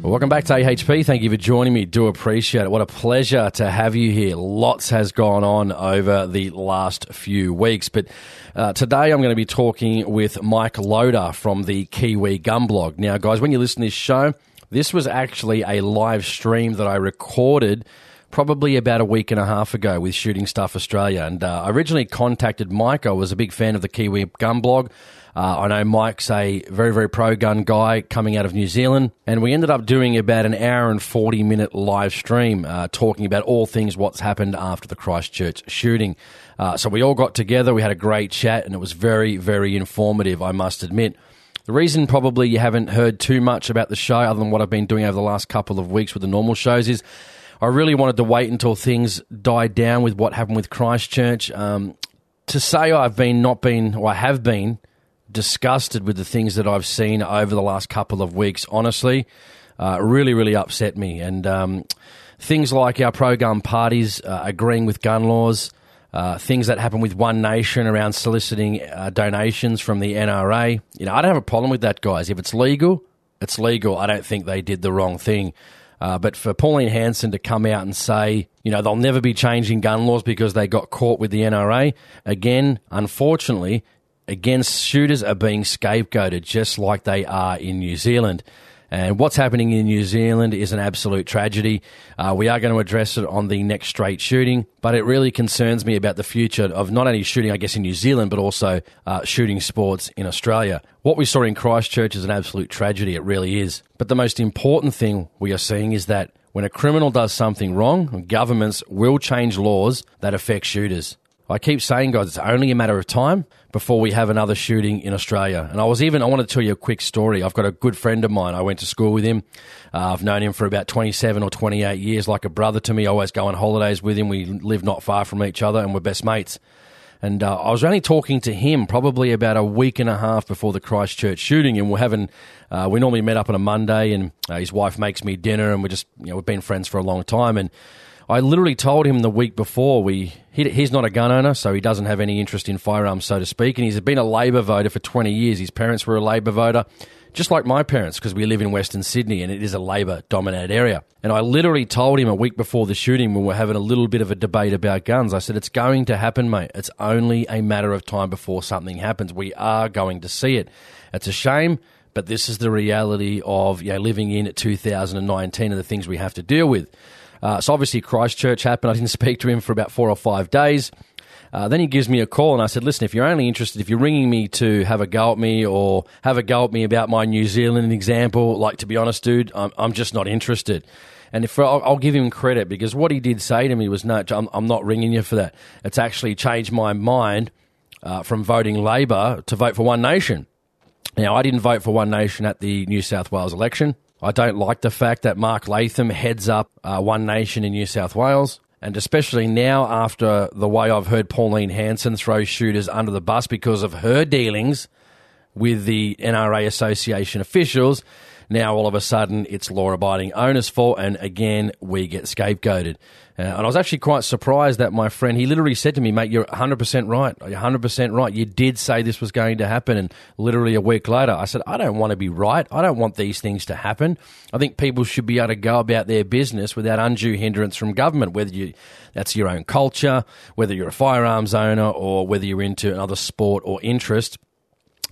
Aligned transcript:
Well, 0.00 0.12
welcome 0.12 0.28
back 0.28 0.44
to 0.44 0.52
AHP. 0.52 1.04
Thank 1.04 1.22
you 1.22 1.30
for 1.30 1.36
joining 1.36 1.72
me. 1.72 1.84
Do 1.84 2.06
appreciate 2.06 2.62
it. 2.62 2.70
What 2.70 2.82
a 2.82 2.86
pleasure 2.86 3.50
to 3.54 3.68
have 3.68 3.96
you 3.96 4.12
here. 4.12 4.36
Lots 4.36 4.90
has 4.90 5.10
gone 5.10 5.42
on 5.42 5.72
over 5.72 6.28
the 6.28 6.50
last 6.50 7.12
few 7.12 7.52
weeks, 7.52 7.88
but 7.88 8.06
uh, 8.54 8.72
today 8.74 9.10
I'm 9.10 9.20
going 9.20 9.32
to 9.32 9.36
be 9.36 9.44
talking 9.44 10.08
with 10.08 10.40
Mike 10.40 10.78
Loader 10.78 11.32
from 11.34 11.64
the 11.64 11.86
Kiwi 11.86 12.38
Gun 12.38 12.68
Blog. 12.68 12.96
Now, 12.96 13.18
guys, 13.18 13.40
when 13.40 13.50
you 13.50 13.58
listen 13.58 13.82
to 13.82 13.86
this 13.86 13.92
show, 13.92 14.34
this 14.70 14.94
was 14.94 15.08
actually 15.08 15.62
a 15.62 15.80
live 15.80 16.24
stream 16.24 16.74
that 16.74 16.86
I 16.86 16.94
recorded 16.94 17.84
probably 18.30 18.76
about 18.76 19.00
a 19.00 19.04
week 19.04 19.32
and 19.32 19.40
a 19.40 19.46
half 19.46 19.74
ago 19.74 19.98
with 19.98 20.14
Shooting 20.14 20.46
Stuff 20.46 20.76
Australia. 20.76 21.24
And 21.24 21.42
uh, 21.42 21.64
I 21.64 21.70
originally 21.70 22.04
contacted 22.04 22.70
Mike. 22.70 23.04
I 23.04 23.10
was 23.10 23.32
a 23.32 23.36
big 23.36 23.52
fan 23.52 23.74
of 23.74 23.82
the 23.82 23.88
Kiwi 23.88 24.26
Gun 24.38 24.60
Blog. 24.60 24.90
Uh, 25.36 25.60
I 25.60 25.68
know 25.68 25.84
Mike's 25.84 26.30
a 26.30 26.62
very, 26.68 26.92
very 26.92 27.08
pro 27.08 27.36
gun 27.36 27.62
guy 27.64 28.02
coming 28.02 28.36
out 28.36 28.46
of 28.46 28.54
New 28.54 28.66
Zealand, 28.66 29.12
and 29.26 29.42
we 29.42 29.52
ended 29.52 29.70
up 29.70 29.86
doing 29.86 30.16
about 30.16 30.46
an 30.46 30.54
hour 30.54 30.90
and 30.90 31.02
40 31.02 31.42
minute 31.42 31.74
live 31.74 32.12
stream 32.12 32.64
uh, 32.64 32.88
talking 32.90 33.26
about 33.26 33.44
all 33.44 33.66
things 33.66 33.96
what's 33.96 34.20
happened 34.20 34.56
after 34.56 34.88
the 34.88 34.96
Christchurch 34.96 35.70
shooting. 35.70 36.16
Uh, 36.58 36.76
so 36.76 36.88
we 36.88 37.02
all 37.02 37.14
got 37.14 37.34
together, 37.34 37.72
we 37.72 37.82
had 37.82 37.90
a 37.90 37.96
great 37.96 38.30
chat, 38.30 38.64
and 38.64 38.74
it 38.74 38.78
was 38.78 38.92
very, 38.92 39.36
very 39.36 39.76
informative, 39.76 40.42
I 40.42 40.52
must 40.52 40.82
admit. 40.82 41.16
The 41.66 41.72
reason 41.72 42.06
probably 42.06 42.48
you 42.48 42.58
haven't 42.58 42.88
heard 42.88 43.20
too 43.20 43.40
much 43.40 43.68
about 43.68 43.90
the 43.90 43.96
show, 43.96 44.18
other 44.18 44.38
than 44.40 44.50
what 44.50 44.62
I've 44.62 44.70
been 44.70 44.86
doing 44.86 45.04
over 45.04 45.14
the 45.14 45.20
last 45.20 45.48
couple 45.48 45.78
of 45.78 45.92
weeks 45.92 46.14
with 46.14 46.22
the 46.22 46.26
normal 46.26 46.54
shows, 46.54 46.88
is 46.88 47.02
I 47.60 47.66
really 47.66 47.94
wanted 47.94 48.16
to 48.16 48.24
wait 48.24 48.50
until 48.50 48.74
things 48.74 49.20
died 49.42 49.74
down 49.74 50.02
with 50.02 50.14
what 50.14 50.32
happened 50.32 50.56
with 50.56 50.70
Christchurch. 50.70 51.50
Um, 51.50 51.96
to 52.46 52.58
say 52.58 52.92
I've 52.92 53.16
been 53.16 53.42
not 53.42 53.60
been, 53.60 53.94
or 53.94 54.10
I 54.10 54.14
have 54.14 54.42
been 54.42 54.78
disgusted 55.30 56.06
with 56.06 56.16
the 56.16 56.24
things 56.24 56.54
that 56.54 56.66
I've 56.66 56.86
seen 56.86 57.22
over 57.22 57.54
the 57.54 57.62
last 57.62 57.88
couple 57.88 58.22
of 58.22 58.34
weeks, 58.34 58.66
honestly, 58.70 59.26
uh, 59.78 59.98
really, 60.00 60.34
really 60.34 60.56
upset 60.56 60.96
me. 60.96 61.20
And 61.20 61.46
um, 61.46 61.84
things 62.38 62.72
like 62.72 63.00
our 63.00 63.12
pro 63.12 63.36
gun 63.36 63.60
parties 63.60 64.20
uh, 64.22 64.42
agreeing 64.44 64.86
with 64.86 65.02
gun 65.02 65.24
laws, 65.24 65.70
uh, 66.12 66.38
things 66.38 66.68
that 66.68 66.78
happen 66.78 67.00
with 67.00 67.14
One 67.14 67.42
Nation 67.42 67.86
around 67.86 68.14
soliciting 68.14 68.82
uh, 68.82 69.10
donations 69.10 69.80
from 69.80 70.00
the 70.00 70.14
NRA. 70.14 70.80
You 70.98 71.06
know, 71.06 71.14
I 71.14 71.22
don't 71.22 71.30
have 71.30 71.36
a 71.36 71.42
problem 71.42 71.70
with 71.70 71.82
that, 71.82 72.00
guys. 72.00 72.30
If 72.30 72.38
it's 72.38 72.54
legal, 72.54 73.04
it's 73.40 73.58
legal. 73.58 73.98
I 73.98 74.06
don't 74.06 74.24
think 74.24 74.46
they 74.46 74.62
did 74.62 74.82
the 74.82 74.92
wrong 74.92 75.18
thing. 75.18 75.52
Uh, 76.00 76.18
but 76.18 76.36
for 76.36 76.54
Pauline 76.54 76.88
Hanson 76.88 77.32
to 77.32 77.38
come 77.38 77.66
out 77.66 77.82
and 77.82 77.94
say, 77.94 78.48
you 78.62 78.70
know, 78.70 78.82
they'll 78.82 78.96
never 78.96 79.20
be 79.20 79.34
changing 79.34 79.80
gun 79.80 80.06
laws 80.06 80.22
because 80.22 80.54
they 80.54 80.68
got 80.68 80.90
caught 80.90 81.18
with 81.18 81.30
the 81.30 81.42
NRA, 81.42 81.92
again, 82.24 82.78
unfortunately, 82.90 83.84
against 84.28 84.84
shooters 84.84 85.22
are 85.22 85.34
being 85.34 85.62
scapegoated 85.62 86.42
just 86.42 86.78
like 86.78 87.04
they 87.04 87.24
are 87.24 87.58
in 87.58 87.78
New 87.78 87.96
Zealand. 87.96 88.44
And 88.90 89.18
what's 89.18 89.36
happening 89.36 89.72
in 89.72 89.84
New 89.84 90.02
Zealand 90.02 90.54
is 90.54 90.72
an 90.72 90.78
absolute 90.78 91.26
tragedy. 91.26 91.82
Uh, 92.16 92.34
we 92.34 92.48
are 92.48 92.58
going 92.58 92.72
to 92.72 92.78
address 92.80 93.18
it 93.18 93.26
on 93.26 93.48
the 93.48 93.62
next 93.62 93.88
straight 93.88 94.18
shooting, 94.18 94.64
but 94.80 94.94
it 94.94 95.02
really 95.02 95.30
concerns 95.30 95.84
me 95.84 95.94
about 95.94 96.16
the 96.16 96.22
future 96.22 96.64
of 96.64 96.90
not 96.90 97.06
only 97.06 97.22
shooting, 97.22 97.50
I 97.50 97.58
guess, 97.58 97.76
in 97.76 97.82
New 97.82 97.92
Zealand, 97.92 98.30
but 98.30 98.38
also 98.38 98.80
uh, 99.06 99.24
shooting 99.24 99.60
sports 99.60 100.08
in 100.16 100.26
Australia. 100.26 100.80
What 101.02 101.18
we 101.18 101.26
saw 101.26 101.42
in 101.42 101.54
Christchurch 101.54 102.16
is 102.16 102.24
an 102.24 102.30
absolute 102.30 102.70
tragedy. 102.70 103.14
It 103.14 103.22
really 103.24 103.60
is. 103.60 103.82
But 103.98 104.08
the 104.08 104.14
most 104.14 104.40
important 104.40 104.94
thing 104.94 105.28
we 105.38 105.52
are 105.52 105.58
seeing 105.58 105.92
is 105.92 106.06
that 106.06 106.32
when 106.52 106.64
a 106.64 106.70
criminal 106.70 107.10
does 107.10 107.32
something 107.32 107.74
wrong, 107.74 108.24
governments 108.26 108.82
will 108.88 109.18
change 109.18 109.58
laws 109.58 110.02
that 110.20 110.32
affect 110.32 110.64
shooters. 110.64 111.18
I 111.50 111.58
keep 111.58 111.80
saying, 111.80 112.10
guys, 112.10 112.28
it's 112.28 112.38
only 112.38 112.70
a 112.70 112.74
matter 112.74 112.98
of 112.98 113.06
time 113.06 113.46
before 113.72 114.00
we 114.00 114.12
have 114.12 114.28
another 114.28 114.54
shooting 114.54 115.00
in 115.00 115.14
Australia. 115.14 115.66
And 115.70 115.80
I 115.80 115.84
was 115.84 116.02
even, 116.02 116.20
I 116.20 116.26
want 116.26 116.46
to 116.46 116.52
tell 116.52 116.62
you 116.62 116.72
a 116.72 116.76
quick 116.76 117.00
story. 117.00 117.42
I've 117.42 117.54
got 117.54 117.64
a 117.64 117.72
good 117.72 117.96
friend 117.96 118.22
of 118.24 118.30
mine. 118.30 118.54
I 118.54 118.60
went 118.60 118.80
to 118.80 118.86
school 118.86 119.12
with 119.12 119.24
him. 119.24 119.42
Uh, 119.94 120.12
I've 120.12 120.22
known 120.22 120.42
him 120.42 120.52
for 120.52 120.66
about 120.66 120.88
27 120.88 121.42
or 121.42 121.48
28 121.48 121.98
years, 121.98 122.28
like 122.28 122.44
a 122.44 122.50
brother 122.50 122.80
to 122.80 122.92
me. 122.92 123.06
I 123.06 123.10
always 123.10 123.30
go 123.30 123.46
on 123.46 123.54
holidays 123.54 124.02
with 124.02 124.18
him. 124.18 124.28
We 124.28 124.44
live 124.44 124.84
not 124.84 125.02
far 125.02 125.24
from 125.24 125.42
each 125.42 125.62
other 125.62 125.78
and 125.78 125.94
we're 125.94 126.00
best 126.00 126.22
mates. 126.22 126.58
And 127.22 127.42
uh, 127.42 127.56
I 127.56 127.70
was 127.70 127.82
only 127.82 128.00
talking 128.00 128.40
to 128.42 128.52
him 128.54 128.86
probably 128.86 129.32
about 129.32 129.56
a 129.56 129.64
week 129.64 129.98
and 129.98 130.08
a 130.08 130.16
half 130.16 130.46
before 130.46 130.72
the 130.72 130.80
Christchurch 130.80 131.38
shooting, 131.38 131.76
and 131.76 131.90
we're 131.90 131.98
having. 131.98 132.30
Uh, 132.70 132.86
we 132.88 133.00
normally 133.00 133.22
meet 133.22 133.36
up 133.36 133.48
on 133.48 133.56
a 133.56 133.58
Monday, 133.58 134.12
and 134.12 134.30
uh, 134.48 134.58
his 134.58 134.72
wife 134.72 135.00
makes 135.00 135.24
me 135.24 135.36
dinner, 135.36 135.72
and 135.72 135.82
we're 135.82 135.88
just 135.88 136.06
you 136.18 136.26
know 136.26 136.36
we've 136.36 136.46
been 136.46 136.60
friends 136.60 136.86
for 136.86 136.98
a 136.98 137.02
long 137.02 137.24
time, 137.24 137.56
and 137.56 137.70
I 138.30 138.40
literally 138.40 138.74
told 138.74 139.06
him 139.06 139.20
the 139.20 139.30
week 139.30 139.56
before 139.56 140.02
we 140.02 140.34
he, 140.52 140.68
he's 140.68 140.92
not 140.92 141.04
a 141.04 141.10
gun 141.10 141.32
owner, 141.32 141.54
so 141.54 141.72
he 141.72 141.80
doesn't 141.80 142.04
have 142.06 142.20
any 142.20 142.40
interest 142.40 142.68
in 142.68 142.76
firearms, 142.76 143.24
so 143.24 143.38
to 143.38 143.46
speak. 143.46 143.78
And 143.78 143.86
he's 143.86 143.98
been 144.00 144.18
a 144.18 144.24
Labor 144.24 144.60
voter 144.60 144.90
for 144.90 144.98
20 144.98 145.32
years. 145.32 145.58
His 145.58 145.70
parents 145.70 146.06
were 146.06 146.16
a 146.16 146.20
Labor 146.20 146.50
voter, 146.50 146.84
just 147.32 147.50
like 147.50 147.64
my 147.64 147.82
parents, 147.82 148.18
because 148.18 148.34
we 148.34 148.44
live 148.44 148.60
in 148.60 148.70
Western 148.70 149.02
Sydney 149.02 149.42
and 149.42 149.50
it 149.50 149.62
is 149.62 149.72
a 149.72 149.78
Labor 149.78 150.22
dominated 150.28 150.70
area. 150.70 151.04
And 151.22 151.32
I 151.32 151.40
literally 151.40 151.86
told 151.86 152.18
him 152.18 152.28
a 152.28 152.34
week 152.34 152.56
before 152.56 152.86
the 152.86 152.94
shooting 152.94 153.32
when 153.32 153.44
we 153.44 153.48
we're 153.48 153.54
having 153.54 153.76
a 153.76 153.80
little 153.80 154.08
bit 154.08 154.20
of 154.20 154.30
a 154.30 154.34
debate 154.34 154.74
about 154.74 155.06
guns, 155.06 155.32
I 155.32 155.38
said, 155.38 155.56
It's 155.56 155.70
going 155.70 156.04
to 156.06 156.16
happen, 156.16 156.50
mate. 156.50 156.70
It's 156.74 156.90
only 156.98 157.46
a 157.48 157.62
matter 157.62 157.94
of 157.94 158.04
time 158.04 158.28
before 158.28 158.62
something 158.62 158.98
happens. 158.98 159.32
We 159.32 159.54
are 159.54 159.88
going 159.88 160.20
to 160.20 160.28
see 160.28 160.56
it. 160.56 160.68
It's 161.14 161.26
a 161.26 161.32
shame 161.32 161.78
but 162.14 162.26
this 162.26 162.48
is 162.48 162.58
the 162.58 162.70
reality 162.70 163.40
of 163.44 163.80
you 163.80 163.92
know, 163.92 163.98
living 164.00 164.32
in 164.32 164.52
2019 164.52 165.70
and 165.70 165.78
the 165.78 165.84
things 165.84 166.08
we 166.08 166.16
have 166.16 166.34
to 166.34 166.42
deal 166.42 166.68
with. 166.68 166.92
Uh, 167.42 167.60
so 167.60 167.72
obviously 167.72 168.00
Christchurch 168.00 168.62
happened. 168.62 168.90
I 168.90 168.94
didn't 168.94 169.08
speak 169.20 169.40
to 169.40 169.48
him 169.48 169.60
for 169.60 169.72
about 169.72 169.90
four 169.90 170.10
or 170.10 170.16
five 170.16 170.50
days. 170.50 170.90
Uh, 171.52 171.68
then 171.68 171.80
he 171.80 171.86
gives 171.86 172.08
me 172.08 172.20
a 172.20 172.26
call 172.26 172.52
and 172.52 172.62
I 172.62 172.66
said, 172.66 172.84
listen, 172.84 173.04
if 173.04 173.14
you're 173.14 173.24
only 173.24 173.48
interested, 173.48 173.80
if 173.80 173.88
you're 173.88 173.98
ringing 173.98 174.28
me 174.28 174.48
to 174.48 174.84
have 174.84 175.00
a 175.00 175.06
go 175.06 175.32
at 175.32 175.38
me 175.38 175.64
or 175.64 176.04
have 176.22 176.36
a 176.36 176.42
go 176.42 176.64
at 176.64 176.72
me 176.72 176.84
about 176.84 177.08
my 177.08 177.24
New 177.24 177.46
Zealand 177.46 177.90
example, 177.92 178.58
like 178.58 178.78
to 178.78 178.86
be 178.86 178.96
honest, 178.96 179.24
dude, 179.24 179.50
I'm, 179.54 179.72
I'm 179.78 179.92
just 179.92 180.12
not 180.12 180.28
interested. 180.28 180.86
And 181.32 181.44
if 181.44 181.58
I'll, 181.58 181.82
I'll, 181.84 181.98
give 181.98 182.14
him 182.14 182.30
credit 182.30 182.68
because 182.68 182.94
what 182.94 183.10
he 183.10 183.20
did 183.20 183.40
say 183.42 183.68
to 183.68 183.74
me 183.74 183.88
was, 183.88 184.04
no, 184.04 184.22
I'm, 184.28 184.48
I'm 184.52 184.66
not 184.66 184.84
ringing 184.84 185.12
you 185.12 185.22
for 185.22 185.36
that. 185.36 185.54
It's 185.84 185.98
actually 185.98 186.34
changed 186.34 186.72
my 186.72 186.92
mind 186.92 187.50
uh, 188.02 188.22
from 188.22 188.44
voting 188.44 188.82
Labor 188.82 189.42
to 189.46 189.56
vote 189.56 189.76
for 189.76 189.84
One 189.84 190.00
Nation. 190.00 190.46
Now, 191.16 191.34
I 191.34 191.42
didn't 191.42 191.60
vote 191.60 191.82
for 191.82 191.92
One 191.92 192.10
Nation 192.10 192.46
at 192.46 192.60
the 192.60 192.86
New 192.86 193.02
South 193.02 193.32
Wales 193.32 193.52
election. 193.52 193.96
I 194.20 194.32
don't 194.32 194.56
like 194.56 194.80
the 194.80 194.90
fact 194.90 195.22
that 195.22 195.36
Mark 195.36 195.68
Latham 195.68 196.10
heads 196.10 196.48
up 196.48 196.70
uh, 196.82 197.00
One 197.00 197.24
Nation 197.24 197.64
in 197.64 197.72
New 197.72 197.86
South 197.86 198.16
Wales. 198.16 198.60
And 198.80 198.96
especially 198.96 199.46
now, 199.46 199.86
after 199.86 200.48
the 200.52 200.68
way 200.68 200.90
I've 200.90 201.08
heard 201.08 201.28
Pauline 201.28 201.70
Hanson 201.70 202.16
throw 202.16 202.44
shooters 202.44 202.88
under 202.88 203.10
the 203.10 203.20
bus 203.20 203.46
because 203.46 203.82
of 203.82 203.92
her 203.94 204.24
dealings 204.24 204.88
with 205.54 205.84
the 205.84 206.16
NRA 206.20 206.66
Association 206.66 207.40
officials, 207.40 208.04
now 208.48 208.74
all 208.76 208.86
of 208.86 208.94
a 208.94 209.00
sudden 209.00 209.46
it's 209.50 209.70
law 209.70 209.90
abiding 209.90 210.32
owners' 210.34 210.68
fault, 210.68 210.98
and 211.00 211.16
again, 211.20 211.72
we 211.80 212.06
get 212.06 212.24
scapegoated. 212.24 212.96
Uh, 213.38 213.42
and 213.42 213.60
I 213.60 213.66
was 213.66 213.76
actually 213.76 213.98
quite 213.98 214.24
surprised 214.24 214.80
that 214.80 214.92
my 214.92 215.08
friend, 215.08 215.38
he 215.38 215.46
literally 215.46 215.76
said 215.76 215.94
to 215.94 216.00
me, 216.00 216.10
mate, 216.10 216.32
you're 216.32 216.44
100% 216.46 217.08
right. 217.08 217.36
You're 217.48 217.60
100% 217.60 218.12
right. 218.12 218.34
You 218.34 218.44
did 218.44 218.78
say 218.78 219.02
this 219.02 219.20
was 219.20 219.30
going 219.30 219.58
to 219.58 219.68
happen. 219.68 219.96
And 219.96 220.12
literally 220.38 220.74
a 220.74 220.80
week 220.80 221.06
later, 221.06 221.32
I 221.32 221.44
said, 221.44 221.62
I 221.64 221.76
don't 221.76 221.98
want 221.98 222.10
to 222.10 222.16
be 222.16 222.28
right. 222.28 222.66
I 222.72 222.82
don't 222.82 222.98
want 222.98 223.14
these 223.14 223.40
things 223.40 223.64
to 223.66 223.76
happen. 223.76 224.18
I 224.52 224.58
think 224.58 224.76
people 224.76 225.04
should 225.04 225.24
be 225.24 225.38
able 225.38 225.48
to 225.48 225.56
go 225.56 225.78
about 225.78 226.08
their 226.08 226.24
business 226.24 226.74
without 226.74 226.98
undue 226.98 227.34
hindrance 227.34 227.76
from 227.76 227.92
government, 227.92 228.32
whether 228.32 228.52
you, 228.52 228.74
that's 229.12 229.36
your 229.36 229.48
own 229.48 229.62
culture, 229.62 230.24
whether 230.56 230.74
you're 230.74 230.88
a 230.88 230.92
firearms 230.92 231.54
owner 231.54 231.88
or 231.88 232.26
whether 232.26 232.44
you're 232.44 232.62
into 232.62 232.92
another 232.92 233.16
sport 233.16 233.62
or 233.64 233.78
interest. 233.82 234.38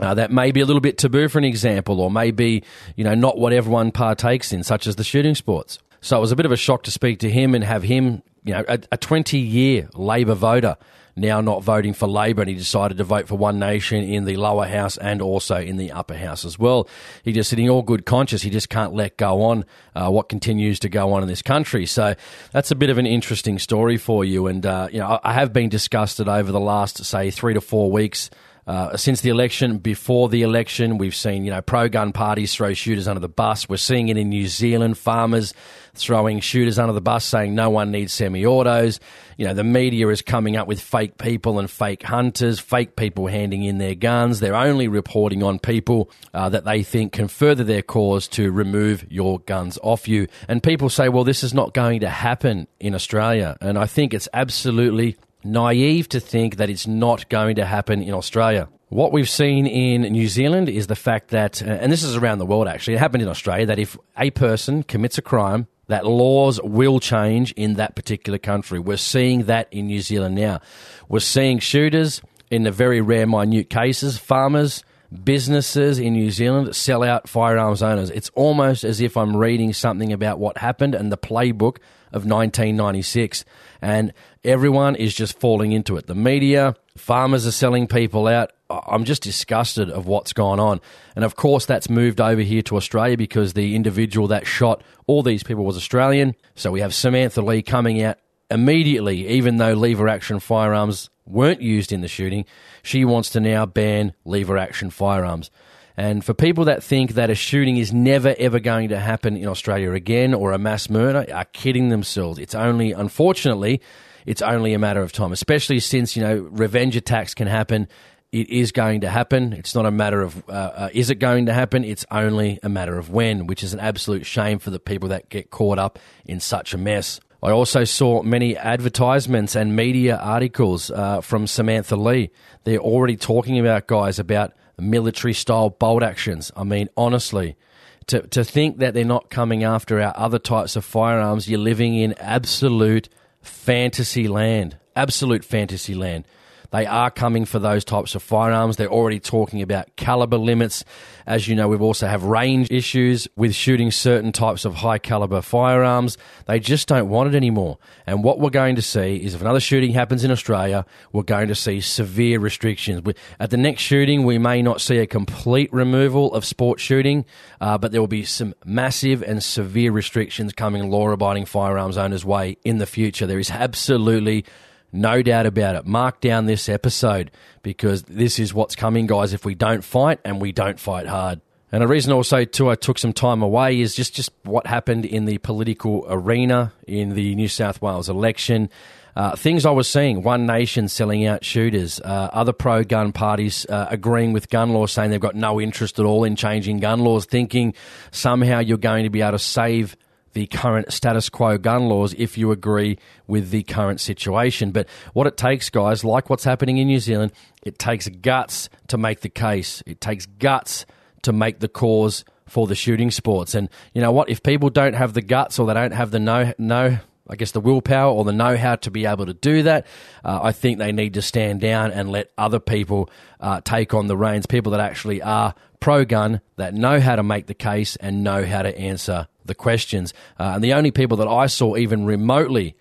Uh, 0.00 0.14
that 0.14 0.30
may 0.32 0.50
be 0.50 0.60
a 0.60 0.66
little 0.66 0.80
bit 0.80 0.98
taboo, 0.98 1.28
for 1.28 1.38
an 1.38 1.44
example, 1.44 2.02
or 2.02 2.10
maybe 2.10 2.62
you 2.96 3.04
know 3.04 3.14
not 3.14 3.38
what 3.38 3.54
everyone 3.54 3.90
partakes 3.90 4.52
in, 4.52 4.62
such 4.62 4.86
as 4.86 4.96
the 4.96 5.04
shooting 5.04 5.34
sports. 5.34 5.78
So 6.06 6.16
it 6.16 6.20
was 6.20 6.30
a 6.30 6.36
bit 6.36 6.46
of 6.46 6.52
a 6.52 6.56
shock 6.56 6.84
to 6.84 6.92
speak 6.92 7.18
to 7.20 7.30
him 7.30 7.52
and 7.52 7.64
have 7.64 7.82
him, 7.82 8.22
you 8.44 8.54
know, 8.54 8.64
a 8.68 8.96
20 8.96 9.40
year 9.40 9.88
Labor 9.94 10.34
voter 10.34 10.76
now 11.16 11.40
not 11.40 11.64
voting 11.64 11.94
for 11.94 12.06
Labor, 12.06 12.42
and 12.42 12.48
he 12.48 12.54
decided 12.54 12.98
to 12.98 13.04
vote 13.04 13.26
for 13.26 13.36
One 13.36 13.58
Nation 13.58 14.04
in 14.04 14.24
the 14.24 14.36
lower 14.36 14.66
house 14.66 14.96
and 14.98 15.20
also 15.20 15.56
in 15.56 15.78
the 15.78 15.90
upper 15.90 16.14
house 16.14 16.44
as 16.44 16.60
well. 16.60 16.88
He 17.24 17.32
just 17.32 17.52
in 17.52 17.68
all 17.68 17.82
good 17.82 18.06
conscience, 18.06 18.42
he 18.42 18.50
just 18.50 18.68
can't 18.68 18.92
let 18.92 19.16
go 19.16 19.42
on 19.42 19.64
uh, 19.96 20.08
what 20.08 20.28
continues 20.28 20.78
to 20.80 20.88
go 20.88 21.12
on 21.12 21.22
in 21.22 21.28
this 21.28 21.42
country. 21.42 21.86
So 21.86 22.14
that's 22.52 22.70
a 22.70 22.76
bit 22.76 22.88
of 22.88 22.98
an 22.98 23.06
interesting 23.06 23.58
story 23.58 23.96
for 23.96 24.24
you. 24.24 24.46
And, 24.46 24.64
uh, 24.64 24.86
you 24.92 25.00
know, 25.00 25.18
I 25.24 25.32
have 25.32 25.52
been 25.52 25.70
disgusted 25.70 26.28
over 26.28 26.52
the 26.52 26.60
last, 26.60 27.04
say, 27.04 27.32
three 27.32 27.54
to 27.54 27.60
four 27.60 27.90
weeks 27.90 28.30
Uh, 28.66 28.96
since 28.96 29.20
the 29.20 29.28
election, 29.28 29.78
before 29.78 30.28
the 30.28 30.42
election, 30.42 30.98
we've 30.98 31.14
seen 31.14 31.44
you 31.44 31.52
know 31.52 31.62
pro 31.62 31.88
gun 31.88 32.12
parties 32.12 32.52
throw 32.52 32.74
shooters 32.74 33.06
under 33.06 33.20
the 33.20 33.28
bus. 33.28 33.68
We're 33.68 33.76
seeing 33.76 34.08
it 34.08 34.16
in 34.16 34.28
New 34.28 34.48
Zealand, 34.48 34.98
farmers 34.98 35.54
throwing 35.96 36.40
shooters 36.40 36.78
under 36.78 36.92
the 36.92 37.00
bus, 37.00 37.24
saying 37.24 37.54
no 37.54 37.70
one 37.70 37.90
needs 37.90 38.12
semi-autos. 38.12 39.00
You 39.36 39.46
know 39.46 39.54
the 39.54 39.64
media 39.64 40.08
is 40.08 40.22
coming 40.22 40.56
up 40.56 40.66
with 40.66 40.80
fake 40.80 41.18
people 41.18 41.58
and 41.58 41.70
fake 41.70 42.02
hunters, 42.02 42.58
fake 42.58 42.96
people 42.96 43.26
handing 43.26 43.64
in 43.64 43.78
their 43.78 43.94
guns. 43.94 44.40
They're 44.40 44.54
only 44.54 44.88
reporting 44.88 45.42
on 45.42 45.58
people 45.58 46.10
uh, 46.32 46.48
that 46.48 46.64
they 46.64 46.82
think 46.82 47.12
can 47.12 47.28
further 47.28 47.64
their 47.64 47.82
cause 47.82 48.28
to 48.28 48.50
remove 48.50 49.04
your 49.10 49.40
guns 49.40 49.78
off 49.82 50.08
you. 50.08 50.26
And 50.48 50.62
people 50.62 50.88
say, 50.88 51.08
well, 51.08 51.24
this 51.24 51.44
is 51.44 51.52
not 51.52 51.74
going 51.74 52.00
to 52.00 52.08
happen 52.08 52.66
in 52.80 52.94
Australia, 52.94 53.56
and 53.60 53.78
I 53.78 53.86
think 53.86 54.14
it's 54.14 54.28
absolutely 54.32 55.16
naive 55.44 56.08
to 56.08 56.20
think 56.20 56.56
that 56.56 56.70
it's 56.70 56.86
not 56.86 57.28
going 57.28 57.56
to 57.56 57.64
happen 57.64 58.02
in 58.02 58.14
Australia. 58.14 58.68
What 58.88 59.12
we've 59.12 59.28
seen 59.28 59.66
in 59.66 60.02
New 60.02 60.28
Zealand 60.28 60.68
is 60.68 60.86
the 60.86 60.94
fact 60.94 61.30
that, 61.30 61.60
uh, 61.60 61.66
and 61.66 61.92
this 61.92 62.04
is 62.04 62.16
around 62.16 62.38
the 62.38 62.46
world 62.46 62.68
actually, 62.68 62.94
it 62.94 62.98
happened 62.98 63.22
in 63.22 63.28
Australia, 63.28 63.66
that 63.66 63.78
if 63.78 63.96
a 64.16 64.30
person 64.30 64.84
commits 64.84 65.18
a 65.18 65.22
crime, 65.22 65.66
that 65.88 66.06
laws 66.06 66.60
will 66.62 67.00
change 67.00 67.52
in 67.52 67.74
that 67.74 67.94
particular 67.94 68.38
country. 68.38 68.78
We're 68.78 68.96
seeing 68.96 69.44
that 69.44 69.68
in 69.70 69.86
New 69.86 70.00
Zealand 70.00 70.34
now. 70.34 70.60
We're 71.08 71.20
seeing 71.20 71.58
shooters 71.58 72.22
in 72.50 72.64
the 72.64 72.70
very 72.70 73.00
rare, 73.00 73.26
minute 73.26 73.70
cases, 73.70 74.18
farmers, 74.18 74.82
businesses 75.24 75.98
in 75.98 76.14
New 76.14 76.30
Zealand 76.30 76.74
sell 76.74 77.02
out 77.02 77.28
firearms 77.28 77.82
owners. 77.82 78.10
It's 78.10 78.30
almost 78.30 78.84
as 78.84 79.00
if 79.00 79.16
I'm 79.16 79.36
reading 79.36 79.72
something 79.72 80.12
about 80.12 80.38
what 80.38 80.58
happened 80.58 80.94
and 80.94 81.12
the 81.12 81.18
playbook 81.18 81.78
of 82.12 82.24
1996. 82.24 83.44
And 83.80 84.12
everyone 84.44 84.96
is 84.96 85.14
just 85.14 85.38
falling 85.38 85.72
into 85.72 85.96
it. 85.96 86.06
The 86.06 86.14
media, 86.14 86.74
farmers 86.96 87.46
are 87.46 87.52
selling 87.52 87.86
people 87.86 88.26
out. 88.26 88.52
I'm 88.68 89.04
just 89.04 89.22
disgusted 89.22 89.90
of 89.90 90.06
what's 90.06 90.32
gone 90.32 90.58
on. 90.58 90.80
And 91.14 91.24
of 91.24 91.36
course, 91.36 91.66
that's 91.66 91.88
moved 91.88 92.20
over 92.20 92.40
here 92.40 92.62
to 92.62 92.76
Australia 92.76 93.16
because 93.16 93.52
the 93.52 93.76
individual 93.76 94.28
that 94.28 94.46
shot 94.46 94.82
all 95.06 95.22
these 95.22 95.42
people 95.42 95.64
was 95.64 95.76
Australian. 95.76 96.34
So 96.54 96.72
we 96.72 96.80
have 96.80 96.94
Samantha 96.94 97.42
Lee 97.42 97.62
coming 97.62 98.02
out 98.02 98.18
immediately, 98.50 99.26
even 99.28 99.56
though 99.56 99.72
lever 99.72 100.08
action 100.08 100.40
firearms 100.40 101.10
weren't 101.26 101.60
used 101.60 101.92
in 101.92 102.00
the 102.00 102.08
shooting, 102.08 102.44
she 102.82 103.04
wants 103.04 103.30
to 103.30 103.40
now 103.40 103.66
ban 103.66 104.14
lever 104.24 104.56
action 104.56 104.90
firearms. 104.90 105.50
And 105.96 106.24
for 106.24 106.34
people 106.34 106.66
that 106.66 106.82
think 106.82 107.12
that 107.12 107.30
a 107.30 107.34
shooting 107.34 107.78
is 107.78 107.92
never 107.92 108.34
ever 108.38 108.60
going 108.60 108.90
to 108.90 108.98
happen 108.98 109.36
in 109.36 109.48
Australia 109.48 109.92
again 109.92 110.34
or 110.34 110.52
a 110.52 110.58
mass 110.58 110.90
murder 110.90 111.26
are 111.32 111.46
kidding 111.46 111.88
themselves. 111.88 112.38
It's 112.38 112.54
only, 112.54 112.92
unfortunately, 112.92 113.80
it's 114.26 114.42
only 114.42 114.74
a 114.74 114.78
matter 114.78 115.00
of 115.00 115.12
time, 115.12 115.32
especially 115.32 115.80
since, 115.80 116.16
you 116.16 116.22
know, 116.22 116.36
revenge 116.50 116.96
attacks 116.96 117.32
can 117.32 117.46
happen. 117.46 117.88
It 118.32 118.50
is 118.50 118.72
going 118.72 119.02
to 119.02 119.08
happen. 119.08 119.54
It's 119.54 119.74
not 119.74 119.86
a 119.86 119.90
matter 119.90 120.20
of 120.20 120.46
uh, 120.48 120.52
uh, 120.52 120.88
is 120.92 121.08
it 121.08 121.14
going 121.14 121.46
to 121.46 121.54
happen. 121.54 121.84
It's 121.84 122.04
only 122.10 122.58
a 122.62 122.68
matter 122.68 122.98
of 122.98 123.08
when, 123.08 123.46
which 123.46 123.62
is 123.62 123.72
an 123.72 123.80
absolute 123.80 124.26
shame 124.26 124.58
for 124.58 124.70
the 124.70 124.80
people 124.80 125.08
that 125.10 125.30
get 125.30 125.50
caught 125.50 125.78
up 125.78 125.98
in 126.26 126.40
such 126.40 126.74
a 126.74 126.78
mess. 126.78 127.20
I 127.42 127.52
also 127.52 127.84
saw 127.84 128.22
many 128.22 128.56
advertisements 128.56 129.54
and 129.54 129.76
media 129.76 130.16
articles 130.16 130.90
uh, 130.90 131.20
from 131.20 131.46
Samantha 131.46 131.96
Lee. 131.96 132.30
They're 132.64 132.78
already 132.78 133.16
talking 133.16 133.58
about 133.58 133.86
guys 133.86 134.18
about 134.18 134.52
military 134.78 135.32
style 135.32 135.70
bolt 135.70 136.02
actions. 136.02 136.52
I 136.56 136.64
mean, 136.64 136.88
honestly, 136.96 137.56
to, 138.08 138.22
to 138.28 138.44
think 138.44 138.78
that 138.78 138.94
they're 138.94 139.04
not 139.04 139.30
coming 139.30 139.64
after 139.64 140.00
our 140.00 140.14
other 140.16 140.38
types 140.38 140.76
of 140.76 140.84
firearms, 140.84 141.48
you're 141.48 141.58
living 141.58 141.96
in 141.96 142.14
absolute 142.18 143.08
fantasy 143.42 144.28
land. 144.28 144.76
Absolute 144.94 145.44
fantasy 145.44 145.94
land. 145.94 146.26
They 146.70 146.86
are 146.86 147.10
coming 147.10 147.44
for 147.44 147.58
those 147.58 147.84
types 147.84 148.14
of 148.14 148.22
firearms. 148.22 148.76
They're 148.76 148.88
already 148.90 149.20
talking 149.20 149.62
about 149.62 149.96
caliber 149.96 150.38
limits. 150.38 150.84
As 151.26 151.48
you 151.48 151.54
know, 151.54 151.68
we've 151.68 151.82
also 151.82 152.06
have 152.06 152.24
range 152.24 152.70
issues 152.70 153.28
with 153.36 153.54
shooting 153.54 153.90
certain 153.90 154.32
types 154.32 154.64
of 154.64 154.74
high 154.74 154.98
caliber 154.98 155.42
firearms. 155.42 156.18
They 156.46 156.60
just 156.60 156.88
don't 156.88 157.08
want 157.08 157.34
it 157.34 157.36
anymore. 157.36 157.78
And 158.06 158.22
what 158.22 158.38
we're 158.38 158.50
going 158.50 158.76
to 158.76 158.82
see 158.82 159.16
is 159.16 159.34
if 159.34 159.40
another 159.40 159.60
shooting 159.60 159.92
happens 159.92 160.24
in 160.24 160.30
Australia, 160.30 160.84
we're 161.12 161.22
going 161.22 161.48
to 161.48 161.54
see 161.54 161.80
severe 161.80 162.38
restrictions. 162.38 163.02
At 163.40 163.50
the 163.50 163.56
next 163.56 163.82
shooting, 163.82 164.24
we 164.24 164.38
may 164.38 164.62
not 164.62 164.80
see 164.80 164.98
a 164.98 165.06
complete 165.06 165.72
removal 165.72 166.32
of 166.34 166.44
sport 166.44 166.80
shooting, 166.80 167.24
uh, 167.60 167.78
but 167.78 167.92
there 167.92 168.00
will 168.00 168.08
be 168.08 168.24
some 168.24 168.54
massive 168.64 169.22
and 169.22 169.42
severe 169.42 169.92
restrictions 169.92 170.52
coming 170.52 170.90
law 170.90 171.10
abiding 171.10 171.46
firearms 171.46 171.96
owners' 171.96 172.24
way 172.24 172.56
in 172.64 172.78
the 172.78 172.86
future. 172.86 173.26
There 173.26 173.38
is 173.38 173.50
absolutely 173.50 174.44
no 174.96 175.22
doubt 175.22 175.46
about 175.46 175.76
it. 175.76 175.86
Mark 175.86 176.20
down 176.20 176.46
this 176.46 176.68
episode 176.68 177.30
because 177.62 178.02
this 178.04 178.38
is 178.38 178.52
what's 178.52 178.74
coming, 178.74 179.06
guys, 179.06 179.32
if 179.32 179.44
we 179.44 179.54
don't 179.54 179.84
fight 179.84 180.20
and 180.24 180.40
we 180.40 180.52
don't 180.52 180.80
fight 180.80 181.06
hard. 181.06 181.40
And 181.72 181.82
a 181.82 181.86
reason 181.86 182.12
also, 182.12 182.44
too, 182.44 182.70
I 182.70 182.74
took 182.76 182.98
some 182.98 183.12
time 183.12 183.42
away 183.42 183.80
is 183.80 183.94
just, 183.94 184.14
just 184.14 184.30
what 184.44 184.66
happened 184.66 185.04
in 185.04 185.24
the 185.24 185.38
political 185.38 186.06
arena 186.08 186.72
in 186.86 187.14
the 187.14 187.34
New 187.34 187.48
South 187.48 187.82
Wales 187.82 188.08
election. 188.08 188.70
Uh, 189.16 189.34
things 189.34 189.66
I 189.66 189.70
was 189.70 189.88
seeing 189.88 190.22
One 190.22 190.46
Nation 190.46 190.88
selling 190.88 191.26
out 191.26 191.44
shooters, 191.44 192.00
uh, 192.00 192.30
other 192.32 192.52
pro 192.52 192.84
gun 192.84 193.12
parties 193.12 193.66
uh, 193.68 193.88
agreeing 193.90 194.32
with 194.32 194.48
gun 194.50 194.74
laws, 194.74 194.92
saying 194.92 195.10
they've 195.10 195.20
got 195.20 195.34
no 195.34 195.60
interest 195.60 195.98
at 195.98 196.04
all 196.04 196.22
in 196.24 196.36
changing 196.36 196.78
gun 196.78 197.00
laws, 197.00 197.24
thinking 197.24 197.74
somehow 198.10 198.60
you're 198.60 198.76
going 198.76 199.04
to 199.04 199.10
be 199.10 199.22
able 199.22 199.32
to 199.32 199.38
save 199.38 199.96
the 200.36 200.46
current 200.48 200.92
status 200.92 201.30
quo 201.30 201.56
gun 201.56 201.88
laws 201.88 202.14
if 202.18 202.36
you 202.36 202.52
agree 202.52 202.98
with 203.26 203.48
the 203.48 203.62
current 203.62 204.02
situation. 204.02 204.70
But 204.70 204.86
what 205.14 205.26
it 205.26 205.38
takes, 205.38 205.70
guys, 205.70 206.04
like 206.04 206.28
what's 206.28 206.44
happening 206.44 206.76
in 206.76 206.88
New 206.88 207.00
Zealand, 207.00 207.32
it 207.62 207.78
takes 207.78 208.06
guts 208.06 208.68
to 208.88 208.98
make 208.98 209.20
the 209.20 209.30
case. 209.30 209.82
It 209.86 210.02
takes 210.02 210.26
guts 210.26 210.84
to 211.22 211.32
make 211.32 211.60
the 211.60 211.68
cause 211.68 212.22
for 212.44 212.66
the 212.66 212.74
shooting 212.74 213.10
sports. 213.10 213.54
And 213.54 213.70
you 213.94 214.02
know 214.02 214.12
what? 214.12 214.28
If 214.28 214.42
people 214.42 214.68
don't 214.68 214.92
have 214.92 215.14
the 215.14 215.22
guts 215.22 215.58
or 215.58 215.66
they 215.66 215.72
don't 215.72 215.94
have 215.94 216.10
the 216.10 216.18
no 216.18 216.52
no 216.58 216.98
I 217.28 217.36
guess 217.36 217.50
the 217.50 217.60
willpower 217.60 218.12
or 218.12 218.24
the 218.24 218.32
know 218.32 218.56
how 218.56 218.76
to 218.76 218.90
be 218.90 219.06
able 219.06 219.26
to 219.26 219.34
do 219.34 219.62
that. 219.64 219.86
Uh, 220.24 220.40
I 220.42 220.52
think 220.52 220.78
they 220.78 220.92
need 220.92 221.14
to 221.14 221.22
stand 221.22 221.60
down 221.60 221.90
and 221.92 222.10
let 222.10 222.30
other 222.38 222.60
people 222.60 223.10
uh, 223.40 223.60
take 223.62 223.94
on 223.94 224.06
the 224.06 224.16
reins, 224.16 224.46
people 224.46 224.72
that 224.72 224.80
actually 224.80 225.22
are 225.22 225.54
pro 225.80 226.04
gun, 226.04 226.40
that 226.56 226.74
know 226.74 227.00
how 227.00 227.16
to 227.16 227.22
make 227.22 227.46
the 227.46 227.54
case 227.54 227.96
and 227.96 228.22
know 228.24 228.44
how 228.44 228.62
to 228.62 228.76
answer 228.78 229.28
the 229.44 229.54
questions. 229.54 230.14
Uh, 230.38 230.52
and 230.54 230.64
the 230.64 230.72
only 230.72 230.90
people 230.90 231.16
that 231.18 231.28
I 231.28 231.46
saw 231.46 231.76
even 231.76 232.04
remotely, 232.04 232.76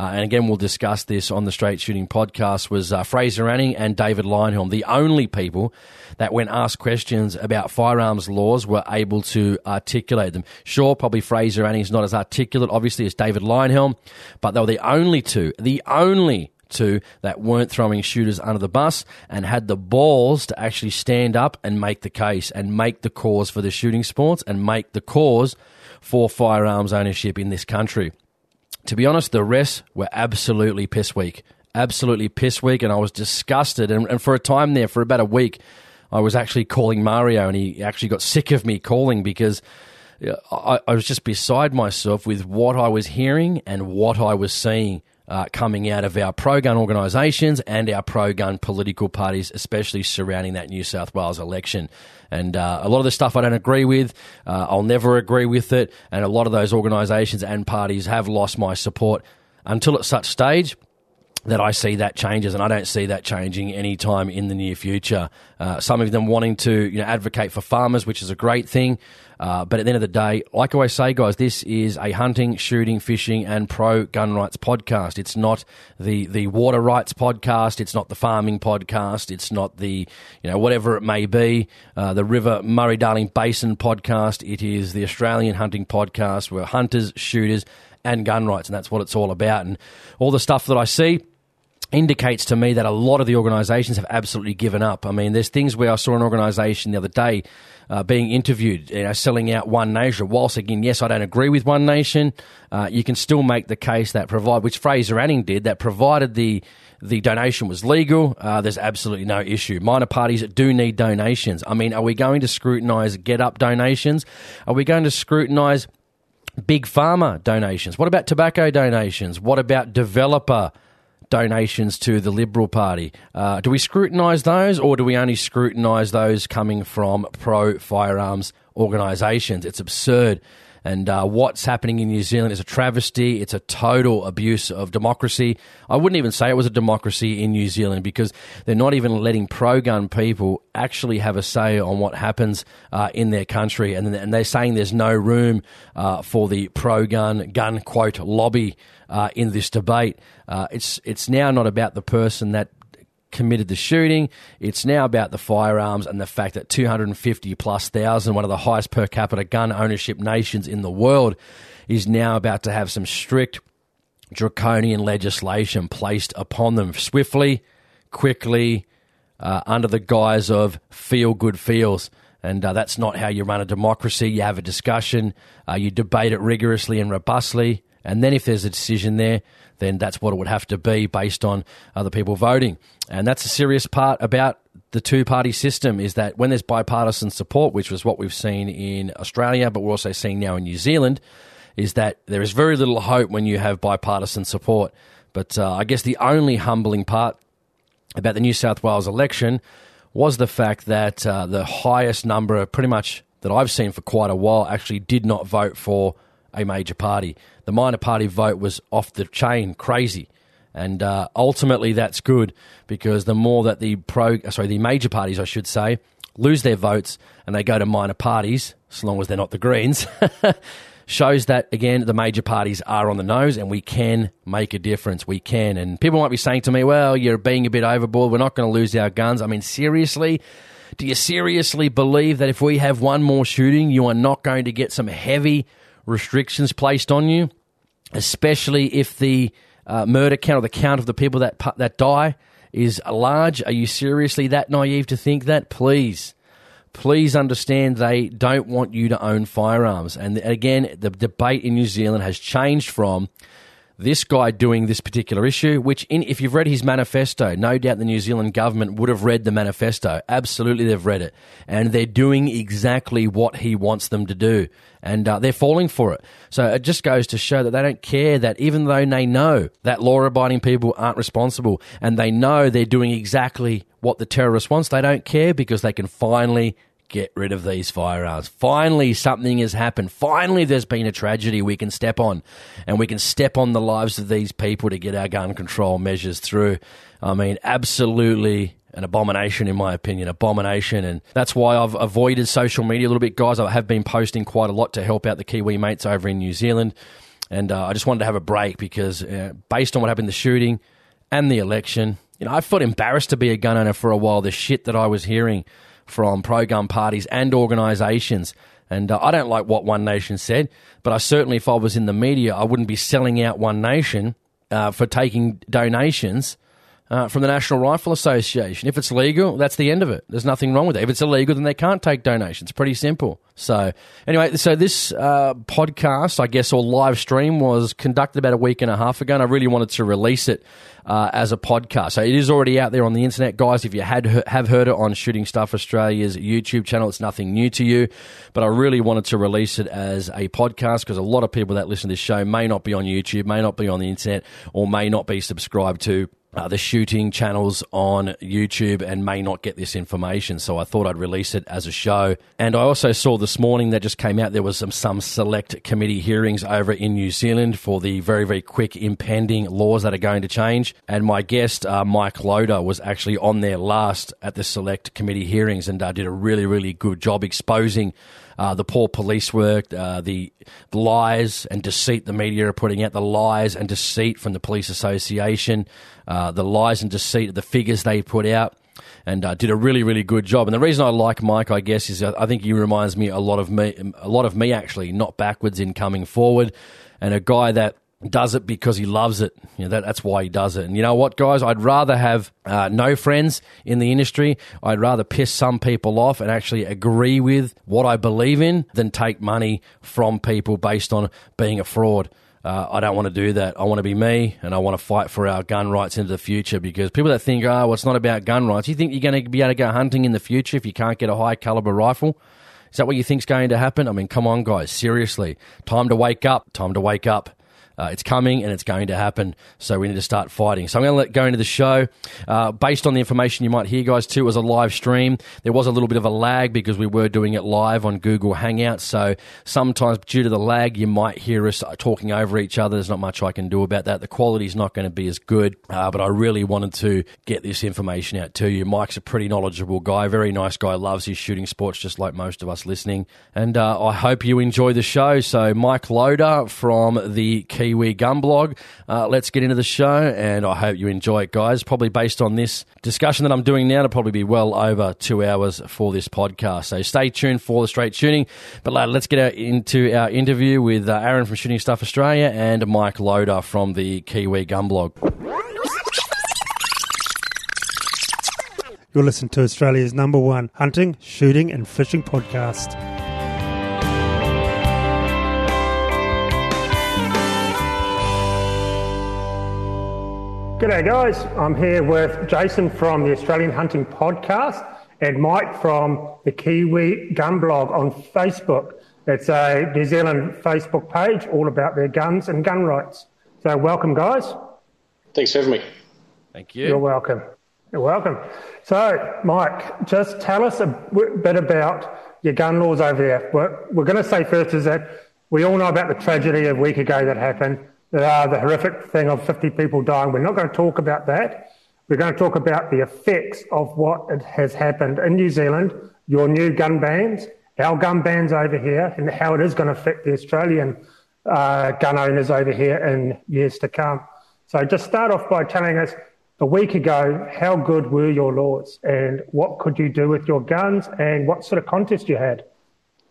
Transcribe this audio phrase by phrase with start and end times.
[0.00, 3.76] uh, and again, we'll discuss this on the Straight Shooting podcast, was uh, Fraser Anning
[3.76, 4.70] and David Leyonhjelm.
[4.70, 5.74] The only people
[6.16, 10.44] that, when asked questions about firearms laws, were able to articulate them.
[10.64, 13.94] Sure, probably Fraser Anning is not as articulate, obviously, as David Leyonhjelm,
[14.40, 18.70] but they were the only two, the only two that weren't throwing shooters under the
[18.70, 23.02] bus and had the balls to actually stand up and make the case and make
[23.02, 25.56] the cause for the shooting sports and make the cause
[26.00, 28.12] for firearms ownership in this country.
[28.90, 31.44] To be honest, the rest were absolutely piss weak.
[31.76, 33.92] Absolutely piss weak, and I was disgusted.
[33.92, 35.60] And, and for a time there, for about a week,
[36.10, 39.62] I was actually calling Mario, and he actually got sick of me calling because
[40.26, 44.34] uh, I, I was just beside myself with what I was hearing and what I
[44.34, 49.08] was seeing uh, coming out of our pro gun organisations and our pro gun political
[49.08, 51.88] parties, especially surrounding that New South Wales election.
[52.32, 54.12] And uh, a lot of the stuff I don't agree with,
[54.46, 55.92] uh, I'll never agree with it.
[56.10, 59.24] And a lot of those organisations and parties have lost my support
[59.64, 60.76] until at such stage
[61.44, 64.74] that I see that changes, and I don't see that changing anytime in the near
[64.74, 65.30] future.
[65.58, 68.68] Uh, some of them wanting to you know advocate for farmers, which is a great
[68.68, 68.98] thing.
[69.38, 71.96] Uh, but at the end of the day, like I always say, guys, this is
[71.96, 75.18] a hunting, shooting, fishing, and pro gun rights podcast.
[75.18, 75.64] It's not
[75.98, 77.80] the the water rights podcast.
[77.80, 79.30] It's not the farming podcast.
[79.30, 80.06] It's not the
[80.42, 84.46] you know whatever it may be, uh, the River Murray Darling Basin podcast.
[84.46, 86.50] It is the Australian hunting podcast.
[86.50, 87.64] We're hunters, shooters,
[88.04, 89.64] and gun rights, and that's what it's all about.
[89.64, 89.78] And
[90.18, 91.20] all the stuff that I see
[91.92, 95.04] indicates to me that a lot of the organisations have absolutely given up.
[95.06, 97.42] I mean, there's things where I saw an organisation the other day
[97.88, 100.28] uh, being interviewed, you know, selling out One Nation.
[100.28, 102.32] Whilst again, yes, I don't agree with One Nation,
[102.70, 106.34] uh, you can still make the case that provide, which Fraser Anning did, that provided
[106.34, 106.62] the
[107.02, 109.80] the donation was legal, uh, there's absolutely no issue.
[109.80, 111.64] Minor parties do need donations.
[111.66, 114.26] I mean, are we going to scrutinise GetUp donations?
[114.66, 115.88] Are we going to scrutinise
[116.66, 117.98] big pharma donations?
[117.98, 119.40] What about tobacco donations?
[119.40, 120.72] What about developer?
[121.30, 123.12] Donations to the Liberal Party.
[123.34, 128.52] Uh, do we scrutinise those, or do we only scrutinise those coming from pro firearms
[128.76, 129.64] organisations?
[129.64, 130.40] It's absurd
[130.84, 133.40] and uh, what's happening in New Zealand is a travesty.
[133.40, 135.58] It's a total abuse of democracy.
[135.88, 138.32] I wouldn't even say it was a democracy in New Zealand because
[138.64, 143.10] they're not even letting pro gun people actually have a say on what happens uh,
[143.14, 143.94] in their country.
[143.94, 145.62] And, and, they're saying there's no room
[145.96, 148.76] uh, for the pro gun, gun quote, lobby
[149.08, 150.18] uh, in this debate.
[150.46, 152.70] Uh, it's, it's now not about the person that
[153.30, 154.28] committed the shooting.
[154.58, 158.56] It's now about the firearms and the fact that 250 plus thousand, one of the
[158.56, 161.36] highest per capita gun ownership nations in the world,
[161.88, 163.60] is now about to have some strict
[164.32, 167.62] draconian legislation placed upon them swiftly,
[168.10, 168.86] quickly,
[169.40, 172.10] uh, under the guise of feel good feels.
[172.42, 174.30] And uh, that's not how you run a democracy.
[174.30, 175.34] You have a discussion,
[175.68, 179.42] uh, you debate it rigorously and robustly, and then if there's a decision there,
[179.78, 181.64] then that's what it would have to be based on
[181.96, 182.78] other people voting.
[183.08, 184.60] And that's a serious part about
[184.92, 188.68] the two party system is that when there's bipartisan support, which was what we've seen
[188.68, 191.20] in Australia, but we're also seeing now in New Zealand,
[191.76, 194.92] is that there is very little hope when you have bipartisan support.
[195.32, 197.36] But uh, I guess the only humbling part
[198.16, 199.60] about the New South Wales election
[200.12, 204.30] was the fact that uh, the highest number, pretty much that I've seen for quite
[204.30, 206.16] a while, actually did not vote for
[206.54, 207.36] a major party.
[207.64, 210.28] The minor party vote was off the chain, crazy.
[210.74, 212.52] And uh, ultimately, that's good
[212.86, 215.98] because the more that the pro, sorry, the major parties, I should say,
[216.36, 219.58] lose their votes and they go to minor parties, so long as they're not the
[219.58, 220.06] Greens,
[221.06, 224.78] shows that again the major parties are on the nose and we can make a
[224.78, 225.26] difference.
[225.26, 225.76] We can.
[225.76, 228.30] And people might be saying to me, "Well, you're being a bit overboard.
[228.30, 230.40] We're not going to lose our guns." I mean, seriously.
[230.96, 234.64] Do you seriously believe that if we have one more shooting, you are not going
[234.64, 235.64] to get some heavy
[236.10, 237.48] restrictions placed on you,
[238.12, 239.50] especially if the
[239.86, 242.36] uh, murder count or the count of the people that that die
[242.72, 243.62] is large?
[243.64, 245.70] Are you seriously that naive to think that?
[245.70, 246.34] Please,
[246.92, 250.16] please understand they don't want you to own firearms.
[250.16, 253.28] And again, the debate in New Zealand has changed from
[254.00, 257.98] this guy doing this particular issue, which, in, if you've read his manifesto, no doubt
[257.98, 260.20] the New Zealand government would have read the manifesto.
[260.28, 261.34] Absolutely, they've read it.
[261.68, 264.68] And they're doing exactly what he wants them to do.
[265.02, 266.22] And uh, they're falling for it.
[266.50, 269.68] So it just goes to show that they don't care that even though they know
[269.82, 274.70] that law abiding people aren't responsible and they know they're doing exactly what the terrorist
[274.70, 276.76] wants, they don't care because they can finally
[277.10, 278.48] get rid of these firearms.
[278.48, 280.10] Finally, something has happened.
[280.10, 282.42] Finally, there's been a tragedy we can step on,
[282.86, 285.98] and we can step on the lives of these people to get our gun control
[285.98, 286.78] measures through.
[287.22, 291.04] I mean, absolutely an abomination, in my opinion, abomination.
[291.04, 293.60] And that's why I've avoided social media a little bit, guys.
[293.60, 296.38] I have been posting quite a lot to help out the Kiwi mates over in
[296.38, 296.94] New Zealand.
[297.50, 300.28] And uh, I just wanted to have a break because, uh, based on what happened
[300.28, 300.80] the shooting
[301.30, 304.16] and the election, you know, I felt embarrassed to be a gun owner for a
[304.16, 304.40] while.
[304.40, 305.64] The shit that I was hearing
[306.10, 308.54] from pro gun parties and organisations.
[308.88, 310.68] And uh, I don't like what One Nation said,
[311.02, 313.80] but I certainly, if I was in the media, I wouldn't be selling out One
[313.80, 314.34] Nation
[314.70, 316.56] uh, for taking donations
[317.10, 318.88] uh, from the National Rifle Association.
[318.88, 320.24] If it's legal, that's the end of it.
[320.28, 321.02] There's nothing wrong with it.
[321.02, 322.70] If it's illegal, then they can't take donations.
[322.70, 323.40] Pretty simple.
[323.56, 323.92] So,
[324.26, 328.80] anyway, so this uh, podcast, I guess, or live stream was conducted about a week
[328.80, 330.64] and a half ago, and I really wanted to release it
[331.04, 332.12] uh, as a podcast.
[332.12, 333.84] So it is already out there on the internet, guys.
[333.84, 337.70] If you had have heard it on Shooting Stuff Australia's YouTube channel, it's nothing new
[337.70, 338.08] to you.
[338.52, 341.76] But I really wanted to release it as a podcast because a lot of people
[341.76, 344.08] that listen to this show may not be on YouTube, may not be on the
[344.08, 349.40] internet, or may not be subscribed to uh, the shooting channels on YouTube and may
[349.40, 350.58] not get this information.
[350.58, 352.36] So I thought I'd release it as a show.
[352.58, 355.82] And I also saw this morning that just came out there was some, some select
[355.84, 360.18] committee hearings over in New Zealand for the very, very quick impending laws that are
[360.18, 360.94] going to change.
[361.06, 365.46] And my guest, uh, Mike Loader, was actually on there last at the select committee
[365.46, 368.12] hearings and uh, did a really, really good job exposing
[368.60, 370.52] uh, the poor police work, uh, the
[370.92, 374.90] lies and deceit the media are putting out, the lies and deceit from the police
[374.90, 375.88] association,
[376.28, 378.76] uh, the lies and deceit of the figures they put out.
[379.24, 380.66] And uh, did a really, really good job.
[380.66, 383.38] And the reason I like Mike, I guess, is I think he reminds me a
[383.38, 386.72] lot of me, a lot of me actually, not backwards in coming forward,
[387.20, 387.96] and a guy that
[388.28, 389.56] does it because he loves it.
[389.78, 390.84] You know, that, that's why he does it.
[390.84, 391.62] And you know what, guys?
[391.62, 394.58] I'd rather have uh, no friends in the industry.
[394.82, 399.10] I'd rather piss some people off and actually agree with what I believe in than
[399.10, 402.28] take money from people based on being a fraud.
[402.62, 403.80] Uh, I don't want to do that.
[403.80, 406.28] I want to be me and I want to fight for our gun rights into
[406.28, 409.12] the future because people that think, oh, well, it's not about gun rights, you think
[409.12, 411.30] you're going to be able to go hunting in the future if you can't get
[411.30, 412.38] a high caliber rifle?
[412.90, 414.08] Is that what you think's going to happen?
[414.08, 415.56] I mean, come on, guys, seriously.
[415.86, 416.70] Time to wake up.
[416.74, 417.48] Time to wake up.
[418.00, 419.54] Uh, it's coming and it's going to happen.
[419.78, 420.88] So we need to start fighting.
[420.88, 422.08] So I'm going to let go into the show.
[422.48, 425.36] Uh, based on the information you might hear, guys, too, it was a live stream.
[425.64, 428.18] There was a little bit of a lag because we were doing it live on
[428.18, 429.00] Google Hangouts.
[429.00, 432.96] So sometimes due to the lag, you might hear us talking over each other.
[432.96, 434.22] There's not much I can do about that.
[434.22, 437.24] The quality is not going to be as good, uh, but I really wanted to
[437.44, 438.86] get this information out to you.
[438.86, 442.62] Mike's a pretty knowledgeable guy, very nice guy, loves his shooting sports just like most
[442.62, 443.26] of us listening.
[443.54, 445.40] And uh, I hope you enjoy the show.
[445.40, 448.76] So Mike Loader from the Key Kiwi Gun Blog.
[449.08, 451.82] Uh, let's get into the show, and I hope you enjoy it, guys.
[451.82, 455.44] Probably based on this discussion that I'm doing now, to probably be well over two
[455.44, 456.84] hours for this podcast.
[456.84, 458.46] So stay tuned for the straight shooting.
[458.84, 463.18] But let's get into our interview with uh, Aaron from Shooting Stuff Australia and Mike
[463.18, 465.16] Loader from the Kiwi Gun Blog.
[469.12, 473.19] You're listening to Australia's number one hunting, shooting, and fishing podcast.
[480.80, 481.36] G'day, guys.
[481.58, 484.82] I'm here with Jason from the Australian Hunting Podcast
[485.20, 488.94] and Mike from the Kiwi Gun Blog on Facebook.
[489.26, 493.26] It's a New Zealand Facebook page all about their guns and gun rights.
[493.62, 494.54] So, welcome, guys.
[495.34, 495.82] Thanks for having me.
[496.54, 496.86] Thank you.
[496.86, 497.42] You're welcome.
[497.92, 498.38] You're welcome.
[498.82, 500.86] So, Mike, just tell us a
[501.42, 503.50] bit about your gun laws over there.
[503.52, 505.10] What we're going to say first is that
[505.50, 507.80] we all know about the tragedy a week ago that happened
[508.12, 510.32] uh, the horrific thing of 50 people dying.
[510.32, 511.72] We're not going to talk about that.
[512.08, 515.92] We're going to talk about the effects of what has happened in New Zealand,
[516.26, 517.46] your new gun bans,
[517.78, 520.96] our gun bans over here, and how it is going to affect the Australian
[521.46, 524.20] uh, gun owners over here in years to come.
[524.66, 526.12] So just start off by telling us
[526.58, 530.60] a week ago, how good were your laws and what could you do with your
[530.60, 532.64] guns and what sort of contest you had?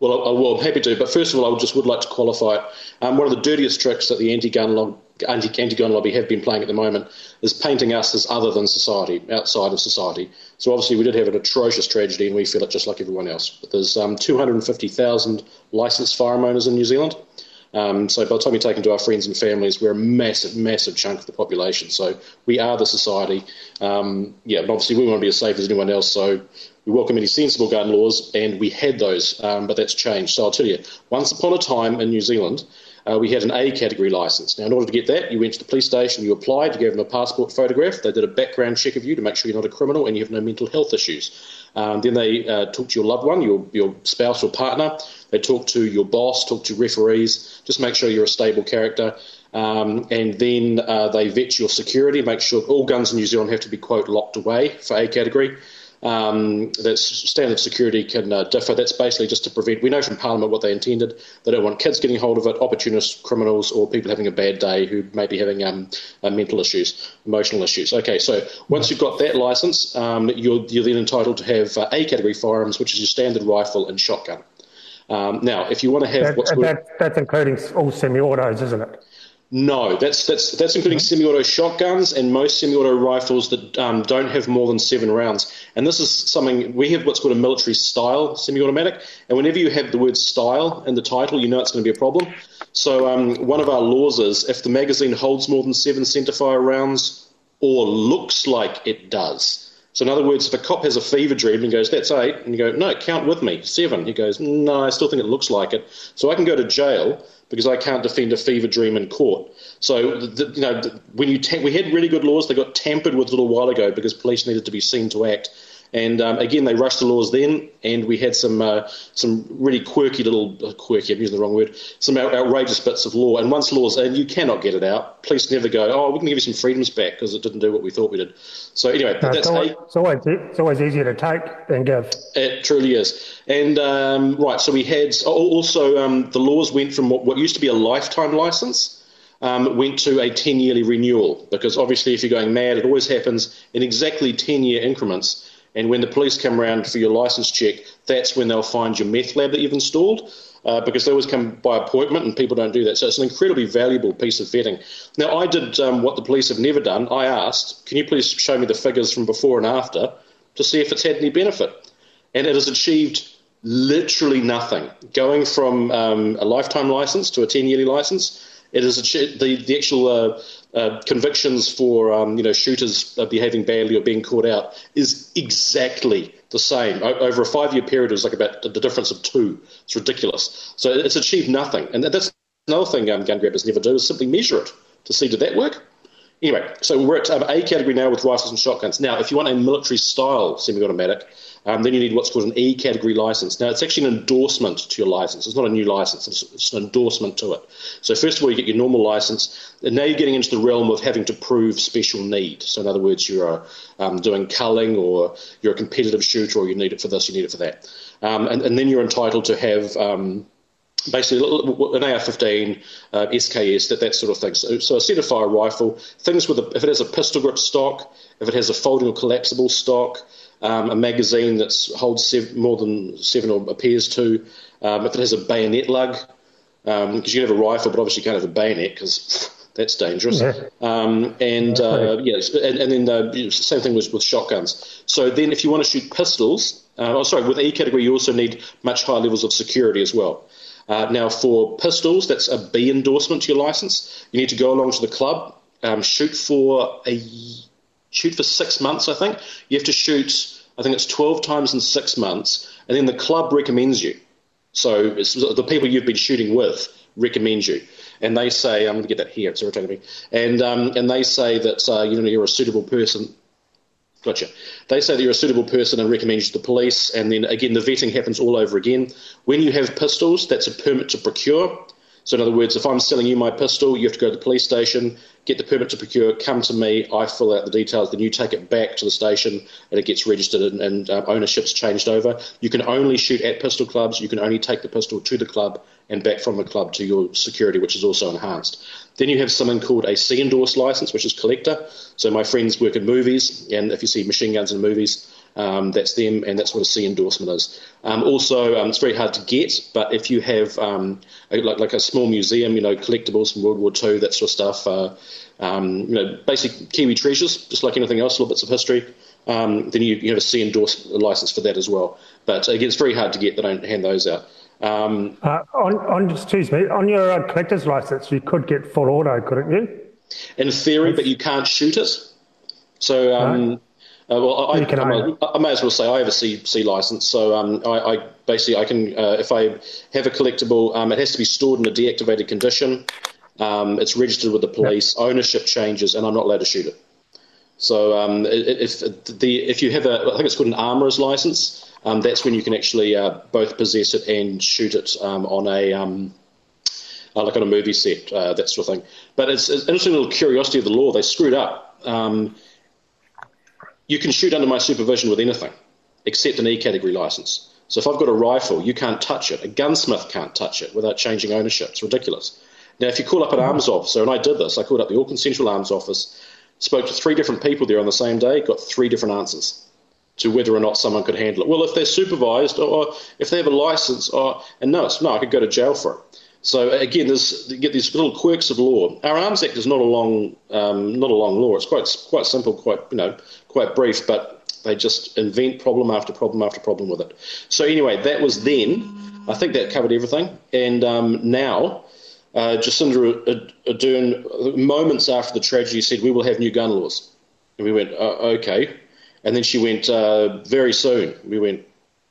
[0.00, 0.96] Well, I, well, I'm happy to.
[0.96, 2.64] But first of all, I just would like to qualify it.
[3.02, 6.40] Um, one of the dirtiest tricks that the anti-gun, lo- anti- anti-gun lobby have been
[6.40, 7.06] playing at the moment
[7.42, 10.30] is painting us as other than society, outside of society.
[10.56, 13.28] So obviously, we did have an atrocious tragedy, and we feel it just like everyone
[13.28, 13.58] else.
[13.60, 17.14] But there's um, 250,000 licensed firearm owners in New Zealand.
[17.72, 20.56] Um, so by the time you take into our friends and families, we're a massive,
[20.56, 21.90] massive chunk of the population.
[21.90, 23.44] So we are the society.
[23.80, 26.10] Um, yeah, but obviously we want to be as safe as anyone else.
[26.10, 26.40] So
[26.86, 30.34] we welcome any sensible gun laws, and we had those, um, but that's changed.
[30.34, 30.78] So I'll tell you,
[31.10, 32.64] once upon a time in New Zealand,
[33.06, 34.58] uh, we had an A category license.
[34.58, 36.80] Now, in order to get that, you went to the police station, you applied, you
[36.80, 39.50] gave them a passport photograph, they did a background check of you to make sure
[39.50, 41.66] you're not a criminal and you have no mental health issues.
[41.74, 44.98] Um, then they uh, talked to your loved one, your, your spouse or partner,
[45.30, 49.16] they talked to your boss, talked to referees, just make sure you're a stable character.
[49.52, 53.50] Um, and then uh, they vet your security, make sure all guns in New Zealand
[53.50, 55.56] have to be, quote, locked away for A category
[56.02, 58.74] um, that standard security can uh, differ.
[58.74, 59.82] That's basically just to prevent.
[59.82, 61.20] We know from Parliament what they intended.
[61.44, 64.58] They don't want kids getting hold of it, opportunist criminals, or people having a bad
[64.58, 65.90] day who may be having um,
[66.22, 67.92] uh, mental issues, emotional issues.
[67.92, 71.88] Okay, so once you've got that license, um, you're, you're then entitled to have uh,
[71.92, 74.42] A category firearms, which is your standard rifle and shotgun.
[75.10, 78.80] Um, now, if you want to have that, what's that, that's including all semi-autos, isn't
[78.80, 79.04] it?
[79.52, 84.46] No, that's that's that's including semi-auto shotguns and most semi-auto rifles that um, don't have
[84.46, 85.52] more than seven rounds.
[85.74, 89.02] And this is something we have what's called a military style semi-automatic.
[89.28, 91.92] And whenever you have the word style in the title, you know it's going to
[91.92, 92.32] be a problem.
[92.72, 96.64] So um, one of our laws is if the magazine holds more than seven centerfire
[96.64, 99.66] rounds or looks like it does.
[99.94, 102.36] So in other words, if a cop has a fever dream and goes, "That's eight,
[102.44, 104.06] and you go, "No, count with me, seven.
[104.06, 106.62] He goes, "No, I still think it looks like it." So I can go to
[106.62, 109.52] jail because I can't defend a fever dream in court.
[109.80, 110.80] So, the, you know,
[111.12, 113.68] when you ta- we had really good laws, they got tampered with a little while
[113.68, 115.50] ago because police needed to be seen to act.
[115.92, 119.80] And um, again, they rushed the laws then, and we had some uh, some really
[119.80, 121.12] quirky little uh, quirky.
[121.12, 121.74] I'm using the wrong word.
[121.98, 123.38] Some outrageous bits of law.
[123.38, 125.24] And once laws, and you cannot get it out.
[125.24, 125.90] Police never go.
[125.90, 128.12] Oh, we can give you some freedoms back because it didn't do what we thought
[128.12, 128.34] we did.
[128.36, 132.08] So anyway, no, that's it's always, it's always, it's always easier to take than give.
[132.36, 133.40] It truly is.
[133.48, 137.56] And um, right, so we had also um, the laws went from what, what used
[137.56, 138.96] to be a lifetime license.
[139.42, 143.08] Um, went to a 10 yearly renewal because obviously, if you're going mad, it always
[143.08, 145.49] happens in exactly 10 year increments.
[145.74, 149.08] And when the police come around for your license check, that's when they'll find your
[149.08, 150.32] meth lab that you've installed.
[150.64, 152.96] uh, because they always come by appointment and people don't do that.
[152.96, 154.82] So it's an incredibly valuable piece of vetting.
[155.16, 157.08] Now, I did um, what the police have never done.
[157.08, 160.12] I asked, can you please show me the figures from before and after
[160.56, 161.70] to see if it's had any benefit?
[162.34, 163.26] And it has achieved
[163.62, 164.90] literally nothing.
[165.14, 169.76] Going from um, a lifetime license to a 10 yearly license, it is the, the
[169.76, 170.42] actual uh,
[170.74, 175.30] uh, convictions for um, you know shooters uh, behaving badly or being caught out is
[175.34, 178.10] exactly the same o- over a five year period.
[178.10, 179.60] It was like about the difference of two.
[179.84, 180.72] It's ridiculous.
[180.76, 182.32] So it's achieved nothing, and that's
[182.68, 184.72] another thing um, gun grabbers never do is simply measure it
[185.04, 185.82] to see did that work.
[186.42, 188.98] Anyway, so we're at um, A category now with rifles and shotguns.
[188.98, 191.26] Now, if you want a military style semi-automatic,
[191.66, 193.60] um, then you need what's called an E category license.
[193.60, 195.46] Now, it's actually an endorsement to your license.
[195.46, 197.60] It's not a new license, it's, it's, an endorsement to it.
[198.00, 200.62] So, first of all, you get your normal license, and now you're getting into the
[200.62, 202.62] realm of having to prove special need.
[202.62, 203.62] So, in other words, you're
[203.98, 207.34] um, doing culling, or you're a competitive shooter, or you need it for this, you
[207.34, 207.86] need it for that.
[208.22, 210.46] Um, and, and, then you're entitled to have um,
[211.10, 212.82] basically an AR-15,
[213.12, 214.54] uh, SKS, that, that sort of thing.
[214.54, 218.12] So, so a centerfire rifle, things with a, if it has a pistol grip stock,
[218.40, 220.18] if it has a folding or collapsible stock,
[220.62, 224.44] um, a magazine that holds seven, more than seven or appears to,
[224.82, 226.16] um, if it has a bayonet lug,
[226.84, 229.50] because um, you can have a rifle, but obviously you can't have a bayonet because
[229.74, 230.40] that's dangerous.
[230.40, 230.68] Yeah.
[230.80, 235.02] Um, and uh, yes, and, and then the same thing was with shotguns.
[235.06, 238.12] So then, if you want to shoot pistols, uh, oh sorry, with E category, you
[238.12, 240.48] also need much higher levels of security as well.
[240.90, 244.26] Uh, now, for pistols, that's a B endorsement to your license.
[244.32, 247.22] You need to go along to the club, um, shoot for a
[248.10, 249.08] shoot for six months.
[249.08, 250.60] I think you have to shoot.
[250.76, 254.18] I think it's twelve times in six months, and then the club recommends you.
[254.72, 257.82] So the people you've been shooting with recommend you,
[258.20, 259.50] and they say, "I'm going to get that here.
[259.50, 260.00] It's irritating me."
[260.32, 263.32] And um, and they say that uh, you know you're a suitable person
[264.22, 264.48] Gotcha.
[264.88, 267.10] They say that you're a suitable person and recommend you to the police.
[267.10, 269.08] And then again, the vetting happens all over again.
[269.46, 271.86] When you have pistols, that's a permit to procure.
[272.24, 274.36] So, in other words, if I'm selling you my pistol, you have to go to
[274.36, 277.70] the police station, get the permit to procure, come to me, I fill out the
[277.70, 281.10] details, then you take it back to the station and it gets registered and, and
[281.10, 282.38] uh, ownership's changed over.
[282.60, 285.46] You can only shoot at pistol clubs, you can only take the pistol to the
[285.46, 288.84] club and back from the club to your security, which is also enhanced.
[289.20, 291.86] Then you have something called a C endorsed license, which is collector.
[292.16, 295.92] So my friends work in movies, and if you see machine guns in movies, um,
[295.92, 297.78] that's them, and that's what a C endorsement is.
[298.02, 301.78] Um, also, um, it's very hard to get, but if you have um, a, like,
[301.78, 304.86] like a small museum, you know, collectibles from World War II, that sort of stuff,
[304.86, 305.14] uh,
[305.62, 309.04] um, you know, basic Kiwi treasures, just like anything else, little bits of history.
[309.46, 312.18] Um, then you, you have a C endorsed license for that as well.
[312.46, 313.56] But again, it's very hard to get.
[313.56, 314.46] They don't hand those out.
[314.80, 319.08] Um, uh, on, on, excuse me, on your uh, collector's license, you could get full
[319.08, 320.00] auto, couldn't you?
[320.56, 322.08] In theory, but you can't shoot it.
[322.98, 323.74] So, um,
[324.30, 326.82] uh, well, I, I, I, I, may as well say I have a C, C
[326.82, 327.26] license.
[327.26, 329.78] So, um, I, basically I can, uh, if I
[330.14, 333.04] have a collectible, um, it has to be stored in a deactivated condition.
[333.58, 335.14] Um, it's registered with the police.
[335.18, 335.26] Yep.
[335.26, 336.96] Ownership changes, and I'm not allowed to shoot it.
[337.76, 341.89] So, um, if the if you have a, I think it's called an armorer's license
[342.04, 345.66] um, that's when you can actually uh, both possess it and shoot it um, on
[345.66, 346.34] a um,
[347.36, 349.04] uh, like on a movie set, uh, that sort of thing.
[349.36, 351.12] But it's, it's, an interesting little curiosity of the law.
[351.12, 352.00] They screwed up.
[352.04, 352.56] Um,
[354.08, 355.72] you can shoot under my supervision with anything
[356.26, 357.72] except an E category license.
[357.88, 359.62] So if I've got a rifle, you can't touch it.
[359.62, 361.90] A gunsmith can't touch it without changing ownership.
[361.90, 362.60] It's ridiculous.
[362.98, 365.08] Now, if you call up an arms officer, and I did this, I called up
[365.08, 366.40] the Auckland Central Arms Office,
[366.78, 369.86] spoke to three different people there on the same day, got three different answers
[370.40, 371.68] to whether or not someone could handle it.
[371.68, 375.38] Well, if they're supervised or if they have a license, or and no, no, I
[375.38, 376.40] could go to jail for it.
[376.62, 379.18] So again, there's you get these little quirks of law.
[379.22, 381.76] Our Arms Act is not a long, um, not a long law.
[381.76, 383.36] It's quite quite simple, quite you know,
[383.68, 387.36] quite brief, but they just invent problem after problem after problem with it.
[387.68, 389.16] So anyway, that was then.
[389.48, 390.58] I think that covered everything.
[390.72, 392.04] And um, now,
[392.54, 397.30] uh, Jacinda Ardern, moments after the tragedy, said we will have new gun laws.
[397.78, 398.94] And we went, uh, okay.
[399.44, 401.34] And then she went, uh, very soon.
[401.44, 401.86] We went,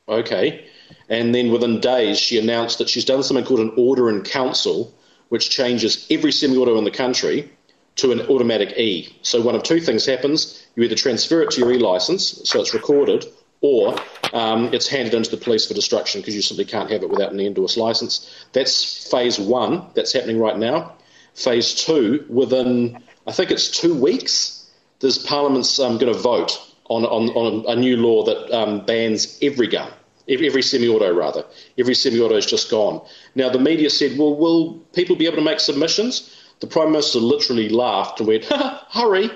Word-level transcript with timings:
okay. 0.07 0.65
And 1.07 1.33
then 1.33 1.51
within 1.51 1.79
days, 1.79 2.19
she 2.19 2.39
announced 2.39 2.77
that 2.77 2.89
she's 2.89 3.05
done 3.05 3.23
something 3.23 3.45
called 3.45 3.59
an 3.59 3.73
order 3.77 4.09
in 4.09 4.21
council, 4.21 4.93
which 5.29 5.49
changes 5.49 6.05
every 6.09 6.31
semi 6.31 6.57
auto 6.57 6.77
in 6.77 6.83
the 6.83 6.91
country 6.91 7.51
to 7.97 8.11
an 8.11 8.21
automatic 8.21 8.77
E. 8.77 9.15
So 9.21 9.41
one 9.41 9.55
of 9.55 9.63
two 9.63 9.79
things 9.79 10.05
happens. 10.05 10.65
You 10.75 10.83
either 10.83 10.95
transfer 10.95 11.41
it 11.41 11.51
to 11.51 11.59
your 11.59 11.71
E 11.73 11.77
license, 11.77 12.41
so 12.49 12.61
it's 12.61 12.73
recorded, 12.73 13.25
or 13.61 13.95
um, 14.33 14.73
it's 14.73 14.87
handed 14.87 15.13
into 15.13 15.31
the 15.31 15.37
police 15.37 15.67
for 15.67 15.73
destruction 15.73 16.21
because 16.21 16.35
you 16.35 16.41
simply 16.41 16.65
can't 16.65 16.89
have 16.91 17.03
it 17.03 17.09
without 17.09 17.33
an 17.33 17.39
endorsed 17.39 17.77
license. 17.77 18.45
That's 18.53 19.09
phase 19.09 19.37
one. 19.39 19.87
That's 19.95 20.13
happening 20.13 20.39
right 20.39 20.57
now. 20.57 20.93
Phase 21.35 21.75
two, 21.75 22.25
within, 22.29 23.01
I 23.27 23.31
think 23.31 23.51
it's 23.51 23.69
two 23.69 23.93
weeks, 23.93 24.69
there's 24.99 25.17
Parliament's 25.17 25.79
um, 25.79 25.97
going 25.97 26.13
to 26.13 26.19
vote 26.19 26.59
on, 26.89 27.05
on, 27.05 27.29
on 27.29 27.77
a 27.77 27.79
new 27.79 27.97
law 27.97 28.25
that 28.25 28.51
um, 28.51 28.85
bans 28.85 29.37
every 29.41 29.67
gun, 29.67 29.91
every 30.27 30.61
semi-auto 30.61 31.13
rather. 31.13 31.45
Every 31.77 31.95
semi-auto 31.95 32.35
is 32.35 32.45
just 32.45 32.69
gone. 32.69 33.01
Now 33.35 33.49
the 33.49 33.59
media 33.59 33.89
said, 33.89 34.17
well, 34.17 34.35
will 34.35 34.73
people 34.93 35.15
be 35.15 35.25
able 35.25 35.37
to 35.37 35.43
make 35.43 35.59
submissions? 35.59 36.35
The 36.59 36.67
Prime 36.67 36.91
Minister 36.91 37.19
literally 37.19 37.69
laughed 37.69 38.19
and 38.19 38.27
went, 38.27 38.45
hurry. 38.45 39.29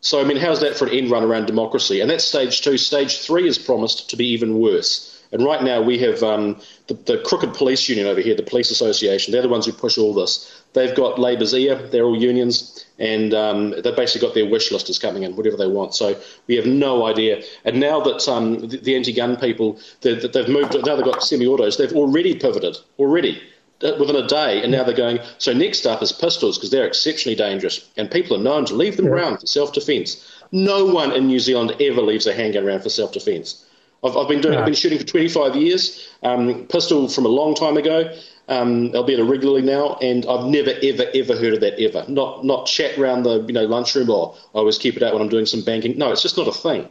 So, 0.00 0.20
I 0.20 0.24
mean, 0.24 0.36
how's 0.36 0.60
that 0.60 0.76
for 0.76 0.86
an 0.86 0.92
end 0.92 1.10
run 1.10 1.24
around 1.24 1.46
democracy? 1.46 2.00
And 2.00 2.10
that's 2.10 2.24
stage 2.24 2.60
two. 2.60 2.78
Stage 2.78 3.18
three 3.18 3.48
is 3.48 3.58
promised 3.58 4.10
to 4.10 4.16
be 4.16 4.26
even 4.28 4.58
worse. 4.58 5.10
And 5.32 5.44
right 5.44 5.62
now 5.62 5.82
we 5.82 5.98
have 5.98 6.22
um, 6.22 6.60
the, 6.86 6.94
the, 6.94 7.18
crooked 7.18 7.54
police 7.54 7.88
union 7.88 8.06
over 8.06 8.20
here, 8.20 8.36
the 8.36 8.42
police 8.42 8.70
association. 8.70 9.32
They're 9.32 9.42
the 9.42 9.48
ones 9.48 9.66
who 9.66 9.72
push 9.72 9.98
all 9.98 10.14
this. 10.14 10.62
They've 10.74 10.94
got 10.94 11.20
Labour's 11.20 11.54
ear. 11.54 11.76
They're 11.76 12.04
all 12.04 12.20
unions, 12.20 12.84
and 12.98 13.32
um, 13.32 13.70
they've 13.70 13.96
basically 13.96 14.26
got 14.26 14.34
their 14.34 14.46
wish 14.46 14.72
listers 14.72 14.98
coming 14.98 15.22
in, 15.22 15.36
whatever 15.36 15.56
they 15.56 15.68
want. 15.68 15.94
So 15.94 16.20
we 16.48 16.56
have 16.56 16.66
no 16.66 17.06
idea. 17.06 17.42
And 17.64 17.78
now 17.78 18.00
that 18.00 18.28
um, 18.28 18.68
the, 18.68 18.78
the, 18.78 18.96
anti-gun 18.96 19.36
people, 19.36 19.78
they've 20.00 20.48
moved, 20.48 20.74
now 20.84 20.96
they've 20.96 21.04
got 21.04 21.22
semi-autos. 21.22 21.76
They've 21.76 21.92
already 21.92 22.34
pivoted 22.34 22.76
already 22.98 23.40
uh, 23.82 23.92
within 24.00 24.16
a 24.16 24.26
day, 24.26 24.62
and 24.62 24.72
now 24.72 24.82
they're 24.82 24.96
going. 24.96 25.20
So 25.38 25.52
next 25.52 25.86
up 25.86 26.02
is 26.02 26.10
pistols 26.10 26.58
because 26.58 26.70
they're 26.70 26.86
exceptionally 26.86 27.36
dangerous, 27.36 27.88
and 27.96 28.10
people 28.10 28.36
are 28.36 28.42
known 28.42 28.64
to 28.66 28.74
leave 28.74 28.96
them 28.96 29.06
yeah. 29.06 29.12
around 29.12 29.38
for 29.38 29.46
self-defence. 29.46 30.28
No 30.50 30.86
one 30.86 31.12
in 31.12 31.28
New 31.28 31.38
Zealand 31.38 31.76
ever 31.80 32.02
leaves 32.02 32.26
a 32.26 32.34
handgun 32.34 32.66
around 32.66 32.82
for 32.82 32.88
self-defence. 32.88 33.64
I've, 34.02 34.16
I've, 34.16 34.28
been 34.28 34.40
doing. 34.40 34.58
I've 34.58 34.66
been 34.66 34.74
shooting 34.74 34.98
for 34.98 35.06
25 35.06 35.56
years. 35.56 36.08
Um, 36.22 36.66
pistol 36.66 37.08
from 37.08 37.24
a 37.26 37.28
long 37.28 37.54
time 37.54 37.76
ago, 37.76 38.12
um, 38.48 38.94
albeit 38.94 39.20
irregularly 39.20 39.62
now, 39.62 39.96
and 40.02 40.26
I've 40.26 40.46
never, 40.46 40.70
ever, 40.82 41.06
ever 41.14 41.36
heard 41.36 41.54
of 41.54 41.60
that 41.60 41.80
ever. 41.80 42.04
Not 42.08 42.44
not 42.44 42.66
chat 42.66 42.98
around 42.98 43.22
the 43.22 43.42
you 43.42 43.52
know 43.52 43.64
lunchroom 43.64 44.10
or 44.10 44.34
I 44.54 44.58
always 44.58 44.78
keep 44.78 44.96
it 44.96 45.02
out 45.02 45.12
when 45.12 45.22
I'm 45.22 45.28
doing 45.28 45.46
some 45.46 45.62
banking. 45.62 45.98
No, 45.98 46.12
it's 46.12 46.22
just 46.22 46.36
not 46.36 46.48
a 46.48 46.52
thing. 46.52 46.88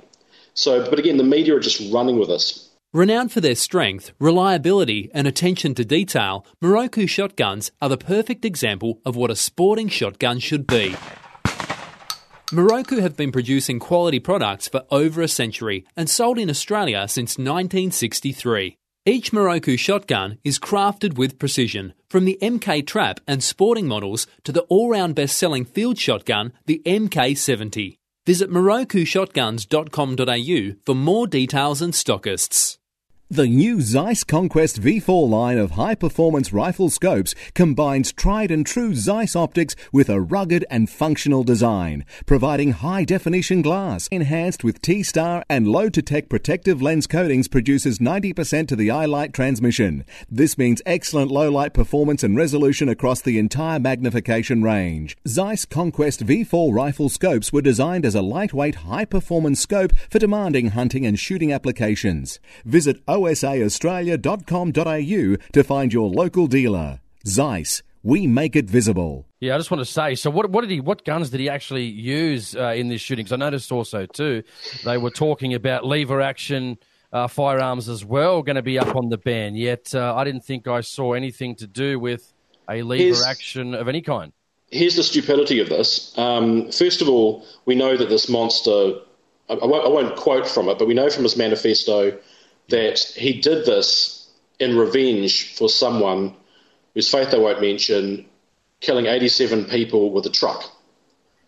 So, 0.56 0.90
but 0.90 1.00
again, 1.00 1.18
the 1.18 1.24
media 1.24 1.56
are 1.56 1.60
just 1.60 1.92
running 1.92 2.20
with 2.20 2.30
us. 2.30 2.70
Renowned 2.94 3.32
for 3.32 3.42
their 3.42 3.56
strength, 3.56 4.12
reliability, 4.20 5.10
and 5.16 5.26
attention 5.26 5.74
to 5.76 5.84
detail, 5.84 6.46
Miroku 6.62 7.10
shotguns 7.10 7.72
are 7.82 7.90
the 7.90 7.98
perfect 7.98 8.46
example 8.46 9.02
of 9.04 9.16
what 9.16 9.32
a 9.32 9.36
sporting 9.36 9.88
shotgun 9.88 10.38
should 10.38 10.68
be. 10.68 10.96
Miroku 12.52 13.00
have 13.00 13.18
been 13.18 13.32
producing 13.32 13.80
quality 13.80 14.20
products 14.20 14.68
for 14.68 14.84
over 14.92 15.24
a 15.24 15.28
century 15.28 15.88
and 15.98 16.08
sold 16.08 16.38
in 16.38 16.52
Australia 16.52 17.08
since 17.08 17.32
1963. 17.32 18.78
Each 19.06 19.32
Miroku 19.32 19.78
shotgun 19.78 20.38
is 20.46 20.58
crafted 20.58 21.18
with 21.18 21.38
precision, 21.38 21.94
from 22.10 22.24
the 22.24 22.38
MK 22.42 22.88
Trap 22.88 23.20
and 23.28 23.44
sporting 23.44 23.86
models 23.86 24.28
to 24.46 24.54
the 24.54 24.62
all-round 24.70 25.14
best-selling 25.14 25.66
field 25.66 25.98
shotgun, 25.98 26.54
the 26.68 26.82
MK70. 26.86 27.98
Visit 28.26 28.50
mirokushotguns.com.au 28.50 30.76
for 30.86 30.96
more 30.96 31.28
details 31.28 31.82
and 31.82 31.92
stockists. 31.92 32.78
The 33.32 33.48
new 33.48 33.82
Zeiss 33.82 34.24
Conquest 34.24 34.80
V4 34.80 35.28
line 35.28 35.58
of 35.58 35.72
high 35.72 35.96
performance 35.96 36.54
rifle 36.54 36.90
scopes 36.90 37.34
combines 37.56 38.12
tried 38.12 38.52
and 38.52 38.64
true 38.64 38.94
Zeiss 38.94 39.36
optics 39.36 39.76
with 39.92 40.10
a 40.10 40.22
rugged 40.22 40.66
and 40.70 40.88
functional 40.90 41.44
design, 41.44 42.06
providing 42.28 42.74
high 42.74 43.06
definition 43.06 43.62
glass 43.64 44.08
enhanced 44.10 44.64
with 44.64 44.82
T 44.82 45.02
Star 45.04 45.44
and 45.50 45.66
LotuTec 45.66 46.30
protective 46.30 46.82
lens 46.82 47.08
coatings 47.08 47.48
produces 47.48 47.98
90% 47.98 48.68
to 48.68 48.76
the 48.76 48.92
eye 48.92 49.06
light 49.06 49.34
transmission. 49.34 50.06
This 50.30 50.58
means 50.58 50.84
excellent 50.86 51.32
low 51.32 51.50
light 51.50 51.74
performance 51.74 52.24
and 52.24 52.38
resolution 52.38 52.88
across 52.88 53.22
the 53.22 53.40
entire 53.40 53.80
magnification 53.80 54.62
range. 54.62 55.18
Zeiss 55.28 55.66
Conquest 55.66 56.24
V4 56.24 56.72
rifle 56.72 57.10
scopes 57.10 57.52
were 57.54 57.62
designed 57.62 58.06
as 58.06 58.16
a 58.16 58.22
lightweight, 58.22 58.76
high 58.76 59.06
performance 59.06 59.62
scope 59.62 59.94
for 60.12 60.20
demanding 60.20 60.72
hunting 60.72 61.06
and 61.06 61.18
shooting 61.18 61.52
applications. 61.52 62.40
Visit 62.66 62.98
osaaustralia.com.au 63.24 65.36
to 65.52 65.64
find 65.64 65.94
your 65.94 66.10
local 66.10 66.48
dealer. 66.48 67.00
Zeiss, 67.26 67.82
we 68.04 68.28
make 68.28 68.56
it 68.56 68.66
visible. 68.66 69.26
Yeah, 69.40 69.56
I 69.56 69.58
just 69.58 69.72
want 69.72 69.80
to 69.80 69.92
say. 69.92 70.16
So, 70.16 70.30
what 70.30 70.50
what 70.50 70.62
did 70.62 70.70
he? 70.70 70.80
What 70.80 71.06
guns 71.06 71.30
did 71.30 71.40
he 71.40 71.50
actually 71.50 71.86
use 71.86 72.56
uh, 72.56 72.70
in 72.70 72.90
this 72.90 73.02
shooting? 73.02 73.26
Because 73.26 73.34
I 73.34 73.38
noticed 73.38 73.72
also 73.72 74.06
too, 74.06 74.44
they 74.86 74.98
were 74.98 75.10
talking 75.10 75.54
about 75.54 75.86
lever 75.86 76.22
action 76.22 76.78
uh, 77.14 77.28
firearms 77.28 77.88
as 77.88 78.04
well, 78.04 78.42
going 78.42 78.56
to 78.56 78.62
be 78.62 78.80
up 78.80 78.96
on 78.96 79.10
the 79.10 79.18
ban. 79.18 79.56
Yet, 79.56 79.94
uh, 79.94 80.16
I 80.16 80.24
didn't 80.24 80.44
think 80.44 80.68
I 80.68 80.82
saw 80.82 81.14
anything 81.14 81.56
to 81.58 81.68
do 81.68 82.00
with 82.00 82.34
a 82.70 82.82
lever 82.82 83.04
here's, 83.04 83.26
action 83.26 83.76
of 83.76 83.88
any 83.88 84.02
kind. 84.02 84.34
Here's 84.72 84.96
the 84.96 85.04
stupidity 85.04 85.60
of 85.60 85.70
this. 85.70 86.18
Um, 86.18 86.72
first 86.72 87.02
of 87.02 87.10
all, 87.10 87.46
we 87.66 87.76
know 87.76 87.96
that 87.96 88.10
this 88.10 88.28
monster. 88.28 88.96
I, 89.50 89.54
I, 89.54 89.66
won't, 89.66 89.86
I 89.86 89.90
won't 89.90 90.16
quote 90.16 90.48
from 90.48 90.70
it, 90.70 90.80
but 90.80 90.88
we 90.88 90.94
know 90.94 91.10
from 91.10 91.24
his 91.24 91.38
manifesto 91.38 92.18
that 92.70 93.00
he 93.00 93.40
did 93.40 93.66
this 93.66 94.30
in 94.60 94.78
revenge 94.78 95.56
for 95.56 95.70
someone 95.70 96.36
whose 96.94 97.10
faith 97.10 97.34
I 97.34 97.38
won't 97.38 97.62
mention, 97.62 98.26
killing 98.80 99.08
87 99.08 99.66
people 99.66 100.12
with 100.12 100.26
a 100.26 100.30
truck. 100.30 100.64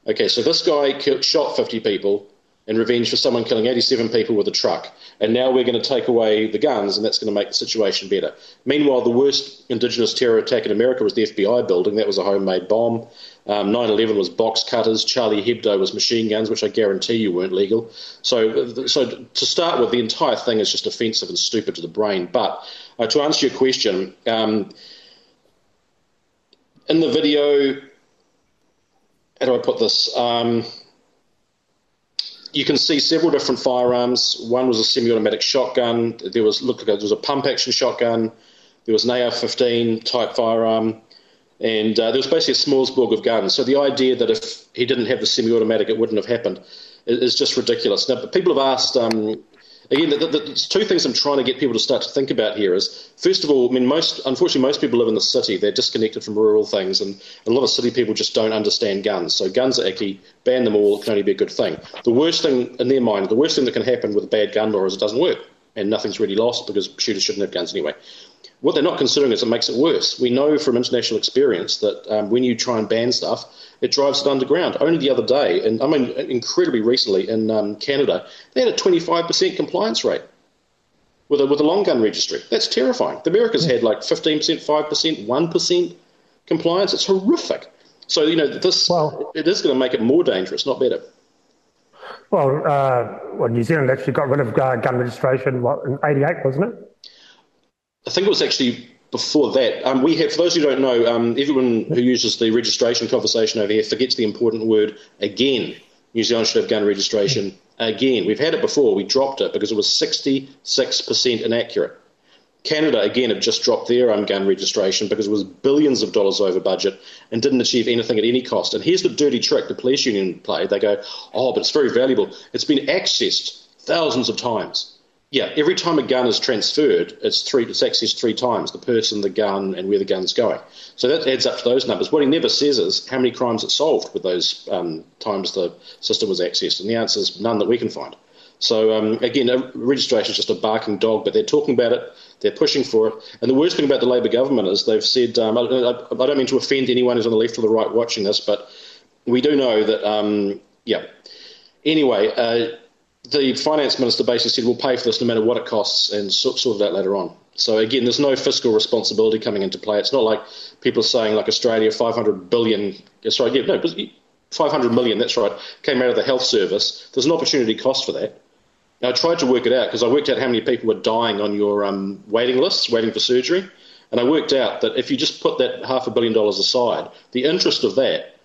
Okay, 0.07 0.27
so 0.27 0.41
this 0.41 0.61
guy 0.61 0.97
killed, 0.99 1.23
shot 1.23 1.55
50 1.55 1.79
people 1.79 2.27
in 2.67 2.77
revenge 2.77 3.09
for 3.09 3.15
someone 3.15 3.43
killing 3.43 3.67
87 3.67 4.09
people 4.09 4.35
with 4.35 4.47
a 4.47 4.51
truck. 4.51 4.91
And 5.19 5.33
now 5.33 5.51
we're 5.51 5.63
going 5.63 5.79
to 5.79 5.87
take 5.87 6.07
away 6.07 6.49
the 6.49 6.57
guns, 6.57 6.97
and 6.97 7.05
that's 7.05 7.19
going 7.19 7.31
to 7.33 7.39
make 7.39 7.49
the 7.49 7.53
situation 7.53 8.09
better. 8.09 8.33
Meanwhile, 8.65 9.01
the 9.01 9.11
worst 9.11 9.63
Indigenous 9.69 10.13
terror 10.13 10.39
attack 10.39 10.65
in 10.65 10.71
America 10.71 11.03
was 11.03 11.13
the 11.13 11.23
FBI 11.23 11.67
building. 11.67 11.95
That 11.95 12.07
was 12.07 12.17
a 12.17 12.23
homemade 12.23 12.67
bomb. 12.67 13.07
Um, 13.47 13.71
9/11 13.71 14.17
was 14.17 14.29
box 14.29 14.63
cutters. 14.63 15.05
Charlie 15.05 15.43
Hebdo 15.43 15.79
was 15.79 15.93
machine 15.93 16.29
guns, 16.29 16.49
which 16.49 16.63
I 16.63 16.67
guarantee 16.67 17.15
you 17.15 17.31
weren't 17.31 17.53
legal. 17.53 17.91
So, 18.23 18.87
so 18.87 19.23
to 19.23 19.45
start 19.45 19.79
with, 19.79 19.91
the 19.91 19.99
entire 19.99 20.35
thing 20.35 20.59
is 20.59 20.71
just 20.71 20.87
offensive 20.87 21.29
and 21.29 21.37
stupid 21.37 21.75
to 21.75 21.81
the 21.81 21.87
brain. 21.87 22.27
But 22.31 22.63
uh, 22.97 23.05
to 23.07 23.21
answer 23.21 23.47
your 23.47 23.55
question, 23.55 24.15
um, 24.25 24.71
in 26.87 26.99
the 27.01 27.09
video, 27.09 27.75
how 29.39 29.45
do 29.45 29.55
I 29.55 29.59
put 29.59 29.77
this? 29.77 30.15
Um, 30.17 30.63
you 32.51 32.65
can 32.65 32.77
see 32.77 32.99
several 32.99 33.31
different 33.31 33.59
firearms. 33.59 34.37
One 34.39 34.67
was 34.67 34.79
a 34.79 34.83
semi-automatic 34.83 35.41
shotgun. 35.41 36.17
There 36.23 36.43
was 36.43 36.61
like 36.61 36.85
there 36.85 36.95
was 36.95 37.11
a 37.11 37.17
pump-action 37.17 37.73
shotgun. 37.73 38.31
There 38.85 38.93
was 38.93 39.03
an 39.03 39.11
AR-15 39.11 40.03
type 40.03 40.35
firearm. 40.35 41.01
And 41.59 41.97
uh, 41.97 42.11
there 42.11 42.19
was 42.19 42.27
basically 42.27 42.53
a 42.53 42.55
smorgasbord 42.55 43.13
of 43.13 43.23
guns. 43.23 43.53
So 43.53 43.63
the 43.63 43.77
idea 43.77 44.15
that 44.17 44.29
if 44.29 44.65
he 44.73 44.85
didn't 44.85 45.05
have 45.05 45.21
the 45.21 45.25
semi-automatic, 45.25 45.89
it 45.89 45.97
wouldn't 45.97 46.17
have 46.17 46.25
happened 46.25 46.61
is, 47.05 47.35
just 47.35 47.55
ridiculous. 47.55 48.09
Now, 48.09 48.25
people 48.25 48.53
have 48.53 48.73
asked. 48.73 48.97
Um, 48.97 49.41
again, 49.91 50.09
the, 50.09 50.17
the, 50.17 50.27
the, 50.27 50.67
two 50.69 50.83
things 50.83 51.05
I'm 51.05 51.13
trying 51.13 51.37
to 51.37 51.43
get 51.43 51.59
people 51.59 51.73
to 51.73 51.79
start 51.79 52.01
to 52.03 52.09
think 52.09 52.29
about 52.29 52.57
here 52.57 52.73
is, 52.73 53.11
first 53.17 53.43
of 53.43 53.49
all, 53.49 53.69
I 53.69 53.73
mean, 53.73 53.85
most 53.85 54.19
unfortunately, 54.25 54.61
most 54.61 54.81
people 54.81 54.99
live 54.99 55.07
in 55.07 55.15
the 55.15 55.21
city. 55.21 55.55
They're 55.55 55.71
disconnected 55.71 56.23
from 56.23 56.35
rural 56.35 56.65
things, 56.65 56.99
and 56.99 57.21
a 57.45 57.51
lot 57.51 57.63
of 57.63 57.69
city 57.69 57.91
people 57.91 58.13
just 58.13 58.35
don't 58.35 58.51
understand 58.51 59.03
guns. 59.03 59.33
So 59.33 59.49
guns 59.49 59.79
are 59.79 59.85
icky. 59.85 60.19
Ban 60.43 60.65
them 60.65 60.75
all. 60.75 60.99
It 60.99 61.03
can 61.03 61.11
only 61.11 61.23
be 61.23 61.31
a 61.31 61.35
good 61.35 61.51
thing. 61.51 61.77
The 62.03 62.11
worst 62.11 62.41
thing 62.41 62.75
in 62.79 62.89
their 62.89 63.01
mind, 63.01 63.29
the 63.29 63.35
worst 63.35 63.55
thing 63.55 63.65
that 63.65 63.73
can 63.73 63.83
happen 63.83 64.13
with 64.13 64.25
a 64.25 64.27
bad 64.27 64.53
gun 64.53 64.73
law 64.73 64.85
is 64.85 64.95
it 64.95 64.99
doesn't 64.99 65.19
work, 65.19 65.39
and 65.75 65.89
nothing's 65.89 66.19
really 66.19 66.35
lost 66.35 66.67
because 66.67 66.89
shooters 66.97 67.23
shouldn't 67.23 67.43
have 67.43 67.53
guns 67.53 67.73
anyway. 67.73 67.93
What 68.61 68.73
they're 68.73 68.83
not 68.83 68.97
considering 68.97 69.31
is 69.31 69.43
it 69.43 69.47
makes 69.47 69.69
it 69.69 69.75
worse. 69.75 70.19
We 70.19 70.29
know 70.29 70.57
from 70.57 70.77
international 70.77 71.17
experience 71.17 71.77
that 71.77 72.07
um, 72.09 72.29
when 72.29 72.43
you 72.43 72.55
try 72.55 72.79
and 72.79 72.89
ban 72.89 73.11
stuff, 73.11 73.45
it 73.81 73.91
drives 73.91 74.21
it 74.21 74.27
underground. 74.27 74.77
Only 74.79 74.97
the 74.97 75.09
other 75.09 75.25
day, 75.25 75.65
and 75.65 75.81
I 75.81 75.87
mean 75.87 76.09
incredibly 76.11 76.81
recently 76.81 77.29
in 77.29 77.51
um, 77.51 77.75
Canada, 77.75 78.25
they 78.53 78.61
had 78.61 78.73
a 78.73 78.77
25% 78.77 79.55
compliance 79.55 80.03
rate 80.03 80.23
with 81.29 81.41
a, 81.41 81.45
with 81.45 81.59
a 81.59 81.63
long 81.63 81.83
gun 81.83 82.01
registry. 82.01 82.39
That's 82.49 82.67
terrifying. 82.67 83.21
The 83.23 83.29
Americas 83.29 83.65
had 83.65 83.83
like 83.83 83.99
15%, 83.99 84.39
5%, 84.39 85.27
1% 85.27 85.95
compliance. 86.47 86.93
It's 86.93 87.05
horrific. 87.05 87.71
So, 88.07 88.23
you 88.23 88.35
know, 88.35 88.47
this 88.47 88.89
well, 88.89 89.31
it 89.33 89.47
is 89.47 89.61
going 89.61 89.73
to 89.73 89.79
make 89.79 89.93
it 89.93 90.01
more 90.01 90.23
dangerous, 90.23 90.65
not 90.65 90.79
better. 90.79 91.01
Well, 92.29 92.61
uh, 92.65 93.19
well, 93.33 93.49
New 93.49 93.63
Zealand 93.63 93.89
actually 93.89 94.13
got 94.13 94.29
rid 94.29 94.39
of 94.39 94.57
uh, 94.57 94.75
gun 94.77 94.97
registration 94.97 95.61
what, 95.61 95.85
in 95.85 95.97
88, 96.03 96.45
wasn't 96.45 96.65
it? 96.65 96.94
I 98.07 98.11
think 98.11 98.27
it 98.27 98.29
was 98.29 98.41
actually 98.41 98.87
before 99.11 99.51
that. 99.53 99.87
Um, 99.87 100.03
we 100.03 100.15
have, 100.17 100.31
for 100.31 100.39
those 100.39 100.55
who 100.55 100.61
don't 100.61 100.81
know, 100.81 101.05
um, 101.05 101.31
everyone 101.39 101.85
who 101.85 102.01
uses 102.01 102.37
the 102.37 102.51
registration 102.51 103.07
conversation 103.07 103.61
over 103.61 103.71
here 103.71 103.83
forgets 103.83 104.15
the 104.15 104.23
important 104.23 104.65
word 104.65 104.97
again. 105.19 105.75
New 106.13 106.23
Zealand 106.23 106.47
should 106.47 106.61
have 106.61 106.69
gun 106.69 106.85
registration 106.85 107.57
again. 107.79 108.25
We've 108.25 108.39
had 108.39 108.53
it 108.53 108.61
before. 108.61 108.95
We 108.95 109.03
dropped 109.03 109.41
it 109.41 109.53
because 109.53 109.71
it 109.71 109.75
was 109.75 109.87
66% 109.87 111.41
inaccurate. 111.41 111.99
Canada, 112.63 113.01
again, 113.01 113.29
have 113.29 113.41
just 113.41 113.63
dropped 113.63 113.87
their 113.87 114.11
um, 114.11 114.25
gun 114.25 114.47
registration 114.47 115.07
because 115.07 115.27
it 115.27 115.31
was 115.31 115.43
billions 115.43 116.01
of 116.01 116.13
dollars 116.13 116.41
over 116.41 116.59
budget 116.59 116.99
and 117.31 117.41
didn't 117.41 117.61
achieve 117.61 117.87
anything 117.87 118.17
at 118.17 118.25
any 118.25 118.41
cost. 118.41 118.73
And 118.73 118.83
here's 118.83 119.03
the 119.03 119.09
dirty 119.09 119.39
trick 119.39 119.67
the 119.67 119.75
police 119.75 120.05
union 120.05 120.39
played. 120.39 120.71
They 120.71 120.79
go, 120.79 121.01
oh, 121.33 121.53
but 121.53 121.59
it's 121.59 121.71
very 121.71 121.89
valuable. 121.89 122.35
It's 122.53 122.63
been 122.65 122.87
accessed 122.87 123.67
thousands 123.79 124.29
of 124.29 124.37
times 124.37 124.94
yeah, 125.35 125.51
every 125.57 125.75
time 125.75 125.99
a 125.99 126.01
gun 126.01 126.27
is 126.27 126.39
transferred, 126.39 127.17
it's 127.21 127.41
three 127.41 127.65
it's 127.65 127.83
accessed 127.83 128.17
three 128.17 128.33
times 128.33 128.71
the 128.71 128.77
person, 128.77 129.19
the 129.19 129.29
gun, 129.29 129.75
and 129.75 129.89
where 129.89 129.99
the 129.99 130.05
gun's 130.05 130.31
going. 130.31 130.61
So 130.95 131.09
that 131.09 131.27
adds 131.27 131.45
up 131.45 131.57
to 131.57 131.63
those 131.65 131.85
numbers. 131.85 132.09
What 132.09 132.21
he 132.21 132.25
never 132.25 132.47
says 132.47 132.79
is 132.79 133.05
how 133.09 133.17
many 133.17 133.31
crimes 133.31 133.61
it 133.61 133.69
solved 133.69 134.13
with 134.13 134.23
those 134.23 134.65
um, 134.71 135.03
times 135.19 135.51
the 135.51 135.73
system 135.99 136.29
was 136.29 136.39
accessed, 136.39 136.79
and 136.79 136.89
the 136.89 136.95
answer 136.95 137.19
is 137.19 137.41
none 137.41 137.59
that 137.59 137.67
we 137.67 137.77
can 137.77 137.89
find. 137.89 138.15
So 138.59 138.97
um, 138.97 139.21
again, 139.21 139.51
registration 139.75 140.31
is 140.31 140.37
just 140.37 140.49
a 140.49 140.55
barking 140.55 140.99
dog, 140.99 141.25
but 141.25 141.33
they're 141.33 141.43
talking 141.43 141.73
about 141.73 141.91
it, 141.91 142.13
they're 142.39 142.51
pushing 142.51 142.85
for 142.85 143.09
it, 143.09 143.15
and 143.41 143.51
the 143.51 143.55
worst 143.55 143.75
thing 143.75 143.83
about 143.83 143.99
the 143.99 144.05
Labor 144.05 144.29
government 144.29 144.69
is 144.69 144.85
they've 144.85 145.03
said. 145.03 145.37
Um, 145.37 145.57
I, 145.57 145.63
I, 145.63 146.25
don't 146.27 146.37
mean 146.37 146.47
to 146.47 146.57
offend 146.57 146.89
anyone 146.89 147.17
who's 147.17 147.25
on 147.25 147.33
the 147.33 147.37
left 147.37 147.57
or 147.57 147.61
the 147.61 147.67
right 147.67 147.93
watching 147.93 148.23
this, 148.23 148.39
but 148.39 148.69
we 149.25 149.41
do 149.41 149.57
know 149.57 149.83
that. 149.83 150.09
Um, 150.09 150.61
yeah. 150.85 151.07
Anyway. 151.83 152.31
Uh, 152.33 152.77
the 153.31 153.55
finance 153.55 153.99
minister 153.99 154.23
basically 154.23 154.51
said, 154.51 154.65
we'll 154.65 154.75
pay 154.75 154.97
for 154.97 155.03
this 155.03 155.21
no 155.21 155.27
matter 155.27 155.43
what 155.43 155.57
it 155.57 155.65
costs 155.65 156.11
and 156.11 156.33
sort, 156.33 156.59
sort 156.59 156.81
it 156.81 156.85
out 156.85 156.93
later 156.93 157.15
on. 157.15 157.35
So 157.55 157.77
again, 157.77 158.03
there's 158.03 158.19
no 158.19 158.35
fiscal 158.35 158.73
responsibility 158.73 159.39
coming 159.39 159.61
into 159.61 159.77
play. 159.77 159.99
It's 159.99 160.13
not 160.13 160.23
like 160.23 160.41
people 160.81 160.99
are 160.99 161.03
saying 161.03 161.35
like 161.35 161.47
Australia, 161.47 161.91
500 161.91 162.49
billion, 162.49 162.95
sorry, 163.29 163.51
yeah, 163.51 163.65
no, 163.65 163.81
500 164.51 164.91
million, 164.91 165.17
that's 165.17 165.37
right, 165.37 165.51
came 165.81 166.01
out 166.01 166.09
of 166.09 166.15
the 166.15 166.23
health 166.23 166.43
service. 166.43 167.09
There's 167.13 167.25
an 167.25 167.31
opportunity 167.31 167.75
cost 167.75 168.05
for 168.05 168.11
that. 168.13 168.41
Now, 169.01 169.09
I 169.09 169.11
tried 169.13 169.39
to 169.39 169.45
work 169.45 169.65
it 169.65 169.73
out 169.73 169.87
because 169.87 170.03
I 170.03 170.07
worked 170.07 170.29
out 170.29 170.37
how 170.37 170.47
many 170.47 170.61
people 170.61 170.87
were 170.87 171.01
dying 171.01 171.41
on 171.41 171.55
your 171.55 171.85
um, 171.85 172.23
waiting 172.27 172.57
lists, 172.57 172.89
waiting 172.89 173.11
for 173.11 173.19
surgery. 173.19 173.69
And 174.11 174.19
I 174.19 174.23
worked 174.23 174.53
out 174.53 174.81
that 174.81 174.97
if 174.97 175.11
you 175.11 175.17
just 175.17 175.41
put 175.41 175.57
that 175.57 175.83
half 175.85 176.07
a 176.07 176.11
billion 176.11 176.33
dollars 176.33 176.59
aside, 176.59 177.09
the 177.31 177.43
interest 177.43 177.83
of 177.83 177.95
that, 177.95 178.35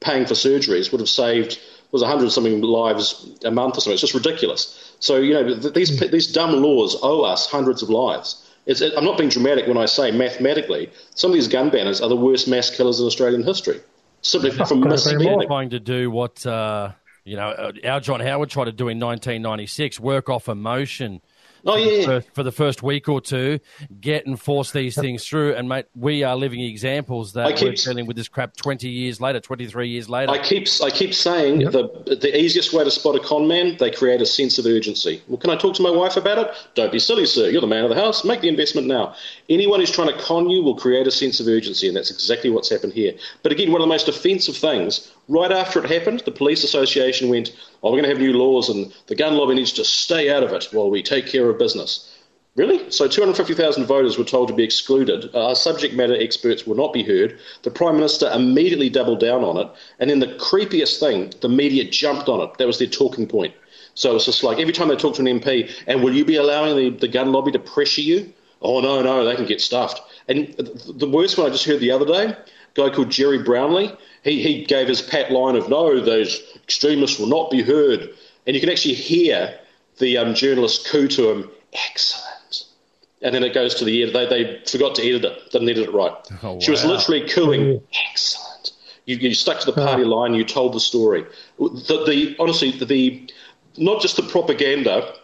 paying 0.00 0.26
for 0.26 0.34
surgeries, 0.34 0.92
would 0.92 1.00
have 1.00 1.08
saved 1.08 1.58
was 1.92 2.02
100 2.02 2.30
something 2.30 2.60
lives 2.60 3.28
a 3.44 3.50
month 3.50 3.76
or 3.76 3.80
something. 3.80 3.92
It's 3.92 4.00
just 4.00 4.14
ridiculous. 4.14 4.94
So, 4.98 5.16
you 5.16 5.34
know, 5.34 5.54
these, 5.54 5.98
these 6.10 6.32
dumb 6.32 6.52
laws 6.52 6.96
owe 7.02 7.22
us 7.22 7.48
hundreds 7.48 7.82
of 7.82 7.90
lives. 7.90 8.42
It, 8.66 8.82
I'm 8.96 9.04
not 9.04 9.16
being 9.16 9.30
dramatic 9.30 9.66
when 9.66 9.76
I 9.76 9.86
say 9.86 10.10
mathematically, 10.10 10.90
some 11.14 11.30
of 11.30 11.34
these 11.34 11.48
gun 11.48 11.70
banners 11.70 12.00
are 12.00 12.08
the 12.08 12.16
worst 12.16 12.48
mass 12.48 12.74
killers 12.74 12.98
in 12.98 13.06
Australian 13.06 13.44
history. 13.44 13.80
Simply 14.22 14.50
from 14.50 14.80
missing 14.80 15.18
Trying 15.46 15.70
to 15.70 15.78
do 15.78 16.10
what, 16.10 16.44
uh, 16.44 16.90
you 17.24 17.36
know, 17.36 17.48
uh, 17.48 17.72
our 17.84 18.00
John 18.00 18.18
Howard 18.18 18.50
tried 18.50 18.64
to 18.64 18.72
do 18.72 18.88
in 18.88 18.98
1996, 18.98 20.00
work 20.00 20.28
off 20.28 20.48
emotion 20.48 21.20
Oh 21.66 21.76
yeah. 21.76 22.04
For, 22.04 22.20
for, 22.32 22.42
the 22.42 22.52
first 22.52 22.82
week 22.82 23.08
or 23.08 23.20
two, 23.20 23.58
get 24.00 24.26
and 24.26 24.40
force 24.40 24.70
these 24.70 24.94
things 24.94 25.26
through. 25.26 25.54
And 25.54 25.68
mate, 25.68 25.86
we 25.94 26.22
are 26.22 26.36
living 26.36 26.60
examples 26.60 27.32
that 27.32 27.56
keep, 27.56 27.68
we're 27.68 27.74
dealing 27.74 28.06
with 28.06 28.16
this 28.16 28.28
crap 28.28 28.56
twenty 28.56 28.88
years 28.88 29.20
later, 29.20 29.40
twenty 29.40 29.66
three 29.66 29.88
years 29.88 30.08
later. 30.08 30.30
I 30.30 30.38
keep 30.38 30.68
I 30.82 30.90
keep 30.90 31.12
saying 31.12 31.62
yep. 31.62 31.72
the 31.72 32.18
the 32.20 32.38
easiest 32.38 32.72
way 32.72 32.84
to 32.84 32.90
spot 32.90 33.16
a 33.16 33.20
con 33.20 33.48
man, 33.48 33.76
they 33.78 33.90
create 33.90 34.20
a 34.20 34.26
sense 34.26 34.58
of 34.58 34.66
urgency. 34.66 35.22
Well, 35.28 35.38
can 35.38 35.50
I 35.50 35.56
talk 35.56 35.74
to 35.76 35.82
my 35.82 35.90
wife 35.90 36.16
about 36.16 36.38
it? 36.38 36.50
Don't 36.74 36.92
be 36.92 36.98
silly, 36.98 37.26
sir. 37.26 37.48
You're 37.48 37.60
the 37.60 37.66
man 37.66 37.84
of 37.84 37.90
the 37.90 37.96
house. 37.96 38.24
Make 38.24 38.40
the 38.40 38.48
investment 38.48 38.86
now. 38.86 39.14
Anyone 39.48 39.80
who's 39.80 39.90
trying 39.90 40.08
to 40.08 40.18
con 40.22 40.48
you 40.48 40.62
will 40.62 40.76
create 40.76 41.06
a 41.06 41.10
sense 41.10 41.40
of 41.40 41.48
urgency, 41.48 41.88
and 41.88 41.96
that's 41.96 42.10
exactly 42.10 42.50
what's 42.50 42.70
happened 42.70 42.92
here. 42.92 43.14
But 43.42 43.52
again, 43.52 43.72
one 43.72 43.80
of 43.80 43.86
the 43.86 43.92
most 43.92 44.08
offensive 44.08 44.56
things 44.56 45.12
Right 45.28 45.50
after 45.50 45.82
it 45.82 45.90
happened, 45.90 46.20
the 46.20 46.30
police 46.30 46.62
association 46.62 47.28
went, 47.28 47.52
"Oh, 47.82 47.90
we're 47.90 48.00
going 48.00 48.04
to 48.04 48.10
have 48.10 48.18
new 48.18 48.32
laws, 48.32 48.68
and 48.68 48.92
the 49.08 49.16
gun 49.16 49.34
lobby 49.36 49.54
needs 49.54 49.72
to 49.72 49.84
stay 49.84 50.30
out 50.30 50.44
of 50.44 50.52
it 50.52 50.68
while 50.72 50.90
we 50.90 51.02
take 51.02 51.26
care 51.26 51.48
of 51.48 51.58
business." 51.58 52.12
Really? 52.56 52.90
So 52.90 53.06
250,000 53.06 53.84
voters 53.84 54.16
were 54.16 54.24
told 54.24 54.48
to 54.48 54.54
be 54.54 54.64
excluded. 54.64 55.34
Our 55.34 55.54
subject 55.54 55.94
matter 55.94 56.16
experts 56.18 56.66
will 56.66 56.74
not 56.74 56.94
be 56.94 57.02
heard. 57.02 57.38
The 57.64 57.70
Prime 57.70 57.96
Minister 57.96 58.30
immediately 58.32 58.88
doubled 58.88 59.20
down 59.20 59.44
on 59.44 59.58
it. 59.58 59.68
And 59.98 60.08
then 60.08 60.20
the 60.20 60.38
creepiest 60.38 60.98
thing, 60.98 61.34
the 61.42 61.50
media 61.50 61.84
jumped 61.84 62.30
on 62.30 62.40
it. 62.40 62.56
That 62.56 62.66
was 62.66 62.78
their 62.78 62.88
talking 62.88 63.26
point. 63.26 63.52
So 63.92 64.16
it's 64.16 64.24
just 64.24 64.42
like 64.42 64.58
every 64.58 64.72
time 64.72 64.88
they 64.88 64.96
talk 64.96 65.16
to 65.16 65.20
an 65.20 65.40
MP, 65.40 65.70
and 65.86 66.02
will 66.02 66.14
you 66.14 66.24
be 66.24 66.36
allowing 66.36 66.76
the, 66.76 66.98
the 66.98 67.08
gun 67.08 67.30
lobby 67.30 67.52
to 67.52 67.58
pressure 67.58 68.00
you? 68.00 68.32
Oh, 68.62 68.80
no, 68.80 69.02
no, 69.02 69.22
they 69.26 69.36
can 69.36 69.44
get 69.44 69.60
stuffed. 69.60 70.00
And 70.26 70.54
the 70.56 71.08
worst 71.08 71.36
one 71.36 71.46
I 71.46 71.50
just 71.50 71.66
heard 71.66 71.80
the 71.80 71.90
other 71.90 72.06
day, 72.06 72.34
guy 72.72 72.88
called 72.88 73.10
Gerry 73.10 73.42
Brownlee, 73.42 73.92
he, 74.26 74.42
he 74.42 74.64
gave 74.64 74.88
his 74.88 75.00
pat 75.00 75.30
line 75.30 75.54
of 75.54 75.68
no, 75.68 76.00
those 76.00 76.42
extremists 76.64 77.18
will 77.18 77.28
not 77.28 77.50
be 77.50 77.62
heard. 77.62 78.10
And 78.46 78.54
you 78.54 78.60
can 78.60 78.68
actually 78.68 78.94
hear 78.94 79.56
the 79.98 80.18
um, 80.18 80.34
journalist 80.34 80.88
coo 80.88 81.06
to 81.08 81.30
him, 81.30 81.50
excellent. 81.72 82.64
And 83.22 83.34
then 83.34 83.44
it 83.44 83.54
goes 83.54 83.76
to 83.76 83.84
the 83.84 84.02
end. 84.02 84.14
They, 84.14 84.26
they 84.26 84.62
forgot 84.66 84.96
to 84.96 85.08
edit 85.08 85.24
it, 85.24 85.50
didn't 85.52 85.68
edit 85.68 85.88
it 85.88 85.94
right. 85.94 86.12
Oh, 86.42 86.54
wow. 86.54 86.60
She 86.60 86.72
was 86.72 86.84
literally 86.84 87.28
cooing, 87.28 87.80
excellent. 88.10 88.72
You, 89.04 89.16
you 89.16 89.34
stuck 89.34 89.60
to 89.60 89.66
the 89.66 89.72
party 89.72 90.02
oh. 90.02 90.08
line, 90.08 90.34
you 90.34 90.44
told 90.44 90.74
the 90.74 90.80
story. 90.80 91.24
The, 91.58 92.04
the 92.06 92.36
honestly, 92.40 92.72
the, 92.72 92.84
the 92.84 93.30
not 93.78 94.02
just 94.02 94.16
the 94.16 94.24
propaganda, 94.24 95.14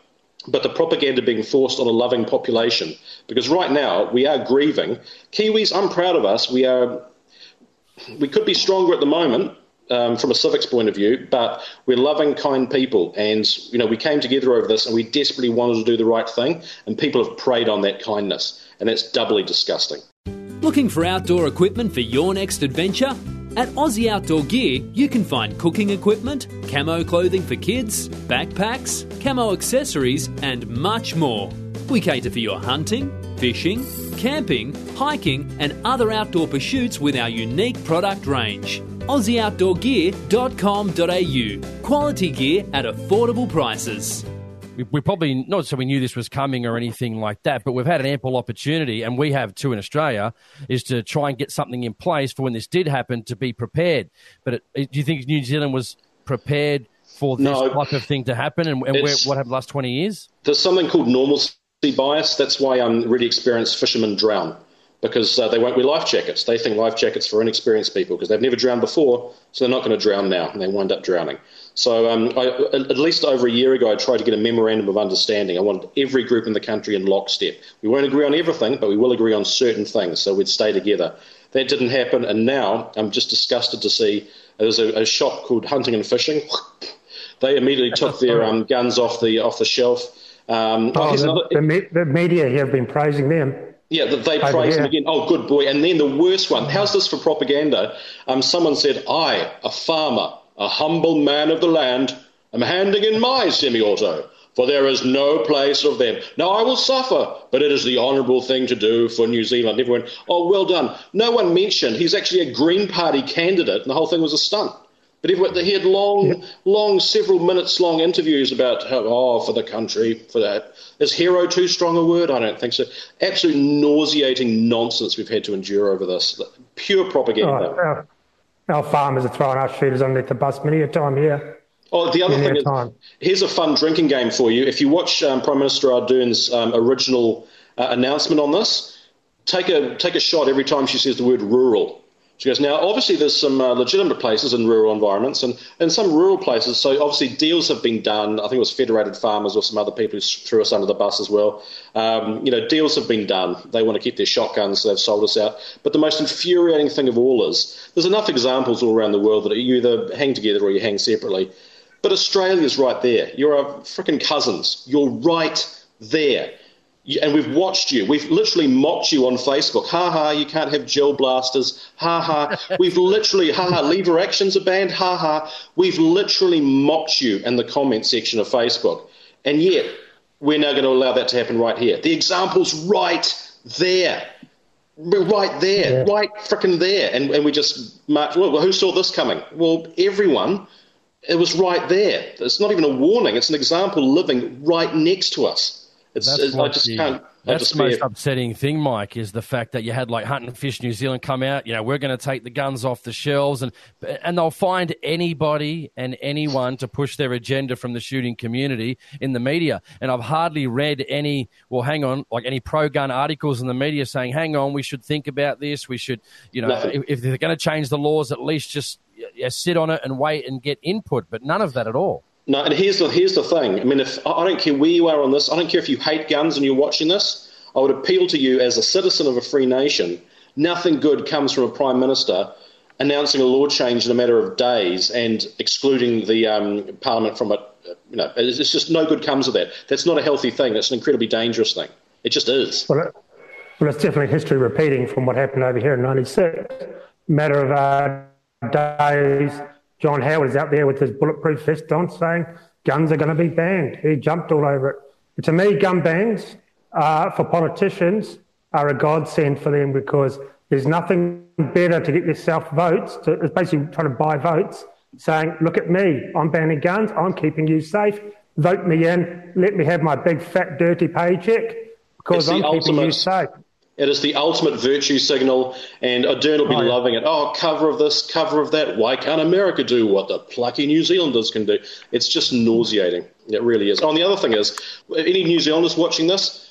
but 0.46 0.62
the 0.62 0.68
propaganda 0.68 1.22
being 1.22 1.42
forced 1.42 1.80
on 1.80 1.88
a 1.88 1.90
loving 1.90 2.24
population. 2.24 2.94
Because 3.26 3.48
right 3.48 3.70
now 3.72 4.10
we 4.12 4.26
are 4.26 4.44
grieving. 4.44 4.98
Kiwis, 5.32 5.76
I'm 5.76 5.88
proud 5.88 6.14
of 6.14 6.24
us. 6.24 6.50
We 6.50 6.66
are 6.66 7.02
we 8.18 8.28
could 8.28 8.46
be 8.46 8.54
stronger 8.54 8.94
at 8.94 9.00
the 9.00 9.06
moment 9.06 9.56
um, 9.90 10.16
from 10.16 10.30
a 10.30 10.34
civics 10.34 10.66
point 10.66 10.88
of 10.88 10.94
view, 10.94 11.26
but 11.30 11.62
we're 11.86 11.96
loving, 11.96 12.34
kind 12.34 12.70
people, 12.70 13.14
and 13.16 13.46
you 13.72 13.78
know 13.78 13.86
we 13.86 13.96
came 13.96 14.20
together 14.20 14.54
over 14.54 14.66
this, 14.66 14.86
and 14.86 14.94
we 14.94 15.02
desperately 15.02 15.50
wanted 15.50 15.76
to 15.76 15.84
do 15.84 15.96
the 15.96 16.04
right 16.04 16.28
thing, 16.28 16.62
and 16.86 16.98
people 16.98 17.24
have 17.24 17.36
preyed 17.36 17.68
on 17.68 17.82
that 17.82 18.02
kindness, 18.02 18.64
and 18.80 18.88
that's 18.88 19.10
doubly 19.12 19.42
disgusting. 19.42 20.00
Looking 20.60 20.88
for 20.88 21.04
outdoor 21.04 21.46
equipment 21.46 21.92
for 21.92 22.00
your 22.00 22.34
next 22.34 22.62
adventure? 22.62 23.14
At 23.54 23.68
Aussie 23.70 24.08
Outdoor 24.08 24.44
Gear, 24.44 24.82
you 24.94 25.10
can 25.10 25.24
find 25.24 25.58
cooking 25.58 25.90
equipment, 25.90 26.46
camo 26.68 27.04
clothing 27.04 27.42
for 27.42 27.56
kids, 27.56 28.08
backpacks, 28.08 29.04
camo 29.20 29.52
accessories, 29.52 30.30
and 30.40 30.66
much 30.68 31.14
more. 31.14 31.50
We 31.90 32.00
cater 32.00 32.30
for 32.30 32.38
your 32.38 32.58
hunting, 32.58 33.10
fishing, 33.36 33.84
camping, 34.22 34.72
hiking, 34.94 35.54
and 35.58 35.74
other 35.85 36.12
outdoor 36.12 36.46
pursuits 36.46 37.00
with 37.00 37.16
our 37.16 37.28
unique 37.28 37.82
product 37.82 38.24
range. 38.24 38.80
AussieOutdoorGear.com.au. 39.08 41.82
Quality 41.82 42.30
gear 42.30 42.64
at 42.72 42.85
affordable 42.85 43.48
prices. 43.48 44.24
We, 44.76 44.85
we 44.92 45.00
probably, 45.00 45.44
not 45.48 45.66
so 45.66 45.76
we 45.76 45.87
knew 45.87 45.98
this 45.98 46.14
was 46.14 46.28
coming 46.28 46.66
or 46.66 46.76
anything 46.76 47.16
like 47.16 47.42
that, 47.42 47.64
but 47.64 47.72
we've 47.72 47.85
had 47.85 48.00
an 48.00 48.06
ample 48.06 48.37
opportunity, 48.37 49.02
and 49.02 49.18
we 49.18 49.32
have 49.32 49.56
too 49.56 49.72
in 49.72 49.80
Australia, 49.80 50.32
is 50.68 50.85
to 50.85 51.02
try 51.02 51.30
and 51.30 51.37
get 51.37 51.50
something 51.50 51.82
in 51.82 51.92
place 51.92 52.32
for 52.32 52.42
when 52.42 52.52
this 52.52 52.68
did 52.68 52.87
happen 52.87 53.24
to 53.24 53.35
be 53.35 53.52
prepared. 53.52 54.08
But 54.44 54.62
it, 54.72 54.92
do 54.92 55.00
you 55.00 55.04
think 55.04 55.26
New 55.26 55.44
Zealand 55.44 55.74
was 55.74 55.96
prepared 56.24 56.87
for 57.18 57.37
this 57.37 57.44
no, 57.44 57.74
type 57.74 57.92
of 57.92 58.04
thing 58.04 58.22
to 58.24 58.35
happen 58.37 58.68
and, 58.68 58.80
and 58.87 59.02
where, 59.02 59.16
what 59.24 59.37
happened 59.37 59.50
the 59.50 59.54
last 59.54 59.70
20 59.70 59.90
years? 59.90 60.28
There's 60.44 60.61
something 60.61 60.88
called 60.88 61.08
normalcy 61.08 61.54
bias. 61.90 62.37
That's 62.37 62.61
why 62.61 62.81
I'm 62.81 63.09
really 63.11 63.27
experienced 63.27 63.81
fishermen 63.81 64.14
drown 64.14 64.57
because 65.01 65.37
uh, 65.37 65.49
they 65.49 65.59
won't 65.59 65.77
wear 65.77 65.85
life 65.85 66.07
jackets. 66.07 66.45
They 66.45 66.57
think 66.57 66.77
life 66.77 66.95
jackets 66.95 67.27
for 67.27 67.42
inexperienced 67.42 67.92
people 67.92 68.16
because 68.16 68.29
they've 68.29 68.40
never 68.40 68.55
drowned 68.55 68.81
before, 68.81 69.35
so 69.51 69.64
they're 69.64 69.75
not 69.75 69.85
going 69.85 69.99
to 69.99 70.03
drown 70.03 70.31
now, 70.31 70.49
and 70.49 70.62
they 70.62 70.68
wind 70.68 70.92
up 70.92 71.03
drowning. 71.03 71.38
So, 71.75 72.09
um, 72.09 72.38
I, 72.38 72.47
at 72.73 72.99
least 72.99 73.25
over 73.25 73.49
a 73.49 73.51
year 73.51 73.73
ago, 73.73 73.90
I 73.90 73.97
tried 73.97 74.18
to 74.18 74.25
get 74.25 74.35
a 74.35 74.37
memorandum 74.37 74.88
of 74.88 74.97
understanding. 74.97 75.59
I 75.59 75.61
wanted 75.61 75.90
every 75.97 76.23
group 76.23 76.47
in 76.47 76.53
the 76.53 76.61
country 76.61 76.95
in 76.95 77.05
lockstep. 77.07 77.55
We 77.83 77.88
won't 77.88 78.07
agree 78.07 78.25
on 78.25 78.35
everything, 78.35 78.79
but 78.79 78.88
we 78.88 78.97
will 78.97 79.11
agree 79.11 79.33
on 79.33 79.45
certain 79.45 79.85
things, 79.85 80.21
so 80.21 80.35
we'd 80.35 80.49
stay 80.49 80.71
together. 80.71 81.16
That 81.51 81.68
didn't 81.68 81.90
happen, 81.90 82.25
and 82.25 82.47
now 82.47 82.92
I'm 82.97 83.11
just 83.11 83.29
disgusted 83.29 83.83
to 83.83 83.90
see 83.90 84.29
there's 84.59 84.79
a, 84.79 85.01
a 85.01 85.05
shop 85.05 85.42
called 85.45 85.64
Hunting 85.64 85.97
and 85.97 86.07
Fishing. 86.07 86.42
they 87.40 87.57
immediately 87.57 87.90
took 87.90 88.21
their 88.21 88.45
um, 88.49 88.64
guns 88.64 88.99
off 89.01 89.21
the 89.21 89.40
off 89.40 89.59
the 89.59 89.64
shelf 89.64 90.16
um, 90.48 90.92
oh, 90.94 91.16
the, 91.16 91.22
another, 91.22 91.40
the, 91.50 91.88
the, 91.92 92.05
media 92.05 92.48
have 92.59 92.72
been 92.72 92.87
praising 92.87 93.28
them. 93.28 93.55
Yeah, 93.90 94.07
they 94.07 94.38
praise 94.38 94.76
them 94.76 94.87
again. 94.87 95.05
Oh, 95.07 95.28
good 95.28 95.46
boy. 95.46 95.68
And 95.68 95.85
then 95.85 95.98
the 95.98 96.07
worst 96.07 96.50
one. 96.50 96.64
How's 96.64 96.92
this 96.94 97.07
for 97.07 97.18
propaganda? 97.18 97.94
Um, 98.26 98.40
someone 98.40 98.74
said, 98.74 99.05
I, 99.09 99.52
a 99.62 99.70
farmer, 99.70 100.33
a 100.57 100.66
humble 100.66 101.22
man 101.22 101.50
of 101.50 101.61
the 101.61 101.66
land, 101.66 102.16
am 102.55 102.62
handing 102.62 103.05
in 103.05 103.20
my 103.20 103.50
semi-auto, 103.50 104.31
for 104.57 104.66
there 104.66 104.87
is 104.87 105.05
no 105.05 105.40
place 105.40 105.85
of 105.85 105.98
them. 105.98 106.22
Now 106.38 106.50
I 106.50 106.62
will 106.62 106.76
suffer, 106.76 107.35
but 107.50 107.62
it 107.62 107.70
is 107.70 107.85
the 107.85 107.98
honourable 107.98 108.40
thing 108.40 108.66
to 108.68 108.74
do 108.74 109.11
for 109.11 109.26
New 109.26 109.44
Zealand. 109.44 109.78
Everyone, 109.78 110.09
oh, 110.26 110.48
well 110.48 110.64
done. 110.64 110.96
No 111.12 111.31
one 111.31 111.52
mentioned 111.52 111.96
he's 111.96 112.14
actually 112.14 112.40
a 112.40 112.52
Green 112.52 112.88
Party 112.88 113.22
candidate, 113.22 113.83
and 113.83 113.90
the 113.90 113.94
whole 113.94 114.07
thing 114.07 114.22
was 114.22 114.33
a 114.33 114.38
stunt. 114.38 114.72
But 115.22 115.56
he 115.56 115.72
had 115.72 115.85
long, 115.85 116.44
long, 116.64 116.98
several 116.98 117.38
minutes 117.38 117.78
long 117.78 118.00
interviews 118.00 118.50
about 118.50 118.82
how, 118.88 119.04
oh, 119.06 119.40
for 119.40 119.52
the 119.52 119.62
country, 119.62 120.14
for 120.14 120.40
that. 120.40 120.74
Is 120.98 121.12
hero 121.12 121.46
too 121.46 121.68
strong 121.68 121.96
a 121.96 122.04
word? 122.04 122.28
I 122.28 122.40
don't 122.40 122.58
think 122.58 122.72
so. 122.72 122.85
Absolute 123.20 123.56
nauseating 123.56 124.68
nonsense 124.68 125.16
we've 125.16 125.28
had 125.28 125.44
to 125.44 125.54
endure 125.54 125.90
over 125.90 126.06
this. 126.06 126.40
Pure 126.74 127.12
propaganda. 127.12 127.52
Oh, 127.52 127.76
our, 127.76 128.08
our, 128.68 128.82
farmers 128.82 129.24
are 129.24 129.28
throwing 129.28 129.58
our 129.58 129.72
shooters 129.72 130.02
underneath 130.02 130.28
the 130.28 130.35
bus 130.35 130.58
many 130.64 130.80
a 130.80 130.88
time 130.88 131.16
here. 131.16 131.61
Oh, 131.92 132.11
the 132.11 132.22
other 132.24 132.38
thing 132.38 132.56
is, 132.56 132.64
time. 132.64 132.92
here's 133.20 133.42
a 133.42 133.48
fun 133.48 133.76
drinking 133.76 134.08
game 134.08 134.30
for 134.30 134.50
you. 134.50 134.64
If 134.64 134.80
you 134.80 134.88
watch 134.88 135.22
um, 135.22 135.40
Prime 135.40 135.58
Minister 135.58 135.92
Ardern's 135.92 136.52
um, 136.52 136.74
original 136.74 137.46
uh, 137.78 137.88
announcement 137.90 138.40
on 138.40 138.50
this, 138.50 138.98
take 139.44 139.68
a 139.68 139.94
take 139.96 140.16
a 140.16 140.20
shot 140.20 140.48
every 140.48 140.64
time 140.64 140.87
she 140.87 140.98
says 140.98 141.18
the 141.18 141.24
word 141.24 141.42
rural. 141.42 142.01
She 142.42 142.48
goes, 142.48 142.59
now, 142.59 142.74
obviously, 142.74 143.14
there's 143.14 143.40
some 143.40 143.61
uh, 143.61 143.72
legitimate 143.74 144.18
places 144.18 144.52
in 144.52 144.66
rural 144.66 144.92
environments 144.92 145.44
and, 145.44 145.57
and 145.78 145.92
some 145.92 146.12
rural 146.12 146.37
places. 146.37 146.76
So, 146.76 147.00
obviously, 147.00 147.28
deals 147.28 147.68
have 147.68 147.85
been 147.85 148.02
done. 148.02 148.40
I 148.40 148.42
think 148.48 148.55
it 148.55 148.59
was 148.59 148.72
Federated 148.72 149.16
Farmers 149.16 149.55
or 149.55 149.62
some 149.62 149.78
other 149.78 149.92
people 149.92 150.16
who 150.16 150.20
threw 150.20 150.61
us 150.61 150.72
under 150.72 150.85
the 150.85 150.92
bus 150.92 151.20
as 151.20 151.31
well. 151.31 151.62
Um, 151.94 152.44
you 152.44 152.50
know, 152.50 152.66
deals 152.66 152.96
have 152.96 153.07
been 153.07 153.28
done. 153.28 153.55
They 153.70 153.85
want 153.85 153.94
to 153.94 154.02
keep 154.02 154.16
their 154.16 154.26
shotguns, 154.26 154.81
so 154.81 154.88
they've 154.88 154.98
sold 154.98 155.22
us 155.22 155.37
out. 155.37 155.55
But 155.85 155.92
the 155.92 156.00
most 156.00 156.18
infuriating 156.18 156.88
thing 156.88 157.07
of 157.07 157.16
all 157.16 157.49
is 157.49 157.78
there's 157.95 158.07
enough 158.07 158.28
examples 158.28 158.82
all 158.82 158.93
around 158.93 159.12
the 159.12 159.20
world 159.20 159.45
that 159.45 159.57
you 159.57 159.76
either 159.76 160.12
hang 160.16 160.34
together 160.34 160.64
or 160.64 160.72
you 160.72 160.80
hang 160.80 160.99
separately. 160.99 161.49
But 162.03 162.11
Australia's 162.11 162.76
right 162.76 163.01
there. 163.03 163.30
You're 163.36 163.57
our 163.57 163.74
freaking 163.82 164.20
cousins. 164.20 164.82
You're 164.88 165.11
right 165.11 165.64
there. 166.01 166.55
And 167.20 167.34
we've 167.34 167.53
watched 167.53 167.90
you. 167.90 168.07
We've 168.07 168.30
literally 168.30 168.68
mocked 168.68 169.11
you 169.11 169.26
on 169.26 169.34
Facebook. 169.34 169.86
Ha 169.88 170.11
ha, 170.11 170.30
you 170.30 170.46
can't 170.46 170.72
have 170.72 170.86
gel 170.86 171.14
blasters. 171.14 171.90
Ha 171.96 172.20
ha. 172.20 172.76
We've 172.78 172.96
literally, 172.96 173.50
ha 173.50 173.68
ha, 173.68 173.80
lever 173.80 174.20
actions 174.20 174.57
are 174.57 174.64
banned. 174.64 174.92
Ha 174.92 175.16
ha. 175.16 175.53
We've 175.74 175.98
literally 175.98 176.61
mocked 176.61 177.20
you 177.20 177.38
in 177.38 177.57
the 177.57 177.64
comment 177.64 178.07
section 178.07 178.38
of 178.38 178.46
Facebook. 178.46 179.09
And 179.44 179.61
yet, 179.61 179.86
we're 180.38 180.59
now 180.59 180.72
going 180.72 180.84
to 180.84 180.90
allow 180.90 181.12
that 181.12 181.28
to 181.28 181.36
happen 181.36 181.59
right 181.59 181.76
here. 181.76 182.00
The 182.00 182.12
example's 182.12 182.72
right 182.86 183.26
there. 183.78 184.24
Right 184.96 185.61
there, 185.61 186.05
yeah. 186.07 186.12
right 186.12 186.30
freaking 186.36 186.78
there. 186.78 187.11
And, 187.12 187.30
and 187.30 187.44
we 187.44 187.50
just 187.50 188.09
march. 188.09 188.36
Well, 188.36 188.61
who 188.61 188.72
saw 188.72 188.92
this 188.92 189.11
coming? 189.11 189.42
Well, 189.53 189.86
everyone. 189.98 190.68
It 191.28 191.36
was 191.36 191.55
right 191.55 191.88
there. 191.88 192.32
It's 192.40 192.59
not 192.59 192.72
even 192.72 192.82
a 192.82 192.88
warning, 192.88 193.36
it's 193.36 193.48
an 193.48 193.55
example 193.55 194.12
living 194.12 194.64
right 194.64 194.92
next 194.92 195.30
to 195.34 195.46
us. 195.46 195.82
It's, 196.14 196.28
it's 196.38 196.54
I 196.54 196.68
just 196.68 196.86
the, 196.86 196.96
can't. 196.96 197.22
That's 197.44 197.70
the 197.70 197.78
most 197.78 198.00
upsetting 198.02 198.54
thing, 198.54 198.78
Mike, 198.78 199.16
is 199.16 199.32
the 199.32 199.40
fact 199.40 199.72
that 199.72 199.82
you 199.82 199.92
had 199.92 200.10
like 200.10 200.26
Hunt 200.26 200.44
and 200.44 200.56
Fish 200.56 200.82
New 200.82 200.92
Zealand 200.92 201.22
come 201.22 201.42
out. 201.42 201.66
You 201.66 201.72
know, 201.72 201.82
we're 201.82 201.98
going 201.98 202.16
to 202.16 202.22
take 202.22 202.44
the 202.44 202.50
guns 202.50 202.84
off 202.84 203.02
the 203.02 203.12
shelves, 203.12 203.62
and 203.62 203.72
and 204.22 204.36
they'll 204.36 204.50
find 204.50 204.94
anybody 205.02 205.90
and 205.96 206.16
anyone 206.20 206.76
to 206.78 206.88
push 206.88 207.16
their 207.16 207.32
agenda 207.32 207.76
from 207.76 207.94
the 207.94 208.00
shooting 208.00 208.36
community 208.36 208.98
in 209.20 209.32
the 209.32 209.40
media. 209.40 209.80
And 210.00 210.10
I've 210.10 210.20
hardly 210.20 210.66
read 210.66 211.04
any. 211.08 211.48
Well, 211.70 211.82
hang 211.82 212.04
on, 212.04 212.26
like 212.30 212.44
any 212.44 212.60
pro-gun 212.60 213.10
articles 213.10 213.62
in 213.62 213.66
the 213.66 213.74
media 213.74 214.04
saying, 214.04 214.34
"Hang 214.34 214.54
on, 214.54 214.74
we 214.74 214.82
should 214.82 215.02
think 215.02 215.26
about 215.26 215.60
this. 215.60 215.88
We 215.88 215.96
should, 215.96 216.20
you 216.52 216.60
know, 216.62 216.70
if, 216.70 217.04
if, 217.08 217.20
they're 217.22 217.38
going 217.38 217.56
to 217.56 217.62
change 217.62 217.88
the 217.88 217.98
laws, 217.98 218.32
at 218.32 218.42
least 218.42 218.70
just 218.70 219.00
yeah, 219.34 219.48
sit 219.48 219.78
on 219.78 219.88
it 219.88 220.02
and 220.04 220.18
wait 220.18 220.46
and 220.46 220.62
get 220.62 220.78
input." 220.82 221.26
But 221.30 221.42
none 221.42 221.62
of 221.62 221.72
that 221.72 221.86
at 221.86 221.96
all. 221.96 222.22
No, 222.47 222.64
and 222.64 222.74
here's 222.74 222.99
the 222.99 223.09
here's 223.09 223.34
the 223.34 223.45
thing. 223.45 223.80
I 223.80 223.84
mean, 223.84 224.01
if 224.01 224.18
I 224.26 224.45
don't 224.45 224.59
care 224.59 224.74
where 224.74 224.90
you 224.90 225.09
are 225.09 225.22
on 225.22 225.30
this, 225.30 225.51
I 225.51 225.57
don't 225.57 225.68
care 225.68 225.80
if 225.80 225.88
you 225.88 225.97
hate 225.97 226.28
guns 226.28 226.57
and 226.57 226.66
you're 226.66 226.74
watching 226.74 227.09
this. 227.09 227.53
I 227.76 227.80
would 227.80 227.90
appeal 227.90 228.26
to 228.26 228.38
you 228.38 228.61
as 228.61 228.76
a 228.76 228.82
citizen 228.82 229.26
of 229.26 229.36
a 229.36 229.40
free 229.40 229.66
nation. 229.66 230.20
Nothing 230.57 231.01
good 231.01 231.26
comes 231.26 231.53
from 231.53 231.64
a 231.64 231.68
prime 231.68 232.01
minister 232.01 232.53
announcing 232.99 233.40
a 233.40 233.45
law 233.45 233.66
change 233.66 234.05
in 234.05 234.11
a 234.11 234.14
matter 234.14 234.38
of 234.38 234.57
days 234.57 235.11
and 235.11 235.47
excluding 235.59 236.26
the 236.26 236.47
um, 236.47 236.97
parliament 237.01 237.38
from 237.38 237.53
it. 237.53 237.61
You 238.11 238.16
know, 238.16 238.32
it's 238.36 238.70
just 238.70 238.90
no 238.90 239.07
good 239.07 239.24
comes 239.24 239.49
of 239.49 239.55
that. 239.55 239.72
That's 239.88 240.05
not 240.05 240.18
a 240.18 240.22
healthy 240.22 240.51
thing. 240.51 240.74
That's 240.74 240.90
an 240.90 240.99
incredibly 240.99 241.26
dangerous 241.26 241.72
thing. 241.72 241.88
It 242.24 242.30
just 242.30 242.49
is. 242.49 242.86
Well, 242.88 243.01
it, 243.01 243.14
well 243.80 243.90
it's 243.90 244.03
definitely 244.03 244.32
history 244.32 244.57
repeating 244.59 245.07
from 245.07 245.26
what 245.26 245.36
happened 245.36 245.62
over 245.64 245.78
here 245.78 245.95
in 245.95 246.03
'96. 246.03 246.74
Matter 247.28 247.64
of 247.64 247.70
uh, 247.70 248.68
days 248.70 249.53
John 250.03 250.20
Howard 250.20 250.50
is 250.50 250.57
out 250.57 250.72
there 250.72 250.84
with 250.84 250.98
his 250.98 251.12
bulletproof 251.12 251.64
vest 251.64 251.92
on 251.92 252.11
saying 252.11 252.44
guns 252.84 253.12
are 253.12 253.16
going 253.16 253.34
to 253.34 253.40
be 253.40 253.48
banned. 253.48 253.96
He 254.03 254.16
jumped 254.16 254.50
all 254.50 254.66
over 254.66 254.90
it. 254.90 254.96
But 255.36 255.44
to 255.44 255.53
me, 255.53 255.78
gun 255.78 256.03
bans 256.03 256.57
uh, 256.92 257.30
for 257.30 257.44
politicians 257.44 258.38
are 258.72 258.88
a 258.88 258.94
godsend 258.94 259.61
for 259.61 259.70
them 259.70 259.92
because 259.92 260.40
there's 260.70 260.86
nothing 260.86 261.46
better 261.72 262.00
to 262.00 262.12
get 262.12 262.24
yourself 262.24 262.68
votes. 262.70 263.16
To, 263.24 263.32
it's 263.32 263.55
basically 263.55 263.86
trying 263.92 264.09
to 264.09 264.16
buy 264.16 264.36
votes, 264.38 264.84
saying, 265.18 265.55
"Look 265.61 265.78
at 265.78 265.88
me, 265.88 266.20
I'm 266.34 266.50
banning 266.50 266.80
guns. 266.80 267.12
I'm 267.12 267.34
keeping 267.34 267.68
you 267.68 267.80
safe. 267.80 268.18
Vote 268.57 268.84
me 268.84 269.07
in. 269.07 269.53
Let 269.55 269.76
me 269.76 269.84
have 269.84 270.03
my 270.03 270.16
big 270.16 270.42
fat 270.42 270.78
dirty 270.78 271.07
paycheck 271.07 271.76
because 272.16 272.48
I'm 272.48 272.57
keeping 272.57 272.74
ultimate, 272.74 273.05
you 273.05 273.12
safe." 273.12 273.48
It 273.99 274.09
is 274.09 274.22
the 274.22 274.34
ultimate 274.36 274.80
virtue 274.80 275.18
signal, 275.18 275.76
and 276.01 276.24
Ardern 276.24 276.61
will 276.61 276.68
be 276.68 276.74
oh, 276.76 276.82
yeah. 276.82 276.88
loving 276.88 277.14
it. 277.14 277.24
Oh, 277.26 277.53
cover 277.55 277.90
of 277.90 277.99
this, 277.99 278.26
cover 278.26 278.61
of 278.62 278.70
that. 278.70 278.97
Why 278.97 279.16
can't 279.16 279.40
America 279.40 279.84
do 279.84 280.07
what 280.07 280.28
the 280.28 280.38
plucky 280.38 280.86
New 280.86 281.05
Zealanders 281.05 281.51
can 281.51 281.66
do? 281.66 281.78
It's 282.11 282.26
just 282.26 282.55
nauseating. 282.55 283.26
It 283.49 283.62
really 283.62 283.90
is. 283.90 284.01
Oh, 284.01 284.09
and 284.09 284.16
the 284.16 284.22
other 284.22 284.40
thing 284.40 284.55
is, 284.55 284.78
any 285.14 285.45
New 285.45 285.61
Zealanders 285.61 285.97
watching 285.99 286.26
this, 286.26 286.70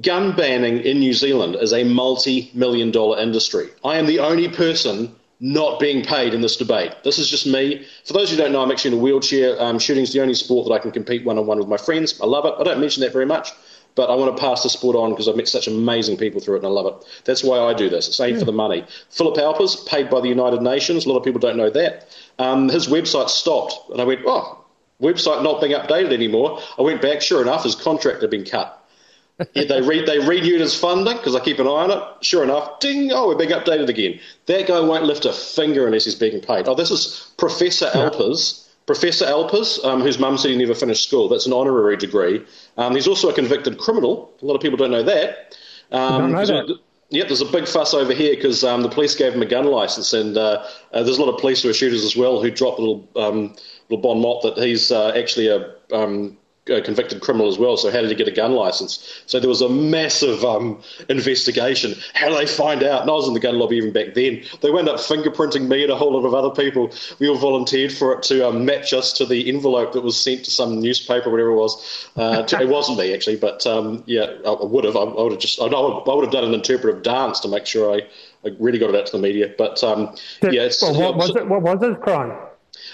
gun 0.00 0.36
banning 0.36 0.78
in 0.82 1.00
New 1.00 1.12
Zealand 1.12 1.56
is 1.56 1.72
a 1.72 1.82
multi 1.82 2.52
million 2.54 2.92
dollar 2.92 3.18
industry. 3.18 3.70
I 3.84 3.96
am 3.96 4.06
the 4.06 4.20
only 4.20 4.48
person 4.48 5.12
not 5.40 5.80
being 5.80 6.04
paid 6.04 6.34
in 6.34 6.40
this 6.40 6.56
debate. 6.56 6.92
This 7.02 7.18
is 7.18 7.28
just 7.28 7.46
me. 7.46 7.84
For 8.04 8.12
those 8.12 8.30
who 8.30 8.36
don't 8.36 8.52
know, 8.52 8.62
I'm 8.62 8.70
actually 8.70 8.92
in 8.92 9.00
a 9.00 9.02
wheelchair. 9.02 9.60
Um, 9.60 9.80
shooting 9.80 10.04
is 10.04 10.12
the 10.12 10.20
only 10.20 10.34
sport 10.34 10.68
that 10.68 10.74
I 10.74 10.78
can 10.78 10.92
compete 10.92 11.24
one 11.24 11.36
on 11.38 11.46
one 11.46 11.58
with 11.58 11.66
my 11.66 11.78
friends. 11.78 12.20
I 12.20 12.26
love 12.26 12.44
it. 12.44 12.54
I 12.58 12.62
don't 12.62 12.78
mention 12.78 13.00
that 13.00 13.12
very 13.12 13.26
much 13.26 13.50
but 13.94 14.10
I 14.10 14.14
want 14.14 14.36
to 14.36 14.40
pass 14.40 14.62
the 14.62 14.68
sport 14.68 14.96
on 14.96 15.10
because 15.10 15.28
I've 15.28 15.36
met 15.36 15.48
such 15.48 15.66
amazing 15.66 16.16
people 16.16 16.40
through 16.40 16.56
it 16.56 16.58
and 16.58 16.66
I 16.66 16.70
love 16.70 16.86
it. 16.86 17.08
That's 17.24 17.42
why 17.42 17.58
I 17.58 17.74
do 17.74 17.88
this. 17.88 18.08
It's 18.08 18.20
ain't 18.20 18.34
yeah. 18.34 18.38
for 18.40 18.44
the 18.44 18.52
money. 18.52 18.84
Philip 19.10 19.38
Alpers, 19.38 19.76
paid 19.76 20.10
by 20.10 20.20
the 20.20 20.28
United 20.28 20.62
Nations. 20.62 21.06
A 21.06 21.08
lot 21.08 21.18
of 21.18 21.24
people 21.24 21.40
don't 21.40 21.56
know 21.56 21.70
that. 21.70 22.06
Um, 22.38 22.68
his 22.68 22.86
website 22.86 23.28
stopped, 23.28 23.74
and 23.90 24.00
I 24.00 24.04
went, 24.04 24.20
oh, 24.26 24.64
website 25.00 25.42
not 25.42 25.60
being 25.60 25.72
updated 25.72 26.12
anymore. 26.12 26.60
I 26.78 26.82
went 26.82 27.02
back. 27.02 27.22
Sure 27.22 27.42
enough, 27.42 27.64
his 27.64 27.74
contract 27.74 28.22
had 28.22 28.30
been 28.30 28.44
cut. 28.44 28.76
yeah, 29.54 29.64
they 29.64 29.80
re- 29.80 30.04
they 30.04 30.18
renewed 30.18 30.60
his 30.60 30.78
funding 30.78 31.16
because 31.16 31.34
I 31.34 31.40
keep 31.40 31.58
an 31.58 31.66
eye 31.66 31.70
on 31.70 31.90
it. 31.90 32.24
Sure 32.24 32.44
enough, 32.44 32.78
ding! 32.80 33.10
Oh, 33.12 33.28
we're 33.28 33.36
being 33.36 33.50
updated 33.50 33.88
again. 33.88 34.20
That 34.46 34.66
guy 34.66 34.80
won't 34.80 35.04
lift 35.04 35.24
a 35.24 35.32
finger 35.32 35.86
unless 35.86 36.04
he's 36.04 36.14
being 36.14 36.40
paid. 36.40 36.68
Oh, 36.68 36.74
this 36.74 36.90
is 36.90 37.32
Professor 37.38 37.90
yeah. 37.94 38.02
Alpers 38.02 38.69
Professor 38.92 39.24
Alpers, 39.24 39.78
um, 39.84 40.00
whose 40.00 40.18
mum 40.18 40.36
said 40.36 40.50
he 40.50 40.56
never 40.56 40.74
finished 40.74 41.06
school, 41.06 41.28
that's 41.28 41.46
an 41.46 41.52
honorary 41.52 41.96
degree. 41.96 42.44
Um, 42.76 42.96
he's 42.96 43.06
also 43.06 43.28
a 43.28 43.32
convicted 43.32 43.78
criminal. 43.78 44.32
A 44.42 44.44
lot 44.44 44.56
of 44.56 44.60
people 44.60 44.76
don't 44.76 44.90
know 44.90 45.04
that. 45.04 45.56
Um, 45.92 46.22
don't 46.22 46.32
know 46.32 46.46
that. 46.46 46.78
Yep, 47.10 47.28
there's 47.28 47.40
a 47.40 47.46
big 47.46 47.68
fuss 47.68 47.94
over 47.94 48.12
here 48.12 48.34
because 48.34 48.64
um, 48.64 48.82
the 48.82 48.88
police 48.88 49.14
gave 49.14 49.32
him 49.32 49.42
a 49.42 49.46
gun 49.46 49.66
license, 49.66 50.12
and 50.12 50.36
uh, 50.36 50.64
uh, 50.92 51.02
there's 51.04 51.18
a 51.18 51.22
lot 51.22 51.32
of 51.32 51.40
police 51.40 51.62
who 51.62 51.70
are 51.70 51.72
shooters 51.72 52.04
as 52.04 52.16
well 52.16 52.42
who 52.42 52.50
drop 52.50 52.78
a 52.78 52.80
little 52.80 53.08
um, 53.14 53.54
little 53.88 54.02
bon 54.02 54.20
mot 54.20 54.42
that 54.42 54.56
he's 54.58 54.90
uh, 54.90 55.10
actually 55.16 55.46
a 55.46 55.72
um, 55.92 56.36
a 56.70 56.80
convicted 56.80 57.20
criminal 57.20 57.48
as 57.48 57.58
well. 57.58 57.76
So 57.76 57.90
how 57.90 58.00
did 58.00 58.10
he 58.10 58.16
get 58.16 58.28
a 58.28 58.32
gun 58.32 58.52
license? 58.52 59.22
So 59.26 59.40
there 59.40 59.48
was 59.48 59.60
a 59.60 59.68
massive 59.68 60.44
um, 60.44 60.80
investigation. 61.08 61.94
How 62.14 62.28
did 62.28 62.38
they 62.38 62.46
find 62.46 62.82
out? 62.82 63.02
And 63.02 63.10
I 63.10 63.14
was 63.14 63.28
in 63.28 63.34
the 63.34 63.40
gun 63.40 63.58
lobby 63.58 63.76
even 63.76 63.92
back 63.92 64.14
then. 64.14 64.42
They 64.60 64.70
wound 64.70 64.88
up 64.88 64.96
fingerprinting 64.96 65.68
me 65.68 65.82
and 65.82 65.92
a 65.92 65.96
whole 65.96 66.12
lot 66.12 66.26
of 66.26 66.34
other 66.34 66.50
people. 66.50 66.90
We 67.18 67.28
all 67.28 67.36
volunteered 67.36 67.92
for 67.92 68.12
it 68.14 68.22
to 68.24 68.48
um, 68.48 68.64
match 68.64 68.92
us 68.92 69.12
to 69.14 69.26
the 69.26 69.48
envelope 69.48 69.92
that 69.92 70.02
was 70.02 70.18
sent 70.18 70.44
to 70.44 70.50
some 70.50 70.80
newspaper, 70.80 71.30
whatever 71.30 71.50
it 71.50 71.56
was. 71.56 72.08
Uh, 72.16 72.42
to, 72.42 72.60
it 72.60 72.68
wasn't 72.68 72.98
me 72.98 73.14
actually, 73.14 73.36
but 73.36 73.66
um, 73.66 74.02
yeah, 74.06 74.26
I, 74.46 74.56
would 74.60 74.84
have. 74.84 74.96
I, 74.96 75.00
I 75.00 75.22
would 75.22 75.32
have 75.32 75.40
just. 75.40 75.60
I, 75.60 75.66
I 75.66 76.14
would 76.14 76.24
have 76.24 76.32
done 76.32 76.44
an 76.44 76.54
interpretive 76.54 77.02
dance 77.02 77.40
to 77.40 77.48
make 77.48 77.66
sure 77.66 77.94
I, 77.94 78.06
I 78.44 78.54
really 78.58 78.78
got 78.78 78.90
it 78.90 78.96
out 78.96 79.06
to 79.06 79.12
the 79.12 79.22
media. 79.22 79.54
But 79.56 79.82
um, 79.84 80.14
yeah, 80.42 80.68
well, 80.82 81.00
what, 81.00 81.16
was 81.16 81.36
it, 81.36 81.46
what 81.46 81.62
was 81.62 81.82
his 81.82 81.96
crime? 82.02 82.36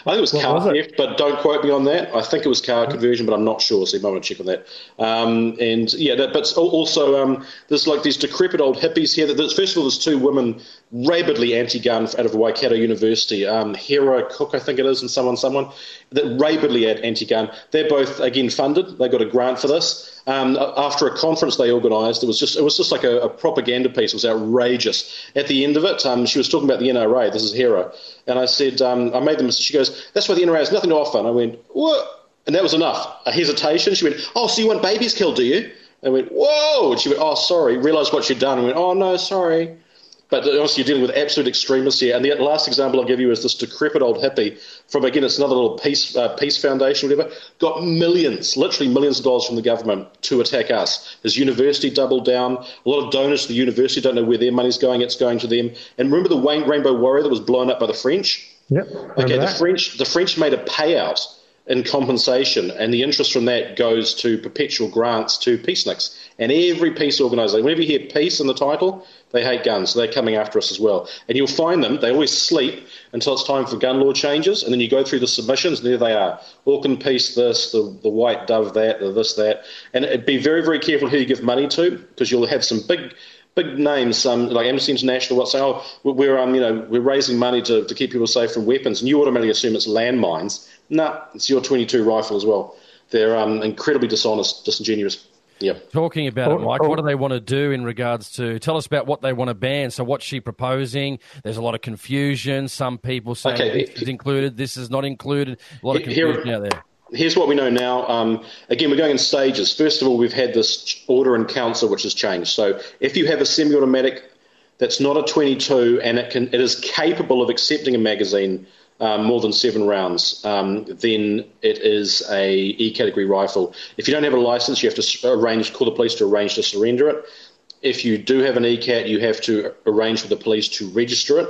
I 0.07 0.11
think 0.11 0.19
it 0.19 0.21
was 0.21 0.33
what 0.33 0.43
car 0.43 0.55
was 0.55 0.65
theft, 0.65 0.95
but 0.97 1.17
don't 1.19 1.37
quote 1.41 1.65
me 1.65 1.71
on 1.71 1.83
that. 1.85 2.15
I 2.15 2.23
think 2.23 2.47
it 2.47 2.49
was 2.49 2.61
car 2.61 2.87
conversion, 2.87 3.27
but 3.27 3.35
I'm 3.35 3.45
not 3.45 3.61
sure, 3.61 3.85
so 3.89 3.97
you 3.97 4.03
might 4.05 4.11
want 4.11 4.23
to 4.23 4.35
check 4.35 4.39
on 4.39 4.47
that. 4.47 4.67
Um, 5.01 5.57
and 5.61 5.93
yeah, 5.95 6.15
that, 6.15 6.33
but 6.33 6.53
also 6.57 7.21
um, 7.21 7.45
there's 7.67 7.89
like 7.89 8.05
these 8.05 8.17
decrepit 8.17 8.61
old 8.61 8.77
hippies 8.77 9.13
here. 9.13 9.27
That 9.27 9.37
first 9.57 9.73
of 9.73 9.79
all, 9.79 9.83
there's 9.83 9.99
two 9.99 10.17
women 10.17 10.61
rabidly 10.93 11.57
anti-gun 11.57 12.05
out 12.05 12.27
of 12.27 12.35
Waikato 12.35 12.75
University, 12.75 13.45
um, 13.45 13.75
Hera 13.75 14.25
Cook, 14.31 14.55
I 14.55 14.61
think 14.61 14.79
it 14.79 14.87
is, 14.87 15.01
and 15.01 15.11
someone, 15.11 15.37
someone 15.37 15.69
that 16.11 16.39
rabidly 16.39 16.89
anti-gun. 16.89 17.51
They're 17.73 17.89
both 17.89 18.21
again 18.21 18.51
funded. 18.51 18.99
They 18.99 19.09
got 19.09 19.21
a 19.21 19.27
grant 19.27 19.59
for 19.59 19.67
this. 19.67 20.23
Um, 20.29 20.57
after 20.57 21.07
a 21.07 21.17
conference 21.17 21.57
they 21.57 21.71
organised, 21.71 22.23
it 22.23 22.27
was 22.27 22.39
just 22.39 22.57
it 22.57 22.63
was 22.63 22.77
just 22.77 22.93
like 22.93 23.05
a, 23.05 23.21
a, 23.21 23.29
propaganda 23.29 23.89
piece. 23.89 24.13
It 24.13 24.17
was 24.17 24.25
outrageous. 24.25 25.31
At 25.35 25.49
the 25.49 25.65
end 25.65 25.77
of 25.77 25.85
it, 25.85 26.05
um, 26.07 26.27
she 26.27 26.39
was 26.39 26.49
talking 26.49 26.69
about 26.69 26.81
the 26.81 26.89
NRA. 26.89 27.33
This 27.33 27.43
is 27.43 27.53
Hera, 27.53 27.93
and 28.27 28.39
I 28.39 28.47
said 28.47 28.81
um, 28.83 29.15
I 29.15 29.21
made 29.21 29.39
them. 29.39 29.51
She 29.51 29.73
goes, 29.73 30.09
"That's 30.15 30.29
why 30.29 30.35
the 30.35 30.43
NRA 30.43 30.59
has 30.59 30.73
nothing 30.73 30.91
to 30.91 30.97
offer." 30.97 31.19
And 31.19 31.27
I 31.27 31.31
went, 31.31 31.59
"What?" 31.69 32.29
And 32.47 32.55
that 32.55 32.63
was 32.63 32.75
enough. 32.75 33.23
A 33.27 33.33
hesitation. 33.33 33.95
She 33.95 34.05
went, 34.05 34.31
"Oh, 34.35 34.47
so 34.47 34.63
you 34.63 34.69
want 34.69 34.83
babies 34.83 35.15
killed, 35.15 35.37
do 35.37 35.45
you?" 35.45 35.71
And 36.03 36.05
I 36.05 36.09
went, 36.11 36.29
"Whoa!" 36.33 36.93
And 36.93 37.01
she 37.01 37.09
went, 37.09 37.21
"Oh, 37.21 37.35
sorry." 37.35 37.77
Realised 37.77 38.13
what 38.13 38.25
she'd 38.25 38.39
done. 38.39 38.59
And 38.59 38.67
went, 38.67 38.77
"Oh 38.77 38.95
no, 38.95 39.17
sorry." 39.17 39.77
But 40.29 40.41
obviously, 40.41 40.83
you're 40.83 40.89
dealing 40.89 41.03
with 41.03 41.17
absolute 41.17 41.49
extremists 41.49 42.01
here. 42.01 42.17
And 42.17 42.25
the 42.25 42.35
last 42.35 42.67
example 42.67 43.01
I'll 43.01 43.07
give 43.07 43.21
you 43.21 43.31
is 43.31 43.43
this 43.43 43.55
decrepit 43.55 44.03
old 44.03 44.19
hippie 44.19 44.59
from, 44.89 45.05
again, 45.05 45.23
it's 45.23 45.39
another 45.39 45.55
little 45.55 45.79
peace, 45.79 46.17
uh, 46.17 46.35
peace 46.35 46.61
foundation, 46.61 47.09
whatever, 47.09 47.31
got 47.61 47.85
millions, 47.85 48.57
literally 48.57 48.93
millions 48.93 49.19
of 49.19 49.25
dollars 49.25 49.47
from 49.47 49.55
the 49.55 49.63
government 49.63 50.09
to 50.23 50.41
attack 50.41 50.71
us. 50.71 51.17
His 51.23 51.37
university 51.37 51.91
doubled 51.91 52.25
down. 52.25 52.57
A 52.57 52.89
lot 52.89 53.05
of 53.05 53.13
donors 53.13 53.43
to 53.43 53.49
the 53.49 53.55
university 53.55 54.01
don't 54.01 54.17
know 54.17 54.25
where 54.25 54.39
their 54.39 54.53
money's 54.53 54.79
going. 54.79 55.01
It's 55.01 55.17
going 55.17 55.39
to 55.41 55.47
them. 55.47 55.71
And 55.97 56.11
remember 56.11 56.29
the 56.29 56.37
Wayne 56.37 56.69
Rainbow 56.69 56.99
Warrior 56.99 57.23
that 57.23 57.29
was 57.29 57.41
blown 57.41 57.71
up 57.71 57.79
by 57.79 57.87
the 57.87 57.95
French? 57.95 58.51
Yep. 58.69 58.89
Okay, 59.19 59.39
the 59.39 59.47
French, 59.47 59.97
the 59.97 60.05
French 60.05 60.37
made 60.37 60.53
a 60.53 60.65
payout 60.65 61.21
in 61.67 61.83
compensation, 61.83 62.71
and 62.71 62.95
the 62.95 63.03
interest 63.03 63.33
from 63.33 63.47
that 63.47 63.77
goes 63.77 64.15
to 64.15 64.39
perpetual 64.39 64.89
grants 64.89 65.37
to 65.39 65.59
peaceniks. 65.59 66.17
And 66.39 66.53
every 66.53 66.93
peace 66.93 67.21
organisation, 67.21 67.65
whenever 67.65 67.83
you 67.83 67.99
hear 67.99 68.09
peace 68.09 68.39
in 68.39 68.47
the 68.47 68.55
title, 68.55 69.05
they 69.33 69.43
hate 69.43 69.65
guns, 69.65 69.91
so 69.91 69.99
they're 69.99 70.13
coming 70.13 70.37
after 70.37 70.59
us 70.59 70.71
as 70.71 70.79
well. 70.79 71.09
And 71.29 71.37
you'll 71.37 71.49
find 71.49 71.83
them, 71.83 72.01
they 72.01 72.13
always 72.13 72.31
sleep 72.31 72.87
until 73.13 73.35
it's 73.35 73.45
time 73.45 73.67
for 73.67 73.77
gun 73.77 74.01
law 74.01 74.13
changes, 74.13 74.63
and 74.63 74.73
then 74.73 74.81
you 74.81 74.89
go 74.89 75.03
through 75.03 75.19
the 75.19 75.27
submissions, 75.27 75.81
and 75.81 75.89
there 75.89 75.99
they 75.99 76.13
are. 76.13 76.41
Auckland 76.67 77.01
Peace 77.01 77.35
this, 77.35 77.73
the, 77.73 77.99
the 78.03 78.09
White 78.09 78.47
Dove 78.47 78.75
that, 78.75 79.01
the 79.01 79.11
this, 79.11 79.35
that. 79.35 79.65
And 79.93 80.25
be 80.25 80.39
very, 80.39 80.63
very 80.63 80.79
careful 80.79 81.09
who 81.09 81.17
you 81.17 81.27
give 81.27 81.43
money 81.43 81.67
to, 81.69 81.99
because 81.99 82.31
you'll 82.31 82.47
have 82.47 82.65
some 82.65 82.81
big 82.87 83.13
big 83.57 83.79
names 83.79 84.27
um, 84.27 84.51
like 84.51 84.67
Amnesty 84.67 84.93
International 84.93 85.39
what 85.39 85.49
say, 85.49 85.59
oh, 85.61 85.83
we're 86.05 86.39
um, 86.39 86.55
you 86.55 86.61
know 86.61 86.87
we're 86.91 87.01
raising 87.01 87.39
money 87.39 87.63
to, 87.63 87.85
to 87.87 87.95
keep 87.95 88.13
people 88.13 88.27
safe 88.27 88.53
from 88.53 88.67
weapons, 88.67 89.01
and 89.01 89.09
you 89.09 89.21
automatically 89.21 89.51
assume 89.51 89.75
it's 89.75 89.89
landmines. 89.89 90.69
No, 90.89 91.05
nah, 91.05 91.21
it's 91.35 91.49
your 91.51 91.61
22 91.61 92.05
rifle 92.05 92.37
as 92.37 92.45
well. 92.45 92.77
They're 93.11 93.37
um, 93.37 93.63
incredibly 93.63 94.09
dishonest, 94.09 94.65
disingenuous. 94.65 95.27
Yep. 95.61 95.91
Talking 95.93 96.27
about 96.27 96.51
it, 96.53 96.55
Oh, 96.57 96.59
Mike, 96.59 96.83
oh. 96.83 96.89
what 96.89 96.99
do 96.99 97.05
they 97.05 97.15
want 97.15 97.33
to 97.33 97.41
do 97.41 97.71
in 97.71 97.83
regards 97.83 98.33
to? 98.33 98.59
Tell 98.59 98.77
us 98.77 98.87
about 98.87 99.07
what 99.07 99.23
they 99.23 99.33
want 99.33 99.49
to 99.49 99.55
ban. 99.55 99.91
So, 99.91 100.05
what's 100.05 100.25
she 100.25 100.39
proposing? 100.39 101.19
There's 101.45 101.57
a 101.57 101.63
lot 101.63 101.75
of 101.75 101.81
confusion. 101.81 102.69
Some 102.69 102.99
people 102.99 103.35
saying 103.35 103.55
Okay. 103.55 103.87
this 103.87 104.03
is 104.03 104.09
included, 104.09 104.57
this 104.59 104.77
is 104.77 104.91
not 104.91 105.05
included. 105.07 105.59
A 105.83 105.87
lot 105.87 105.97
of 105.97 106.03
Here- 106.03 106.27
confusion 106.33 106.55
out 106.55 106.71
there. 106.71 106.85
Here's 107.13 107.37
what 107.37 107.47
we 107.47 107.55
know 107.55 107.71
now. 107.71 108.07
Um, 108.09 108.45
again, 108.69 108.91
we're 108.91 108.97
going 108.97 109.13
in 109.13 109.19
stages. 109.19 109.73
First 109.73 110.03
of 110.03 110.09
all, 110.09 110.19
we've 110.19 110.33
had 110.33 110.53
this 110.55 111.05
order 111.07 111.37
in 111.37 111.45
council 111.45 111.89
which 111.89 112.03
has 112.03 112.13
changed. 112.13 112.49
So 112.51 112.81
if 112.99 113.17
you 113.17 113.27
have 113.29 113.41
a 113.41 113.47
semi-automatic 113.47 114.25
that's 114.79 114.99
not 115.01 115.17
a 115.17 115.23
22 115.23 116.01
and 116.03 116.19
it 116.19 116.31
can 116.33 116.49
it 116.49 116.61
is 116.61 116.75
capable 116.81 117.43
of 117.43 117.49
accepting 117.49 117.95
a 117.95 117.99
magazine 117.99 118.67
um, 119.01 119.25
more 119.25 119.41
than 119.41 119.53
seven 119.53 119.87
rounds, 119.87 120.45
um, 120.45 120.85
then 120.85 121.45
it 121.63 121.79
is 121.79 122.23
a 122.31 122.55
E 122.55 122.93
category 122.93 123.27
rifle. 123.27 123.75
If 123.97 124.09
you 124.09 124.15
don't 124.15 124.25
have 124.25 124.33
a 124.33 124.41
license, 124.41 124.83
you 124.83 124.89
have 124.89 124.99
to 124.99 125.31
arrange 125.31 125.73
call 125.73 125.87
the 125.87 125.95
police 125.95 126.15
to 126.17 126.25
arrange 126.27 126.55
to 126.55 126.63
surrender 126.63 127.09
it. 127.09 127.25
If 127.83 128.05
you 128.05 128.19
do 128.19 128.39
have 128.41 128.57
an 128.57 128.65
ECAT, 128.65 129.09
you 129.09 129.21
have 129.21 129.41
to 129.43 129.73
arrange 129.87 130.23
with 130.23 130.31
the 130.31 130.37
police 130.37 130.69
to 130.71 130.89
register 130.89 131.39
it. 131.41 131.49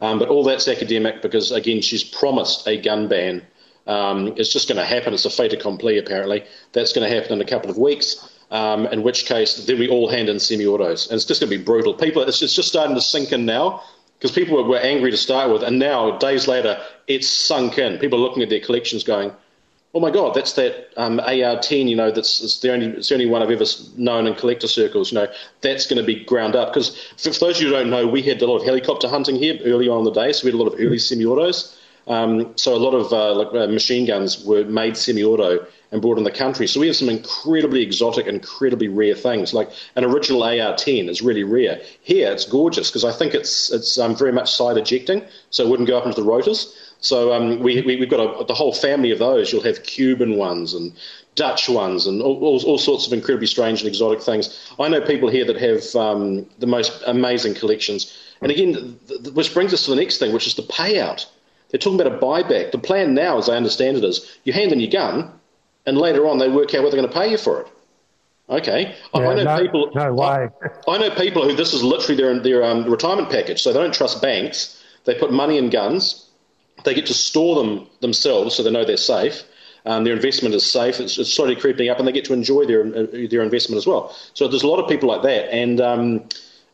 Um, 0.00 0.18
but 0.18 0.28
all 0.28 0.44
that's 0.44 0.68
academic 0.68 1.22
because 1.22 1.50
again, 1.50 1.82
she's 1.82 2.04
promised 2.04 2.66
a 2.66 2.80
gun 2.80 3.08
ban. 3.08 3.46
Um, 3.86 4.34
it's 4.36 4.52
just 4.52 4.68
going 4.68 4.76
to 4.76 4.84
happen. 4.84 5.14
It's 5.14 5.24
a 5.24 5.30
fait 5.30 5.52
accompli, 5.52 5.98
apparently. 5.98 6.44
That's 6.72 6.92
going 6.92 7.08
to 7.08 7.14
happen 7.14 7.32
in 7.32 7.40
a 7.40 7.48
couple 7.48 7.70
of 7.70 7.78
weeks. 7.78 8.28
Um, 8.50 8.86
in 8.86 9.02
which 9.02 9.26
case, 9.26 9.66
then 9.66 9.78
we 9.78 9.88
all 9.88 10.08
hand 10.08 10.30
in 10.30 10.40
semi-autos, 10.40 11.08
and 11.08 11.16
it's 11.16 11.26
just 11.26 11.40
going 11.40 11.50
to 11.50 11.58
be 11.58 11.62
brutal. 11.62 11.92
People, 11.92 12.22
it's 12.22 12.38
just 12.38 12.66
starting 12.66 12.94
to 12.94 13.02
sink 13.02 13.30
in 13.32 13.44
now 13.44 13.82
because 14.18 14.34
people 14.34 14.56
were, 14.56 14.68
were 14.68 14.78
angry 14.78 15.10
to 15.10 15.16
start 15.16 15.50
with, 15.50 15.62
and 15.62 15.78
now 15.78 16.18
days 16.18 16.48
later, 16.48 16.80
it's 17.06 17.28
sunk 17.28 17.78
in. 17.78 17.98
People 17.98 18.18
are 18.18 18.22
looking 18.22 18.42
at 18.42 18.50
their 18.50 18.60
collections, 18.60 19.04
going, 19.04 19.32
"Oh 19.94 20.00
my 20.00 20.10
God, 20.10 20.34
that's 20.34 20.54
that 20.54 20.88
um, 20.96 21.20
AR-10. 21.20 21.88
You 21.88 21.96
know, 21.96 22.10
that's 22.10 22.42
it's 22.42 22.58
the 22.60 22.72
only 22.72 22.86
it's 22.88 23.08
the 23.08 23.14
only 23.14 23.26
one 23.26 23.42
I've 23.42 23.50
ever 23.50 23.64
known 23.96 24.26
in 24.26 24.34
collector 24.34 24.68
circles. 24.68 25.12
You 25.12 25.20
know, 25.20 25.28
that's 25.60 25.86
going 25.86 26.00
to 26.00 26.06
be 26.06 26.24
ground 26.24 26.56
up 26.56 26.72
because 26.72 26.96
for, 27.16 27.32
for 27.32 27.46
those 27.46 27.56
of 27.56 27.62
you 27.62 27.68
who 27.68 27.74
don't 27.74 27.90
know, 27.90 28.06
we 28.06 28.22
had 28.22 28.42
a 28.42 28.46
lot 28.46 28.58
of 28.58 28.64
helicopter 28.64 29.08
hunting 29.08 29.36
here 29.36 29.58
early 29.64 29.88
on 29.88 29.98
in 29.98 30.04
the 30.04 30.10
day, 30.10 30.32
so 30.32 30.44
we 30.44 30.50
had 30.50 30.58
a 30.58 30.62
lot 30.62 30.72
of 30.72 30.80
early 30.80 30.98
semi-autos. 30.98 31.77
Um, 32.08 32.56
so 32.56 32.74
a 32.74 32.78
lot 32.78 32.94
of 32.94 33.12
uh, 33.12 33.34
like 33.34 33.48
uh, 33.54 33.66
machine 33.66 34.06
guns 34.06 34.44
were 34.44 34.64
made 34.64 34.96
semi-auto 34.96 35.66
and 35.90 36.02
brought 36.02 36.18
in 36.18 36.24
the 36.24 36.30
country. 36.30 36.66
So 36.66 36.80
we 36.80 36.86
have 36.86 36.96
some 36.96 37.08
incredibly 37.08 37.82
exotic, 37.82 38.26
incredibly 38.26 38.88
rare 38.88 39.14
things. 39.14 39.54
Like 39.54 39.70
an 39.96 40.04
original 40.04 40.42
AR-10 40.42 41.08
is 41.08 41.22
really 41.22 41.44
rare. 41.44 41.80
Here 42.02 42.30
it's 42.30 42.44
gorgeous 42.46 42.90
because 42.90 43.04
I 43.04 43.12
think 43.12 43.34
it's 43.34 43.70
it's 43.72 43.98
um, 43.98 44.16
very 44.16 44.32
much 44.32 44.52
side 44.52 44.76
ejecting, 44.76 45.24
so 45.50 45.64
it 45.64 45.68
wouldn't 45.68 45.88
go 45.88 45.98
up 45.98 46.06
into 46.06 46.20
the 46.20 46.26
rotors. 46.26 46.74
So 47.00 47.32
um, 47.32 47.60
we, 47.60 47.82
we 47.82 47.96
we've 47.96 48.10
got 48.10 48.20
a, 48.20 48.44
the 48.44 48.54
whole 48.54 48.72
family 48.72 49.10
of 49.10 49.18
those. 49.18 49.52
You'll 49.52 49.62
have 49.62 49.82
Cuban 49.82 50.36
ones 50.36 50.74
and 50.74 50.92
Dutch 51.34 51.68
ones 51.68 52.06
and 52.06 52.20
all, 52.20 52.42
all, 52.42 52.60
all 52.64 52.78
sorts 52.78 53.06
of 53.06 53.12
incredibly 53.12 53.46
strange 53.46 53.80
and 53.80 53.88
exotic 53.88 54.20
things. 54.20 54.72
I 54.80 54.88
know 54.88 55.00
people 55.00 55.28
here 55.28 55.44
that 55.44 55.56
have 55.56 55.94
um, 55.94 56.46
the 56.58 56.66
most 56.66 57.02
amazing 57.06 57.54
collections. 57.54 58.16
And 58.40 58.50
again, 58.50 58.98
th- 59.06 59.22
th- 59.22 59.34
which 59.34 59.54
brings 59.54 59.72
us 59.72 59.84
to 59.84 59.90
the 59.90 59.96
next 59.96 60.18
thing, 60.18 60.32
which 60.32 60.46
is 60.46 60.54
the 60.54 60.62
payout. 60.62 61.26
They're 61.70 61.78
talking 61.78 62.00
about 62.00 62.12
a 62.12 62.18
buyback. 62.18 62.72
The 62.72 62.78
plan 62.78 63.14
now, 63.14 63.38
as 63.38 63.48
I 63.48 63.56
understand 63.56 63.96
it, 63.98 64.04
is 64.04 64.38
you 64.44 64.52
hand 64.52 64.72
in 64.72 64.80
your 64.80 64.90
gun, 64.90 65.30
and 65.86 65.98
later 65.98 66.26
on 66.26 66.38
they 66.38 66.48
work 66.48 66.74
out 66.74 66.82
what 66.82 66.92
they're 66.92 67.00
going 67.00 67.12
to 67.12 67.18
pay 67.18 67.30
you 67.30 67.38
for 67.38 67.60
it. 67.60 67.66
Okay, 68.50 68.94
I, 69.12 69.20
Yeah, 69.20 69.28
I 69.28 69.34
know 69.34 69.44
no- 69.44 69.58
people. 69.60 69.90
no 69.94 70.14
way. 70.14 70.48
I, 70.86 70.90
I 70.90 70.98
know 70.98 71.10
people 71.14 71.46
who 71.46 71.54
this 71.54 71.74
is 71.74 71.82
literally 71.82 72.16
their 72.16 72.38
their 72.40 72.64
um, 72.64 72.84
retirement 72.90 73.28
package. 73.30 73.60
So 73.62 73.72
they 73.72 73.78
don't 73.78 73.92
trust 73.92 74.22
banks. 74.22 74.82
They 75.04 75.14
put 75.14 75.32
money 75.32 75.58
in 75.58 75.68
guns. 75.68 76.24
They 76.84 76.94
get 76.94 77.06
to 77.06 77.14
store 77.14 77.56
them 77.56 77.86
themselves, 78.00 78.54
so 78.54 78.62
they 78.62 78.70
know 78.70 78.84
they're 78.84 78.96
safe. 78.96 79.42
Um, 79.84 80.04
their 80.04 80.14
investment 80.14 80.54
is 80.54 80.70
safe. 80.70 81.00
It's, 81.00 81.18
it's 81.18 81.32
slowly 81.32 81.56
creeping 81.56 81.88
up, 81.90 81.98
and 81.98 82.08
they 82.08 82.12
get 82.12 82.24
to 82.26 82.32
enjoy 82.32 82.64
their 82.66 82.86
uh, 82.86 83.06
their 83.30 83.42
investment 83.42 83.76
as 83.78 83.86
well. 83.86 84.14
So 84.32 84.48
there's 84.48 84.62
a 84.62 84.66
lot 84.68 84.80
of 84.82 84.88
people 84.88 85.08
like 85.10 85.22
that, 85.22 85.52
and 85.54 85.80
um, 85.80 86.28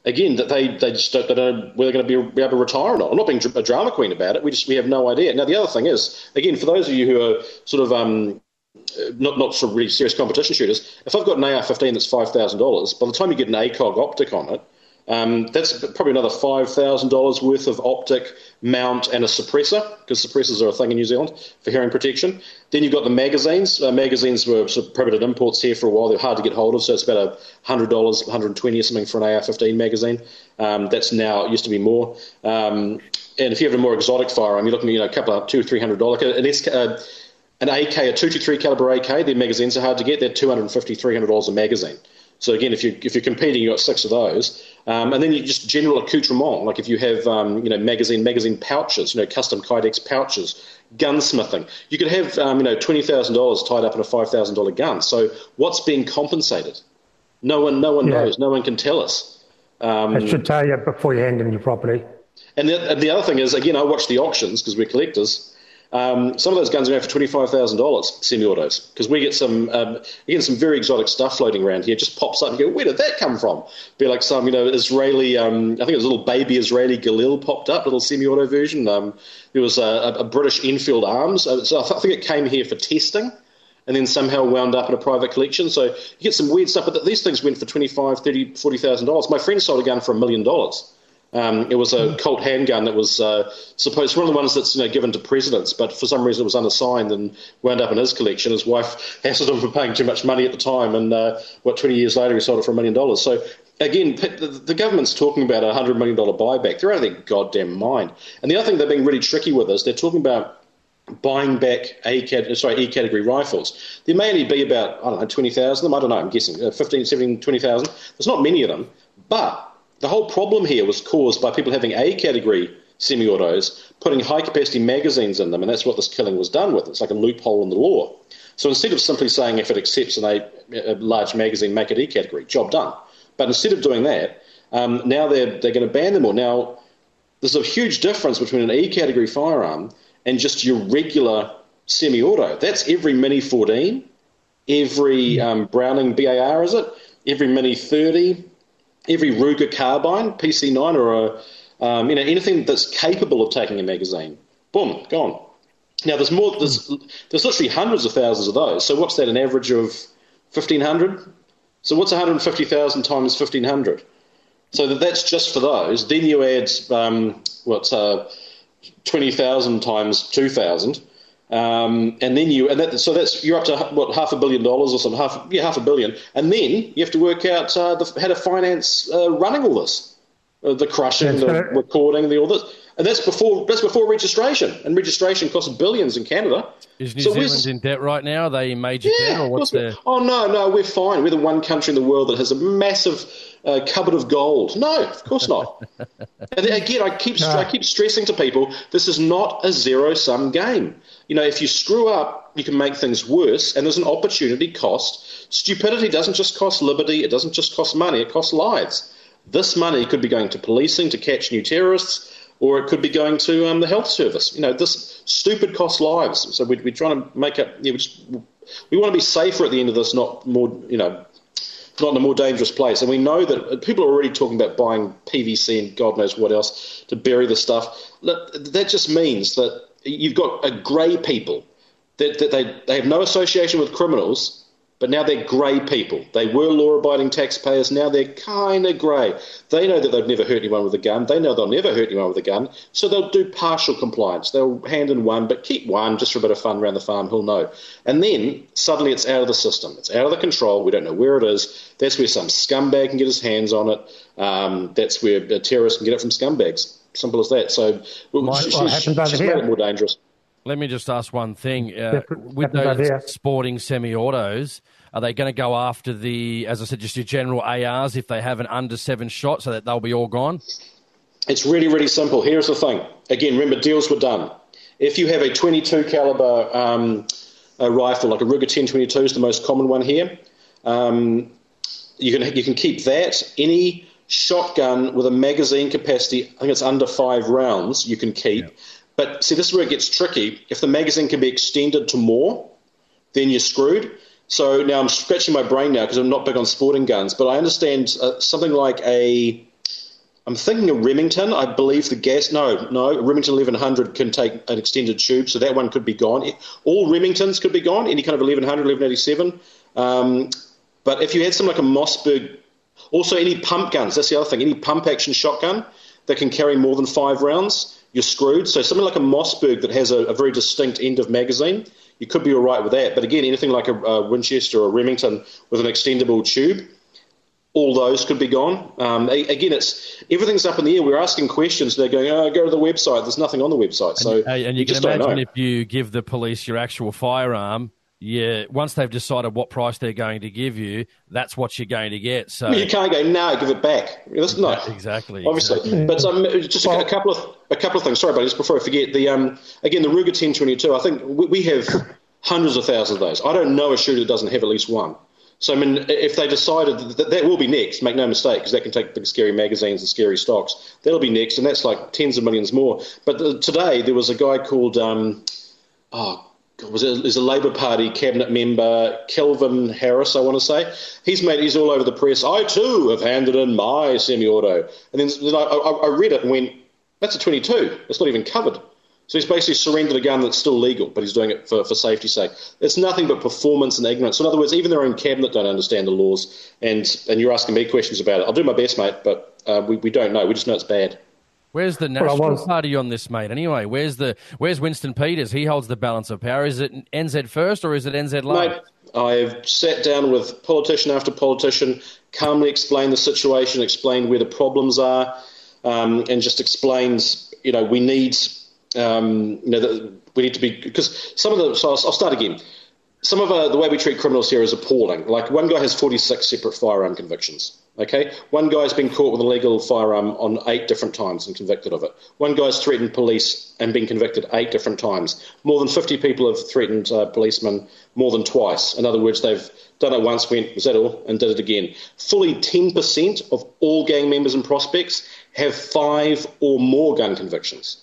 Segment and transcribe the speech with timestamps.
[0.05, 2.43] again, that they they just don't, they don't know whether they're going to be, be
[2.43, 3.11] able to retire or not.
[3.11, 4.43] I'm not being a drama queen about it.
[4.43, 5.35] We just we have no idea.
[5.35, 8.41] Now the other thing is, again, for those of you who are sort of um,
[9.17, 12.31] not not sort of really serious competition shooters, if I've got an AR-15 that's five
[12.31, 14.61] thousand dollars, by the time you get an ACOG optic on it,
[15.07, 18.33] um, that's probably another five thousand dollars worth of optic
[18.63, 21.31] mount and a suppressor because suppressors are a thing in New Zealand
[21.63, 22.41] for hearing protection.
[22.71, 23.83] Then you've got the magazines.
[23.83, 26.09] Uh, magazines were sort of prohibited imports here for a while.
[26.09, 28.57] They're hard to get hold of, so it's about a hundred dollars, one hundred and
[28.57, 30.23] twenty or something for an AR-15 magazine.
[30.59, 32.17] Um, that's now it used to be more.
[32.43, 33.01] Um,
[33.39, 35.35] and if you have a more exotic firearm, you're looking at you know a couple
[35.35, 36.23] of two three hundred dollars.
[36.23, 36.97] An SK, uh,
[37.61, 40.21] an AK, a 223 caliber AK, their magazines are hard to get.
[40.21, 41.97] They're $250, $300 a magazine.
[42.39, 45.33] So again, if you if you're competing, you've got six of those, um, and then
[45.33, 46.65] you just general accoutrement.
[46.65, 50.63] Like if you have um, you know magazine magazine pouches, you know custom Kydex pouches,
[50.97, 51.67] gunsmithing.
[51.89, 54.57] You could have um, you know twenty thousand dollars tied up in a five thousand
[54.57, 55.01] dollar gun.
[55.01, 56.81] So what's being compensated?
[57.41, 58.25] No one no one Yeah.
[58.25, 58.39] knows.
[58.39, 59.43] No one can tell us.
[59.81, 62.05] Um, I should tell you before you hand in your property.
[62.57, 65.54] and the, and the other thing is, again, I watch the auctions because we're collectors.
[65.95, 69.21] Um, some of those guns are going for twenty five thousand dollars, semi-autos, because we
[69.21, 71.93] get some um, again some very exotic stuff floating around here.
[71.93, 73.63] It just pops up and go, where did that come from?
[73.99, 76.99] Be like some you know Israeli, um, I think it was a little baby Israeli
[76.99, 78.89] Galil popped up, a little semi-auto version.
[78.89, 79.17] Um,
[79.53, 82.47] there was a, a, British Enfield Arms, uh, so I, th- I think it came
[82.47, 83.31] here for testing.
[83.87, 85.69] And then somehow wound up in a private collection.
[85.69, 88.79] So you get some weird stuff, but these things went for twenty five, thirty, forty
[88.79, 89.29] thousand dollars.
[89.29, 90.94] My friend sold a gun for a million dollars.
[91.35, 94.77] Um, it was a Colt handgun that was uh, supposed one of the ones that's
[94.77, 97.91] you know given to presidents, but for some reason it was unassigned and wound up
[97.91, 98.53] in his collection.
[98.53, 101.77] His wife hassled him for paying too much money at the time, and uh, what
[101.77, 103.21] twenty years later he sold it for a million dollars.
[103.21, 103.43] So
[103.81, 106.81] again, the, government's talking about a hundred million dollar buyback.
[106.81, 108.13] They're out of their goddamn mind.
[108.43, 110.63] And the other thing they're being really tricky with is they're talking about
[111.23, 114.01] buying back A sorry, E category rifles.
[114.05, 115.95] There may only be about, I don't know, 20,000 of them.
[115.95, 117.87] I don't know, I'm guessing, uh, 15, 17, 20,000.
[117.87, 118.89] There's not many of them.
[119.29, 124.21] But the whole problem here was caused by people having A category semi autos, putting
[124.21, 126.89] high capacity magazines in them, and that's what this killing was done with.
[126.89, 128.15] It's like a loophole in the law.
[128.57, 131.99] So instead of simply saying if it accepts an A, a large magazine, make it
[131.99, 132.95] E category, job done.
[133.37, 134.43] But instead of doing that,
[134.73, 136.33] um, now they're, they're going to ban them all.
[136.33, 136.79] Now,
[137.41, 139.91] there's a huge difference between an E category firearm
[140.25, 141.55] and just your regular
[141.87, 142.57] semi auto.
[142.59, 144.09] That's every Mini 14,
[144.69, 146.87] every um, Browning BAR, is it?
[147.27, 148.45] Every Mini 30,
[149.09, 153.83] every Ruger carbine, PC9, or a, um, you know, anything that's capable of taking a
[153.83, 154.39] magazine.
[154.73, 155.41] Boom, gone.
[156.05, 156.91] Now, there's more, there's,
[157.31, 158.85] there's literally hundreds of thousands of those.
[158.85, 159.87] So, what's that, an average of
[160.53, 161.33] 1,500?
[161.83, 164.03] So, what's 150,000 times 1,500?
[164.75, 166.09] So that that's just for those.
[166.09, 168.29] Then you add um, what's uh,
[169.05, 171.01] twenty thousand times two thousand,
[171.51, 174.63] Um, and then you, and that, so that's you're up to what half a billion
[174.63, 177.77] dollars or something, half yeah, half a billion, and then you have to work out
[177.77, 180.17] uh, the, how to finance uh, running all this,
[180.65, 182.63] uh, the crushing, the recording, the all this,
[182.97, 186.67] and that's before that's before registration, and registration costs billions in Canada.
[186.99, 188.45] Is New so Zealand in debt right now?
[188.45, 189.93] Are they in major yeah, debt, or what's their?
[190.07, 191.23] Oh no, no, we're fine.
[191.23, 193.27] We're the one country in the world that has a massive
[193.67, 194.77] uh, cupboard of gold.
[194.77, 195.85] No, of course not.
[195.99, 197.49] and again, I keep no.
[197.51, 201.61] I keep stressing to people, this is not a zero sum game you know, if
[201.61, 205.53] you screw up, you can make things worse, and there's an opportunity cost.
[205.53, 209.13] Stupidity doesn't just cost liberty, it doesn't just cost money, it costs lives.
[209.47, 213.09] This money could be going to policing to catch new terrorists, or it could be
[213.09, 214.55] going to um, the health service.
[214.55, 216.55] You know, this stupid costs lives.
[216.57, 218.23] So we, are trying to make it, You know, we, just,
[218.91, 220.69] we want to be safer at the end of this, not more.
[220.89, 221.25] You know,
[222.01, 223.03] not in a more dangerous place.
[223.03, 226.51] And we know that people are already talking about buying PVC and God knows what
[226.51, 228.11] else to bury the stuff.
[228.23, 231.65] That just means that you've got a grey people
[232.19, 234.65] that, that they, they have no association with criminals,
[235.01, 236.25] but now they're grey people.
[236.33, 239.35] They were law abiding taxpayers, now they're kind of grey.
[239.71, 241.27] They know that they've never hurt anyone with a gun.
[241.27, 244.53] They know they'll never hurt anyone with a gun, so they'll do partial compliance.
[244.53, 247.01] They'll hand in one, but keep one just for a bit of fun around the
[247.01, 247.71] farm, who'll know.
[248.07, 249.95] And then suddenly it's out of the system.
[249.99, 250.85] It's out of the control.
[250.85, 251.93] We don't know where it is.
[251.99, 254.01] That's where some scumbag can get his hands on it.
[254.39, 256.99] Um, that's where a terrorist can get it from scumbags.
[257.15, 257.71] Simple as that.
[257.71, 258.03] So
[258.33, 260.19] well, what, she's, what she's made it more dangerous.
[260.67, 261.95] Let me just ask one thing.
[261.95, 264.81] Uh, with those sporting semi-autos,
[265.13, 268.27] are they going to go after the, as I said, just your general ARs if
[268.29, 270.61] they have an under seven shot, so that they'll be all gone?
[271.47, 272.41] It's really, really simple.
[272.41, 273.03] Here's the thing.
[273.29, 274.51] Again, remember, deals were done.
[274.99, 277.27] If you have a 22 caliber um,
[277.79, 280.39] a rifle, like a Ruger 1022 is the most common one here,
[280.85, 281.51] um,
[282.19, 283.43] you can you can keep that.
[283.59, 288.65] Any shotgun with a magazine capacity, I think it's under five rounds, you can keep.
[288.65, 288.71] Yeah.
[289.17, 290.65] But see, this is where it gets tricky.
[290.69, 292.71] If the magazine can be extended to more,
[293.33, 294.11] then you're screwed.
[294.49, 297.47] So now I'm scratching my brain now because I'm not big on sporting guns, but
[297.47, 299.67] I understand uh, something like a.
[300.47, 301.55] I'm thinking a Remington.
[301.55, 302.53] I believe the gas.
[302.53, 306.51] No, no, Remington 1100 can take an extended tube, so that one could be gone.
[306.85, 308.07] All Remingtons could be gone.
[308.07, 309.59] Any kind of 1100, 1187.
[309.97, 310.51] Um,
[311.05, 312.59] but if you had something like a Mossberg
[313.15, 314.61] also, any pump guns, that's the other thing.
[314.61, 315.87] Any pump action shotgun
[316.27, 318.67] that can carry more than five rounds, you're screwed.
[318.67, 321.87] So, something like a Mossberg that has a, a very distinct end of magazine,
[322.19, 323.15] you could be all right with that.
[323.15, 326.89] But again, anything like a, a Winchester or a Remington with an extendable tube,
[327.73, 328.93] all those could be gone.
[328.99, 331.05] Um, again, it's everything's up in the air.
[331.05, 331.95] We're asking questions.
[331.95, 333.23] They're going, oh, go to the website.
[333.23, 334.17] There's nothing on the website.
[334.17, 337.93] So, and, and you, you can imagine if you give the police your actual firearm,
[338.25, 342.11] yeah, once they've decided what price they're going to give you, that's what you're going
[342.13, 342.51] to get.
[342.51, 344.25] So you can't go no, give it back.
[344.27, 345.81] That's not exactly obviously.
[345.81, 346.07] Exactly.
[346.07, 348.21] But um, just a, a, couple of a couple of things.
[348.21, 350.95] Sorry, but just before I forget, the um, again the Ruger 1022.
[350.95, 351.87] I think we, we have
[352.41, 353.43] hundreds of thousands of those.
[353.45, 355.17] I don't know a shooter that doesn't have at least one.
[355.59, 358.73] So I mean, if they decided that that will be next, make no mistake, because
[358.73, 360.97] that can take big scary magazines and scary stocks.
[361.03, 363.03] That'll be next, and that's like tens of millions more.
[363.27, 365.45] But uh, today there was a guy called um,
[366.11, 366.51] oh
[366.83, 370.93] was a, is a Labor Party cabinet member, Kelvin Harris, I want to say.
[371.25, 372.43] He's made he's all over the press.
[372.43, 376.51] I too have handed in my semi-auto, and then, then I, I, read it and
[376.51, 376.73] went,
[377.21, 378.01] "That's a 22.
[378.09, 378.79] It's not even covered."
[379.27, 381.95] So he's basically surrendered a gun that's still legal, but he's doing it for, for
[381.95, 382.51] safety's sake.
[382.81, 384.37] It's nothing but performance and ignorance.
[384.37, 387.53] So in other words, even their own cabinet don't understand the laws, and and you're
[387.53, 388.45] asking me questions about it.
[388.45, 390.45] I'll do my best, mate, but uh, we, we don't know.
[390.45, 391.19] We just know it's bad.
[391.75, 393.51] Where's the National well, Party on this, mate?
[393.51, 395.51] Anyway, where's the where's Winston Peters?
[395.51, 396.65] He holds the balance of power.
[396.65, 398.69] Is it NZ first or is it NZ last?
[398.69, 402.01] Mate, I've sat down with politician after politician,
[402.31, 405.37] calmly explained the situation, explained where the problems are,
[405.83, 407.27] um, and just explained,
[407.65, 408.37] you know, we need,
[408.95, 411.75] um, you know, the, we need to be because some of the.
[411.75, 412.61] So I'll, I'll start again.
[413.23, 415.27] Some of uh, the way we treat criminals here is appalling.
[415.27, 417.83] Like one guy has 46 separate firearm convictions.
[417.97, 421.93] Okay, one guy's been caught with a legal firearm on eight different times and convicted
[421.93, 422.13] of it.
[422.39, 425.41] One guy's threatened police and been convicted eight different times.
[425.63, 427.87] More than 50 people have threatened uh, policemen
[428.17, 428.95] more than twice.
[428.95, 429.71] In other words, they've
[430.01, 431.95] done it once, went, was that all, and did it again.
[432.17, 437.99] Fully 10% of all gang members and prospects have five or more gun convictions.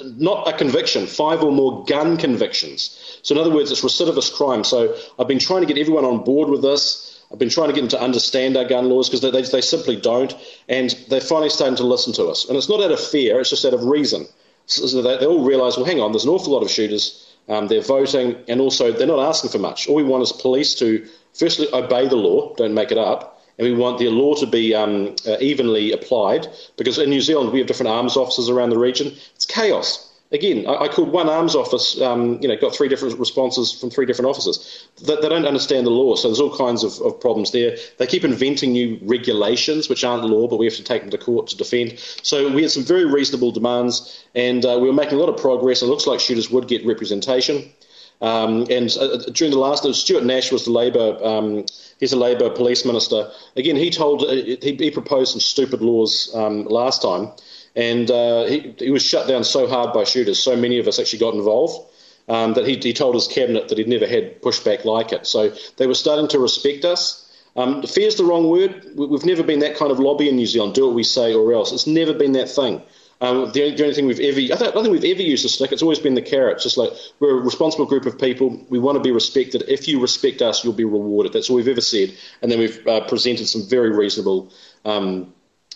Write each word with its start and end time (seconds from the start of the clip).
Not 0.00 0.46
a 0.46 0.56
conviction, 0.56 1.08
five 1.08 1.42
or 1.42 1.50
more 1.50 1.84
gun 1.86 2.16
convictions. 2.16 3.18
So, 3.22 3.34
in 3.34 3.40
other 3.40 3.52
words, 3.52 3.72
it's 3.72 3.80
recidivist 3.80 4.34
crime. 4.34 4.62
So, 4.62 4.96
I've 5.18 5.26
been 5.26 5.40
trying 5.40 5.62
to 5.62 5.66
get 5.66 5.76
everyone 5.76 6.04
on 6.04 6.22
board 6.22 6.48
with 6.50 6.62
this. 6.62 7.17
I've 7.32 7.38
been 7.38 7.50
trying 7.50 7.68
to 7.68 7.74
get 7.74 7.82
them 7.82 7.90
to 7.90 8.00
understand 8.00 8.56
our 8.56 8.64
gun 8.64 8.88
laws 8.88 9.08
because 9.08 9.20
they, 9.20 9.30
they, 9.30 9.42
they, 9.42 9.60
simply 9.60 9.96
don't, 9.96 10.34
and 10.68 10.90
they're 11.08 11.20
finally 11.20 11.50
starting 11.50 11.76
to 11.76 11.84
listen 11.84 12.12
to 12.14 12.26
us. 12.26 12.48
And 12.48 12.56
it's 12.56 12.68
not 12.68 12.82
out 12.82 12.90
of 12.90 13.00
fear; 13.00 13.38
it's 13.40 13.50
just 13.50 13.64
out 13.64 13.74
of 13.74 13.84
reason. 13.84 14.26
So 14.66 15.02
they, 15.02 15.18
they 15.18 15.26
all 15.26 15.44
realise, 15.44 15.76
well, 15.76 15.86
hang 15.86 16.00
on, 16.00 16.12
there's 16.12 16.24
an 16.24 16.30
awful 16.30 16.52
lot 16.52 16.62
of 16.62 16.70
shooters. 16.70 17.26
Um, 17.48 17.68
they're 17.68 17.80
voting, 17.80 18.36
and 18.48 18.60
also 18.60 18.92
they're 18.92 19.06
not 19.06 19.26
asking 19.26 19.50
for 19.50 19.58
much. 19.58 19.88
All 19.88 19.94
we 19.94 20.04
want 20.04 20.22
is 20.22 20.32
police 20.32 20.74
to 20.76 21.06
firstly 21.34 21.66
obey 21.72 22.06
the 22.08 22.16
law, 22.16 22.54
don't 22.56 22.74
make 22.74 22.92
it 22.92 22.98
up, 22.98 23.42
and 23.58 23.66
we 23.66 23.74
want 23.74 23.98
the 23.98 24.08
law 24.08 24.34
to 24.34 24.46
be 24.46 24.74
um, 24.74 25.16
uh, 25.26 25.36
evenly 25.40 25.92
applied. 25.92 26.48
Because 26.76 26.98
in 26.98 27.10
New 27.10 27.20
Zealand 27.20 27.52
we 27.52 27.58
have 27.58 27.68
different 27.68 27.90
arms 27.90 28.16
officers 28.16 28.48
around 28.48 28.70
the 28.70 28.78
region. 28.78 29.08
It's 29.34 29.46
chaos. 29.46 30.07
Again, 30.30 30.66
I, 30.66 30.84
I 30.84 30.88
called 30.88 31.10
one 31.10 31.28
arms 31.28 31.54
office, 31.54 32.00
um, 32.00 32.38
you 32.42 32.48
know, 32.48 32.56
got 32.56 32.74
three 32.74 32.88
different 32.88 33.18
responses 33.18 33.72
from 33.72 33.90
three 33.90 34.04
different 34.04 34.28
officers. 34.28 34.86
They, 35.02 35.16
they 35.16 35.28
don't 35.28 35.46
understand 35.46 35.86
the 35.86 35.90
law, 35.90 36.16
so 36.16 36.28
there's 36.28 36.40
all 36.40 36.54
kinds 36.56 36.84
of, 36.84 37.00
of, 37.00 37.18
problems 37.18 37.52
there. 37.52 37.76
They 37.96 38.06
keep 38.06 38.24
inventing 38.24 38.72
new 38.72 38.98
regulations, 39.02 39.88
which 39.88 40.04
aren't 40.04 40.24
law, 40.24 40.46
but 40.46 40.58
we 40.58 40.66
have 40.66 40.76
to 40.76 40.84
take 40.84 41.02
them 41.02 41.10
to 41.10 41.18
court 41.18 41.46
to 41.48 41.56
defend. 41.56 41.98
So 42.22 42.52
we 42.52 42.62
had 42.62 42.70
some 42.70 42.84
very 42.84 43.06
reasonable 43.06 43.52
demands, 43.52 44.22
and 44.34 44.64
uh, 44.64 44.78
we 44.80 44.86
were 44.86 44.94
making 44.94 45.18
a 45.18 45.20
lot 45.20 45.30
of 45.30 45.40
progress. 45.40 45.82
It 45.82 45.86
looks 45.86 46.06
like 46.06 46.20
shooters 46.20 46.50
would 46.50 46.68
get 46.68 46.84
representation. 46.84 47.72
Um, 48.20 48.66
and 48.68 48.94
uh, 49.00 49.18
during 49.32 49.52
the 49.52 49.58
last, 49.58 49.84
Stuart 49.94 50.24
Nash 50.24 50.50
was 50.50 50.64
the 50.64 50.72
Labor, 50.72 51.18
um, 51.24 51.64
he's 52.00 52.12
a 52.12 52.18
Labor 52.18 52.50
police 52.50 52.84
minister. 52.84 53.30
Again, 53.56 53.76
he 53.76 53.90
told, 53.90 54.24
uh, 54.24 54.32
he, 54.32 54.58
he, 54.60 54.90
proposed 54.90 55.32
some 55.32 55.40
stupid 55.40 55.80
laws 55.80 56.30
um, 56.34 56.64
last 56.64 57.00
time, 57.00 57.30
and 57.78 58.10
uh, 58.10 58.44
he, 58.46 58.74
he, 58.76 58.90
was 58.90 59.04
shut 59.04 59.28
down 59.28 59.44
so 59.44 59.68
hard 59.68 59.92
by 59.92 60.02
shooters. 60.02 60.42
So 60.42 60.56
many 60.56 60.80
of 60.80 60.88
us 60.88 60.98
actually 60.98 61.20
got 61.20 61.34
involved 61.34 61.88
um, 62.28 62.54
that 62.54 62.66
he, 62.66 62.76
he, 62.76 62.92
told 62.92 63.14
his 63.14 63.28
cabinet 63.28 63.68
that 63.68 63.78
he'd 63.78 63.86
never 63.86 64.06
had 64.06 64.42
pushback 64.42 64.84
like 64.84 65.12
it. 65.12 65.28
So 65.28 65.54
they 65.76 65.86
were 65.86 65.94
starting 65.94 66.26
to 66.28 66.40
respect 66.40 66.84
us. 66.84 67.24
Um, 67.54 67.84
fear's 67.84 68.16
the 68.16 68.24
wrong 68.24 68.50
word. 68.50 68.84
We've 68.96 69.24
never 69.24 69.44
been 69.44 69.60
that 69.60 69.76
kind 69.76 69.92
of 69.92 70.00
lobby 70.00 70.28
in 70.28 70.34
New 70.34 70.46
Zealand. 70.46 70.74
Do 70.74 70.86
what 70.86 70.94
we 70.96 71.04
say 71.04 71.32
or 71.32 71.52
else. 71.52 71.72
It's 71.72 71.86
never 71.86 72.12
been 72.12 72.32
that 72.32 72.48
thing. 72.48 72.82
Um, 73.20 73.50
the, 73.52 73.62
only, 73.62 73.76
the, 73.76 73.82
only, 73.84 73.94
thing 73.94 74.06
we've 74.06 74.20
ever, 74.20 74.40
I 74.40 74.46
don't, 74.46 74.62
I 74.62 74.70
don't, 74.70 74.84
think 74.84 75.00
we've 75.00 75.12
ever 75.12 75.22
used 75.22 75.44
a 75.44 75.48
stick. 75.48 75.70
It's 75.70 75.82
always 75.82 75.98
been 76.00 76.14
the 76.14 76.22
carrot. 76.22 76.56
It's 76.56 76.64
just 76.64 76.78
like 76.78 76.90
we're 77.20 77.38
a 77.38 77.40
responsible 77.40 77.86
group 77.86 78.06
of 78.06 78.18
people. 78.18 78.64
We 78.70 78.80
want 78.80 78.96
to 78.96 79.02
be 79.02 79.12
respected. 79.12 79.62
If 79.68 79.86
you 79.86 80.00
respect 80.00 80.42
us, 80.42 80.64
you'll 80.64 80.72
be 80.72 80.84
rewarded. 80.84 81.32
That's 81.32 81.48
all 81.48 81.56
we've 81.56 81.68
ever 81.68 81.80
said. 81.80 82.12
And 82.42 82.50
then 82.50 82.58
we've 82.58 82.86
uh, 82.86 83.06
presented 83.06 83.46
some 83.46 83.68
very 83.68 83.90
reasonable 83.90 84.52
um, 84.84 85.32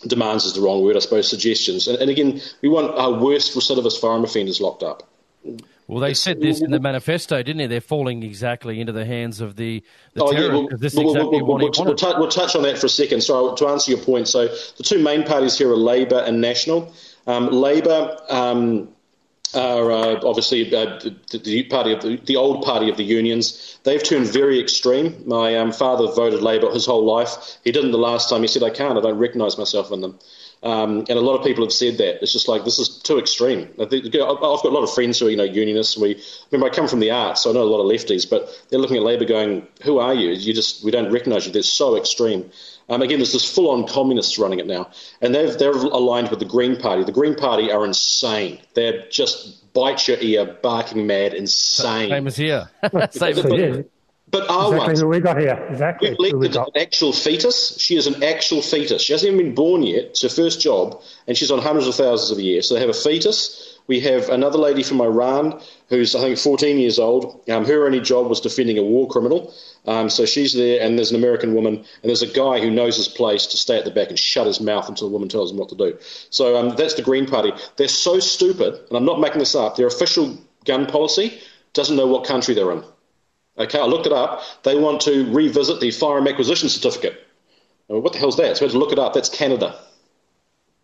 demands 0.07 0.45
is 0.45 0.53
the 0.53 0.61
wrong 0.61 0.83
word, 0.83 0.95
I 0.95 0.99
suppose, 0.99 1.29
suggestions. 1.29 1.87
And, 1.87 1.97
and, 1.99 2.09
again, 2.09 2.41
we 2.61 2.69
want 2.69 2.91
our 2.95 3.11
worst 3.11 3.55
recidivist 3.55 3.99
farm 3.99 4.23
offenders 4.23 4.61
locked 4.61 4.83
up. 4.83 5.09
Well, 5.87 5.99
they 5.99 6.13
said 6.13 6.39
this 6.39 6.61
in 6.61 6.71
the 6.71 6.79
manifesto, 6.79 7.37
didn't 7.43 7.57
they? 7.57 7.67
They're 7.67 7.81
falling 7.81 8.23
exactly 8.23 8.79
into 8.79 8.93
the 8.93 9.05
hands 9.05 9.41
of 9.41 9.57
the, 9.57 9.83
the 10.13 10.23
oh, 10.23 10.31
yeah, 10.31 10.47
well, 10.47 10.67
this 10.71 10.95
we'll, 10.95 11.09
exactly 11.09 11.41
we'll, 11.41 11.57
we'll, 11.57 11.57
we'll, 11.57 11.95
t- 11.95 12.13
we'll, 12.17 12.29
touch 12.29 12.55
on 12.55 12.63
that 12.63 12.77
for 12.77 12.85
a 12.85 12.89
second. 12.89 13.21
So 13.21 13.53
to 13.55 13.67
answer 13.67 13.91
your 13.91 13.99
point, 13.99 14.29
so 14.29 14.47
the 14.47 14.83
two 14.83 15.03
main 15.03 15.23
parties 15.23 15.57
here 15.57 15.69
are 15.69 15.77
Labor 15.77 16.19
and 16.19 16.39
National. 16.39 16.93
Um, 17.27 17.49
Labor 17.49 18.17
um, 18.29 18.89
are 19.55 19.91
uh, 19.91 20.19
obviously 20.23 20.73
uh, 20.73 20.99
the, 20.99 21.37
the, 21.37 21.63
party 21.63 21.93
of 21.93 22.01
the, 22.01 22.17
the, 22.17 22.35
old 22.35 22.63
party 22.63 22.89
of 22.89 22.97
the 22.97 23.03
unions. 23.03 23.77
They've 23.83 24.03
turned 24.03 24.27
very 24.27 24.59
extreme. 24.59 25.23
My 25.25 25.57
um, 25.57 25.71
father 25.71 26.11
voted 26.11 26.41
Labor 26.41 26.71
his 26.71 26.85
whole 26.85 27.05
life. 27.05 27.57
He 27.63 27.71
didn't 27.71 27.91
the 27.91 27.97
last 27.97 28.29
time. 28.29 28.41
He 28.41 28.47
said, 28.47 28.63
"I 28.63 28.69
can't. 28.69 28.97
I 28.97 29.01
don't 29.01 29.17
recognise 29.17 29.57
myself 29.57 29.91
in 29.91 30.01
them." 30.01 30.19
Um, 30.63 30.99
and 31.09 31.19
a 31.19 31.21
lot 31.21 31.37
of 31.37 31.43
people 31.43 31.65
have 31.65 31.73
said 31.73 31.97
that 31.97 32.23
it's 32.23 32.31
just 32.31 32.47
like 32.47 32.63
this 32.63 32.79
is 32.79 32.97
too 32.99 33.19
extreme. 33.19 33.67
I've 33.79 33.89
got 33.89 34.41
a 34.41 34.69
lot 34.69 34.83
of 34.83 34.93
friends 34.93 35.19
who 35.19 35.27
are 35.27 35.29
you 35.29 35.37
know 35.37 35.43
unionists. 35.43 35.97
We 35.97 36.21
remember 36.51 36.71
I 36.71 36.75
come 36.75 36.87
from 36.87 37.01
the 37.01 37.11
arts, 37.11 37.43
so 37.43 37.49
I 37.49 37.53
know 37.53 37.63
a 37.63 37.65
lot 37.65 37.81
of 37.81 37.91
lefties, 37.91 38.29
but 38.29 38.49
they're 38.69 38.79
looking 38.79 38.97
at 38.97 39.03
Labor 39.03 39.25
going, 39.25 39.67
"Who 39.83 39.99
are 39.99 40.13
you? 40.13 40.31
You 40.31 40.53
just 40.53 40.83
we 40.83 40.91
don't 40.91 41.11
recognise 41.11 41.45
you. 41.45 41.51
They're 41.51 41.63
so 41.63 41.97
extreme." 41.97 42.49
Um, 42.89 43.01
again, 43.01 43.19
there's 43.19 43.33
this 43.33 43.49
full-on 43.49 43.87
communists 43.87 44.37
running 44.37 44.59
it 44.59 44.67
now, 44.67 44.89
and 45.21 45.33
they've 45.33 45.57
they're 45.57 45.71
aligned 45.71 46.29
with 46.29 46.39
the 46.39 46.45
Green 46.45 46.75
Party. 46.75 47.03
The 47.03 47.11
Green 47.11 47.35
Party 47.35 47.71
are 47.71 47.85
insane. 47.85 48.59
They're 48.73 49.07
just 49.09 49.73
bite 49.73 50.07
your 50.07 50.17
ear, 50.19 50.57
barking 50.61 51.07
mad, 51.07 51.33
insane. 51.33 52.09
Same 52.09 52.27
as 52.27 52.35
here. 52.35 52.69
Same 53.11 53.37
as 53.37 53.43
here. 53.43 53.85
But 54.33 54.49
our 54.49 54.73
exactly 54.73 54.87
ones, 54.87 54.99
who 55.01 55.07
we 55.09 55.19
got 55.19 55.37
here. 55.37 55.67
Exactly. 55.69 56.15
We've 56.17 56.33
elected 56.33 56.55
an 56.55 56.81
actual 56.81 57.13
fetus. 57.13 57.77
She 57.79 57.95
is 57.95 58.07
an 58.07 58.23
actual 58.23 58.63
fetus. 58.63 59.03
She 59.03 59.13
hasn't 59.13 59.31
even 59.31 59.45
been 59.45 59.55
born 59.55 59.83
yet. 59.83 60.05
It's 60.05 60.23
her 60.23 60.29
first 60.29 60.59
job, 60.59 61.03
and 61.27 61.37
she's 61.37 61.51
on 61.51 61.59
hundreds 61.59 61.85
of 61.85 61.93
thousands 61.93 62.31
of 62.31 62.39
a 62.39 62.41
year. 62.41 62.63
So 62.63 62.73
they 62.73 62.79
have 62.79 62.89
a 62.89 62.93
fetus. 62.93 63.79
We 63.85 63.99
have 63.99 64.29
another 64.29 64.57
lady 64.57 64.81
from 64.81 65.01
Iran 65.01 65.61
who's, 65.93 66.15
I 66.15 66.21
think, 66.21 66.37
14 66.37 66.77
years 66.77 66.99
old. 66.99 67.47
Um, 67.49 67.65
her 67.65 67.85
only 67.85 67.99
job 67.99 68.27
was 68.27 68.41
defending 68.41 68.77
a 68.77 68.83
war 68.83 69.07
criminal. 69.07 69.53
Um, 69.85 70.09
so 70.09 70.25
she's 70.25 70.53
there, 70.53 70.81
and 70.81 70.97
there's 70.97 71.11
an 71.11 71.17
American 71.17 71.53
woman, 71.53 71.75
and 71.75 71.85
there's 72.03 72.21
a 72.21 72.27
guy 72.27 72.59
who 72.59 72.71
knows 72.71 72.97
his 72.97 73.07
place 73.07 73.45
to 73.47 73.57
stay 73.57 73.77
at 73.77 73.85
the 73.85 73.91
back 73.91 74.09
and 74.09 74.17
shut 74.17 74.47
his 74.47 74.59
mouth 74.59 74.89
until 74.89 75.07
the 75.07 75.13
woman 75.13 75.29
tells 75.29 75.51
him 75.51 75.57
what 75.57 75.69
to 75.69 75.75
do. 75.75 75.97
So 76.29 76.57
um, 76.57 76.75
that's 76.75 76.95
the 76.95 77.01
Green 77.01 77.25
Party. 77.25 77.51
They're 77.77 77.87
so 77.87 78.19
stupid, 78.19 78.73
and 78.73 78.97
I'm 78.97 79.05
not 79.05 79.19
making 79.19 79.39
this 79.39 79.55
up. 79.55 79.75
Their 79.75 79.87
official 79.87 80.37
gun 80.65 80.85
policy 80.85 81.39
doesn't 81.73 81.95
know 81.95 82.07
what 82.07 82.25
country 82.25 82.55
they're 82.55 82.71
in. 82.71 82.83
Okay, 83.57 83.79
I 83.79 83.85
looked 83.85 84.07
it 84.07 84.13
up. 84.13 84.41
They 84.63 84.77
want 84.77 85.01
to 85.01 85.31
revisit 85.31 85.79
the 85.79 85.91
firearm 85.91 86.27
acquisition 86.27 86.69
certificate. 86.69 87.27
what 87.87 88.13
the 88.13 88.19
hell's 88.19 88.37
that? 88.37 88.57
So 88.57 88.65
I 88.65 88.67
had 88.67 88.71
to 88.71 88.79
look 88.79 88.91
it 88.91 88.99
up. 88.99 89.13
That's 89.13 89.29
Canada. 89.29 89.79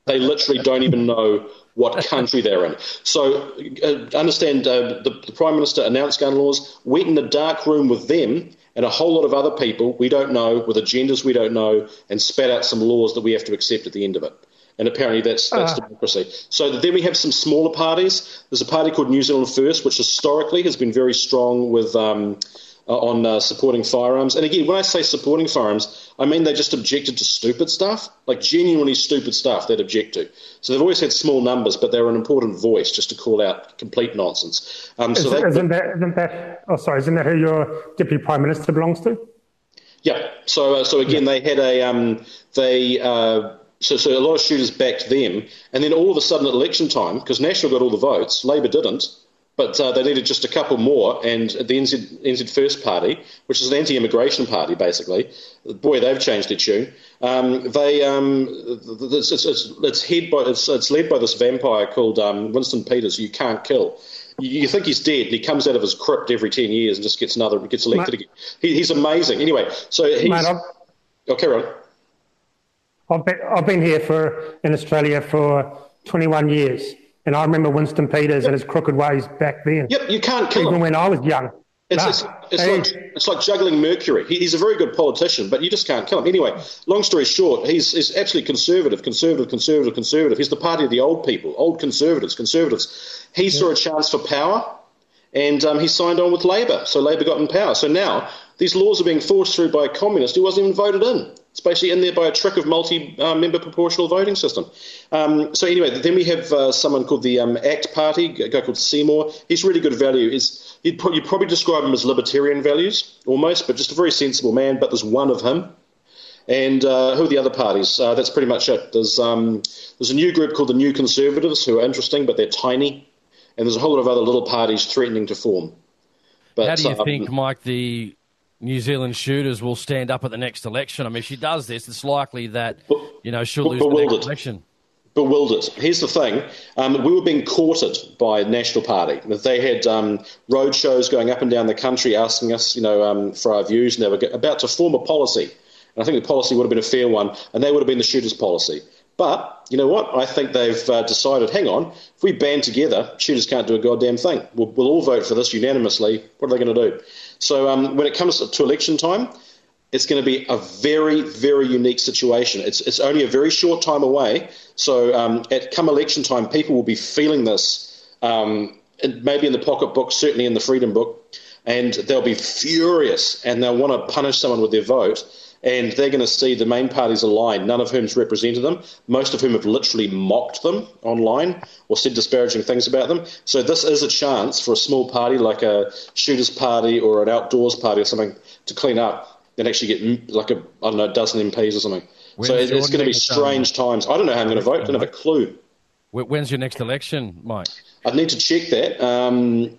They 0.05 0.19
literally 0.19 0.61
don't 0.61 0.83
even 0.83 1.05
know 1.05 1.49
what 1.79 2.05
country 2.07 2.41
they're 2.41 2.65
in. 2.65 2.75
So 3.03 3.53
uh, 3.81 4.17
understand 4.17 4.67
uh, 4.67 5.01
the, 5.01 5.21
the, 5.25 5.31
Prime 5.31 5.55
Minister 5.55 5.81
announced 5.81 6.19
gun 6.19 6.35
laws, 6.35 6.77
went 6.83 7.07
in 7.07 7.17
a 7.17 7.27
dark 7.27 7.65
room 7.65 7.87
with 7.87 8.09
them 8.09 8.49
and 8.75 8.85
a 8.85 8.89
whole 8.89 9.15
lot 9.15 9.23
of 9.23 9.33
other 9.33 9.51
people 9.51 9.95
we 9.97 10.09
don't 10.09 10.33
know, 10.33 10.63
with 10.67 10.75
agendas 10.75 11.23
we 11.23 11.31
don't 11.31 11.53
know, 11.53 11.87
and 12.09 12.21
spat 12.21 12.51
out 12.51 12.65
some 12.65 12.81
laws 12.81 13.13
that 13.15 13.21
we 13.21 13.31
have 13.31 13.45
to 13.45 13.53
accept 13.53 13.87
at 13.87 13.93
the 13.93 14.03
end 14.03 14.17
of 14.17 14.23
it. 14.23 14.33
And 14.77 14.87
apparently 14.89 15.21
that's 15.21 15.49
that's 15.49 15.73
uh. 15.73 15.75
democracy. 15.75 16.29
So 16.49 16.79
then 16.79 16.93
we 16.93 17.01
have 17.03 17.15
some 17.15 17.31
smaller 17.31 17.73
parties. 17.73 18.43
There's 18.49 18.61
a 18.61 18.65
party 18.65 18.91
called 18.91 19.09
New 19.09 19.23
Zealand 19.23 19.49
First, 19.49 19.85
which 19.85 19.97
historically 19.97 20.63
has 20.63 20.75
been 20.75 20.91
very 20.91 21.13
strong 21.13 21.71
with 21.71 21.95
um, 21.95 22.39
on 22.97 23.25
uh, 23.25 23.39
supporting 23.39 23.83
firearms. 23.83 24.35
And 24.35 24.45
again, 24.45 24.65
when 24.65 24.77
I 24.77 24.81
say 24.81 25.03
supporting 25.03 25.47
firearms, 25.47 26.11
I 26.17 26.25
mean 26.25 26.43
they 26.43 26.53
just 26.53 26.73
objected 26.73 27.17
to 27.17 27.23
stupid 27.23 27.69
stuff, 27.69 28.09
like 28.25 28.41
genuinely 28.41 28.95
stupid 28.95 29.35
stuff 29.35 29.67
they'd 29.67 29.79
object 29.79 30.15
to. 30.15 30.29
So 30.61 30.73
they've 30.73 30.81
always 30.81 30.99
had 30.99 31.13
small 31.13 31.41
numbers, 31.41 31.77
but 31.77 31.91
they're 31.91 32.09
an 32.09 32.15
important 32.15 32.59
voice 32.59 32.91
just 32.91 33.09
to 33.09 33.15
call 33.15 33.41
out 33.41 33.77
complete 33.77 34.15
nonsense. 34.15 34.91
Um, 34.97 35.15
so 35.15 35.27
Is, 35.27 35.55
not 35.55 35.69
that, 35.69 35.95
isn't 35.97 36.15
that, 36.15 36.63
oh 36.67 36.77
sorry, 36.77 36.99
isn't 36.99 37.15
that 37.15 37.25
who 37.25 37.37
your 37.37 37.83
deputy 37.97 38.23
prime 38.23 38.41
minister 38.41 38.71
belongs 38.71 39.01
to? 39.01 39.17
Yeah. 40.01 40.29
So, 40.45 40.75
uh, 40.75 40.83
so 40.83 40.99
again, 40.99 41.23
yeah. 41.23 41.33
they 41.33 41.41
had 41.41 41.59
a, 41.59 41.81
um, 41.83 42.25
they, 42.55 42.99
uh, 42.99 43.57
so, 43.81 43.97
so 43.97 44.17
a 44.17 44.19
lot 44.19 44.35
of 44.35 44.41
shooters 44.41 44.71
backed 44.71 45.09
them, 45.09 45.43
and 45.73 45.83
then 45.83 45.93
all 45.93 46.11
of 46.11 46.17
a 46.17 46.21
sudden 46.21 46.47
at 46.47 46.53
election 46.53 46.89
time, 46.89 47.19
because 47.19 47.39
National 47.39 47.71
got 47.71 47.81
all 47.81 47.89
the 47.89 47.97
votes, 47.97 48.43
Labor 48.43 48.67
didn't, 48.67 49.07
but 49.59 49.77
uh, 49.77 49.91
they 49.91 50.03
needed 50.03 50.25
just 50.25 50.45
a 50.45 50.47
couple 50.47 50.77
more, 50.77 51.19
and 51.25 51.49
the 51.49 51.77
NZ, 51.77 52.23
NZ 52.25 52.49
First 52.49 52.81
Party, 52.81 53.19
which 53.47 53.59
is 53.59 53.69
an 53.69 53.77
anti-immigration 53.77 54.45
party, 54.45 54.73
basically, 54.73 55.29
boy, 55.65 55.99
they've 55.99 56.17
changed 56.17 56.47
their 56.47 56.55
tune. 56.55 56.93
Um, 57.21 57.69
they, 57.71 58.01
um, 58.05 58.47
it's, 58.49 59.33
it's, 59.33 59.43
it's, 59.43 59.73
it's, 59.83 60.01
head 60.01 60.31
by, 60.31 60.43
it's, 60.47 60.69
it's 60.69 60.89
led 60.89 61.09
by 61.09 61.17
this 61.19 61.33
vampire 61.33 61.87
called 61.87 62.19
um, 62.19 62.53
Winston 62.53 62.85
Peters, 62.85 63.19
you 63.19 63.27
can't 63.27 63.61
kill. 63.65 63.99
You, 64.39 64.65
think 64.69 64.85
he's 64.85 65.01
dead, 65.01 65.23
and 65.25 65.33
he 65.33 65.39
comes 65.41 65.67
out 65.67 65.75
of 65.75 65.81
his 65.81 65.93
crypt 65.93 66.31
every 66.31 66.49
ten 66.49 66.71
years 66.71 66.95
and 66.95 67.03
just 67.03 67.19
gets 67.19 67.35
another, 67.35 67.59
gets 67.67 67.85
elected 67.85 68.13
Mate, 68.13 68.21
again. 68.21 68.33
He, 68.61 68.75
he's 68.75 68.91
amazing. 68.91 69.41
Anyway, 69.41 69.67
so 69.89 70.05
he's. 70.05 70.29
Mate, 70.29 70.45
oh, 71.27 71.35
carry 71.35 71.63
on. 71.63 71.73
I've 73.09 73.25
been, 73.25 73.39
I've 73.45 73.65
been 73.65 73.81
here 73.81 73.99
for 73.99 74.55
in 74.63 74.71
Australia 74.71 75.19
for 75.19 75.77
21 76.05 76.47
years. 76.47 76.93
And 77.29 77.35
I 77.35 77.43
remember 77.43 77.69
Winston 77.69 78.07
Peters 78.07 78.41
yep. 78.41 78.45
and 78.45 78.53
his 78.53 78.63
crooked 78.63 78.95
ways 78.95 79.27
back 79.39 79.63
then. 79.63 79.85
Yep, 79.87 80.09
you 80.09 80.19
can't 80.19 80.49
kill 80.49 80.63
even 80.63 80.73
him. 80.73 80.79
when 80.79 80.95
I 80.95 81.07
was 81.07 81.23
young. 81.23 81.51
It's, 81.91 82.03
no. 82.03 82.09
it's, 82.09 82.25
it's 82.49 82.63
hey. 82.63 82.77
like, 82.77 83.11
it's 83.15 83.27
like 83.27 83.39
juggling 83.41 83.79
Mercury. 83.79 84.25
He, 84.25 84.39
he's 84.39 84.55
a 84.55 84.57
very 84.57 84.75
good 84.77 84.95
politician, 84.95 85.47
but 85.47 85.61
you 85.61 85.69
just 85.69 85.85
can't 85.85 86.07
kill 86.07 86.17
him. 86.17 86.25
Anyway, 86.25 86.59
long 86.87 87.03
story 87.03 87.25
short, 87.25 87.67
he's, 87.67 87.91
he's 87.91 88.17
absolutely 88.17 88.47
conservative, 88.47 89.03
conservative, 89.03 89.47
conservative, 89.47 89.93
conservative. 89.93 90.39
He's 90.39 90.49
the 90.49 90.55
party 90.55 90.85
of 90.85 90.89
the 90.89 91.01
old 91.01 91.23
people, 91.23 91.53
old 91.55 91.79
conservatives, 91.79 92.33
conservatives. 92.33 93.27
He 93.35 93.43
yeah. 93.43 93.49
saw 93.51 93.71
a 93.73 93.75
chance 93.75 94.09
for 94.09 94.17
power, 94.17 94.65
and 95.31 95.63
um, 95.65 95.79
he 95.79 95.87
signed 95.87 96.19
on 96.19 96.31
with 96.31 96.45
Labor. 96.45 96.81
So 96.87 96.99
Labor 96.99 97.25
got 97.25 97.39
in 97.39 97.47
power. 97.47 97.75
So 97.75 97.87
now 97.87 98.27
these 98.57 98.73
laws 98.73 98.99
are 99.01 99.03
being 99.03 99.21
forced 99.21 99.55
through 99.55 99.71
by 99.71 99.85
a 99.85 99.89
communist 99.89 100.33
who 100.33 100.41
wasn't 100.41 100.63
even 100.63 100.75
voted 100.75 101.03
in. 101.03 101.35
It's 101.51 101.59
basically 101.59 101.91
in 101.91 102.01
there 102.01 102.13
by 102.13 102.27
a 102.27 102.31
trick 102.31 102.57
of 102.57 102.65
multi-member 102.65 103.57
uh, 103.57 103.61
proportional 103.61 104.07
voting 104.07 104.35
system. 104.35 104.65
Um, 105.11 105.55
so 105.55 105.67
anyway, 105.67 105.99
then 105.99 106.15
we 106.15 106.23
have 106.25 106.51
uh, 106.53 106.71
someone 106.71 107.05
called 107.05 107.23
the 107.23 107.39
um, 107.39 107.57
ACT 107.57 107.93
Party, 107.93 108.43
a 108.43 108.49
guy 108.49 108.61
called 108.61 108.77
Seymour. 108.77 109.33
He's 109.47 109.63
really 109.63 109.79
good 109.79 109.95
value. 109.95 110.29
Is 110.29 110.77
you'd, 110.83 111.01
you'd, 111.01 111.25
probably 111.25 111.47
describe 111.47 111.83
him 111.83 111.91
as 111.91 112.05
libertarian 112.05 112.61
values 112.61 113.19
almost, 113.25 113.65
but 113.65 113.75
just 113.75 113.91
a 113.91 113.95
very 113.95 114.11
sensible 114.11 114.51
man. 114.51 114.79
But 114.79 114.91
there's 114.91 115.03
one 115.03 115.31
of 115.31 115.41
him. 115.41 115.73
And 116.47 116.83
uh, 116.85 117.15
who 117.15 117.25
are 117.25 117.27
the 117.27 117.37
other 117.37 117.49
parties? 117.49 117.99
Uh, 117.99 118.15
that's 118.15 118.29
pretty 118.29 118.47
much 118.47 118.69
it. 118.69 118.91
There's 118.93 119.19
um, 119.19 119.61
there's 119.97 120.11
a 120.11 120.15
new 120.15 120.31
group 120.31 120.53
called 120.53 120.69
the 120.69 120.73
New 120.73 120.93
Conservatives 120.93 121.65
who 121.65 121.79
are 121.79 121.85
interesting, 121.85 122.25
but 122.25 122.37
they're 122.37 122.47
tiny. 122.49 123.07
And 123.57 123.67
there's 123.67 123.75
a 123.75 123.79
whole 123.79 123.95
lot 123.95 123.99
of 123.99 124.07
other 124.07 124.21
little 124.21 124.45
parties 124.45 124.85
threatening 124.85 125.27
to 125.27 125.35
form. 125.35 125.73
But, 126.55 126.69
How 126.69 126.75
do 126.75 126.83
you 126.83 126.89
um, 126.89 127.05
think, 127.05 127.29
Mike, 127.29 127.61
the 127.63 128.15
New 128.61 128.79
Zealand 128.81 129.15
shooters 129.15 129.61
will 129.61 129.75
stand 129.75 130.11
up 130.11 130.25
at 130.25 130.31
the 130.31 130.37
next 130.37 130.65
election. 130.65 131.05
I 131.05 131.09
mean, 131.09 131.17
if 131.17 131.25
she 131.25 131.37
does 131.37 131.67
this, 131.67 131.87
it's 131.87 132.03
likely 132.03 132.47
that 132.47 132.79
you 133.23 133.31
know 133.31 133.43
she'll 133.43 133.69
lose 133.69 133.79
bewildered. 133.79 134.09
the 134.09 134.15
next 134.15 134.25
election. 134.25 134.63
Bewildered. 135.13 135.63
Here's 135.75 136.01
the 136.01 136.07
thing: 136.07 136.43
um, 136.77 137.03
we 137.03 137.13
were 137.13 137.21
being 137.21 137.45
courted 137.45 137.97
by 138.17 138.43
the 138.43 138.49
National 138.49 138.83
Party. 138.83 139.21
They 139.35 139.61
had 139.61 139.87
um, 139.87 140.23
road 140.49 140.75
shows 140.75 141.07
going 141.09 141.29
up 141.29 141.41
and 141.41 141.49
down 141.49 141.67
the 141.67 141.73
country, 141.73 142.15
asking 142.15 142.53
us, 142.53 142.75
you 142.75 142.81
know, 142.81 143.03
um, 143.03 143.33
for 143.33 143.53
our 143.53 143.63
views, 143.63 143.97
and 143.97 144.05
they 144.05 144.09
were 144.09 144.33
about 144.33 144.59
to 144.59 144.67
form 144.67 144.93
a 144.93 144.99
policy. 144.99 145.51
And 145.95 146.03
I 146.03 146.05
think 146.05 146.21
the 146.21 146.27
policy 146.27 146.55
would 146.55 146.63
have 146.63 146.69
been 146.69 146.79
a 146.79 146.81
fair 146.81 147.07
one, 147.07 147.35
and 147.53 147.63
they 147.63 147.71
would 147.71 147.79
have 147.79 147.87
been 147.87 147.97
the 147.97 148.03
shooters' 148.03 148.33
policy. 148.33 148.81
But 149.19 149.67
you 149.69 149.77
know 149.77 149.87
what? 149.87 150.15
I 150.15 150.25
think 150.25 150.53
they've 150.53 150.89
uh, 150.89 151.01
decided, 151.01 151.49
hang 151.49 151.67
on, 151.67 151.91
if 151.91 152.23
we 152.23 152.31
band 152.31 152.63
together, 152.63 153.13
shooters 153.17 153.45
can't 153.45 153.67
do 153.67 153.75
a 153.75 153.79
goddamn 153.79 154.15
thing. 154.15 154.41
We'll, 154.55 154.67
we'll 154.67 154.87
all 154.87 155.01
vote 155.01 155.25
for 155.25 155.35
this 155.35 155.53
unanimously. 155.53 156.23
What 156.37 156.47
are 156.47 156.57
they 156.57 156.63
going 156.63 156.73
to 156.73 156.89
do? 156.91 156.99
So 157.39 157.69
um, 157.69 157.95
when 157.95 158.05
it 158.05 158.13
comes 158.13 158.39
to 158.47 158.63
election 158.63 158.97
time, 158.97 159.29
it's 159.91 160.05
going 160.05 160.21
to 160.21 160.25
be 160.25 160.45
a 160.49 160.57
very, 160.57 161.21
very 161.21 161.67
unique 161.67 161.99
situation. 161.99 162.61
It's, 162.61 162.81
it's 162.81 162.99
only 162.99 163.23
a 163.23 163.27
very 163.27 163.49
short 163.49 163.81
time 163.81 164.03
away. 164.03 164.49
So 164.75 165.15
um, 165.17 165.45
at 165.49 165.71
come 165.71 165.89
election 165.89 166.21
time, 166.21 166.47
people 166.47 166.75
will 166.75 166.83
be 166.83 166.95
feeling 166.95 167.43
this, 167.43 168.07
um, 168.21 168.77
maybe 169.23 169.47
in 169.47 169.53
the 169.53 169.59
pocketbook, 169.59 170.11
certainly 170.11 170.45
in 170.45 170.53
the 170.53 170.59
Freedom 170.59 170.93
Book, 170.93 171.35
and 171.65 171.93
they'll 171.93 172.21
be 172.21 172.35
furious 172.35 173.43
and 173.43 173.63
they'll 173.63 173.77
want 173.77 173.93
to 173.93 174.13
punish 174.13 174.37
someone 174.37 174.61
with 174.61 174.71
their 174.71 174.83
vote. 174.83 175.25
And 175.61 175.91
they're 175.91 176.09
going 176.09 176.21
to 176.21 176.27
see 176.27 176.55
the 176.55 176.65
main 176.65 176.87
parties 176.87 177.21
aligned, 177.21 177.67
none 177.67 177.81
of 177.81 177.91
whom's 177.91 178.15
represented 178.15 178.63
them, 178.63 178.81
most 179.07 179.33
of 179.33 179.41
whom 179.41 179.51
have 179.53 179.65
literally 179.65 180.07
mocked 180.07 180.63
them 180.63 180.87
online 181.01 181.61
or 181.89 181.97
said 181.97 182.13
disparaging 182.13 182.61
things 182.61 182.87
about 182.87 183.09
them. 183.09 183.25
So 183.43 183.61
this 183.61 183.83
is 183.83 184.01
a 184.01 184.07
chance 184.07 184.61
for 184.63 184.73
a 184.73 184.77
small 184.77 185.09
party 185.09 185.37
like 185.37 185.61
a 185.61 185.91
shooters 186.13 186.49
party 186.49 186.99
or 186.99 187.21
an 187.21 187.27
outdoors 187.27 187.75
party 187.75 187.99
or 187.99 188.05
something 188.05 188.35
to 188.67 188.73
clean 188.73 188.97
up 188.97 189.43
and 189.57 189.67
actually 189.67 189.87
get 189.87 190.29
like 190.29 190.49
a 190.49 190.55
I 190.55 190.89
don't 190.89 190.97
know 190.97 191.09
a 191.09 191.13
dozen 191.13 191.51
MPs 191.51 191.75
or 191.75 191.81
something. 191.81 192.07
When's 192.37 192.47
so 192.47 192.55
it's 192.55 192.89
going 192.89 192.99
to 192.99 193.05
be 193.05 193.13
strange 193.13 193.77
um, 193.77 193.85
times. 193.85 194.07
I 194.07 194.15
don't 194.15 194.25
know 194.25 194.33
how 194.33 194.41
I'm 194.41 194.47
going 194.47 194.57
to 194.57 194.63
vote. 194.63 194.81
I 194.81 194.85
don't 194.85 194.93
have 194.93 195.03
a 195.03 195.07
clue. 195.07 195.57
When's 196.11 196.49
your 196.49 196.57
next 196.57 196.79
election, 196.79 197.41
Mike? 197.43 197.67
I'd 198.05 198.15
need 198.15 198.29
to 198.29 198.37
check 198.37 198.69
that. 198.69 199.03
Um, 199.03 199.77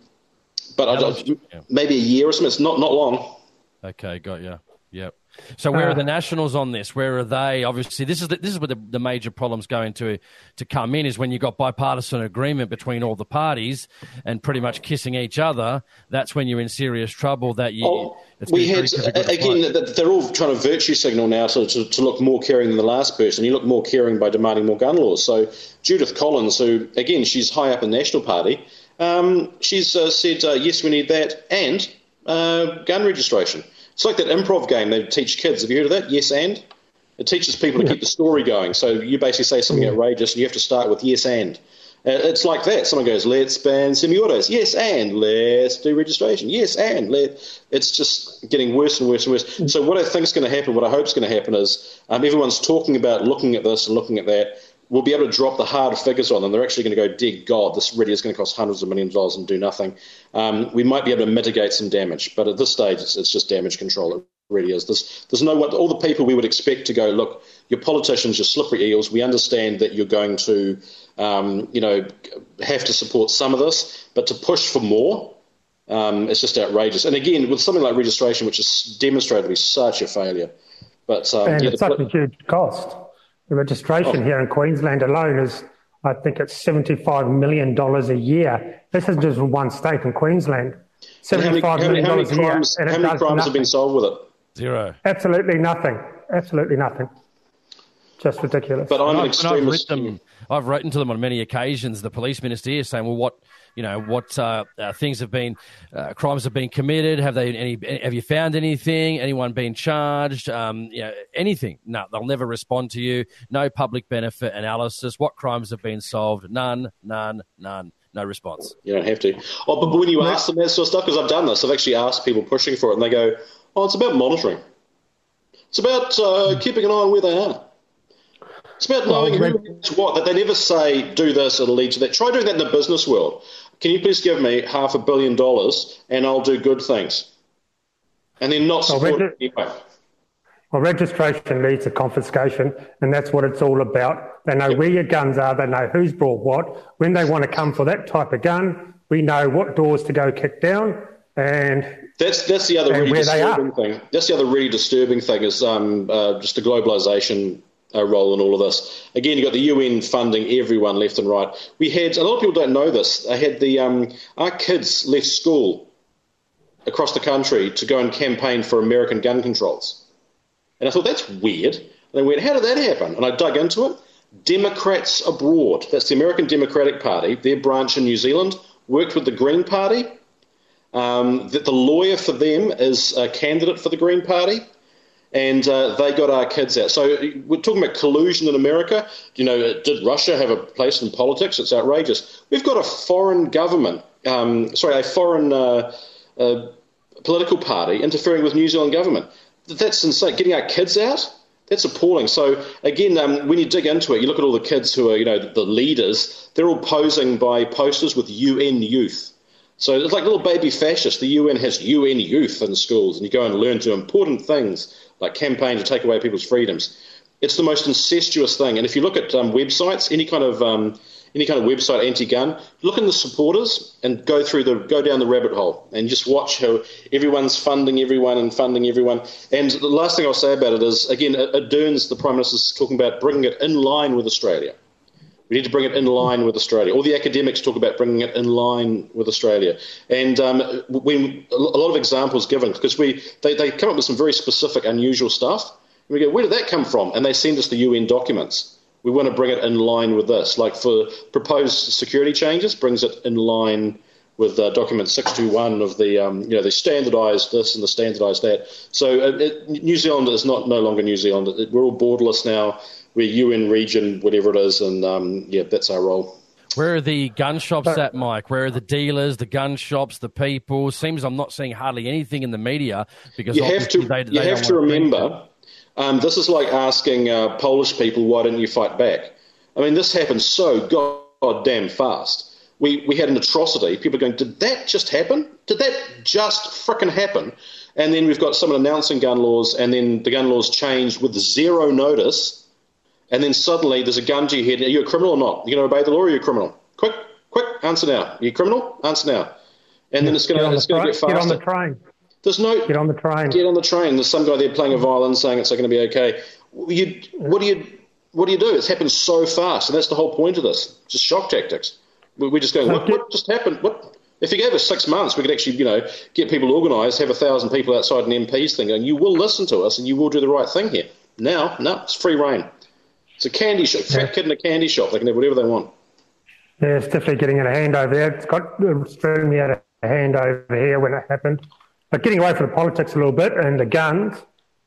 but 0.76 0.88
I 0.88 1.22
yeah. 1.24 1.60
maybe 1.68 1.94
a 1.94 1.98
year 1.98 2.28
or 2.28 2.32
something. 2.32 2.46
It's 2.46 2.60
not 2.60 2.78
not 2.78 2.92
long. 2.92 3.36
Okay, 3.82 4.18
got 4.18 4.42
you. 4.42 4.60
Yep. 4.92 5.14
So 5.56 5.70
where 5.70 5.88
uh, 5.88 5.92
are 5.92 5.94
the 5.94 6.04
Nationals 6.04 6.54
on 6.54 6.72
this? 6.72 6.94
Where 6.94 7.18
are 7.18 7.24
they? 7.24 7.64
Obviously, 7.64 8.04
this 8.04 8.22
is 8.22 8.28
the, 8.28 8.36
this 8.36 8.50
is 8.50 8.58
where 8.58 8.68
the, 8.68 8.78
the 8.90 8.98
major 8.98 9.30
problem's 9.30 9.66
going 9.66 9.92
to 9.94 10.18
to 10.56 10.64
come 10.64 10.94
in 10.94 11.06
is 11.06 11.18
when 11.18 11.30
you've 11.30 11.40
got 11.40 11.56
bipartisan 11.56 12.22
agreement 12.22 12.70
between 12.70 13.02
all 13.02 13.14
the 13.14 13.24
parties 13.24 13.88
and 14.24 14.42
pretty 14.42 14.60
much 14.60 14.82
kissing 14.82 15.14
each 15.14 15.38
other. 15.38 15.82
That's 16.08 16.34
when 16.34 16.48
you're 16.48 16.60
in 16.60 16.68
serious 16.68 17.10
trouble. 17.10 17.54
That 17.54 17.74
you. 17.74 17.86
Oh, 17.86 18.16
we 18.50 18.68
had 18.68 18.84
again. 19.28 19.74
They're 19.96 20.08
all 20.08 20.28
trying 20.30 20.54
to 20.54 20.60
virtue 20.60 20.94
signal 20.94 21.28
now 21.28 21.46
to, 21.48 21.66
to, 21.66 21.84
to 21.84 22.02
look 22.02 22.20
more 22.20 22.40
caring 22.40 22.68
than 22.68 22.76
the 22.76 22.82
last 22.82 23.16
person. 23.16 23.44
You 23.44 23.52
look 23.52 23.64
more 23.64 23.82
caring 23.82 24.18
by 24.18 24.30
demanding 24.30 24.66
more 24.66 24.78
gun 24.78 24.96
laws. 24.96 25.24
So 25.24 25.50
Judith 25.82 26.16
Collins, 26.16 26.58
who 26.58 26.88
again 26.96 27.24
she's 27.24 27.50
high 27.50 27.70
up 27.70 27.82
in 27.82 27.90
the 27.90 27.98
National 27.98 28.22
Party, 28.22 28.64
um, 28.98 29.52
she's 29.60 29.94
uh, 29.96 30.10
said 30.10 30.44
uh, 30.44 30.52
yes, 30.52 30.82
we 30.82 30.90
need 30.90 31.08
that 31.08 31.46
and 31.50 31.88
uh, 32.26 32.82
gun 32.84 33.04
registration. 33.04 33.64
It's 34.00 34.06
like 34.06 34.16
that 34.16 34.28
improv 34.28 34.66
game 34.66 34.88
they 34.88 35.04
teach 35.04 35.36
kids. 35.36 35.60
Have 35.60 35.70
you 35.70 35.76
heard 35.76 35.84
of 35.84 35.92
that? 35.92 36.10
Yes 36.10 36.32
and. 36.32 36.64
It 37.18 37.26
teaches 37.26 37.54
people 37.54 37.82
to 37.82 37.86
keep 37.86 38.00
the 38.00 38.06
story 38.06 38.42
going. 38.42 38.72
So 38.72 38.92
you 38.92 39.18
basically 39.18 39.44
say 39.44 39.60
something 39.60 39.86
outrageous, 39.86 40.32
and 40.32 40.38
you 40.38 40.46
have 40.46 40.54
to 40.54 40.58
start 40.58 40.88
with 40.88 41.04
yes 41.04 41.26
and. 41.26 41.58
Uh, 42.06 42.16
it's 42.24 42.46
like 42.46 42.64
that. 42.64 42.86
Someone 42.86 43.04
goes, 43.04 43.26
let's 43.26 43.58
ban 43.58 43.94
semi-autos. 43.94 44.48
Yes, 44.48 44.74
and 44.74 45.12
let's 45.16 45.76
do 45.76 45.94
registration. 45.94 46.48
Yes, 46.48 46.76
and 46.76 47.10
let. 47.10 47.62
It's 47.70 47.94
just 47.94 48.48
getting 48.48 48.74
worse 48.74 49.00
and 49.00 49.10
worse 49.10 49.26
and 49.26 49.32
worse. 49.32 49.70
So 49.70 49.82
what 49.82 49.98
I 49.98 50.02
think 50.02 50.22
is 50.22 50.32
going 50.32 50.50
to 50.50 50.56
happen, 50.56 50.74
what 50.74 50.84
I 50.84 50.88
hope 50.88 51.04
is 51.04 51.12
going 51.12 51.28
to 51.28 51.34
happen 51.34 51.54
is 51.54 52.00
um, 52.08 52.24
everyone's 52.24 52.58
talking 52.58 52.96
about 52.96 53.24
looking 53.24 53.54
at 53.54 53.64
this 53.64 53.86
and 53.86 53.94
looking 53.94 54.18
at 54.18 54.24
that 54.24 54.56
we'll 54.90 55.02
be 55.02 55.14
able 55.14 55.24
to 55.24 55.32
drop 55.32 55.56
the 55.56 55.64
hard 55.64 55.96
figures 55.96 56.30
on 56.30 56.42
them. 56.42 56.52
They're 56.52 56.64
actually 56.64 56.82
going 56.82 56.96
to 56.96 57.08
go, 57.08 57.16
dear 57.16 57.42
God, 57.46 57.74
this 57.74 57.94
really 57.94 58.12
is 58.12 58.20
going 58.20 58.34
to 58.34 58.36
cost 58.36 58.56
hundreds 58.56 58.82
of 58.82 58.88
millions 58.88 59.10
of 59.10 59.14
dollars 59.14 59.36
and 59.36 59.48
do 59.48 59.56
nothing. 59.56 59.96
Um, 60.34 60.70
we 60.74 60.84
might 60.84 61.04
be 61.04 61.12
able 61.12 61.24
to 61.24 61.30
mitigate 61.30 61.72
some 61.72 61.88
damage, 61.88 62.34
but 62.36 62.48
at 62.48 62.58
this 62.58 62.70
stage, 62.70 63.00
it's, 63.00 63.16
it's 63.16 63.30
just 63.30 63.48
damage 63.48 63.78
control. 63.78 64.18
It 64.18 64.24
really 64.50 64.72
is. 64.72 64.86
There's, 64.86 65.26
there's 65.30 65.42
no 65.42 65.64
all 65.64 65.88
the 65.88 66.06
people 66.06 66.26
we 66.26 66.34
would 66.34 66.44
expect 66.44 66.88
to 66.88 66.92
go, 66.92 67.08
look, 67.10 67.44
your 67.68 67.80
politicians, 67.80 68.36
you're 68.36 68.44
slippery 68.44 68.84
eels. 68.90 69.12
We 69.12 69.22
understand 69.22 69.78
that 69.78 69.94
you're 69.94 70.06
going 70.06 70.36
to, 70.38 70.78
um, 71.18 71.68
you 71.72 71.80
know, 71.80 72.06
have 72.60 72.84
to 72.84 72.92
support 72.92 73.30
some 73.30 73.54
of 73.54 73.60
this, 73.60 74.08
but 74.14 74.26
to 74.26 74.34
push 74.34 74.68
for 74.68 74.80
more, 74.80 75.36
um, 75.88 76.28
it's 76.28 76.40
just 76.40 76.58
outrageous. 76.58 77.04
And 77.04 77.14
again, 77.14 77.48
with 77.48 77.60
something 77.60 77.82
like 77.82 77.94
registration, 77.94 78.46
which 78.46 78.58
is 78.58 78.98
be 79.00 79.54
such 79.54 80.02
a 80.02 80.08
failure. 80.08 80.50
But 81.06 81.32
um, 81.34 81.48
and 81.48 81.62
yeah, 81.62 81.70
it's 81.70 81.80
such 81.80 81.98
a 81.98 82.08
huge 82.08 82.38
cost. 82.46 82.96
The 83.50 83.56
registration 83.56 84.16
oh. 84.18 84.22
here 84.22 84.38
in 84.38 84.46
Queensland 84.46 85.02
alone 85.02 85.40
is, 85.40 85.64
I 86.04 86.14
think 86.14 86.38
it's 86.38 86.54
$75 86.64 87.36
million 87.36 87.78
a 87.78 88.14
year. 88.14 88.80
This 88.92 89.08
is 89.08 89.16
just 89.16 89.40
one 89.40 89.70
state 89.70 90.02
in 90.02 90.12
Queensland. 90.12 90.76
$75 91.22 91.32
million 91.40 91.62
how 91.62 91.76
many, 91.76 92.02
how 92.02 92.16
many 92.16 92.28
crimes, 92.28 92.78
a 92.78 92.82
year. 92.82 92.92
how 92.92 92.98
many 92.98 93.18
crimes 93.18 93.20
nothing. 93.20 93.38
have 93.38 93.52
been 93.52 93.64
solved 93.64 93.96
with 93.96 94.04
it? 94.04 94.18
Zero. 94.56 94.94
Absolutely 95.04 95.58
nothing. 95.58 95.98
Absolutely 96.32 96.76
nothing. 96.76 97.08
Just 98.20 98.40
ridiculous. 98.40 98.88
But 98.88 99.04
I'm 99.04 99.18
an 99.18 99.26
extremist. 99.26 99.90
I've, 99.90 99.98
written, 99.98 100.20
I've 100.48 100.66
written 100.68 100.90
to 100.92 100.98
them 101.00 101.10
on 101.10 101.18
many 101.18 101.40
occasions, 101.40 102.02
the 102.02 102.10
police 102.10 102.44
minister 102.44 102.70
here, 102.70 102.84
saying, 102.84 103.04
well, 103.04 103.16
what 103.16 103.36
you 103.74 103.82
know 103.82 104.00
what 104.00 104.38
uh, 104.38 104.64
uh, 104.78 104.92
things 104.92 105.20
have 105.20 105.30
been 105.30 105.56
uh, 105.94 106.14
crimes 106.14 106.44
have 106.44 106.52
been 106.52 106.68
committed. 106.68 107.18
Have 107.18 107.34
they 107.34 107.54
any 107.54 108.00
have 108.02 108.14
you 108.14 108.22
found 108.22 108.54
anything? 108.54 109.18
Anyone 109.18 109.52
been 109.52 109.74
charged? 109.74 110.48
Um, 110.48 110.88
you 110.90 111.02
know 111.02 111.12
anything. 111.34 111.78
No 111.84 112.06
they'll 112.10 112.24
never 112.24 112.46
respond 112.46 112.90
to 112.92 113.00
you. 113.00 113.24
No 113.50 113.70
public 113.70 114.08
benefit 114.08 114.54
analysis. 114.54 115.18
What 115.18 115.36
crimes 115.36 115.70
have 115.70 115.82
been 115.82 116.00
solved? 116.00 116.50
None 116.50 116.90
none 117.02 117.42
none. 117.58 117.92
No 118.12 118.24
response. 118.24 118.74
You 118.82 118.94
don't 118.94 119.06
have 119.06 119.20
to 119.20 119.40
oh 119.68 119.80
but 119.80 119.96
when 119.96 120.08
you 120.08 120.22
ask 120.22 120.46
them 120.46 120.56
that 120.56 120.70
sort 120.70 120.86
of 120.86 120.88
stuff 120.88 121.06
because 121.06 121.18
I've 121.18 121.28
done 121.28 121.46
this 121.46 121.64
I've 121.64 121.70
actually 121.70 121.94
asked 121.94 122.24
people 122.24 122.42
pushing 122.42 122.76
for 122.76 122.90
it 122.90 122.94
and 122.94 123.02
they 123.02 123.08
go 123.08 123.36
oh 123.76 123.84
it's 123.84 123.94
about 123.94 124.16
monitoring. 124.16 124.58
It's 125.68 125.78
about 125.78 126.18
uh, 126.18 126.58
keeping 126.60 126.84
an 126.84 126.90
eye 126.90 126.94
on 126.94 127.12
where 127.12 127.20
they 127.20 127.38
are. 127.38 127.64
It's 128.80 128.86
about 128.86 129.06
knowing 129.06 129.38
well, 129.38 129.50
who 129.50 129.94
what. 129.94 130.14
That 130.14 130.24
they 130.24 130.32
never 130.32 130.54
say, 130.54 131.14
do 131.14 131.34
this, 131.34 131.60
it'll 131.60 131.74
lead 131.74 131.92
to 131.92 132.00
that. 132.00 132.14
Try 132.14 132.30
doing 132.30 132.46
that 132.46 132.58
in 132.58 132.64
the 132.64 132.70
business 132.70 133.06
world. 133.06 133.42
Can 133.80 133.90
you 133.92 134.00
please 134.00 134.20
give 134.20 134.40
me 134.40 134.62
half 134.62 134.94
a 134.94 134.98
billion 134.98 135.36
dollars 135.36 136.00
and 136.08 136.26
I'll 136.26 136.42
do 136.42 136.60
good 136.60 136.82
things? 136.82 137.32
And 138.40 138.52
then 138.52 138.66
not 138.66 138.84
support 138.84 139.02
well, 139.02 139.18
reg- 139.18 139.32
anyway. 139.40 139.72
Well, 140.72 140.82
registration 140.82 141.62
leads 141.62 141.84
to 141.84 141.90
confiscation, 141.90 142.72
and 143.00 143.12
that's 143.12 143.32
what 143.32 143.42
it's 143.44 143.60
all 143.60 143.80
about. 143.80 144.44
They 144.46 144.54
know 144.54 144.68
yep. 144.68 144.78
where 144.78 144.90
your 144.90 145.04
guns 145.04 145.36
are, 145.36 145.54
they 145.54 145.66
know 145.66 145.90
who's 145.92 146.12
brought 146.12 146.44
what. 146.44 146.94
When 146.98 147.12
they 147.12 147.24
want 147.24 147.42
to 147.42 147.48
come 147.48 147.74
for 147.74 147.84
that 147.86 148.06
type 148.06 148.32
of 148.32 148.42
gun, 148.42 148.94
we 149.08 149.20
know 149.20 149.48
what 149.48 149.74
doors 149.74 150.04
to 150.04 150.12
go 150.12 150.30
kick 150.30 150.60
down, 150.60 151.02
and 151.36 151.84
that's 152.18 152.46
that's 152.46 152.68
the 152.68 152.78
other 152.78 152.92
really 152.92 153.12
disturbing 153.12 153.72
thing. 153.72 154.00
That's 154.12 154.28
the 154.28 154.34
other 154.34 154.46
really 154.46 154.68
disturbing 154.68 155.20
thing 155.20 155.42
is 155.42 155.62
um, 155.62 156.08
uh, 156.08 156.38
just 156.40 156.54
the 156.54 156.62
globalization 156.62 157.60
uh, 157.94 158.04
role 158.04 158.34
in 158.34 158.40
all 158.40 158.54
of 158.54 158.60
this. 158.60 159.08
Again, 159.14 159.38
you've 159.38 159.46
got 159.46 159.52
the 159.52 159.60
UN 159.60 160.00
funding 160.00 160.48
everyone 160.58 160.96
left 160.96 161.18
and 161.18 161.28
right. 161.28 161.48
We 161.78 161.90
had, 161.90 162.16
a 162.16 162.24
lot 162.24 162.36
of 162.36 162.40
people 162.40 162.54
don't 162.54 162.72
know 162.72 162.90
this, 162.90 163.26
I 163.28 163.36
had 163.36 163.60
the, 163.60 163.78
um, 163.78 164.12
our 164.36 164.50
kids 164.50 165.06
left 165.06 165.26
school 165.26 165.88
across 166.86 167.12
the 167.12 167.20
country 167.20 167.70
to 167.70 167.86
go 167.86 167.98
and 167.98 168.12
campaign 168.12 168.62
for 168.62 168.80
American 168.80 169.20
gun 169.20 169.42
controls. 169.42 170.04
And 170.80 170.88
I 170.88 170.92
thought, 170.92 171.04
that's 171.04 171.28
weird. 171.28 171.76
And 171.76 172.20
I 172.20 172.22
went, 172.22 172.40
how 172.40 172.54
did 172.54 172.64
that 172.64 172.78
happen? 172.78 173.14
And 173.14 173.24
I 173.24 173.36
dug 173.36 173.56
into 173.56 173.86
it. 173.86 173.96
Democrats 174.44 175.26
abroad, 175.26 175.86
that's 175.90 176.08
the 176.08 176.14
American 176.14 176.46
Democratic 176.46 177.02
Party, 177.02 177.34
their 177.34 177.58
branch 177.58 177.98
in 177.98 178.04
New 178.04 178.16
Zealand, 178.16 178.54
worked 178.86 179.16
with 179.16 179.24
the 179.24 179.32
Green 179.32 179.64
Party. 179.64 180.04
Um, 180.92 181.48
that 181.50 181.64
the 181.64 181.72
lawyer 181.72 182.16
for 182.16 182.32
them 182.32 182.72
is 182.72 183.16
a 183.16 183.28
candidate 183.28 183.78
for 183.78 183.90
the 183.90 183.96
Green 183.96 184.22
Party 184.22 184.60
and 185.32 185.66
uh, 185.68 185.94
they 185.96 186.12
got 186.12 186.30
our 186.30 186.46
kids 186.46 186.76
out. 186.76 186.90
So 186.90 187.16
we're 187.46 187.60
talking 187.60 187.82
about 187.82 187.96
collusion 187.96 188.48
in 188.48 188.54
America. 188.54 189.08
You 189.36 189.44
know, 189.44 189.80
did 189.82 190.04
Russia 190.04 190.36
have 190.36 190.50
a 190.50 190.56
place 190.56 191.02
in 191.02 191.10
politics? 191.10 191.58
It's 191.58 191.72
outrageous. 191.72 192.42
We've 192.50 192.64
got 192.64 192.76
a 192.76 192.82
foreign 192.82 193.50
government, 193.50 194.02
um, 194.26 194.74
sorry, 194.74 194.98
a 194.98 195.02
foreign 195.02 195.52
uh, 195.52 195.92
uh, 196.38 196.66
political 197.24 197.58
party 197.58 198.02
interfering 198.02 198.42
with 198.42 198.54
New 198.54 198.68
Zealand 198.68 198.92
government. 198.92 199.26
That's 199.68 200.02
insane. 200.02 200.36
Getting 200.36 200.54
our 200.54 200.66
kids 200.66 200.98
out. 200.98 201.32
That's 201.68 201.84
appalling. 201.84 202.26
So 202.26 202.64
again, 202.82 203.16
um, 203.16 203.46
when 203.46 203.60
you 203.60 203.66
dig 203.66 203.86
into 203.86 204.14
it, 204.14 204.20
you 204.20 204.26
look 204.26 204.40
at 204.40 204.44
all 204.44 204.52
the 204.52 204.58
kids 204.58 204.92
who 204.92 205.12
are, 205.12 205.16
you 205.16 205.24
know, 205.24 205.38
the 205.38 205.60
leaders. 205.60 206.50
They're 206.54 206.66
all 206.66 206.80
posing 206.80 207.36
by 207.36 207.64
posters 207.64 208.16
with 208.16 208.28
UN 208.28 208.82
youth. 208.82 209.32
So 209.76 209.94
it's 209.94 210.12
like 210.12 210.24
little 210.24 210.40
baby 210.40 210.68
fascists. 210.68 211.20
The 211.20 211.28
UN 211.28 211.56
has 211.56 211.80
UN 211.80 212.18
youth 212.18 212.60
in 212.60 212.74
schools, 212.74 213.16
and 213.16 213.24
you 213.24 213.30
go 213.30 213.46
and 213.46 213.54
learn 213.54 213.78
to 213.80 213.92
important 213.92 214.42
things 214.42 214.94
like 215.20 215.34
campaign 215.34 215.76
to 215.78 215.84
take 215.84 216.04
away 216.04 216.18
people's 216.20 216.44
freedoms. 216.44 216.98
It's 217.40 217.56
the 217.56 217.62
most 217.62 217.86
incestuous 217.86 218.56
thing. 218.56 218.76
And 218.76 218.84
if 218.84 218.94
you 218.94 219.02
look 219.02 219.16
at 219.16 219.34
um, 219.34 219.52
websites, 219.52 220.12
any 220.12 220.26
kind 220.26 220.44
of 220.44 220.62
um, 220.62 220.98
any 221.34 221.46
kind 221.46 221.60
of 221.60 221.66
website 221.66 222.06
anti-gun, 222.06 222.60
look 222.82 222.98
in 222.98 223.06
the 223.06 223.12
supporters 223.12 223.96
and 224.02 224.24
go 224.26 224.42
through 224.42 224.64
the 224.64 224.74
go 224.74 225.00
down 225.00 225.20
the 225.20 225.26
rabbit 225.26 225.52
hole 225.52 225.88
and 225.92 226.08
just 226.08 226.26
watch 226.26 226.58
how 226.58 226.82
everyone's 227.12 227.56
funding 227.56 228.00
everyone 228.00 228.36
and 228.36 228.52
funding 228.52 228.86
everyone. 228.86 229.22
And 229.52 229.70
the 229.70 229.86
last 229.86 230.16
thing 230.16 230.26
I'll 230.26 230.34
say 230.34 230.54
about 230.54 230.72
it 230.72 230.82
is 230.82 231.08
again, 231.08 231.36
Ardern's 231.36 232.08
the 232.08 232.16
prime 232.16 232.34
minister's 232.34 232.72
talking 232.72 233.00
about 233.00 233.20
bringing 233.20 233.44
it 233.44 233.60
in 233.60 233.74
line 233.74 234.16
with 234.16 234.26
Australia. 234.26 234.74
We 235.50 235.56
need 235.56 235.64
to 235.64 235.70
bring 235.70 235.84
it 235.84 235.96
in 235.96 236.06
line 236.06 236.46
with 236.46 236.54
Australia. 236.54 236.94
All 236.94 237.02
the 237.02 237.16
academics 237.16 237.60
talk 237.60 237.74
about 237.74 237.96
bringing 237.96 238.20
it 238.20 238.36
in 238.36 238.46
line 238.46 239.10
with 239.12 239.26
Australia. 239.26 239.76
And 240.08 240.38
um, 240.38 240.60
a 240.60 240.84
lot 240.88 241.90
of 241.90 241.96
examples 241.96 242.46
given, 242.46 242.70
because 242.72 242.96
we 242.96 243.20
they, 243.42 243.54
they 243.54 243.72
come 243.72 243.90
up 243.90 243.96
with 243.96 244.04
some 244.04 244.16
very 244.16 244.32
specific, 244.32 244.84
unusual 244.84 245.28
stuff. 245.28 245.68
And 246.08 246.14
we 246.14 246.20
go, 246.20 246.30
where 246.30 246.44
did 246.44 246.52
that 246.52 246.68
come 246.68 246.84
from? 246.84 247.10
And 247.16 247.26
they 247.26 247.32
send 247.32 247.58
us 247.58 247.66
the 247.66 247.76
UN 247.76 248.06
documents. 248.06 248.78
We 249.02 249.10
want 249.10 249.26
to 249.28 249.34
bring 249.34 249.50
it 249.50 249.64
in 249.64 249.74
line 249.74 250.14
with 250.14 250.28
this. 250.28 250.56
Like 250.56 250.76
for 250.76 251.08
proposed 251.32 251.92
security 251.94 252.32
changes, 252.32 252.76
brings 252.76 253.02
it 253.02 253.16
in 253.24 253.34
line 253.34 253.98
with 254.36 254.58
uh, 254.58 254.70
document 254.70 255.08
621 255.08 255.82
of 255.82 255.98
the, 255.98 256.18
um, 256.18 256.42
you 256.42 256.56
know, 256.56 256.62
they 256.62 256.70
standardised 256.70 257.52
this 257.52 257.74
and 257.74 257.84
the 257.84 257.88
standardised 257.88 258.42
that. 258.42 258.66
So 258.90 259.20
uh, 259.20 259.36
it, 259.36 259.68
New 259.68 259.96
Zealand 259.96 260.28
is 260.28 260.46
not 260.46 260.66
no 260.66 260.80
longer 260.80 261.02
New 261.02 261.16
Zealand. 261.16 261.48
It, 261.48 261.70
we're 261.72 261.82
all 261.82 261.98
borderless 261.98 262.46
now. 262.46 262.80
We're 263.14 263.28
UN 263.28 263.70
region, 263.70 264.20
whatever 264.20 264.50
it 264.50 264.56
is, 264.56 264.80
and 264.80 265.04
um, 265.04 265.44
yeah, 265.48 265.64
that's 265.64 265.90
our 265.90 266.02
role. 266.02 266.40
Where 266.76 266.96
are 266.96 267.00
the 267.00 267.30
gun 267.30 267.58
shops 267.58 267.88
at, 267.88 268.14
Mike? 268.14 268.48
Where 268.48 268.66
are 268.66 268.70
the 268.70 268.80
dealers, 268.80 269.38
the 269.38 269.46
gun 269.46 269.76
shops, 269.76 270.18
the 270.18 270.28
people? 270.28 270.92
Seems 270.92 271.24
I'm 271.24 271.36
not 271.36 271.52
seeing 271.52 271.72
hardly 271.72 272.06
anything 272.06 272.44
in 272.44 272.52
the 272.52 272.58
media 272.58 273.06
because 273.36 273.56
you 273.56 273.64
have 273.64 273.88
to. 273.88 274.02
They, 274.02 274.22
they 274.22 274.32
you 274.32 274.40
have 274.40 274.62
to 274.62 274.74
remember, 274.76 275.48
um, 275.96 276.20
this 276.20 276.36
is 276.36 276.48
like 276.48 276.68
asking 276.68 277.28
uh, 277.28 277.56
Polish 277.56 277.98
people, 277.98 278.26
"Why 278.26 278.44
didn't 278.44 278.60
you 278.60 278.68
fight 278.68 278.96
back?" 278.96 279.32
I 279.76 279.80
mean, 279.80 279.94
this 279.94 280.12
happened 280.12 280.42
so 280.42 280.86
goddamn 281.40 281.88
fast. 281.88 282.46
We 282.78 283.04
we 283.08 283.16
had 283.16 283.28
an 283.28 283.36
atrocity. 283.36 283.96
People 283.96 284.18
are 284.18 284.20
going, 284.20 284.36
"Did 284.36 284.60
that 284.60 284.86
just 284.86 285.08
happen? 285.08 285.48
Did 285.66 285.78
that 285.78 285.98
just 286.22 286.86
fricking 286.86 287.10
happen?" 287.10 287.52
And 287.96 288.14
then 288.14 288.28
we've 288.28 288.38
got 288.38 288.54
someone 288.54 288.78
announcing 288.80 289.18
gun 289.18 289.38
laws, 289.38 289.74
and 289.74 289.92
then 289.92 290.22
the 290.22 290.30
gun 290.30 290.48
laws 290.48 290.70
changed 290.70 291.20
with 291.20 291.34
zero 291.34 291.90
notice 291.90 292.59
and 293.30 293.42
then 293.42 293.54
suddenly 293.54 294.02
there's 294.02 294.16
a 294.16 294.22
gun 294.22 294.48
to 294.48 294.56
your 294.56 294.64
head. 294.64 294.84
Are 294.84 294.90
you 294.90 295.02
a 295.02 295.06
criminal 295.06 295.32
or 295.32 295.38
not? 295.38 295.66
You 295.66 295.76
going 295.76 295.88
to 295.88 295.94
obey 295.94 296.04
the 296.04 296.10
law 296.10 296.20
or 296.20 296.26
are 296.26 296.30
you 296.30 296.36
a 296.36 296.40
criminal? 296.40 296.76
Quick, 296.96 297.14
quick, 297.50 297.66
answer 297.82 298.06
now. 298.06 298.22
Are 298.22 298.38
you 298.40 298.50
a 298.50 298.52
criminal? 298.52 298.98
Answer 299.04 299.32
now. 299.32 299.54
And 300.12 300.26
then 300.26 300.34
it's 300.34 300.46
going 300.46 300.60
to 300.60 300.72
it's 300.74 300.86
going 300.86 301.02
to 301.02 301.12
get 301.12 301.16
faster. 301.16 301.34
Get 301.34 301.42
on 301.42 301.48
the 301.48 301.58
train. 301.58 301.96
There's 302.42 302.58
no 302.58 302.86
get 302.86 302.96
on 302.96 303.06
the 303.06 303.14
train. 303.14 303.50
Get 303.50 303.66
on 303.66 303.74
the 303.74 303.82
train. 303.82 304.16
There's 304.16 304.30
some 304.30 304.46
guy 304.46 304.56
there 304.56 304.74
playing 304.74 304.92
a 304.92 304.96
mm-hmm. 304.96 305.04
violin, 305.04 305.34
saying 305.36 305.58
it's 305.58 305.70
going 305.70 305.82
to 305.82 305.88
be 305.88 306.00
okay. 306.00 306.42
You, 306.88 307.20
what 307.34 307.60
do 307.60 307.66
you 307.66 307.86
what 308.32 308.46
do 308.46 308.52
you 308.52 308.58
do? 308.58 308.74
It's 308.74 308.88
happened 308.88 309.12
so 309.12 309.44
fast, 309.46 309.88
and 309.88 309.96
that's 309.96 310.08
the 310.08 310.14
whole 310.14 310.34
point 310.34 310.56
of 310.56 310.62
this. 310.62 310.98
Just 311.08 311.24
shock 311.24 311.50
tactics. 311.50 311.98
We're 312.38 312.60
just 312.60 312.74
going. 312.74 312.90
What, 312.90 313.08
what 313.08 313.30
just 313.30 313.46
happened? 313.46 313.82
What? 313.82 314.16
If 314.40 314.52
you 314.52 314.58
gave 314.58 314.72
us 314.72 314.86
six 314.86 315.06
months, 315.06 315.36
we 315.36 315.42
could 315.42 315.50
actually, 315.50 315.76
you 315.76 315.84
know, 315.84 316.00
get 316.32 316.48
people 316.48 316.72
organised, 316.74 317.18
have 317.18 317.28
a 317.28 317.34
thousand 317.34 317.68
people 317.70 317.94
outside 317.94 318.24
an 318.24 318.30
MP's 318.30 318.74
thing, 318.74 318.90
and 318.90 319.06
you 319.06 319.14
will 319.14 319.34
listen 319.34 319.66
to 319.66 319.80
us, 319.80 319.98
and 319.98 320.08
you 320.08 320.16
will 320.16 320.30
do 320.30 320.40
the 320.40 320.48
right 320.48 320.68
thing 320.68 320.88
here. 320.88 321.04
Now, 321.38 321.76
no, 321.78 322.02
it's 322.02 322.14
free 322.14 322.36
rein. 322.36 322.64
It's 323.40 323.46
a 323.46 323.50
candy 323.50 323.86
shop, 323.86 324.02
fat 324.02 324.20
yeah. 324.20 324.32
kid 324.32 324.44
in 324.44 324.50
a 324.50 324.56
candy 324.56 324.86
shop. 324.86 325.12
They 325.12 325.18
can 325.18 325.26
have 325.26 325.34
whatever 325.34 325.54
they 325.54 325.64
want. 325.64 325.90
Yeah, 326.82 326.98
it's 326.98 327.06
definitely 327.06 327.36
getting 327.36 327.58
a 327.58 327.70
hand 327.70 327.96
over 327.96 328.14
there. 328.14 328.30
It's 328.32 328.44
got 328.44 328.78
uh, 328.78 329.00
extremely 329.00 329.56
had 329.56 329.80
a 330.02 330.06
hand 330.06 330.36
over 330.36 330.66
here 330.68 331.00
when 331.00 331.14
it 331.14 331.24
happened. 331.26 331.66
But 332.10 332.22
getting 332.22 332.40
away 332.40 332.52
from 332.52 332.66
the 332.68 332.74
politics 332.74 333.14
a 333.14 333.16
little 333.16 333.32
bit 333.32 333.54
and 333.54 333.80
the 333.80 333.86
guns, 333.86 334.36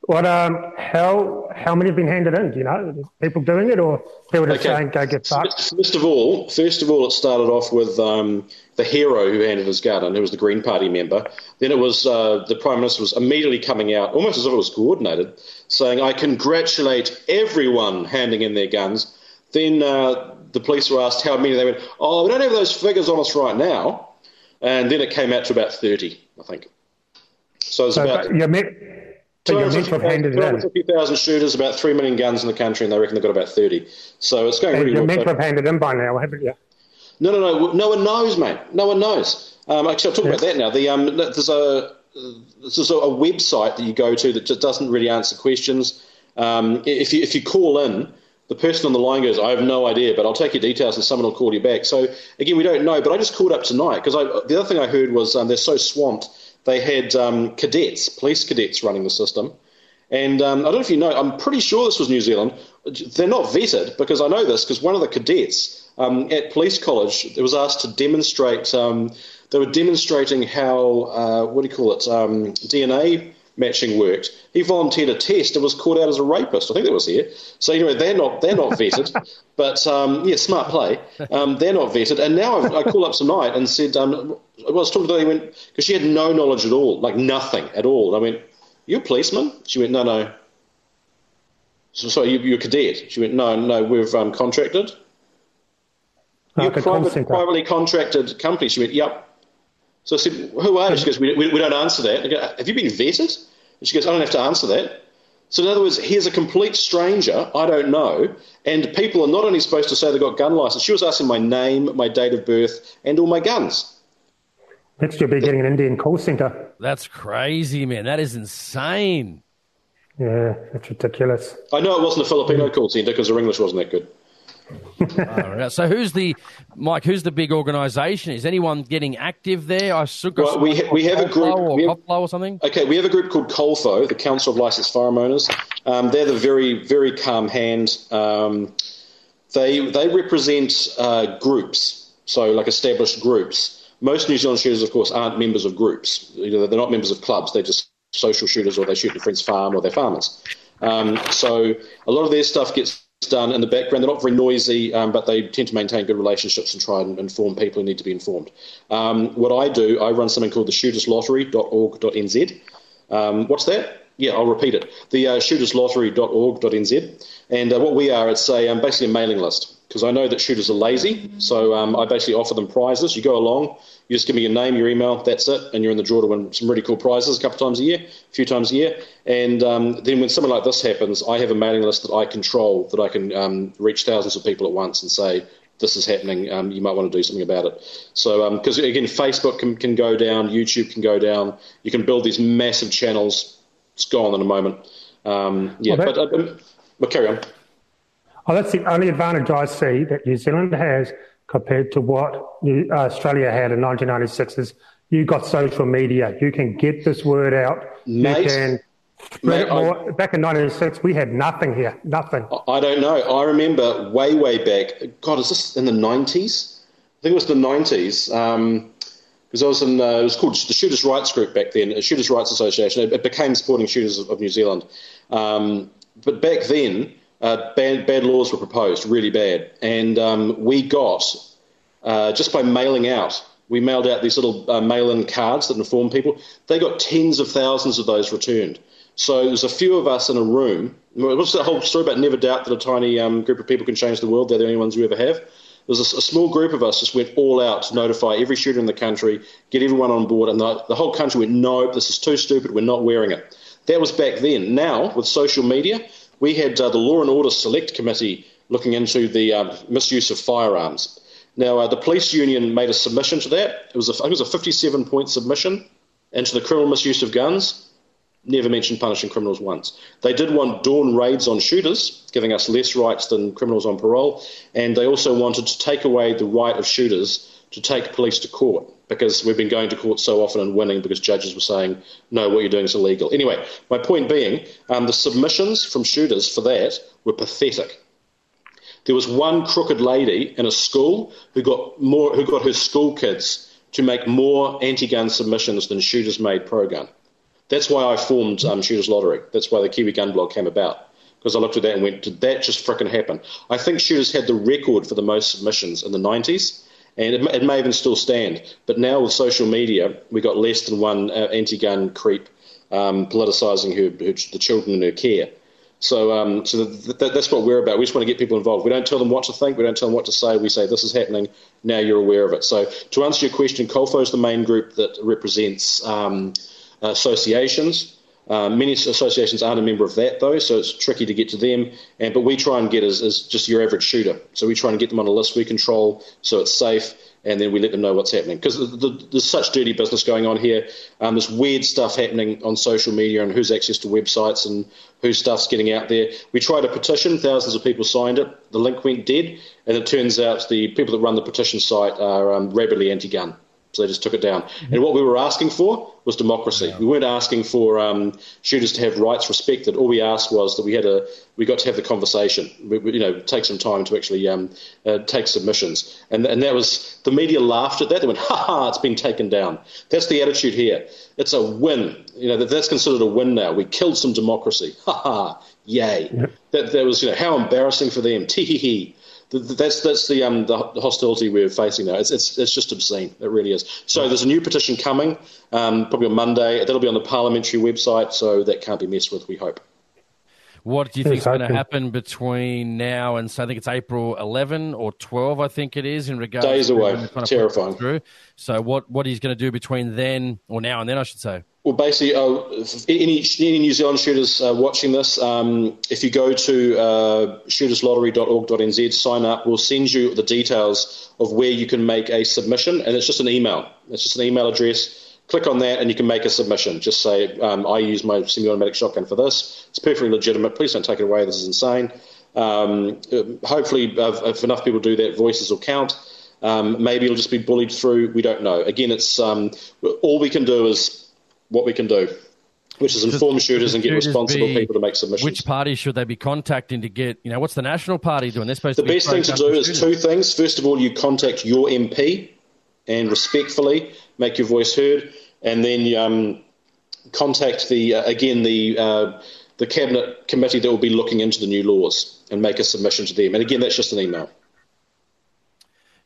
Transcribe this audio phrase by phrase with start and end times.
[0.05, 2.51] what um how how many have been handed in?
[2.51, 3.99] Do you know, people doing it or
[4.31, 4.75] people just okay.
[4.75, 5.73] saying go get fucked?
[5.75, 9.65] First of all, first of all, it started off with um, the hero who handed
[9.65, 11.25] his gun in, who was the Green Party member.
[11.59, 14.57] Then it was uh, the Prime Minister was immediately coming out, almost as if it
[14.57, 19.17] was coordinated, saying, I congratulate everyone handing in their guns.
[19.53, 21.53] Then uh, the police were asked how many.
[21.53, 24.09] They went, Oh, we don't have those figures on us right now.
[24.61, 26.67] And then it came out to about 30, I think.
[27.59, 28.33] So it's so about.
[28.33, 28.47] You
[29.51, 33.31] meant, 250,000 shooters, about 3 million guns in the country, and they reckon they've got
[33.31, 33.87] about 30.
[34.19, 35.01] So it's going really well.
[35.01, 36.53] You're meant to have handed in by now, haven't you?
[37.19, 37.71] No, no, no.
[37.73, 38.57] No one knows, mate.
[38.73, 39.57] No one knows.
[39.67, 40.31] Um, actually, I'll talk yeah.
[40.31, 40.69] about that now.
[40.69, 45.09] The, um, there's a there's a, website that you go to that just doesn't really
[45.09, 46.03] answer questions.
[46.37, 48.11] Um, if you if you call in,
[48.49, 50.95] the person on the line goes, "I have no idea, but I'll take your details
[50.95, 52.07] and someone will call you back." So
[52.39, 53.01] again, we don't know.
[53.01, 55.57] But I just called up tonight because the other thing I heard was um, they're
[55.57, 56.27] so swamped.
[56.65, 59.53] They had um, cadets, police cadets, running the system.
[60.09, 62.53] And um, I don't know if you know, I'm pretty sure this was New Zealand.
[63.15, 66.83] They're not vetted because I know this because one of the cadets um, at police
[66.83, 68.73] college, was asked to demonstrate.
[68.73, 69.11] Um,
[69.51, 72.07] they were demonstrating how uh, what do you call it?
[72.07, 74.31] Um, DNA matching worked.
[74.53, 76.71] He volunteered a test and was caught out as a rapist.
[76.71, 77.29] I think that was here.
[77.59, 79.13] So anyway, they're not they're not vetted,
[79.55, 80.99] but um, yeah, smart play.
[81.31, 82.19] Um, they're not vetted.
[82.19, 84.37] And now I've, i called up tonight and said um,
[84.67, 85.19] I was talking to her.
[85.19, 88.15] He went because she had no knowledge at all, like nothing at all.
[88.15, 88.43] And I went,
[88.85, 90.33] "You a policeman?" She went, "No, no."
[91.95, 93.11] So, sorry, you, are a cadet.
[93.11, 94.91] She went, "No, no, we've um, contracted."
[96.57, 98.69] You're a private, privately contracted company.
[98.69, 99.27] She went, yep.
[100.03, 100.97] So I said, who are you?
[100.97, 102.25] She goes, we, we, we don't answer that.
[102.25, 103.45] I Go, have you been vetted?
[103.79, 105.01] And she goes, I don't have to answer that.
[105.49, 108.33] So in other words, here's a complete stranger, I don't know,
[108.65, 111.27] and people are not only supposed to say they've got gun license, she was asking
[111.27, 113.99] my name, my date of birth, and all my guns.
[114.99, 116.71] Next you'll be getting an Indian call centre.
[116.79, 118.05] That's crazy, man.
[118.05, 119.43] That is insane.
[120.17, 121.55] Yeah, that's ridiculous.
[121.71, 124.07] I know it wasn't a Filipino call centre because her English wasn't that good
[125.69, 126.35] so who's the
[126.75, 127.03] Mike?
[127.03, 128.33] Who's the big organisation?
[128.33, 129.95] Is anyone getting active there?
[129.95, 130.05] I
[130.35, 132.59] well, we ha- we have a group or have, or something.
[132.63, 135.17] Okay, we have a group called Colfo, the Council of Licensed Firearm
[135.85, 137.97] Um, they're the very very calm hand.
[138.11, 138.73] Um,
[139.53, 143.79] they they represent uh, groups, so like established groups.
[144.01, 146.31] Most New Zealand shooters, of course, aren't members of groups.
[146.35, 147.53] You know, they're not members of clubs.
[147.53, 150.43] They're just social shooters, or they shoot their friend's farm, or they're farmers.
[150.81, 151.73] Um, so
[152.07, 154.03] a lot of their stuff gets done in the background.
[154.03, 157.19] They're not very noisy, um, but they tend to maintain good relationships and try and
[157.19, 158.51] inform people who need to be informed.
[158.89, 162.61] Um, what I do, I run something called the shooterslottery.org.nz.
[163.09, 163.99] Um, what's that?
[164.17, 164.91] Yeah, I'll repeat it.
[165.09, 167.27] The uh, shooterslottery.org.nz.
[167.49, 170.27] And uh, what we are, it's a, um, basically a mailing list because I know
[170.27, 171.29] that shooters are lazy.
[171.37, 173.15] So um, I basically offer them prizes.
[173.15, 173.77] You go along,
[174.07, 176.21] you just give me your name, your email, that's it, and you're in the draw
[176.21, 178.71] to win some really cool prizes a couple of times a year, a few times
[178.71, 178.97] a year.
[179.25, 182.25] And um, then when something like this happens, I have a mailing list that I
[182.25, 185.45] control that I can um, reach thousands of people at once and say,
[185.79, 186.51] this is happening.
[186.51, 188.09] Um, you might want to do something about it.
[188.13, 191.57] So, because um, again, Facebook can, can go down, YouTube can go down.
[191.83, 193.59] You can build these massive channels.
[193.95, 194.77] It's gone in a moment.
[195.25, 196.57] Um, yeah, well, that, but, uh,
[196.99, 197.39] but carry on.
[198.45, 201.13] Oh, that's the only advantage I see that New Zealand has
[201.53, 202.33] compared to what
[202.65, 204.73] uh, Australia had in 1996 is
[205.11, 206.35] you got social media.
[206.41, 207.77] You can get this word out.
[208.07, 208.79] Mate, you can
[209.43, 212.47] Mate, I, back in 1906, we had nothing here, nothing.
[212.67, 213.21] I don't know.
[213.21, 215.21] I remember way, way back.
[215.21, 216.79] God, is this in the 90s?
[216.79, 218.33] I think it was the 90s.
[218.35, 218.91] Um,
[219.47, 222.31] because I was in, uh, it was called the Shooters' Rights Group back then, Shooters'
[222.31, 223.03] Rights Association.
[223.03, 224.83] It, it became Sporting Shooters of, of New Zealand.
[225.29, 225.91] Um,
[226.25, 229.69] but back then, uh, bad, bad laws were proposed, really bad.
[229.81, 231.23] And um, we got,
[232.01, 236.09] uh, just by mailing out, we mailed out these little uh, mail-in cards that inform
[236.09, 236.39] people.
[236.67, 238.79] They got tens of thousands of those returned.
[239.15, 240.95] So there's a few of us in a room.
[241.13, 243.95] What's that whole story about never doubt that a tiny um, group of people can
[243.95, 244.49] change the world?
[244.49, 245.41] They're the only ones we ever have.
[245.85, 248.79] There's a, a, small group of us just went all out to notify every shooter
[248.79, 252.09] in the country, get everyone on board, and the, the whole country went, no, this
[252.09, 253.57] is too stupid, we're not wearing it.
[253.87, 254.75] That was back then.
[254.75, 255.99] Now, with social media,
[256.43, 260.37] we had uh, the Law and Order Select Committee looking into the uh, misuse of
[260.37, 261.17] firearms.
[261.55, 263.69] Now, uh, the police union made a submission to that.
[263.93, 265.85] It was a, I think it was a 57 point submission
[266.33, 267.89] into the criminal misuse of guns
[268.45, 269.97] never mentioned punishing criminals once.
[270.21, 274.43] They did want dawn raids on shooters, giving us less rights than criminals on parole,
[274.75, 278.49] and they also wanted to take away the right of shooters to take police to
[278.49, 282.01] court because we've been going to court so often and winning because judges were saying,
[282.31, 283.29] no, what you're doing is illegal.
[283.33, 287.99] Anyway, my point being, um, the submissions from shooters for that were pathetic.
[289.05, 293.13] There was one crooked lady in a school who got more, who got her school
[293.15, 297.07] kids to make more anti-gun submissions than shooters made pro-gun.
[297.69, 299.41] That's why I formed um, Shooters Lottery.
[299.51, 301.09] That's why the Kiwi Gun Blog came about.
[301.39, 303.41] Because I looked at that and went, did that just fricking happen?
[303.69, 306.82] I think Shooters had the record for the most submissions in the 90s,
[307.17, 308.61] and it, it may even still stand.
[308.85, 312.49] But now with social media, we got less than one uh, anti gun creep
[312.91, 315.49] um, politicising the children in her care.
[315.99, 317.97] So, um, so the, the, that's what we're about.
[317.97, 318.83] We just want to get people involved.
[318.83, 319.77] We don't tell them what to think.
[319.77, 320.57] We don't tell them what to say.
[320.57, 321.47] We say this is happening.
[321.83, 322.65] Now you're aware of it.
[322.65, 326.53] So, to answer your question, Colfo is the main group that represents um,
[327.01, 328.17] associations.
[328.47, 331.57] Uh, many associations aren't a member of that though, so it's tricky to get to
[331.57, 331.91] them.
[332.19, 334.39] And but we try and get as, as just your average shooter.
[334.53, 337.13] So we try and get them on a list we control, so it's safe,
[337.45, 340.23] and then we let them know what's happening because the, the, there's such dirty business
[340.23, 340.87] going on here.
[341.21, 344.85] Um, there's weird stuff happening on social media and who's access to websites and
[345.21, 346.31] whose stuff's getting out there.
[346.51, 348.71] We tried a petition, thousands of people signed it.
[348.71, 352.19] The link went dead, and it turns out the people that run the petition site
[352.19, 353.55] are um, rabidly anti-gun.
[353.93, 354.63] So they just took it down.
[354.63, 354.95] Mm-hmm.
[354.95, 356.87] And what we were asking for was democracy.
[356.87, 356.99] Yeah.
[356.99, 359.95] We weren't asking for um, shooters to have rights respected.
[359.95, 362.69] All we asked was that we had a we got to have the conversation.
[362.83, 364.69] We, we, you know, take some time to actually um,
[365.05, 366.23] uh, take submissions.
[366.31, 368.21] And and that was the media laughed at that.
[368.21, 368.89] They went, "Ha ha!
[368.89, 371.07] It's been taken down." That's the attitude here.
[371.37, 372.25] It's a win.
[372.35, 373.73] You know, that, that's considered a win now.
[373.73, 374.95] We killed some democracy.
[375.05, 375.63] Ha ha!
[375.85, 376.29] Yay!
[376.33, 376.51] Yep.
[376.71, 378.47] That that was you know how embarrassing for them.
[378.47, 379.15] Tee hee hee
[379.59, 382.15] that's that's the um the, hostility we're facing now.
[382.15, 383.35] It's, it's it's just obscene.
[383.39, 384.03] It really is.
[384.05, 385.37] So there's a new petition coming,
[385.71, 386.79] um, probably on Monday.
[386.79, 389.47] That'll be on the parliamentary website, so that can't be messed with.
[389.47, 389.79] We hope.
[390.83, 393.87] What do you think is going to happen between now and so I think it's
[393.87, 397.45] April 11 or 12, I think it is, in regards days to away, kind of
[397.45, 397.95] terrifying.
[397.95, 398.19] Through.
[398.57, 401.39] So what what he's going to do between then or now and then, I should
[401.39, 401.63] say.
[401.83, 402.61] Well, basically, uh,
[403.09, 409.13] any, any New Zealand shooters uh, watching this, um, if you go to uh, shooterslottery.org.nz,
[409.13, 409.67] sign up.
[409.67, 413.41] We'll send you the details of where you can make a submission, and it's just
[413.41, 413.89] an email.
[414.09, 415.22] It's just an email address.
[415.53, 416.99] Click on that, and you can make a submission.
[416.99, 419.85] Just say, um, "I use my semi-automatic shotgun for this.
[419.91, 420.73] It's perfectly legitimate.
[420.73, 421.45] Please don't take it away.
[421.45, 422.11] This is insane."
[422.55, 423.21] Um,
[423.63, 426.17] hopefully, if enough people do that, voices will count.
[426.63, 428.31] Um, maybe it'll just be bullied through.
[428.31, 428.81] We don't know.
[428.81, 429.69] Again, it's um,
[430.23, 431.29] all we can do is
[431.69, 432.29] what we can do,
[432.97, 435.45] which is inform shooters and get responsible be, people to make submissions.
[435.45, 438.65] Which party should they be contacting to get, you know, what's the National Party doing?
[438.65, 440.51] They're supposed to the to best thing to do is two things.
[440.51, 442.49] First of all, you contact your MP
[443.07, 446.63] and respectfully make your voice heard, and then um,
[447.31, 449.41] contact the, uh, again, the, uh,
[449.77, 453.25] the cabinet committee that will be looking into the new laws and make a submission
[453.25, 453.55] to them.
[453.55, 454.49] And again, that's just an email.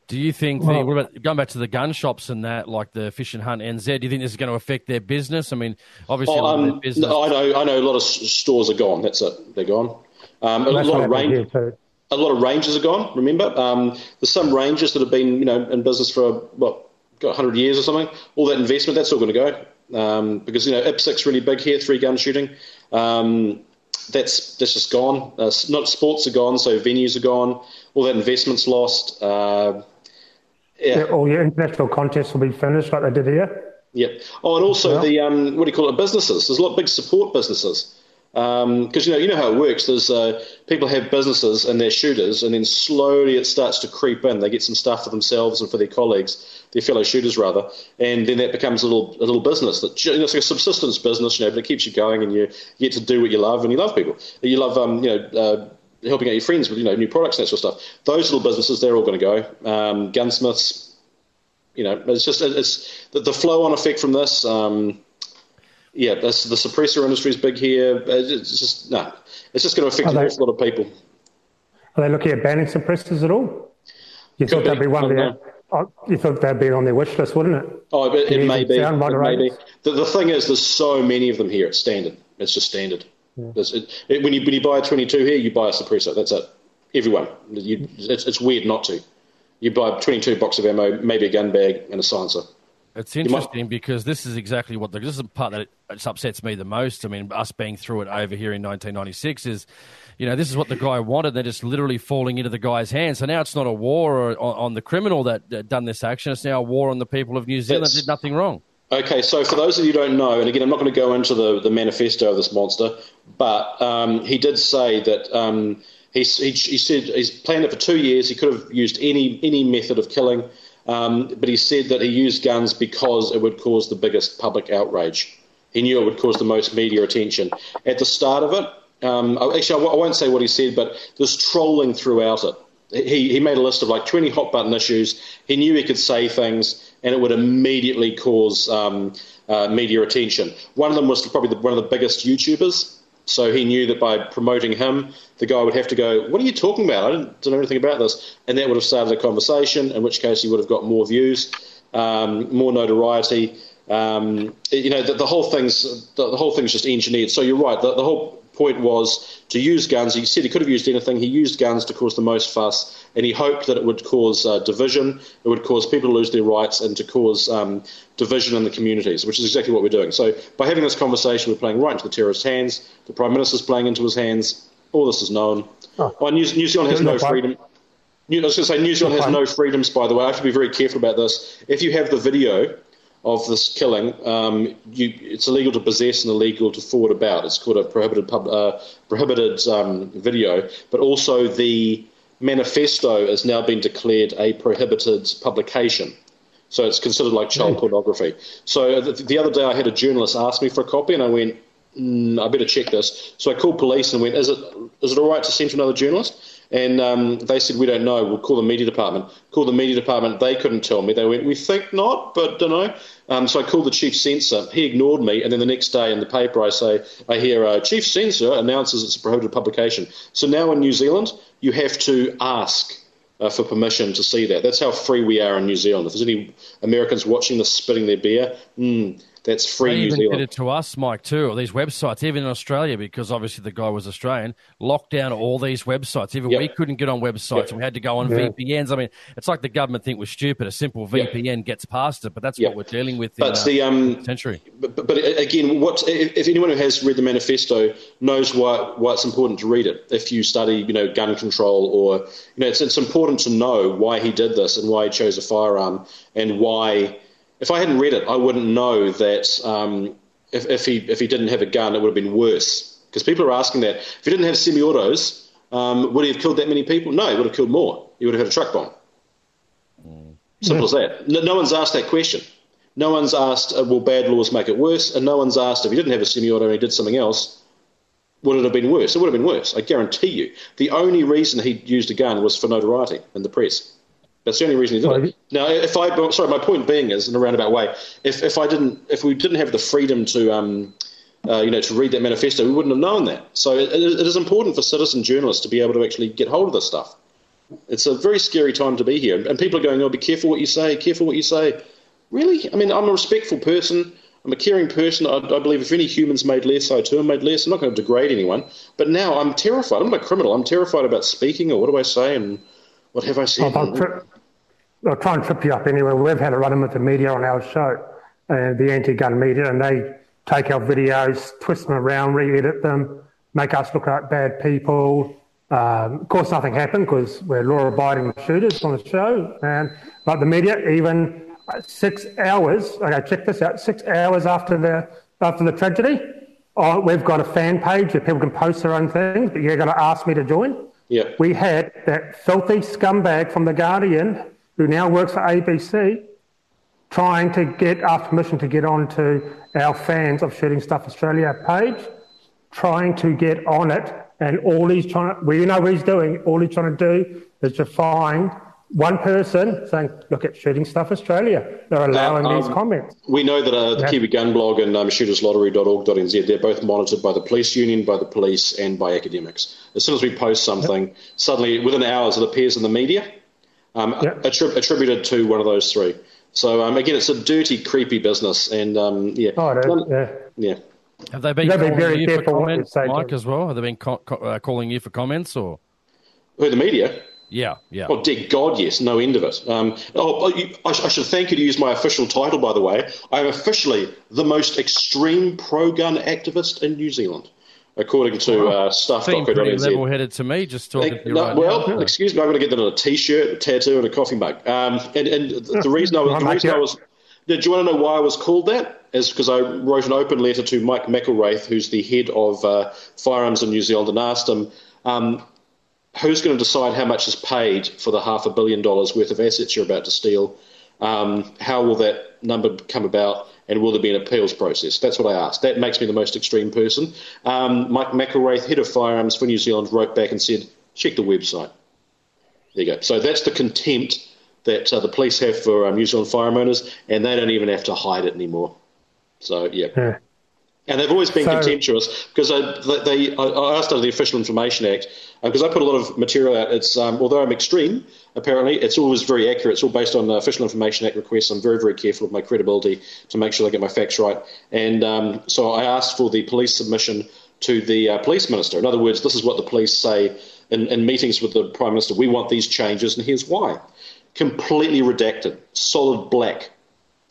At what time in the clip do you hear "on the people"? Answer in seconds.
106.90-107.36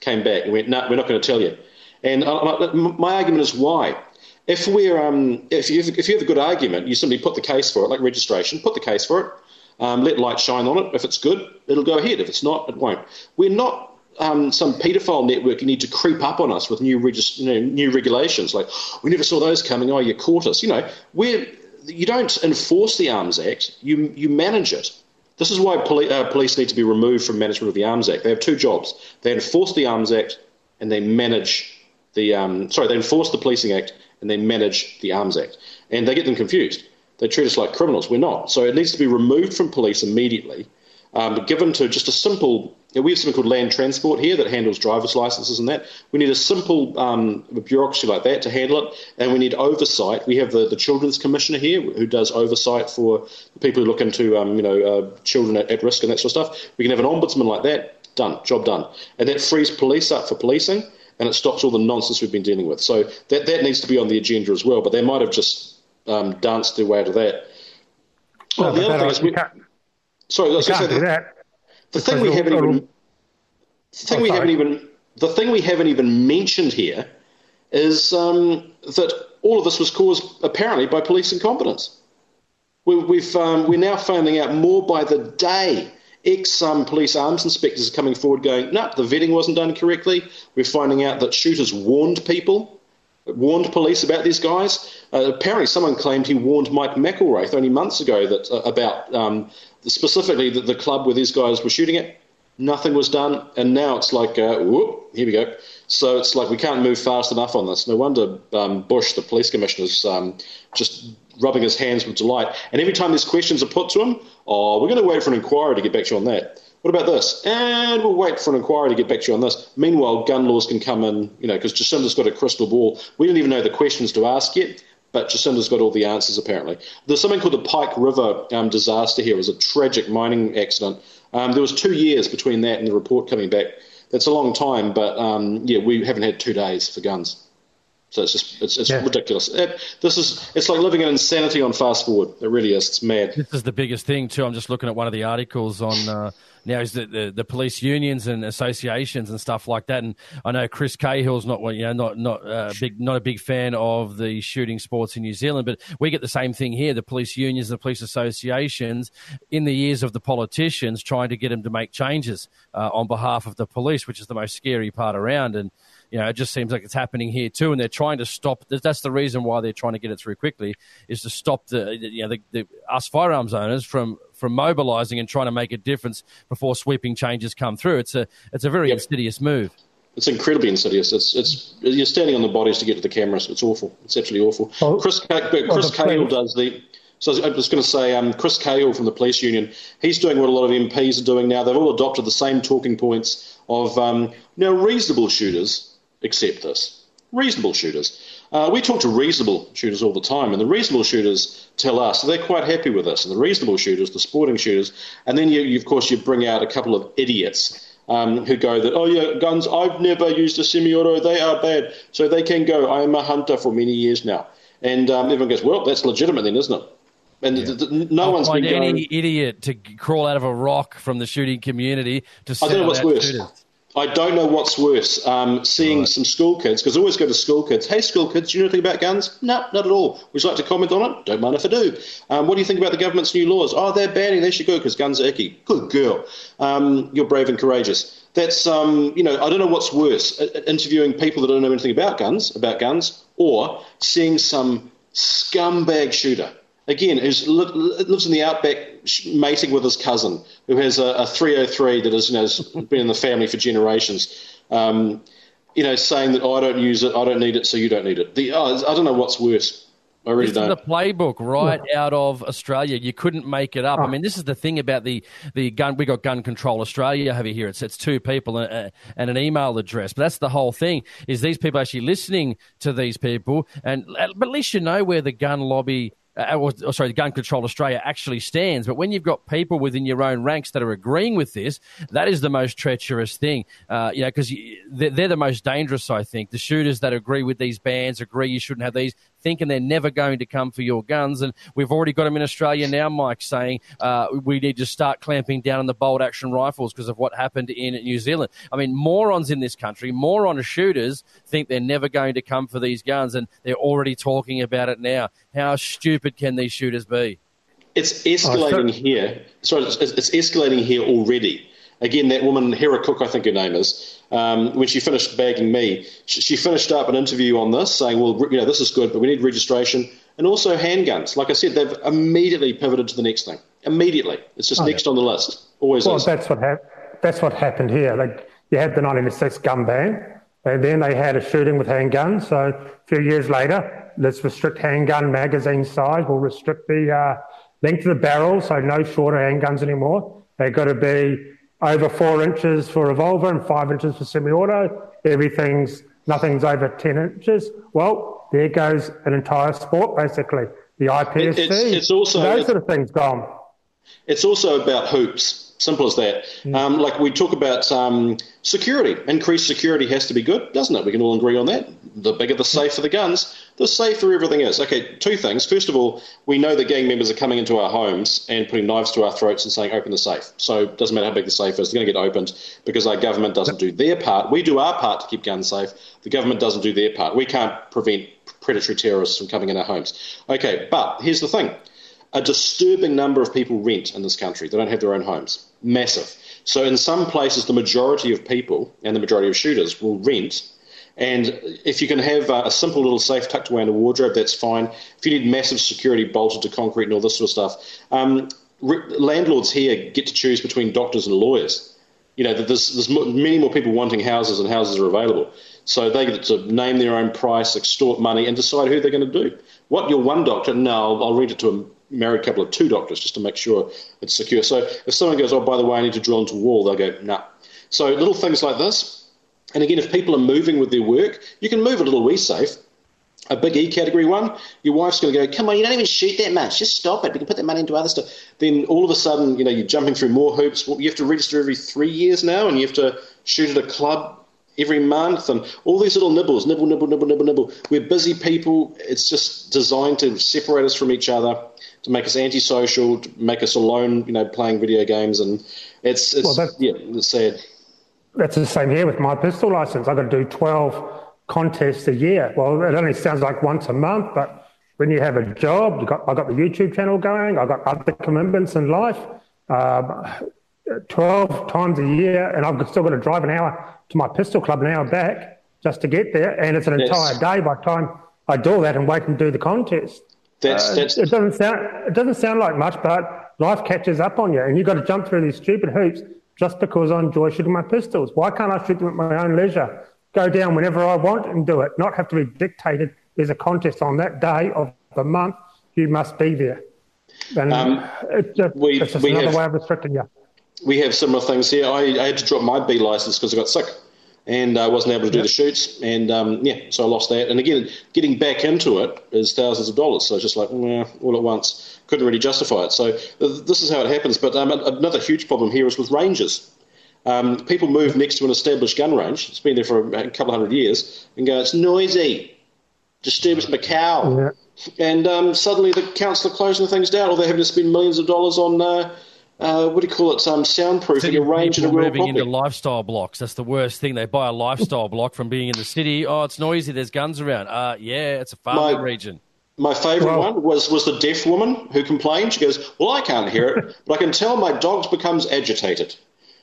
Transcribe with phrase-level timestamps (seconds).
[0.02, 1.58] Came back and went, no, we're not going to tell you.
[2.04, 3.98] And uh, my argument is why.
[4.46, 7.42] If we're um, if you if you have a good argument, you simply put the
[7.42, 8.60] case for it, like registration.
[8.60, 9.32] Put the case for it.
[9.80, 10.96] Um, let light shine on it.
[10.96, 12.20] If it's good, it'll go ahead.
[12.20, 13.06] If it's not, it won't.
[13.36, 16.98] We're not um, some paedophile network you need to creep up on us with new,
[16.98, 18.54] regis- you know, new regulations.
[18.54, 18.68] Like,
[19.04, 19.92] we never saw those coming.
[19.92, 20.64] Oh, you caught us.
[20.64, 21.48] You know, we're,
[21.86, 24.92] you don't enforce the Arms Act, you, you manage it.
[25.38, 28.10] This is why poli- uh, police need to be removed from management of the Arms
[28.10, 28.24] Act.
[28.24, 30.40] They have two jobs they enforce the Arms Act
[30.80, 31.77] and they manage
[32.18, 35.58] the um, sorry, they enforce the Policing Act and they manage the Arms Act,
[35.90, 36.84] and they get them confused.
[37.20, 38.10] They treat us like criminals.
[38.10, 38.52] We're not.
[38.52, 40.68] So it needs to be removed from police immediately,
[41.14, 42.76] um, given to just a simple.
[42.94, 45.86] You know, we have something called land transport here that handles driver's licenses and that.
[46.12, 50.26] We need a simple um, bureaucracy like that to handle it, and we need oversight.
[50.26, 53.28] We have the, the Children's Commissioner here who does oversight for
[53.60, 56.36] people who look into um, you know uh, children at, at risk and that sort
[56.36, 56.72] of stuff.
[56.78, 57.94] We can have an ombudsman like that.
[58.16, 58.88] Done, job done,
[59.20, 60.84] and that frees police up for policing
[61.20, 62.80] and it stops all the nonsense we've been dealing with.
[62.80, 64.82] So that that needs to be on the agenda as well.
[64.82, 65.78] But they might have just
[66.08, 67.46] um, danced their way to that.
[68.58, 69.36] Well, the other thing is, we,
[70.30, 71.26] sorry, I was say the,
[71.92, 72.88] the thing we haven't even,
[73.92, 74.88] the thing we haven't even,
[75.18, 77.08] the thing we haven't even mentioned here
[77.72, 81.98] is um, that all of this was caused apparently by police incompetence.
[82.86, 85.92] We, we've um, we're now finding out more by the day
[86.28, 90.24] ex um, police arms inspectors are coming forward going, no, the vetting wasn't done correctly.
[90.56, 92.80] We're finding out that shooters warned people,
[93.26, 95.04] warned police about these guys.
[95.14, 99.50] Uh, apparently, someone claimed he warned Mike McIlraith only months ago that uh, about um,
[99.84, 102.18] specifically the, the club where these guys were shooting at.
[102.60, 105.56] Nothing was done, and now it's like, uh, whoop, here we go.
[105.86, 107.88] So it's like we can't move fast enough on this.
[107.88, 110.36] No wonder um, Bush, the police commissioner, is um,
[110.74, 112.48] just rubbing his hands with delight.
[112.72, 115.30] And every time these questions are put to him, oh, we're going to wait for
[115.30, 116.62] an inquiry to get back to you on that.
[116.82, 117.44] What about this?
[117.46, 119.72] And we'll wait for an inquiry to get back to you on this.
[119.76, 123.00] Meanwhile, gun laws can come in, you know, because Jacinda's got a crystal ball.
[123.18, 126.38] We don't even know the questions to ask yet, but Jacinda's got all the answers
[126.38, 126.78] apparently.
[127.08, 129.34] There's something called the Pike River um, disaster here.
[129.34, 131.02] It was a tragic mining accident.
[131.34, 133.68] Um, there was two years between that and the report coming back.
[134.12, 137.47] That's a long time, but um, yeah, we haven't had two days for guns.
[138.10, 139.04] So it's just it's, it's yeah.
[139.04, 139.50] ridiculous.
[139.50, 142.30] It, this is it's like living in insanity on fast forward.
[142.42, 142.88] It really is.
[142.88, 143.34] It's mad.
[143.36, 144.46] This is the biggest thing too.
[144.46, 146.32] I'm just looking at one of the articles on uh,
[146.68, 150.04] now is the, the, the police unions and associations and stuff like that.
[150.04, 150.16] And
[150.46, 153.74] I know Chris Cahill's not you know not not uh, big not a big fan
[153.76, 156.94] of the shooting sports in New Zealand, but we get the same thing here.
[156.94, 159.12] The police unions, the police associations,
[159.52, 163.08] in the ears of the politicians, trying to get them to make changes uh, on
[163.08, 165.56] behalf of the police, which is the most scary part around.
[165.56, 165.72] And
[166.12, 168.66] you know, it just seems like it's happening here too, and they're trying to stop.
[168.70, 170.76] That's the reason why they're trying to get it through quickly,
[171.08, 175.28] is to stop the you know the, the us firearms owners from from mobilising and
[175.28, 177.98] trying to make a difference before sweeping changes come through.
[177.98, 178.98] It's a it's a very yep.
[178.98, 179.72] insidious move.
[180.16, 181.12] It's incredibly insidious.
[181.12, 183.50] It's it's you're standing on the bodies to get to the cameras.
[183.50, 183.96] It's awful.
[184.06, 184.72] It's absolutely awful.
[184.82, 186.82] Oh, Chris Chris Cahill does the.
[187.20, 189.72] So I was going to say, um, Chris Cahill from the police union,
[190.04, 191.64] he's doing what a lot of MPs are doing now.
[191.64, 197.04] They've all adopted the same talking points of um, now reasonable shooters accept this.
[197.34, 198.42] Reasonable shooters.
[198.54, 202.22] Uh, we talk to reasonable shooters all the time, and the reasonable shooters tell us
[202.22, 203.26] they're quite happy with this.
[203.26, 204.94] And the reasonable shooters, the sporting shooters,
[205.26, 208.56] and then you, you of course, you bring out a couple of idiots um, who
[208.56, 211.94] go that, oh yeah, guns, I've never used a semi-auto, they are bad.
[212.14, 214.48] So they can go, I am a hunter for many years now.
[214.82, 216.90] And um, everyone goes, well, that's legitimate then, isn't it?
[217.42, 217.66] And yeah.
[217.66, 220.54] th- th- no I'll one's find been any going, idiot to crawl out of a
[220.54, 223.26] rock from the shooting community to I don't know what's worse.
[223.26, 223.66] Shooters.
[223.98, 225.26] I don't know what's worse.
[225.26, 226.08] Um, seeing right.
[226.08, 227.88] some school kids, because I always go to school kids.
[227.88, 229.40] Hey, school kids, do you know anything about guns?
[229.42, 230.22] No, not at all.
[230.32, 231.26] Would you like to comment on it?
[231.26, 231.98] Don't mind if I do.
[232.30, 233.74] Um, what do you think about the government's new laws?
[233.76, 234.42] Oh, they're banning.
[234.42, 235.60] They should go because guns are icky.
[235.66, 236.24] Good girl.
[236.60, 238.24] Um, you're brave and courageous.
[238.36, 241.92] That's um, you know, I don't know what's worse: interviewing people that don't know anything
[241.92, 246.52] about guns, about guns, or seeing some scumbag shooter
[246.88, 248.78] again, who lives in the outback
[249.34, 252.60] mating with his cousin, who has a, a 303 that has, you know, has
[252.90, 254.60] been in the family for generations.
[254.72, 255.22] Um,
[255.76, 257.88] you know, saying that oh, I don't use it, I don't need it, so you
[257.88, 258.34] don't need it.
[258.34, 259.88] The, oh, I don't know what's worse.
[260.26, 260.70] I really this don't.
[260.70, 262.98] is the playbook right out of Australia.
[262.98, 264.00] You couldn't make it up.
[264.00, 264.08] I ah.
[264.08, 265.24] mean, this is the thing about the,
[265.54, 265.96] the gun.
[265.96, 267.70] We got Gun Control Australia over here.
[267.70, 270.12] It's, it's two people and, and an email address.
[270.12, 271.04] But that's the whole thing.
[271.28, 273.70] Is these people actually listening to these people?
[273.86, 274.06] And
[274.36, 277.64] but at least you know where the gun lobby uh, or, or, sorry, Gun Control
[277.64, 278.88] Australia actually stands.
[278.88, 281.80] But when you've got people within your own ranks that are agreeing with this,
[282.12, 283.66] that is the most treacherous thing.
[283.90, 284.54] Uh, you know, because
[284.92, 286.52] they're, they're, the most dangerous, I think.
[286.52, 289.14] The shooters that agree with these bans, agree you shouldn't have these,
[289.48, 291.42] thinking they're never going to come for your guns.
[291.42, 295.22] And we've already got them in Australia now, Mike, saying uh, we need to start
[295.22, 298.52] clamping down on the bolt action rifles because of what happened in New Zealand.
[298.74, 302.82] I mean, morons in this country, moron shooters think they're never going to come for
[302.82, 305.30] these guns, and they're already talking about it now.
[305.56, 307.40] How stupid can these shooters be?
[307.96, 309.46] It's escalating oh, here.
[309.62, 311.70] Sorry, it's, it's escalating here already.
[312.02, 315.72] Again, that woman, Hera Cook, I think her name is, um, when she finished bagging
[315.72, 318.92] me, she, she, finished up an interview on this saying, well, you know, this is
[318.92, 320.08] good, but we need registration
[320.38, 321.36] and also handguns.
[321.36, 323.58] Like I said, they've immediately pivoted to the next thing.
[323.84, 324.40] Immediately.
[324.58, 325.12] It's just oh, next yeah.
[325.12, 325.68] on the list.
[325.80, 326.26] Always well, is.
[326.26, 328.16] that's what, hap- that's what happened here.
[328.16, 332.50] Like, you had the 1996 gun ban, and then they had a shooting with handguns.
[332.50, 336.26] So a few years later, let's restrict handgun magazine size.
[336.28, 337.38] We'll restrict the uh,
[337.82, 340.44] length of the barrel, so no shorter handguns anymore.
[340.58, 345.12] They've got to be over four inches for revolver and five inches for semi-auto.
[345.26, 347.70] Everything's nothing's over ten inches.
[347.94, 350.66] Well, there goes an entire sport basically.
[350.98, 351.58] The IPSC.
[351.58, 353.48] It's, it's also those sort of things gone.
[354.26, 355.67] It's also about hoops.
[355.80, 356.44] Simple as that.
[356.64, 356.76] Mm.
[356.76, 359.16] Um, like we talk about um, security.
[359.28, 361.06] Increased security has to be good, doesn't it?
[361.06, 361.88] We can all agree on that.
[362.16, 364.80] The bigger the safe for the guns, the safer everything is.
[364.80, 365.68] Okay, two things.
[365.68, 368.88] First of all, we know that gang members are coming into our homes and putting
[368.88, 370.52] knives to our throats and saying, open the safe.
[370.58, 373.06] So it doesn't matter how big the safe is, they're going to get opened because
[373.06, 374.50] our government doesn't do their part.
[374.50, 375.92] We do our part to keep guns safe.
[376.24, 377.36] The government doesn't do their part.
[377.36, 378.30] We can't prevent
[378.62, 380.42] predatory terrorists from coming in our homes.
[380.50, 381.72] Okay, but here's the thing
[382.34, 384.68] a disturbing number of people rent in this country.
[384.68, 385.67] They don't have their own homes.
[385.82, 386.36] Massive.
[386.64, 390.64] So in some places, the majority of people and the majority of shooters will rent.
[391.16, 394.54] And if you can have a simple little safe tucked away in a wardrobe, that's
[394.54, 394.86] fine.
[395.18, 398.50] If you need massive security bolted to concrete and all this sort of stuff, um,
[398.82, 401.96] landlords here get to choose between doctors and lawyers.
[402.36, 405.52] You know, there's, there's many more people wanting houses and houses are available.
[405.86, 409.32] So they get to name their own price, extort money, and decide who they're going
[409.32, 409.58] to do.
[409.88, 410.74] What, you're one doctor?
[410.74, 414.36] No, I'll, rent it to married couple of two doctors just to make sure it's
[414.36, 414.64] secure.
[414.64, 416.84] So if someone goes, oh, by the way, I need to drill into a wall,
[416.84, 417.44] they'll go, nah.
[417.90, 419.28] So little things like this.
[419.74, 422.38] And again, if people are moving with their work, you can move a little wee
[422.38, 422.72] safe.
[423.50, 426.06] A big E category one, your wife's going to go, come on, you don't even
[426.06, 426.80] shoot that much.
[426.80, 427.32] Just stop it.
[427.32, 428.26] We can put that money into other stuff.
[428.60, 430.86] Then all of a sudden, you know, you're jumping through more hoops.
[430.88, 433.88] You have to register every three years now, and you have to shoot at a
[433.88, 434.38] club
[434.78, 437.72] every month, and all these little nibbles, nibble, nibble, nibble, nibble, nibble.
[437.90, 438.98] We're busy people.
[439.00, 441.58] It's just designed to separate us from each other
[442.08, 445.60] to make us antisocial, to make us alone, you know, playing video games, and
[446.04, 447.60] it's, it's well, yeah, it's sad.
[448.36, 450.08] That's the same here with my pistol license.
[450.08, 450.94] I've got to do twelve
[451.48, 452.54] contests a year.
[452.56, 456.22] Well, it only sounds like once a month, but when you have a job, got,
[456.28, 459.20] I've got the YouTube channel going, I've got other commitments in life.
[459.70, 460.26] Um,
[461.10, 464.62] 12 times a year, and I've still got to drive an hour to my pistol
[464.62, 465.56] club, an hour back.
[465.84, 467.10] just to get there, and it's an Yes.
[467.10, 468.10] entire day by the time
[468.48, 470.24] I do all that and wait and do the contest.
[470.62, 474.40] That's Uh, that's it doesn't sound it doesn't sound like much, but life catches up
[474.40, 476.22] on you, and you've got to jump through these stupid hoops
[476.58, 478.32] just because I enjoy shooting my pistols.
[478.34, 480.04] Why can't I shoot them at my own leisure?
[480.34, 483.14] Go down whenever I want and do it, not have to be dictated.
[483.36, 485.56] There's a contest on that day of the month.
[485.96, 486.82] You must be there.
[487.56, 490.24] And Um, it's just, we- it's just another have- way of restricting you.
[490.86, 491.86] we have similar things here.
[491.86, 493.86] I, I had to drop my B license because I got sick
[494.48, 496.02] and I wasn't able to do the shoots.
[496.02, 497.50] And um, yeah, so I lost that.
[497.50, 500.26] And again, getting back into it is thousands of dollars.
[500.26, 502.00] So it's just like, nah, all at once.
[502.08, 502.94] Couldn't really justify it.
[502.94, 504.38] So th- this is how it happens.
[504.38, 506.72] But um, another huge problem here is with ranges.
[507.26, 509.50] Um, people move next to an established gun range.
[509.50, 512.58] It's been there for a couple of hundred years and go, it's noisy,
[513.24, 514.38] disturbs my cow.
[514.38, 514.50] Yeah.
[514.98, 518.18] And um, suddenly the council are closing things down, or they're having to spend millions
[518.18, 519.14] of dollars on, uh,
[519.60, 522.30] uh, what do you call it, um, soundproofing City a range in a moving property.
[522.30, 523.40] into lifestyle blocks.
[523.40, 524.16] That's the worst thing.
[524.16, 526.26] They buy a lifestyle block from being in the city.
[526.26, 526.92] Oh, it's noisy.
[526.92, 527.68] There's guns around.
[527.68, 529.40] Uh, yeah, it's a farming My- region.
[529.80, 532.54] My favourite Well- one was, was the deaf woman who complained.
[532.54, 536.16] She goes, Well, I can't hear it, but I can tell my dog becomes agitated.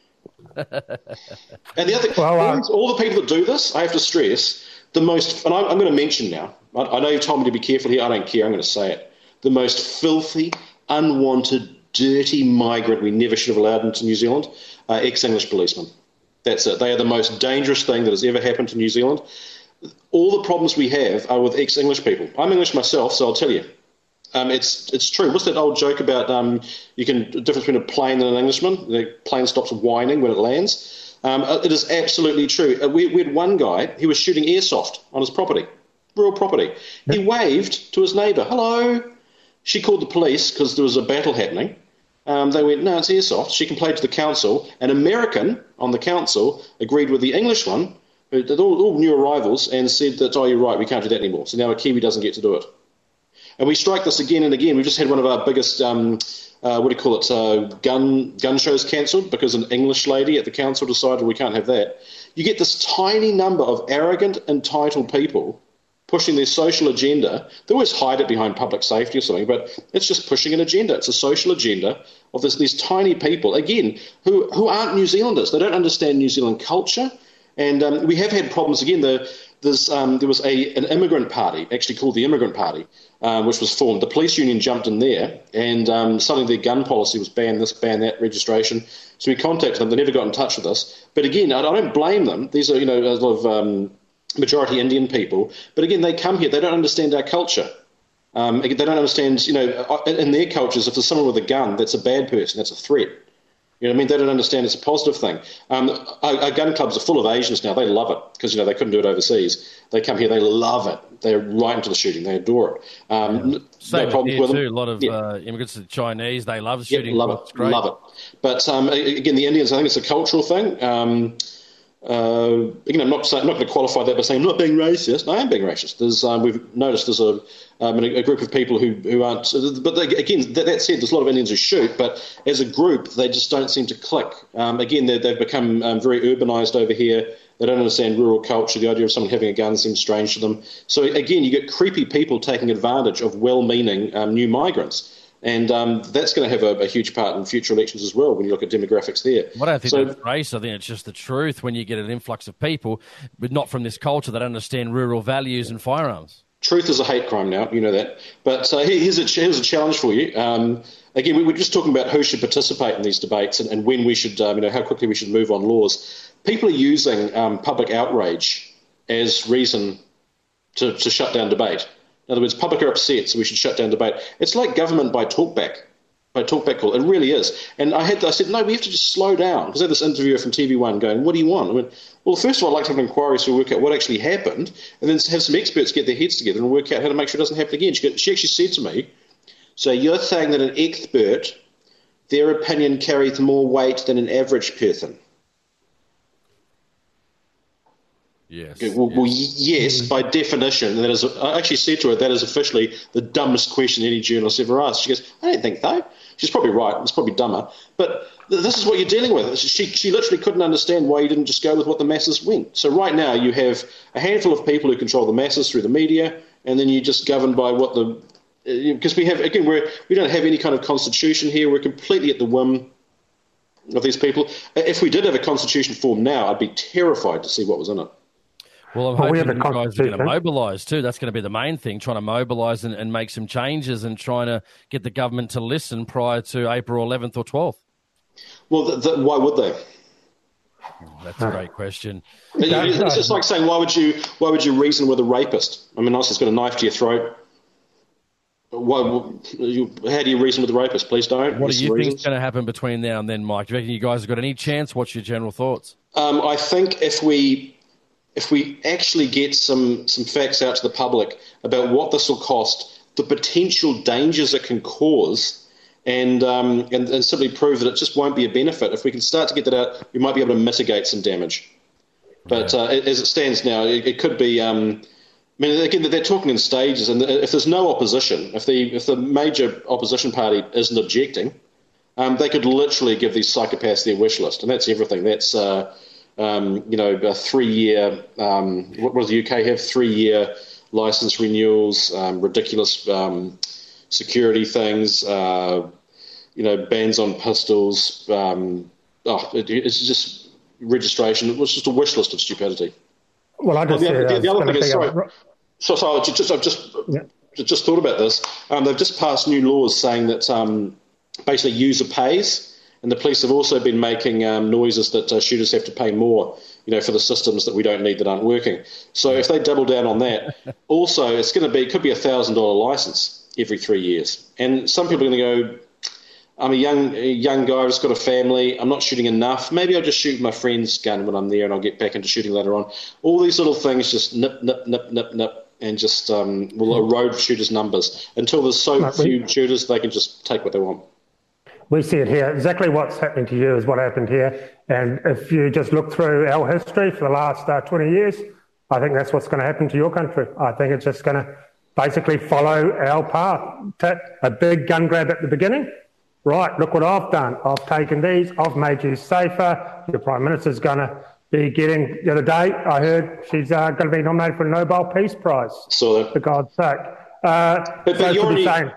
[0.57, 3.99] and the other, Well, uh, all, all the people that do this, I have to
[4.01, 7.41] stress, the most, and I'm, I'm going to mention now, I, I know you've told
[7.41, 9.13] me to be careful here, I don't care, I'm going to say it.
[9.43, 10.53] The most filthy,
[10.89, 14.47] unwanted, dirty migrant we never should have allowed into New Zealand
[14.89, 15.87] are ex English policemen.
[16.43, 16.79] That's it.
[16.79, 19.23] They are the most dangerous thing that has ever happened to New Zealand.
[20.11, 22.29] All the problems we have are with ex English people.
[22.39, 23.65] I'm English myself, so I'll tell you.
[24.35, 25.33] Um, it's it's true.
[25.33, 26.61] What's that old joke about um,
[26.97, 28.91] you can the difference between a plane and an Englishman?
[28.91, 31.17] The plane stops whining when it lands.
[31.23, 32.79] Um, uh, it is absolutely true.
[32.83, 33.87] Uh, we, we had one guy.
[33.99, 35.67] He was shooting airsoft on his property,
[36.17, 36.73] rural property.
[37.11, 39.03] He waved to his neighbour, "Hello."
[39.63, 41.77] She called the police because there was a battle happening.
[42.27, 44.69] Um, they went, "No, it's airsoft." She complained to the council.
[44.81, 47.95] An American on the council agreed with the English one,
[48.33, 50.79] all, all new arrivals, and said that, "Oh, you're right.
[50.79, 52.65] We can't do that anymore." So now a Kiwi doesn't get to do it.
[53.59, 54.77] And we strike this again and again.
[54.77, 56.19] We've just had one of our biggest, um,
[56.63, 60.39] uh, what do you call it, uh, gun gun shows cancelled because an English lady
[60.39, 61.99] at the council decided we can't have that.
[62.35, 65.61] You get this tiny number of arrogant, entitled people
[66.07, 67.49] pushing their social agenda.
[67.67, 70.95] They always hide it behind public safety or something, but it's just pushing an agenda.
[70.95, 72.05] It's a social agenda
[72.35, 75.51] of this, these tiny people, again, who, who aren't New Zealanders.
[75.51, 77.11] They don't understand New Zealand culture.
[77.57, 79.01] And um, we have had problems again.
[79.01, 79.31] The,
[79.93, 82.87] um, there was a, an immigrant party, actually called the Immigrant Party,
[83.23, 84.03] um, which was formed.
[84.03, 87.73] The police union jumped in there, and um, suddenly their gun policy was ban this,
[87.73, 88.85] ban that, registration.
[89.19, 89.89] So we contacted them.
[89.89, 91.07] They never got in touch with us.
[91.15, 92.51] But again, I, I don't blame them.
[92.51, 93.91] These are, you know, a lot of um,
[94.39, 95.53] majority Indian people.
[95.75, 96.49] But again, they come here.
[96.49, 97.69] They don't understand our culture.
[98.35, 101.47] Um, they don't understand, you know, uh, in their cultures, if there's someone with a
[101.47, 102.59] gun, that's a bad person.
[102.59, 103.09] That's a threat.
[103.81, 104.07] You know what I mean?
[104.09, 105.39] They don't understand it's a positive thing.
[105.69, 105.91] Um,
[106.23, 107.75] our, our gun clubs are full of Asians now.
[107.75, 109.69] They love it because, you know, they couldn't do it overseas.
[109.91, 110.99] They come here, they love it.
[111.21, 112.23] They're right into the shooting.
[112.23, 112.83] They adore it.
[113.11, 114.57] Um, n- Same no problems here with them.
[114.59, 114.69] too.
[114.69, 115.13] A lot of Yeah.
[115.13, 117.15] uh, immigrants, the Chinese, they love Yeah, shooting.
[117.15, 118.39] love It's it, love it.
[118.43, 120.83] But um, again, the Indians, I think it's a cultural thing.
[120.83, 121.37] Um,
[122.07, 124.77] uh, again, I'm not, saying, not going to qualify that by saying I'm not being
[124.77, 125.33] racist.
[125.33, 125.99] I am being racist.
[125.99, 127.41] There's, um, we've noticed there's a,
[127.81, 129.51] um, a, group of people who, who aren't.
[129.83, 132.61] But they, again, that, that said, there's a lot of Indians who shoot, but as
[132.61, 134.31] a group, they just don't seem to click.
[134.55, 137.27] Um, again, they, they've become um, very urbanised over here.
[137.59, 138.79] They don't understand rural culture.
[138.79, 140.63] The idea of someone having a gun seems strange to them.
[140.89, 145.11] So again, you get creepy people taking advantage of well-meaning um, new migrants.
[145.45, 148.35] And um, that's going to have a, a huge part in future elections as well
[148.35, 149.45] when you look at demographics there.
[149.63, 150.55] I don't think So- that's race.
[150.55, 153.01] I think it's just the truth when you get an influx of people,
[153.39, 156.43] but not from this culture that understand rural values and firearms.
[156.63, 158.19] truth is a hate crime now, you know that.
[158.43, 160.35] But uh, here's, a, here's a challenge for you.
[160.35, 160.83] Um,
[161.15, 164.07] again, we were just talking about who should participate in these debates and, and when
[164.07, 166.33] we should, um, you know, how quickly we should move on laws.
[166.45, 168.73] People are using um, public outrage
[169.11, 169.99] as reason
[170.77, 171.87] to, to shut down debate.
[172.29, 174.15] In other words, public are upset, so we should shut down debate.
[174.41, 175.77] It's like government by talkback.
[176.33, 177.57] By talkback call, it really is.
[177.79, 179.91] And I had, I said, no, we have to just slow down because I had
[179.93, 181.93] this interviewer from TV One going, "What do you want?" I went,
[182.25, 183.93] "Well, first of all, I'd like to have an inquiry so we work out what
[183.93, 187.09] actually happened, and then have some experts get their heads together and work out how
[187.09, 189.07] to make sure it doesn't happen again." She, go- she actually said to me,
[189.77, 191.55] "So you're saying that an expert,
[192.31, 195.17] their opinion carries more weight than an average person?"
[198.55, 198.77] Yes.
[198.77, 200.09] Okay, well, well, yes, mm.
[200.09, 201.25] by definition, that is.
[201.25, 205.03] I actually said to her that is officially the dumbest question any journalist ever asked.
[205.03, 206.05] She goes, "I don't think so."
[206.37, 206.95] She's probably right.
[207.03, 209.59] It's probably dumber, but th- this is what you're dealing with.
[209.59, 212.77] She she literally couldn't understand why you didn't just go with what the masses went.
[212.77, 213.83] So right now you have
[214.15, 217.27] a handful of people who control the masses through the media, and then you just
[217.27, 220.77] govern by what the uh, because we have again we're we don't have any kind
[220.77, 221.69] of constitution here.
[221.69, 222.89] We're completely at the whim
[223.97, 224.49] of these people.
[224.77, 227.89] If we did have a constitution form now, I'd be terrified to see what was
[227.89, 228.09] in it.
[228.95, 231.03] Well, I'm hoping you guys are going to mobilise too.
[231.03, 234.05] That's going to be the main thing, trying to mobilise and, and, make some changes
[234.05, 237.77] and trying to get the government to listen prior to April 11th or 12th.
[238.69, 239.77] Well, the, the, why would they?
[241.25, 242.23] That's a great question.
[242.55, 245.89] It's just like saying, why would you why would you reason with a rapist?
[245.97, 247.37] I mean, nice, has got a knife to your throat.
[248.71, 251.09] Why, how do you reason with a rapist?
[251.09, 251.59] Please don't.
[251.59, 253.69] What do you think is going to happen between now and then, Mike?
[253.69, 254.95] Do you reckon you guys have got any chance?
[254.95, 255.97] What's your general thoughts?
[256.15, 257.74] Um, I think if we
[258.35, 262.37] if we actually get some some facts out to the public about what this will
[262.37, 265.67] cost, the potential dangers it can cause,
[266.07, 268.93] and, um, and, and simply prove that it just won't be a benefit.
[268.93, 271.23] If we can start to get that out, we might be able to mitigate some
[271.23, 271.71] damage.
[272.47, 274.61] But uh, as it stands now, it, it could be.
[274.61, 275.03] Um,
[275.59, 279.07] I mean, again, they're talking in stages, and if there's no opposition, if the if
[279.07, 281.55] the major opposition party isn't objecting,
[282.17, 285.23] um, they could literally give these psychopaths their wish list, and that's everything.
[285.23, 285.97] That's uh,
[286.39, 288.25] um, you know a three year.
[288.39, 289.81] Um, what does the UK have?
[289.81, 290.55] Three year
[290.93, 293.59] license renewals, um, ridiculous um,
[294.09, 295.91] security things, uh,
[296.55, 298.29] you know, bans on pistols.
[298.31, 298.91] Um,
[299.27, 300.51] oh, it, it's just
[300.81, 301.51] registration.
[301.51, 302.95] It was just a wish list of stupidity.
[303.59, 305.29] Well, I just the, the, the other thing is sorry.
[305.79, 307.23] So, so I just, I've just yeah.
[307.57, 308.43] just thought about this.
[308.71, 310.97] Um, they've just passed new laws saying that um,
[311.47, 312.74] basically user pays,
[313.05, 316.11] and the police have also been making um, noises that uh, shooters have to pay
[316.11, 316.57] more,
[316.87, 318.83] you know, for the systems that we don't need that aren't working.
[319.13, 320.57] So if they double down on that,
[320.89, 324.51] also it's going to be it could be a thousand dollar license every three years,
[324.59, 325.79] and some people are going to go.
[326.57, 327.77] I'm a young a young guy.
[327.77, 328.81] I've just got a family.
[328.81, 329.71] I'm not shooting enough.
[329.71, 332.27] Maybe I'll just shoot my friend's gun when I'm there, and I'll get back into
[332.27, 332.91] shooting later on.
[333.21, 337.39] All these little things just nip, nip, nip, nip, nip, and just um, will erode
[337.39, 341.05] shooters' numbers until there's so few shooters they can just take what they want.
[341.91, 342.49] We see it here.
[342.51, 344.71] Exactly what's happening to you is what happened here.
[344.89, 348.37] And if you just look through our history for the last uh, 20 years,
[348.91, 350.47] I think that's what's going to happen to your country.
[350.59, 351.57] I think it's just going to
[351.97, 354.23] basically follow our path.
[354.43, 355.91] A big gun grab at the beginning,
[356.45, 357.57] right, look what I've done.
[357.65, 360.05] I've taken these, I've made you safer.
[360.11, 364.11] Your Prime Minister's going to be getting, the other day, I heard she's uh, going
[364.11, 365.73] to be nominated for a Nobel Peace Prize.
[365.89, 366.33] So that.
[366.33, 366.99] For God's sake.
[367.43, 368.91] Uh, but, but so you're, saying,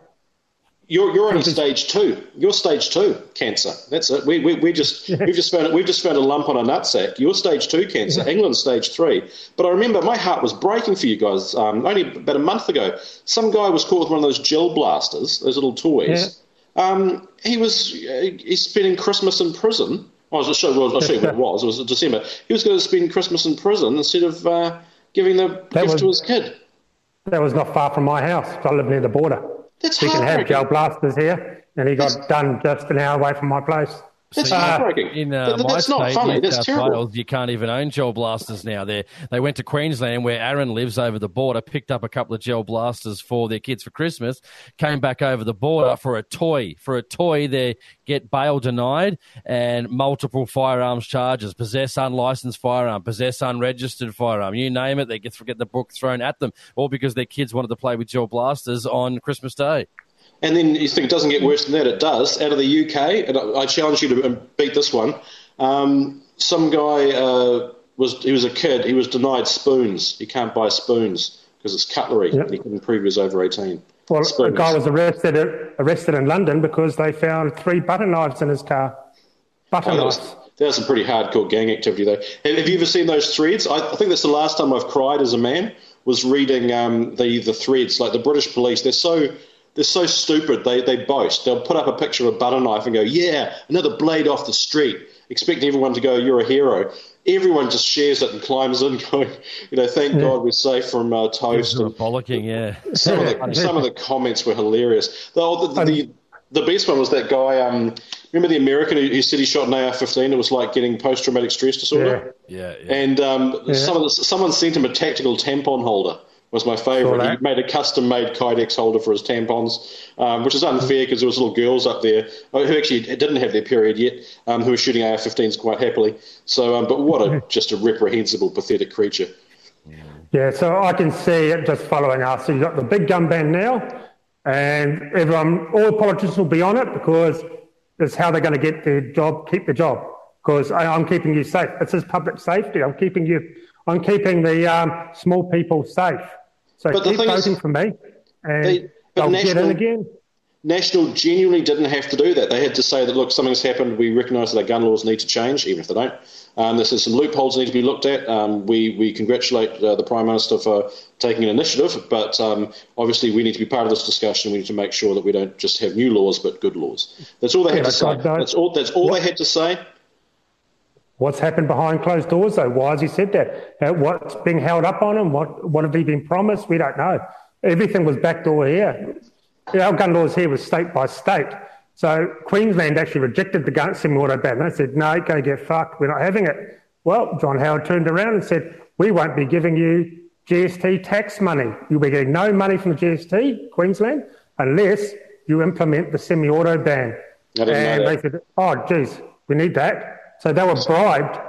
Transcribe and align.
you're, 0.89 1.13
you're 1.13 1.27
only 1.29 1.43
stage 1.43 1.87
two. 1.87 2.25
You're 2.35 2.53
stage 2.53 2.89
two 2.89 3.21
cancer. 3.33 3.73
That's 3.89 4.09
it. 4.09 4.25
We, 4.25 4.39
we, 4.39 4.55
we 4.55 4.71
just, 4.71 5.09
we've, 5.19 5.35
just 5.35 5.51
found, 5.51 5.73
we've 5.73 5.85
just 5.85 6.01
found 6.01 6.15
a 6.15 6.21
lump 6.21 6.47
on 6.47 6.55
a 6.55 6.63
nutsack. 6.63 7.19
You're 7.19 7.33
stage 7.33 7.67
two 7.67 7.87
cancer. 7.87 8.21
Yeah. 8.21 8.29
England's 8.29 8.59
stage 8.59 8.93
three. 8.93 9.29
But 9.57 9.65
I 9.65 9.69
remember 9.69 10.01
my 10.01 10.17
heart 10.17 10.41
was 10.41 10.53
breaking 10.53 10.95
for 10.95 11.07
you 11.07 11.17
guys 11.17 11.53
um, 11.55 11.85
only 11.85 12.15
about 12.15 12.37
a 12.37 12.39
month 12.39 12.69
ago. 12.69 12.97
Some 13.25 13.51
guy 13.51 13.69
was 13.69 13.83
caught 13.83 14.01
with 14.01 14.09
one 14.09 14.19
of 14.19 14.23
those 14.23 14.39
gel 14.39 14.73
blasters, 14.73 15.39
those 15.39 15.55
little 15.55 15.73
toys. 15.73 16.41
Yeah. 16.75 16.89
Um, 16.89 17.27
he 17.43 17.57
was 17.57 17.91
he's 17.91 18.61
spending 18.61 18.95
Christmas 18.95 19.41
in 19.41 19.53
prison. 19.53 20.09
I 20.31 20.35
was 20.35 20.57
show, 20.57 20.77
well, 20.77 20.93
I'll 20.93 21.01
show 21.01 21.13
you 21.13 21.21
what 21.21 21.29
it 21.29 21.35
was. 21.37 21.63
It 21.63 21.67
was 21.67 21.83
December. 21.85 22.23
He 22.47 22.53
was 22.53 22.63
going 22.63 22.77
to 22.77 22.83
spend 22.83 23.11
Christmas 23.11 23.45
in 23.45 23.55
prison 23.55 23.97
instead 23.97 24.23
of 24.23 24.45
uh, 24.45 24.77
giving 25.13 25.37
the 25.37 25.47
that 25.71 25.85
gift 25.85 25.93
was, 25.93 26.01
to 26.01 26.07
his 26.07 26.21
kid. 26.21 26.55
That 27.25 27.41
was 27.41 27.53
not 27.53 27.73
far 27.73 27.93
from 27.93 28.03
my 28.03 28.21
house. 28.21 28.47
I 28.63 28.73
live 28.73 28.87
near 28.87 29.01
the 29.01 29.09
border. 29.09 29.56
That's 29.81 30.01
we 30.01 30.09
can 30.09 30.23
have 30.23 30.47
gel 30.47 30.65
blasters 30.65 31.15
here, 31.15 31.65
and 31.75 31.87
he 31.87 31.95
got 31.95 32.11
that's, 32.11 32.27
done 32.27 32.59
just 32.63 32.89
an 32.89 32.99
hour 32.99 33.19
away 33.19 33.33
from 33.33 33.47
my 33.49 33.61
place. 33.61 34.01
That's 34.35 34.49
so, 34.49 34.57
heartbreaking. 34.57 35.15
In 35.15 35.33
uh, 35.33 35.55
that, 35.55 35.67
that's 35.67 35.87
not 35.87 36.11
funny. 36.11 36.41
That's 36.41 36.65
terrible. 36.65 36.91
Wales, 36.91 37.15
you 37.15 37.23
can't 37.23 37.49
even 37.49 37.69
own 37.69 37.89
gel 37.91 38.11
blasters 38.11 38.65
now. 38.65 38.83
They 38.83 39.05
they 39.31 39.39
went 39.39 39.55
to 39.55 39.63
Queensland, 39.63 40.25
where 40.25 40.39
Aaron 40.39 40.73
lives 40.73 40.97
over 40.99 41.17
the 41.17 41.29
border, 41.29 41.61
picked 41.61 41.91
up 41.91 42.03
a 42.03 42.09
couple 42.09 42.35
of 42.35 42.41
gel 42.41 42.63
blasters 42.63 43.21
for 43.21 43.47
their 43.47 43.59
kids 43.59 43.83
for 43.83 43.89
Christmas, 43.89 44.41
came 44.77 44.99
back 44.99 45.21
over 45.21 45.45
the 45.45 45.53
border 45.53 45.95
for 45.95 46.17
a 46.17 46.23
toy. 46.23 46.75
For 46.77 46.97
a 46.97 47.01
toy, 47.01 47.47
they 47.47 47.75
get 48.05 48.29
bail 48.29 48.59
denied 48.59 49.17
and 49.45 49.89
multiple 49.89 50.45
firearms 50.45 51.07
charges: 51.07 51.53
possess 51.53 51.95
unlicensed 51.95 52.59
firearm, 52.59 53.03
possess 53.03 53.41
unregistered 53.41 54.13
firearm. 54.13 54.55
You 54.55 54.69
name 54.69 54.99
it, 54.99 55.07
they 55.07 55.19
get 55.19 55.37
get 55.45 55.57
the 55.57 55.65
book 55.65 55.93
thrown 55.93 56.21
at 56.21 56.39
them, 56.39 56.51
all 56.75 56.89
because 56.89 57.13
their 57.13 57.25
kids 57.25 57.53
wanted 57.53 57.69
to 57.69 57.77
play 57.77 57.95
with 57.95 58.09
gel 58.09 58.27
blasters 58.27 58.85
on 58.85 59.19
Christmas 59.19 59.55
Day. 59.55 59.87
And 60.41 60.55
then 60.55 60.75
you 60.75 60.87
think 60.87 61.05
it 61.05 61.09
doesn't 61.09 61.29
get 61.29 61.41
worse 61.41 61.65
than 61.65 61.73
that. 61.73 61.87
It 61.87 61.99
does. 61.99 62.39
Out 62.41 62.51
of 62.51 62.59
the 62.59 62.85
UK, 62.85 63.27
and 63.27 63.37
I 63.57 63.65
challenge 63.65 64.01
you 64.01 64.21
to 64.21 64.29
beat 64.57 64.73
this 64.75 64.93
one. 64.93 65.15
Um, 65.57 66.21
some 66.37 66.69
guy 66.69 67.11
uh, 67.11 67.71
was 67.97 68.21
he 68.23 68.31
was 68.31 68.45
a 68.45 68.49
kid. 68.49 68.85
He 68.85 68.93
was 68.93 69.07
denied 69.07 69.47
spoons. 69.47 70.17
He 70.17 70.25
can't 70.25 70.53
buy 70.53 70.69
spoons 70.69 71.43
because 71.57 71.73
it's 71.73 71.85
cutlery. 71.85 72.31
Yep. 72.33 72.45
And 72.45 72.53
he 72.53 72.57
couldn't 72.59 72.81
prove 72.81 73.01
he 73.01 73.05
was 73.05 73.17
over 73.17 73.43
eighteen. 73.43 73.81
Well, 74.09 74.23
spoons. 74.23 74.53
a 74.53 74.57
guy 74.57 74.73
was 74.73 74.85
arrested 74.85 75.35
arrested 75.79 76.13
in 76.13 76.27
London 76.27 76.61
because 76.61 76.95
they 76.95 77.11
found 77.11 77.55
three 77.55 77.79
butter 77.79 78.05
knives 78.05 78.41
in 78.41 78.49
his 78.49 78.61
car. 78.61 78.97
Butter 79.71 79.91
oh, 79.91 79.97
knives. 79.97 80.35
That's 80.57 80.77
some 80.77 80.85
pretty 80.85 81.03
hardcore 81.03 81.49
gang 81.49 81.69
activity, 81.69 82.03
though. 82.03 82.21
Have 82.43 82.67
you 82.67 82.77
ever 82.77 82.85
seen 82.85 83.05
those 83.05 83.35
threads? 83.35 83.67
I, 83.67 83.77
I 83.77 83.95
think 83.95 84.09
that's 84.09 84.23
the 84.23 84.27
last 84.27 84.57
time 84.57 84.73
I've 84.73 84.87
cried 84.87 85.21
as 85.21 85.33
a 85.33 85.37
man. 85.37 85.73
Was 86.05 86.23
reading 86.23 86.71
um, 86.71 87.15
the 87.15 87.39
the 87.39 87.53
threads. 87.53 87.99
Like 87.99 88.13
the 88.13 88.19
British 88.19 88.53
police, 88.53 88.81
they're 88.81 88.91
so 88.91 89.35
they're 89.77 89.83
so 89.83 90.07
stupid. 90.07 90.63
They 90.63 90.81
they 90.81 91.05
boast. 91.05 91.45
They'll 91.45 91.61
put 91.61 91.77
up 91.77 91.85
a 91.85 91.93
picture 91.93 92.27
of 92.27 92.33
a 92.33 92.37
butter 92.37 92.59
knife 92.59 92.87
and 92.87 92.95
go, 92.95 93.01
"Yeah, 93.01 93.53
another 93.69 93.95
blade 93.95 94.27
off 94.27 94.47
the 94.47 94.51
street," 94.51 94.97
expecting 95.29 95.67
everyone 95.67 95.93
to 95.93 96.01
go, 96.01 96.15
"You're 96.15 96.39
a 96.39 96.45
hero." 96.45 96.91
Everyone 97.27 97.69
just 97.69 97.85
shares 97.85 98.23
it 98.23 98.31
and 98.31 98.41
climbs 98.41 98.81
in, 98.81 98.97
going, 99.11 99.29
"You 99.69 99.77
know, 99.77 99.87
thank 99.87 100.15
yeah. 100.15 100.21
God 100.21 100.43
we're 100.43 100.51
safe 100.51 100.89
from 100.89 101.13
uh, 101.13 101.29
toast." 101.29 101.79
And 101.79 101.91
bollocking, 101.91 102.43
yeah. 102.43 102.77
Some 102.95 103.19
of 103.19 103.25
the 103.27 103.53
some 103.53 103.77
of 103.77 103.83
the 103.83 103.91
comments 103.91 104.47
were 104.47 104.55
hilarious. 104.55 105.29
The, 105.35 105.67
the, 105.67 105.83
the, 105.83 106.09
the 106.53 106.65
best 106.65 106.87
one 106.87 106.97
was 106.97 107.11
that 107.11 107.29
guy. 107.29 107.61
Um, 107.61 107.93
remember 108.33 108.47
the 108.47 108.57
American 108.57 108.97
who, 108.97 109.07
who 109.09 109.21
said 109.21 109.37
he 109.37 109.45
shot 109.45 109.67
an 109.67 109.75
AR-15? 109.75 110.31
It 110.31 110.37
was 110.37 110.51
like 110.51 110.73
getting 110.73 110.97
post-traumatic 110.97 111.51
stress 111.51 111.77
disorder. 111.77 112.33
Yeah, 112.47 112.57
yeah. 112.57 112.75
yeah. 112.83 112.93
And 112.95 113.19
um, 113.19 113.61
yeah. 113.67 113.75
Some 113.75 114.01
the, 114.01 114.09
someone 114.09 114.51
sent 114.51 114.75
him 114.75 114.85
a 114.85 114.91
tactical 114.91 115.37
tampon 115.37 115.83
holder 115.83 116.17
was 116.51 116.65
my 116.65 116.75
favourite. 116.75 117.37
He 117.37 117.43
made 117.43 117.59
a 117.59 117.67
custom 117.67 118.07
made 118.07 118.35
Kydex 118.35 118.75
holder 118.75 118.99
for 118.99 119.11
his 119.11 119.21
tampons, 119.21 120.09
um, 120.17 120.43
which 120.43 120.55
is 120.55 120.63
unfair 120.63 121.05
because 121.05 121.19
there 121.19 121.27
was 121.27 121.37
little 121.37 121.53
girls 121.53 121.85
up 121.85 122.01
there 122.01 122.29
uh, 122.53 122.63
who 122.63 122.77
actually 122.77 123.01
didn't 123.01 123.35
have 123.37 123.51
their 123.51 123.61
period 123.61 123.97
yet, 123.97 124.13
um, 124.47 124.63
who 124.63 124.71
were 124.71 124.77
shooting 124.77 125.03
AR-15s 125.03 125.59
quite 125.59 125.79
happily. 125.79 126.15
So, 126.45 126.75
um, 126.75 126.87
but 126.87 127.01
what 127.01 127.21
a 127.21 127.43
just 127.49 127.71
a 127.71 127.77
reprehensible, 127.77 128.49
pathetic 128.49 128.91
creature. 128.91 129.27
Yeah, 130.31 130.51
so 130.51 130.83
I 130.83 130.91
can 130.91 131.11
see 131.11 131.51
it 131.51 131.65
just 131.65 131.83
following 131.83 132.21
us. 132.21 132.45
So 132.45 132.51
you've 132.51 132.61
got 132.61 132.75
the 132.75 132.83
big 132.83 133.07
gun 133.07 133.29
ban 133.29 133.51
now, 133.51 133.87
and 134.43 135.01
everyone, 135.13 135.67
all 135.73 135.93
politicians 135.93 136.37
will 136.37 136.45
be 136.45 136.61
on 136.61 136.75
it 136.75 136.93
because 136.93 137.43
it's 137.99 138.13
how 138.13 138.29
they're 138.31 138.41
going 138.41 138.53
to 138.53 138.59
get 138.59 138.83
their 138.83 138.99
job, 138.99 139.49
keep 139.49 139.65
the 139.65 139.73
job. 139.73 140.05
Because 140.45 140.71
I'm 140.71 141.05
keeping 141.05 141.33
you 141.33 141.43
safe. 141.43 141.69
It's 141.81 141.91
just 141.91 142.07
public 142.07 142.39
safety. 142.39 142.81
I'm 142.81 142.93
keeping 142.93 143.25
you 143.25 143.41
I'm 143.87 144.03
keeping 144.03 144.43
the 144.43 144.67
um, 144.67 145.09
small 145.13 145.49
people 145.49 145.85
safe. 145.85 146.19
So 146.77 146.91
but 146.91 147.03
keep 147.03 147.17
voting 147.17 147.53
is, 147.53 147.59
for 147.59 147.67
me, 147.67 147.91
and 148.43 148.65
they, 148.65 148.89
they'll 149.15 149.29
national, 149.29 149.53
get 149.53 149.63
in 149.63 149.71
again. 149.71 150.07
National 150.63 151.13
genuinely 151.13 151.61
didn't 151.61 151.85
have 151.85 152.09
to 152.09 152.17
do 152.17 152.33
that. 152.33 152.49
They 152.49 152.61
had 152.61 152.75
to 152.75 152.83
say 152.83 153.05
that, 153.05 153.15
look, 153.15 153.31
something's 153.31 153.61
happened. 153.61 153.97
We 153.97 154.13
recognise 154.13 154.51
that 154.51 154.59
our 154.59 154.67
gun 154.67 154.83
laws 154.83 155.05
need 155.05 155.19
to 155.19 155.27
change, 155.27 155.65
even 155.65 155.79
if 155.79 155.87
they 155.87 155.93
don't. 155.93 156.13
Um, 156.57 156.75
there's 156.75 157.03
some 157.03 157.13
loopholes 157.13 157.55
that 157.55 157.61
need 157.61 157.67
to 157.67 157.73
be 157.73 157.81
looked 157.81 158.05
at. 158.05 158.27
Um, 158.27 158.65
we, 158.65 158.97
we 158.97 159.13
congratulate 159.13 159.81
uh, 159.81 159.95
the 159.95 160.03
Prime 160.03 160.25
Minister 160.25 160.57
for 160.57 160.89
taking 161.19 161.43
an 161.43 161.49
initiative, 161.49 162.09
but 162.09 162.39
um, 162.41 162.73
obviously 162.97 163.31
we 163.31 163.43
need 163.43 163.53
to 163.53 163.59
be 163.59 163.65
part 163.65 163.85
of 163.85 163.91
this 163.91 164.05
discussion. 164.05 164.51
We 164.51 164.57
need 164.57 164.67
to 164.67 164.73
make 164.73 164.91
sure 164.91 165.15
that 165.15 165.23
we 165.23 165.31
don't 165.31 165.57
just 165.57 165.79
have 165.79 165.95
new 165.95 166.11
laws, 166.11 166.37
but 166.39 166.59
good 166.59 166.75
laws. 166.75 167.31
That's 167.39 167.55
all 167.55 167.63
they 167.63 167.71
had 167.71 167.79
yeah, 167.79 167.83
to 167.83 167.91
say. 167.91 168.17
That's 168.17 168.53
all, 168.53 168.73
that's 168.73 168.91
all 168.91 169.11
they 169.13 169.21
had 169.21 169.37
to 169.37 169.45
say. 169.45 169.79
What's 171.17 171.39
happened 171.39 171.67
behind 171.67 172.03
closed 172.03 172.29
doors, 172.29 172.55
though? 172.55 172.69
Why 172.69 172.91
has 172.91 173.01
he 173.01 173.07
said 173.07 173.31
that? 173.33 173.75
Uh, 173.81 173.93
what's 173.93 174.35
being 174.45 174.59
held 174.59 174.85
up 174.85 175.01
on 175.01 175.17
him? 175.17 175.31
What, 175.31 175.67
what 175.69 175.83
have 175.83 175.93
he 175.93 176.03
been 176.03 176.25
promised? 176.25 176.69
We 176.69 176.77
don't 176.77 176.97
know. 176.97 177.19
Everything 177.63 178.05
was 178.05 178.17
backdoor 178.17 178.67
here. 178.67 179.15
Our 179.73 179.93
gun 179.93 180.13
laws 180.13 180.35
here 180.35 180.47
was 180.47 180.63
state 180.63 180.93
by 180.93 181.07
state. 181.07 181.47
So 181.95 182.31
Queensland 182.45 182.99
actually 182.99 183.21
rejected 183.21 183.65
the 183.65 183.71
gun 183.71 183.95
semi-auto 183.95 184.37
ban. 184.37 184.59
They 184.59 184.69
said, 184.69 184.95
no, 184.95 185.19
go 185.19 185.41
get 185.41 185.65
fucked. 185.65 185.99
We're 185.99 186.07
not 186.07 186.21
having 186.21 186.45
it. 186.45 186.79
Well, 187.03 187.37
John 187.41 187.57
Howard 187.57 187.85
turned 187.85 188.07
around 188.07 188.35
and 188.35 188.43
said, 188.43 188.79
we 188.99 189.09
won't 189.09 189.35
be 189.35 189.45
giving 189.45 189.75
you 189.75 190.19
GST 190.47 191.03
tax 191.03 191.41
money. 191.41 191.71
You'll 191.89 191.99
be 191.99 192.11
getting 192.11 192.31
no 192.31 192.53
money 192.53 192.77
from 192.77 192.91
the 192.91 192.97
GST, 192.97 193.71
Queensland, 193.71 194.23
unless 194.59 195.13
you 195.47 195.63
implement 195.63 196.11
the 196.11 196.19
semi-auto 196.19 196.77
ban. 196.77 197.17
And 197.97 198.07
they 198.07 198.21
said, 198.21 198.41
oh, 198.57 198.85
geez, 198.87 199.19
we 199.47 199.55
need 199.55 199.73
that. 199.73 200.16
So 200.39 200.53
they 200.53 200.63
were 200.63 200.75
bribed 200.85 201.39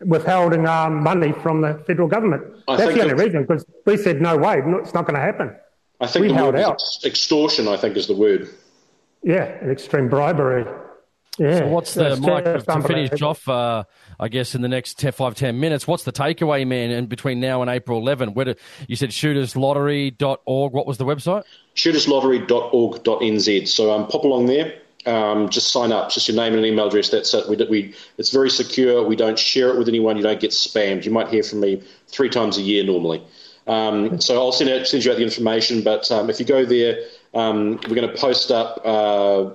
withholding 0.00 0.66
um, 0.66 1.02
money 1.02 1.32
from 1.32 1.60
the 1.62 1.82
federal 1.86 2.08
government. 2.08 2.42
I 2.68 2.76
That's 2.76 2.94
the 2.94 3.02
only 3.02 3.14
reason, 3.14 3.42
because 3.42 3.64
we 3.86 3.96
said, 3.96 4.20
no 4.20 4.36
way, 4.36 4.62
it's 4.82 4.94
not 4.94 5.06
going 5.06 5.14
to 5.14 5.20
happen. 5.20 5.54
I 6.00 6.06
think 6.06 6.22
we 6.22 6.28
the 6.28 6.34
word 6.42 6.56
out. 6.56 6.82
extortion, 7.04 7.68
I 7.68 7.76
think, 7.76 7.96
is 7.96 8.06
the 8.06 8.16
word. 8.16 8.48
Yeah, 9.22 9.44
an 9.44 9.70
extreme 9.70 10.08
bribery. 10.08 10.66
Yeah. 11.38 11.60
So 11.60 11.68
what's 11.68 11.94
the 11.94 12.16
Mike 12.16 12.44
to 12.44 12.82
finish 12.82 13.22
off? 13.22 13.48
Uh, 13.48 13.84
I 14.20 14.28
guess 14.28 14.54
in 14.54 14.60
the 14.62 14.68
next 14.68 15.00
10, 15.00 15.12
five 15.12 15.34
ten 15.34 15.58
minutes. 15.58 15.88
What's 15.88 16.04
the 16.04 16.12
takeaway, 16.12 16.64
man? 16.66 16.90
And 16.90 17.08
between 17.08 17.40
now 17.40 17.62
and 17.62 17.70
April 17.70 17.98
11, 17.98 18.34
where 18.34 18.44
do, 18.44 18.54
you 18.86 18.94
said 18.96 19.10
shooterslottery.org. 19.10 20.72
What 20.72 20.86
was 20.86 20.98
the 20.98 21.04
website? 21.04 21.42
Shooterslottery.org.nz. 21.74 23.68
So 23.68 23.92
um, 23.92 24.06
pop 24.06 24.22
along 24.24 24.46
there. 24.46 24.80
Um, 25.06 25.50
just 25.50 25.70
sign 25.70 25.92
up. 25.92 26.10
Just 26.10 26.28
your 26.28 26.36
name 26.36 26.54
and 26.54 26.64
an 26.64 26.64
email 26.64 26.88
address. 26.88 27.10
That's 27.10 27.34
it. 27.34 27.48
We, 27.48 27.56
we, 27.66 27.94
it's 28.16 28.30
very 28.30 28.50
secure. 28.50 29.04
We 29.06 29.16
don't 29.16 29.38
share 29.38 29.68
it 29.68 29.78
with 29.78 29.88
anyone. 29.88 30.16
You 30.16 30.22
don't 30.22 30.40
get 30.40 30.52
spammed. 30.52 31.04
You 31.04 31.10
might 31.10 31.28
hear 31.28 31.42
from 31.42 31.60
me 31.60 31.82
three 32.08 32.30
times 32.30 32.56
a 32.56 32.62
year 32.62 32.84
normally. 32.84 33.22
Um, 33.66 34.20
so 34.20 34.36
I'll 34.38 34.52
send, 34.52 34.70
out, 34.70 34.86
send 34.86 35.04
you 35.04 35.12
out 35.12 35.18
the 35.18 35.24
information. 35.24 35.82
But 35.82 36.10
um, 36.10 36.30
if 36.30 36.40
you 36.40 36.46
go 36.46 36.64
there, 36.64 37.00
um, 37.34 37.80
we're 37.88 37.94
going 37.94 38.08
to 38.08 38.16
post 38.16 38.50
up. 38.50 38.80
Uh, 38.84 39.50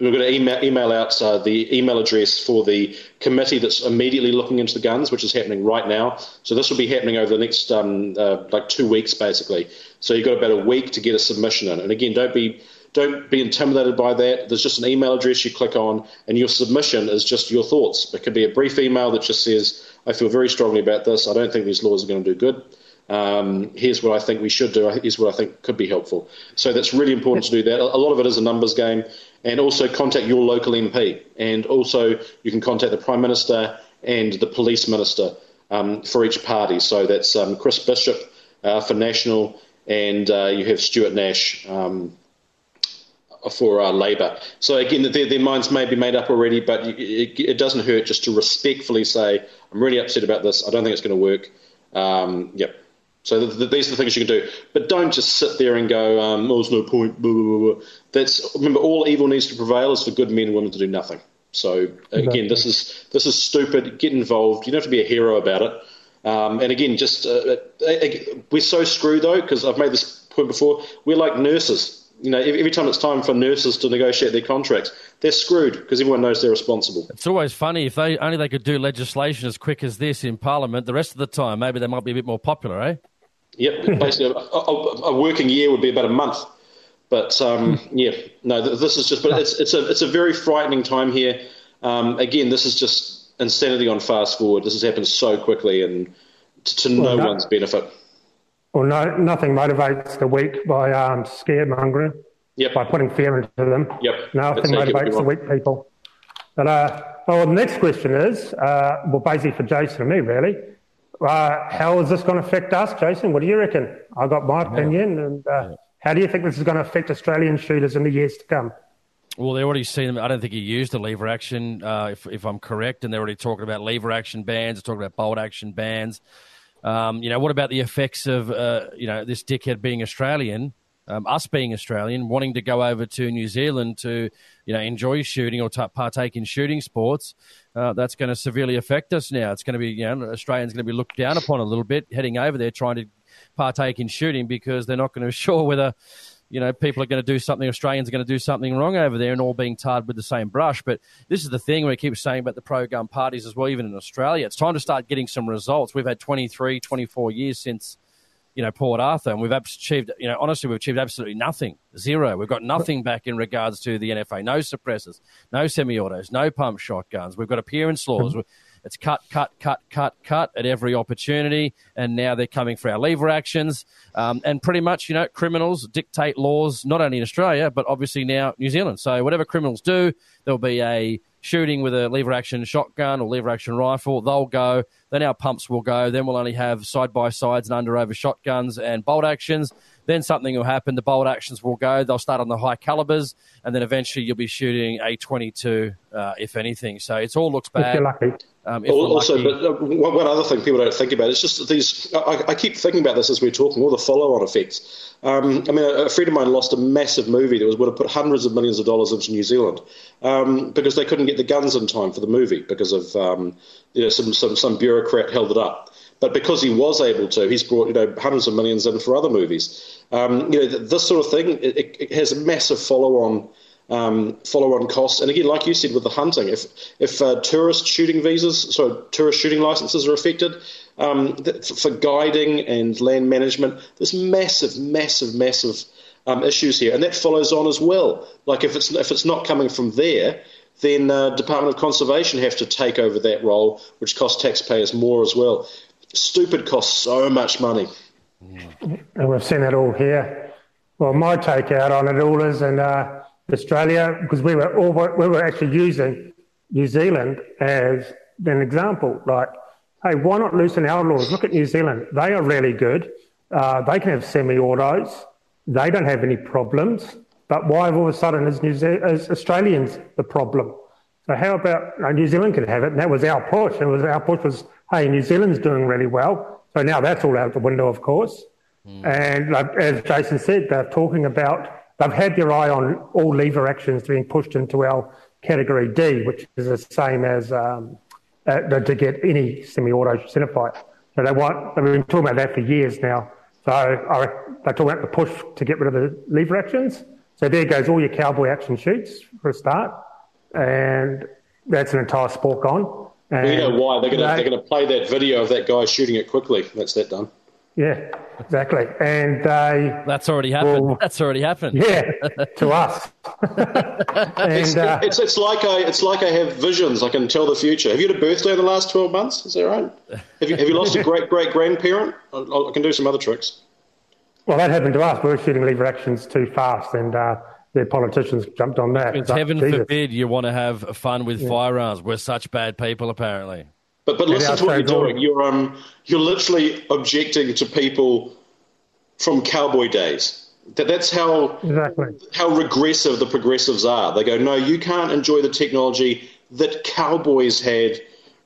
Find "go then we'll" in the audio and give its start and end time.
185.80-186.36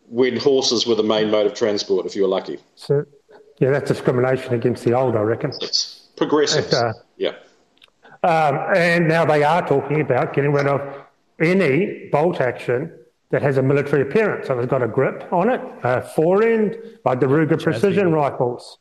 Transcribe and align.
when 0.08 0.36
horses 0.36 0.86
were 0.86 0.94
the 0.94 1.02
main 1.02 1.30
mode 1.30 1.46
of 1.46 1.54
transport. 1.54 2.06
If 2.06 2.16
you 2.16 2.22
were 2.22 2.28
lucky. 2.28 2.58
So 2.76 3.06
yeah, 3.58 3.70
that's 3.70 3.88
discrimination 3.88 4.52
against 4.54 4.84
the 4.84 4.94
old, 4.94 5.16
I 5.16 5.20
reckon. 5.20 5.52
It's 5.60 6.08
progressive. 6.16 6.72
Uh, 6.72 6.92
yeah. 7.16 7.34
Um, 8.22 8.58
and 8.74 9.06
now 9.06 9.24
they 9.24 9.42
are 9.44 9.66
talking 9.66 10.00
about 10.00 10.34
getting 10.34 10.52
rid 10.52 10.66
of 10.66 10.80
any 11.40 12.08
bolt 12.10 12.40
action 12.40 12.92
that 13.34 13.42
has 13.42 13.56
a 13.56 13.62
military 13.62 14.02
appearance. 14.02 14.46
So 14.46 14.56
it's 14.60 14.70
got 14.70 14.80
a 14.80 14.86
grip 14.86 15.26
on 15.32 15.50
it, 15.50 15.60
a 15.82 16.02
forend, 16.02 16.78
like 17.04 17.18
the 17.18 17.26
Ruger 17.26 17.60
precision 17.60 18.12
rifles. 18.12 18.78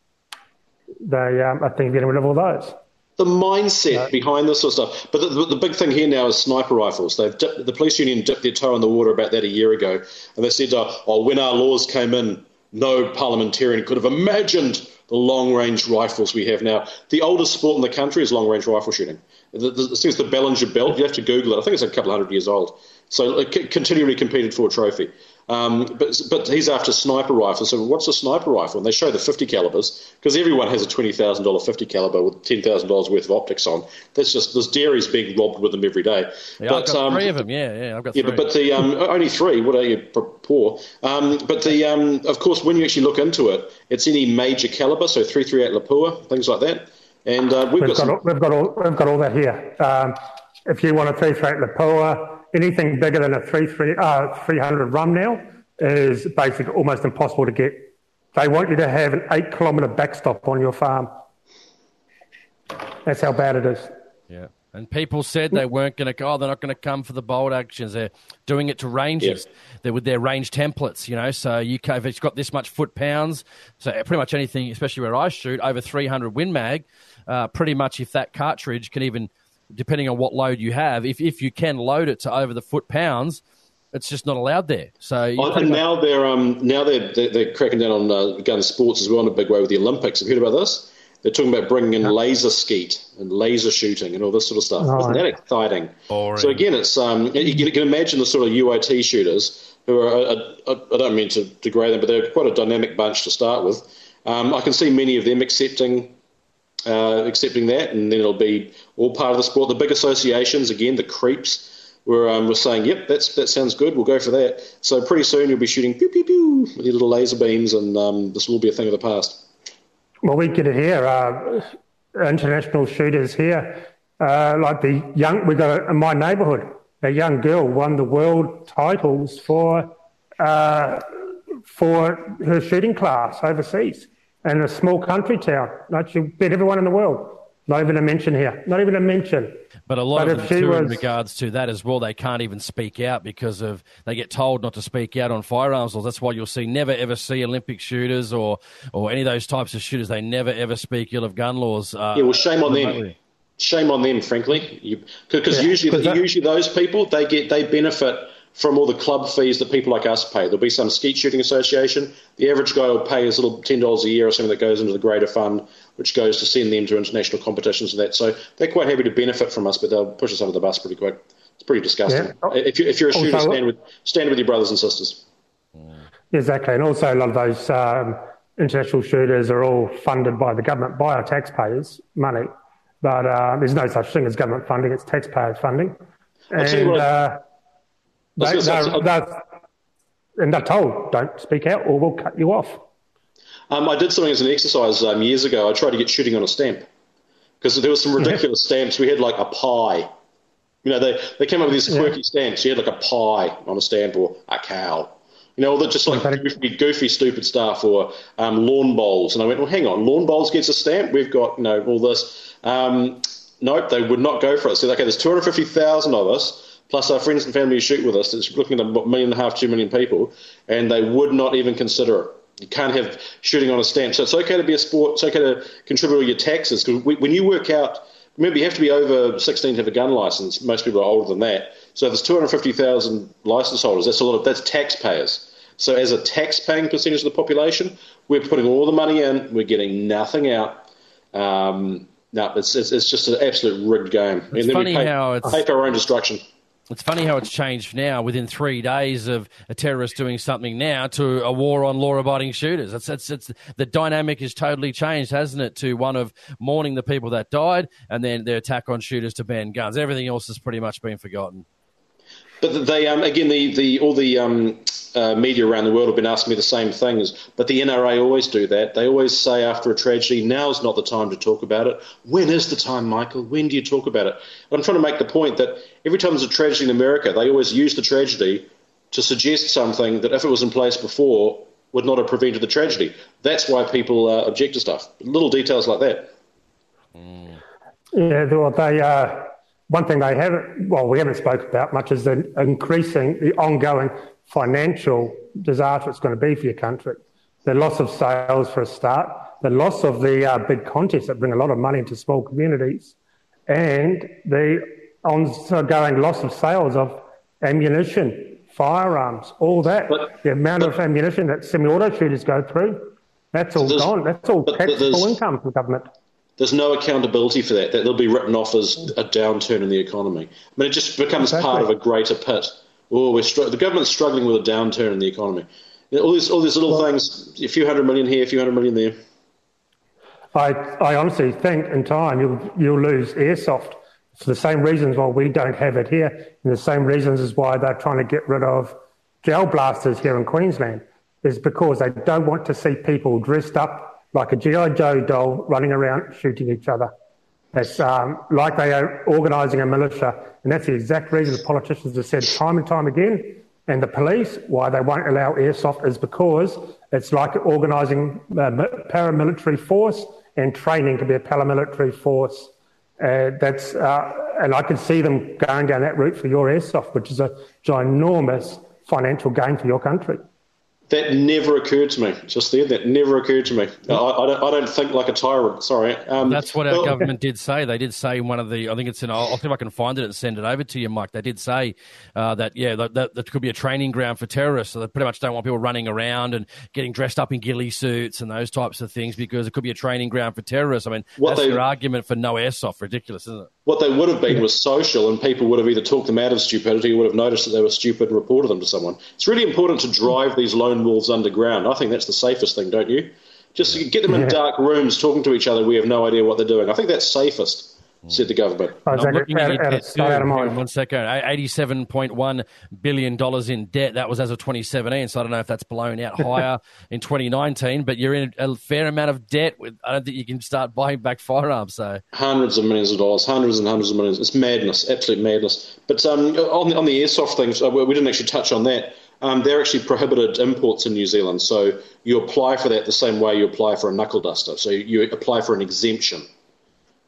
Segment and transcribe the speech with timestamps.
[1.00, 2.72] They, um, I think, getting rid of all those.
[3.18, 5.12] The mindset behind this sort of stuff.
[5.12, 7.18] But the, the, big thing here now is sniper rifles.
[7.18, 9.72] They've dipped, the police union dipped their toe in the water about that a year
[9.72, 10.04] ago,
[10.36, 14.88] and they said, uh, "Oh, when our laws came in, no parliamentarian could have imagined
[15.08, 16.88] the long range rifles we have now.
[17.10, 19.20] The oldest sport in the country is long range rifle shooting.
[19.52, 21.60] The, the, the, the Ballinger belt, you have to Google it.
[21.60, 22.80] I think it's a couple hundred years old.
[23.14, 25.12] So it continually competed for a trophy.
[25.48, 27.70] Um, but but he's after sniper rifles.
[27.70, 28.80] So what's a sniper rifle?
[28.80, 33.12] And they show the 50 calibers because everyone has a $20,000 50 caliber with $10,000
[33.12, 33.84] worth of optics on.
[34.16, 36.22] That's just there's dairies being robbed with them every day.
[36.60, 37.52] Yeah, but, I've got um, three of them.
[37.52, 38.32] Yeah, yeah, I've got yeah, three.
[38.32, 39.62] But, but the um, only three.
[39.62, 40.80] What are you poor?
[41.04, 44.70] Um, but the um, of course when you actually look into it, it's any major
[44.70, 46.90] caliber, so 338 Lapua, things like that.
[47.28, 48.10] And uh, we've, we've, got, got some...
[48.10, 49.76] all, we've got all we've got all that here.
[49.80, 50.16] Um,
[50.66, 55.14] if you want a 338 Lapua anything bigger than a three, three, uh, 300 rum
[55.14, 55.42] now
[55.80, 57.74] is basically almost impossible to get.
[58.36, 61.08] They want you to have an eight kilometre backstop on your farm.
[63.06, 63.90] That's how bad it is.
[64.28, 64.48] Yeah.
[64.76, 67.22] And people said they weren't going to, oh, they're not going to come for the
[67.22, 67.94] bolt actions.
[67.94, 68.10] They're
[68.48, 69.46] doing it to ranges.
[69.84, 71.30] They're with their range templates, you know.
[71.30, 73.46] So you can, if it's got this much foot pounds,
[73.78, 76.86] so pretty much anything, especially where I shoot, over 300 Win Mag,
[77.28, 79.30] uh, pretty much if that cartridge can even
[79.74, 82.62] depending on what load you have, if, if you can load it to over the
[82.62, 83.42] foot pounds,
[83.94, 84.90] it's just not allowed there.
[85.00, 89.02] So and now they're um, now they're, they're, they're cracking down on uh, gun sports
[89.02, 90.20] as well in a big way with the Olympics.
[90.20, 90.92] Have you heard about this?
[91.22, 94.64] They're talking about bringing in laser skeet and laser shooting and all this sort of
[94.64, 95.00] stuff.
[95.00, 95.90] Isn't that exciting?
[96.10, 96.38] Boring.
[96.38, 100.10] So again, it's um, you can imagine the sort of UIT shooters who are.
[100.10, 100.36] Uh,
[100.68, 103.64] uh, I don't mean to degrade them, but they're quite a dynamic bunch to start
[103.64, 103.82] with.
[104.26, 106.14] Um, I can see many of them accepting
[106.86, 109.70] uh, accepting that, and then it'll be all part of the sport.
[109.70, 111.70] The big associations, again, the creeps,
[112.06, 114.62] were, um, were saying, yep, that's, that sounds good, we'll go for that.
[114.82, 117.96] So pretty soon you'll be shooting pew, pew, pew with your little laser beams, and
[117.98, 119.46] um, this will be a thing of the past.
[120.22, 121.06] Well, we get it here.
[121.06, 121.62] Uh,
[122.16, 123.88] international shooters here,
[124.20, 126.68] uh, like the young, We've got a, in my neighbourhood,
[127.02, 129.96] a young girl won the world titles for
[130.40, 131.00] uh,
[131.66, 134.08] for her shooting class overseas
[134.46, 135.70] in a small country town.
[135.90, 137.30] Like she beat everyone in the world.
[137.66, 138.62] Not even a mention here.
[138.68, 139.56] Not even a mention.
[139.88, 140.80] But a lot but of them too, was...
[140.80, 144.30] in regards to that as well, they can't even speak out because of they get
[144.30, 146.04] told not to speak out on firearms laws.
[146.04, 148.60] That's why you'll see never ever see Olympic shooters or
[148.92, 150.10] or any of those types of shooters.
[150.10, 151.96] They never ever speak ill of gun laws.
[151.96, 153.02] Uh, yeah, well, shame on remotely.
[153.02, 153.16] them.
[153.60, 156.16] Shame on them, frankly, because yeah, usually that...
[156.18, 158.18] usually those people they get they benefit
[158.54, 160.44] from all the club fees that people like us pay.
[160.44, 162.14] There'll be some skeet shooting association.
[162.38, 164.80] The average guy will pay his little ten dollars a year or something that goes
[164.80, 168.16] into the greater fund, which goes to send them to international competitions and that.
[168.16, 170.80] So they're quite happy to benefit from us, but they'll push us under the bus
[170.80, 171.24] pretty quick.
[171.56, 172.26] It's pretty disgusting.
[172.26, 172.54] Yeah.
[172.54, 175.26] If, you, if you're a shooter, also, stand with stand with your brothers and sisters.
[176.32, 178.16] Exactly, and also a lot of those um,
[178.60, 182.48] international shooters are all funded by the government, by our taxpayers' money.
[183.02, 185.96] But uh, there's no such thing as government funding; it's taxpayers' funding.
[186.52, 187.02] And,
[188.38, 189.44] they, they're, they're,
[190.38, 192.80] and they're told, don't speak out or we'll cut you off.
[193.70, 195.70] Um, I did something as an exercise um, years ago.
[195.70, 196.86] I tried to get shooting on a stamp
[197.60, 199.00] because there were some ridiculous stamps.
[199.00, 200.10] We had like a pie.
[200.84, 202.24] You know, they, they came up with these quirky yeah.
[202.24, 202.66] stamps.
[202.66, 205.10] You had like a pie on a stamp or a cow.
[205.56, 209.36] You know, all the just like goofy, goofy, stupid stuff or um, lawn bowls.
[209.36, 211.12] And I went, well, hang on, lawn bowls gets a stamp.
[211.12, 212.56] We've got, you know, all this.
[212.64, 213.22] Um,
[213.62, 214.78] nope, they would not go for it.
[214.78, 218.36] So, okay, there's 250,000 of us plus our friends and family who shoot with us.
[218.36, 220.32] It's looking at a million and a half, two million people,
[220.68, 222.28] and they would not even consider it.
[222.62, 224.14] You can't have shooting on a stamp.
[224.14, 225.14] So it's okay to be a sport.
[225.14, 227.98] It's okay to contribute all your taxes because when you work out,
[228.38, 230.62] remember you have to be over 16 to have a gun license.
[230.62, 231.74] Most people are older than that.
[231.96, 234.06] So if there's 250,000 license holders.
[234.06, 235.52] That's a lot of that's taxpayers.
[235.78, 237.98] So as a tax-paying percentage of the population,
[238.28, 239.52] we're putting all the money in.
[239.52, 240.92] We're getting nothing out.
[241.34, 244.44] Um, no, it's, it's, it's just an absolute rigged game.
[244.54, 246.40] It's funny pay, how it's for our own destruction.
[246.90, 251.08] It's funny how it's changed now within three days of a terrorist doing something now
[251.08, 252.94] to a war on law abiding shooters.
[252.94, 255.78] It's, it's, it's, the dynamic has totally changed, hasn't it?
[255.78, 259.46] To one of mourning the people that died and then their attack on shooters to
[259.46, 259.96] ban guns.
[259.96, 261.66] Everything else has pretty much been forgotten.
[262.64, 264.80] But they, um, again, the, the, all the um,
[265.16, 267.50] uh, media around the world have been asking me the same things.
[267.58, 268.94] But the NRA always do that.
[268.94, 272.02] They always say after a tragedy, now's not the time to talk about it.
[272.24, 273.44] When is the time, Michael?
[273.44, 274.36] When do you talk about it?
[274.72, 277.50] I'm trying to make the point that every time there's a tragedy in America, they
[277.50, 278.66] always use the tragedy
[279.12, 281.62] to suggest something that if it was in place before
[281.92, 283.14] would not have prevented the tragedy.
[283.42, 285.10] That's why people uh, object to stuff.
[285.20, 286.34] Little details like that.
[287.14, 287.58] Mm.
[288.14, 289.02] Yeah, well, they.
[289.02, 289.48] Uh,
[289.88, 294.10] one thing they haven't, well, we haven't spoken about much is the increasing, the ongoing
[294.46, 297.16] financial disaster it's going to be for your country.
[297.66, 299.30] The loss of sales for a start,
[299.62, 302.42] the loss of the uh, big contests that bring a lot of money into small
[302.42, 303.16] communities,
[303.68, 304.82] and the
[305.24, 307.22] ongoing loss of sales of
[307.62, 310.10] ammunition, firearms, all that.
[310.10, 313.14] But, the amount but, of ammunition that semi-auto shooters go through,
[313.54, 314.24] that's all gone.
[314.24, 316.06] That's all taxable income for government.
[316.58, 317.92] There's no accountability for that.
[317.92, 320.48] That they'll be written off as a downturn in the economy.
[320.48, 321.70] I mean, it just becomes exactly.
[321.70, 322.68] part of a greater pit
[323.14, 325.66] oh, we're str- the government's struggling with a downturn in the economy.
[326.12, 328.74] All these, all these little well, things, a few hundred million here, a few hundred
[328.74, 329.14] million there.
[330.56, 330.72] I,
[331.02, 333.94] I honestly think in time you'll, you'll lose airsoft
[334.36, 336.28] for the same reasons why we don't have it here,
[336.64, 338.96] and the same reasons as why they're trying to get rid of
[339.44, 341.02] gel blasters here in Queensland,
[341.44, 344.90] is because they don't want to see people dressed up like a G.I.
[344.90, 347.10] Joe doll running around shooting each other.
[347.76, 352.16] It's um, like they are organising a militia, and that's the exact reason the politicians
[352.16, 353.56] have said time and time again.
[353.88, 356.78] And the police, why they won't allow airsoft is because
[357.12, 358.72] it's like organising a
[359.12, 362.70] paramilitary force and training to be a paramilitary force.
[363.22, 364.32] Uh, that's uh,
[364.62, 367.58] and I can see them going down that route for your airsoft, which is a
[367.84, 370.38] ginormous financial gain for your country.
[371.14, 372.34] That never occurred to me.
[372.48, 373.84] Just there, that never occurred to me.
[374.10, 375.84] I, I, don't, I don't, think like a tyrant.
[375.84, 376.16] Sorry.
[376.16, 377.86] Um, That's what our well, government did say.
[377.86, 378.90] They did say one of the.
[378.90, 379.30] I think it's in.
[379.30, 381.30] I'll see if I can find it and send it over to you, Mike.
[381.30, 381.94] They did say
[382.36, 384.94] uh, that yeah, that, that, that, could be a training ground for terrorists.
[384.94, 387.92] So they pretty much don't want people running around and getting dressed up in ghillie
[387.92, 391.06] suits and those types of things because it could be a training ground for terrorists.
[391.06, 393.02] I mean, what that's they, their argument for no airsoft.
[393.02, 393.68] Ridiculous, isn't it?
[393.86, 396.54] What they would have been was social, and people would have either talked them out
[396.54, 399.18] of stupidity or would have noticed that they were stupid and reported them to someone.
[399.36, 401.88] It's really important to drive these lone wolves underground.
[401.88, 403.30] I think that's the safest thing, don't you?
[403.74, 404.48] Just get them in yeah.
[404.62, 405.84] dark rooms talking to each other.
[405.84, 406.90] We have no idea what they're doing.
[406.90, 407.93] I think that's safest
[408.28, 408.96] said the government.
[409.06, 412.64] Oh, I'm looking at, at, at, at One second, eighty-seven point one
[413.02, 414.14] billion dollars in debt.
[414.16, 415.28] That was as of 2017.
[415.28, 416.80] So I don't know if that's blown out higher
[417.12, 418.04] in 2019.
[418.04, 419.80] But you're in a fair amount of debt.
[419.80, 421.96] With I don't think you can start buying back firearms.
[421.96, 424.40] So hundreds of millions of dollars, hundreds and hundreds of millions.
[424.40, 426.00] It's madness, absolute madness.
[426.08, 429.14] But um, on the, on the airsoft things, uh, we didn't actually touch on that.
[429.42, 431.62] um, they're actually prohibited imports in New Zealand.
[431.62, 434.78] So you apply for that the same way you apply for a knuckle duster.
[434.78, 436.42] So you apply for an exemption.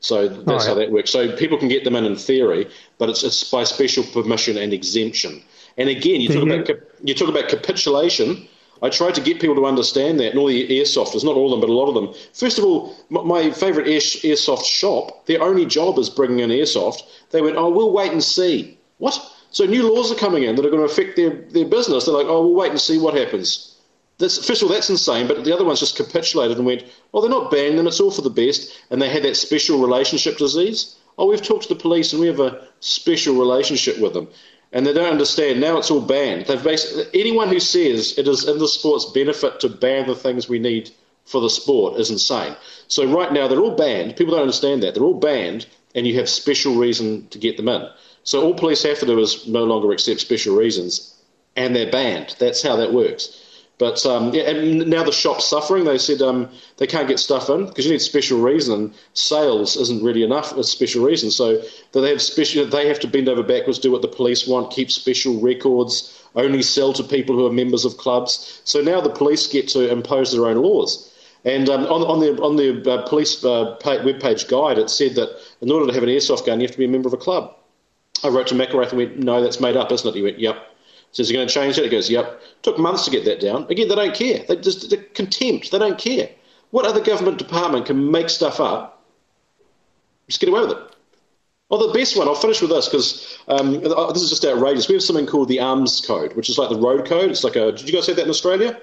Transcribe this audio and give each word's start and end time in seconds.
So 0.06 0.28
that's 0.28 0.68
how 0.68 0.76
that 0.76 0.92
works. 0.92 1.10
So 1.10 1.36
people 1.36 1.58
can 1.58 1.68
get 1.68 1.84
them 1.84 1.96
in 1.96 2.06
in 2.06 2.16
theory, 2.16 2.70
but 3.00 3.10
it's, 3.10 3.24
it's 3.24 3.44
by 3.50 3.64
special 3.64 4.04
permission 4.04 4.56
and 4.56 4.72
exemption. 4.72 5.42
And 5.78 5.90
again, 5.90 6.22
you 6.22 6.30
talk 6.30 6.44
about 6.44 6.80
you 7.04 7.14
talk 7.16 7.30
about 7.30 7.50
capitulation. 7.50 8.48
I 8.84 8.90
tried 8.90 9.16
to 9.16 9.22
get 9.22 9.40
people 9.40 9.56
to 9.56 9.66
understand 9.66 10.20
that, 10.20 10.32
and 10.32 10.40
all 10.40 10.48
the 10.48 10.68
airsofters, 10.68 11.24
not 11.24 11.36
all 11.36 11.46
of 11.46 11.52
them, 11.52 11.62
but 11.62 11.70
a 11.70 11.74
lot 11.74 11.88
of 11.88 11.96
them. 11.96 12.14
First 12.34 12.60
of 12.60 12.66
all, 12.66 12.96
my 13.10 13.50
favourite 13.50 13.88
air, 13.90 14.00
airsoft 14.00 14.66
shop, 14.66 15.26
their 15.26 15.42
only 15.42 15.66
job 15.66 15.98
is 15.98 16.10
bringing 16.10 16.40
in 16.40 16.50
airsoft. 16.52 17.02
They 17.32 17.42
went, 17.42 17.56
oh, 17.58 17.70
we'll 17.70 17.94
wait 17.94 18.12
and 18.12 18.24
see. 18.24 18.78
What? 19.00 19.18
So 19.50 19.66
new 19.66 19.92
laws 19.92 20.12
are 20.12 20.16
coming 20.16 20.44
in 20.44 20.56
that 20.56 20.66
are 20.66 20.70
going 20.70 20.86
to 20.86 20.92
affect 20.92 21.16
their, 21.16 21.30
their 21.30 21.66
business. 21.66 22.06
They're 22.06 22.14
like, 22.14 22.28
oh, 22.28 22.42
we'll 22.42 22.56
wait 22.56 22.72
and 22.72 22.80
see 22.80 23.00
what 23.00 23.16
happens. 23.16 23.75
That's, 24.18 24.46
first 24.46 24.62
of 24.62 24.70
all, 24.70 24.74
that's 24.74 24.90
insane, 24.90 25.28
but 25.28 25.44
the 25.44 25.54
other 25.54 25.66
ones 25.66 25.82
just 25.82 25.98
capitulated 25.98 26.58
and 26.58 26.66
went, 26.66 26.86
oh, 27.14 27.22
they're 27.22 27.30
not 27.30 27.52
banned, 27.52 27.78
then 27.78 27.88
it's 27.88 28.00
all 28.00 28.12
for 28.12 28.22
the 28.22 28.30
best. 28.30 28.82
And 28.90 29.02
they 29.02 29.10
had 29.10 29.24
that 29.24 29.36
special 29.36 29.80
relationship 29.80 30.38
disease. 30.38 30.96
Oh, 31.18 31.28
we've 31.28 31.42
talked 31.42 31.64
to 31.64 31.74
the 31.74 31.80
police 31.80 32.14
and 32.14 32.22
we 32.22 32.28
have 32.28 32.40
a 32.40 32.66
special 32.80 33.36
relationship 33.36 34.00
with 34.00 34.14
them 34.14 34.28
and 34.76 34.86
they 34.86 34.94
don't 34.94 35.12
understand. 35.12 35.62
Now 35.62 35.78
it's 35.78 35.90
all 35.90 36.02
banned. 36.02 36.48
They've 36.48 36.62
basically 36.62 37.06
anyone 37.20 37.48
who 37.48 37.62
says 37.62 38.18
it 38.18 38.28
is 38.28 38.46
in 38.46 38.58
the 38.60 38.68
sport's 38.68 39.06
benefit 39.06 39.62
to 39.62 39.70
ban 39.70 40.06
the 40.06 40.16
things 40.16 40.50
we 40.50 40.60
need 40.60 40.92
for 41.24 41.40
the 41.40 41.50
sport 41.50 41.98
is 41.98 42.12
insane. 42.12 42.56
So 42.88 43.06
right 43.12 43.32
now 43.32 43.48
they're 43.48 43.62
all 43.62 43.76
banned. 43.76 44.18
People 44.18 44.34
don't 44.34 44.42
understand 44.42 44.84
that 44.84 44.94
they're 44.94 45.04
all 45.04 45.20
banned, 45.20 45.66
and 45.96 46.06
you 46.06 46.20
have 46.20 46.30
special 46.30 46.76
reason 46.76 47.28
to 47.30 47.40
get 47.40 47.56
them 47.56 47.70
in. 47.70 47.88
So 48.24 48.44
all 48.44 48.54
police 48.54 48.84
have 48.84 49.00
to 49.00 49.06
do 49.06 49.18
is 49.20 49.48
no 49.48 49.64
longer 49.64 49.92
accept 49.92 50.20
special 50.20 50.56
reasons, 50.56 51.16
and 51.56 51.74
they're 51.74 51.92
banned. 51.92 52.36
That's 52.38 52.62
how 52.62 52.76
that 52.76 52.94
works. 52.94 53.42
But 53.78 54.06
um, 54.06 54.34
yeah, 54.34 54.44
and 54.44 54.90
now 54.90 55.04
the 55.04 55.12
shop's 55.12 55.46
suffering. 55.46 55.84
They 55.84 55.98
said 55.98 56.22
um, 56.22 56.50
they 56.78 56.88
can't 56.88 57.10
get 57.10 57.20
stuff 57.20 57.50
in 57.50 57.66
because 57.66 57.86
you 57.86 57.92
need 57.92 58.02
special 58.02 58.40
reason. 58.40 58.94
Sales 59.14 59.76
isn't 59.76 60.02
really 60.02 60.24
enough 60.24 60.56
with 60.56 60.66
special 60.66 61.04
reason, 61.04 61.30
so 61.30 61.62
they 61.92 62.10
have 62.10 62.22
special. 62.22 62.66
They 62.66 62.88
have 62.88 63.02
to 63.02 63.08
bend 63.08 63.28
over 63.28 63.44
backwards, 63.44 63.80
do 63.80 63.92
what 63.92 64.02
the 64.02 64.08
police 64.08 64.48
want, 64.48 64.72
keep 64.72 64.90
special 64.92 65.42
records, 65.42 66.24
only 66.36 66.62
sell 66.62 66.94
to 66.94 67.04
people 67.04 67.36
who 67.36 67.46
are 67.48 67.52
members 67.52 67.84
of 67.84 67.98
clubs. 67.98 68.62
So 68.64 68.82
now 68.82 69.02
the 69.02 69.10
police 69.10 69.48
get 69.48 69.68
to 69.70 69.92
impose 69.92 70.32
their 70.32 70.46
own 70.46 70.58
laws. 70.58 71.12
And 71.44 71.70
um, 71.70 71.86
on, 71.86 72.02
on, 72.02 72.20
the 72.22 72.42
on 72.42 72.56
the 72.56 72.92
uh, 72.92 73.08
police 73.10 73.44
uh, 73.44 73.78
webpage 73.84 74.48
guide, 74.48 74.78
it 74.78 74.90
said 74.90 75.16
that 75.16 75.38
in 75.62 75.70
order 75.70 75.86
to 75.86 75.94
have 75.94 76.02
an 76.02 76.10
airsoft 76.10 76.46
gun, 76.46 76.62
you 76.62 76.68
have 76.68 76.72
to 76.72 76.78
be 76.78 76.86
a 76.86 76.90
member 76.90 77.08
of 77.08 77.14
a 77.14 77.18
club. 77.18 77.54
I 78.24 78.30
wrote 78.30 78.48
to 78.48 78.56
McIlraith 78.56 78.90
and 78.90 78.98
went, 78.98 79.18
"No, 79.20 79.44
that's 79.44 79.60
made 79.60 79.76
up, 79.76 79.92
isn't 79.92 80.08
it?" 80.08 80.16
He 80.16 80.24
went, 80.24 80.40
"Yep." 80.40 80.75
Says, 81.16 81.32
you're 81.32 81.38
going 81.38 81.48
to 81.48 81.54
change 81.54 81.78
that? 81.78 81.86
He 81.86 81.90
goes, 81.90 82.10
yep. 82.10 82.42
Took 82.62 82.78
months 82.78 83.06
to 83.06 83.12
get 83.12 83.24
that 83.24 83.40
down. 83.40 83.66
Again, 83.70 83.88
they 83.88 83.96
don't 83.96 84.14
care. 84.14 84.44
They 84.46 84.58
just 84.58 84.90
they're 84.90 85.02
contempt. 85.02 85.72
They 85.72 85.80
don't 85.80 85.98
care. 85.98 86.30
What 86.72 86.86
other 86.86 87.02
government 87.02 87.38
department 87.38 87.86
can 87.86 88.12
make 88.12 88.30
stuff 88.30 88.60
up? 88.60 89.02
Just 90.28 90.42
get 90.42 90.50
away 90.50 90.60
with 90.62 90.72
it. 90.72 90.78
Oh, 91.72 91.88
the 91.88 91.98
best 91.98 92.18
one, 92.18 92.28
I'll 92.28 92.36
finish 92.36 92.62
with 92.62 92.70
this 92.70 92.90
because 92.90 93.40
um, 93.48 93.80
this 93.82 94.22
is 94.22 94.30
just 94.30 94.44
outrageous. 94.44 94.90
We 94.90 94.96
have 94.96 95.04
something 95.04 95.26
called 95.26 95.48
the 95.48 95.62
arms 95.62 96.04
code, 96.06 96.36
which 96.36 96.50
is 96.50 96.58
like 96.58 96.70
the 96.70 96.80
road 96.80 97.08
code. 97.08 97.32
It's 97.32 97.46
like 97.46 97.56
a, 97.56 97.72
did 97.72 97.88
you 97.88 97.94
guys 97.94 98.08
have 98.08 98.18
that 98.18 98.26
in 98.26 98.30
Australia? 98.30 98.80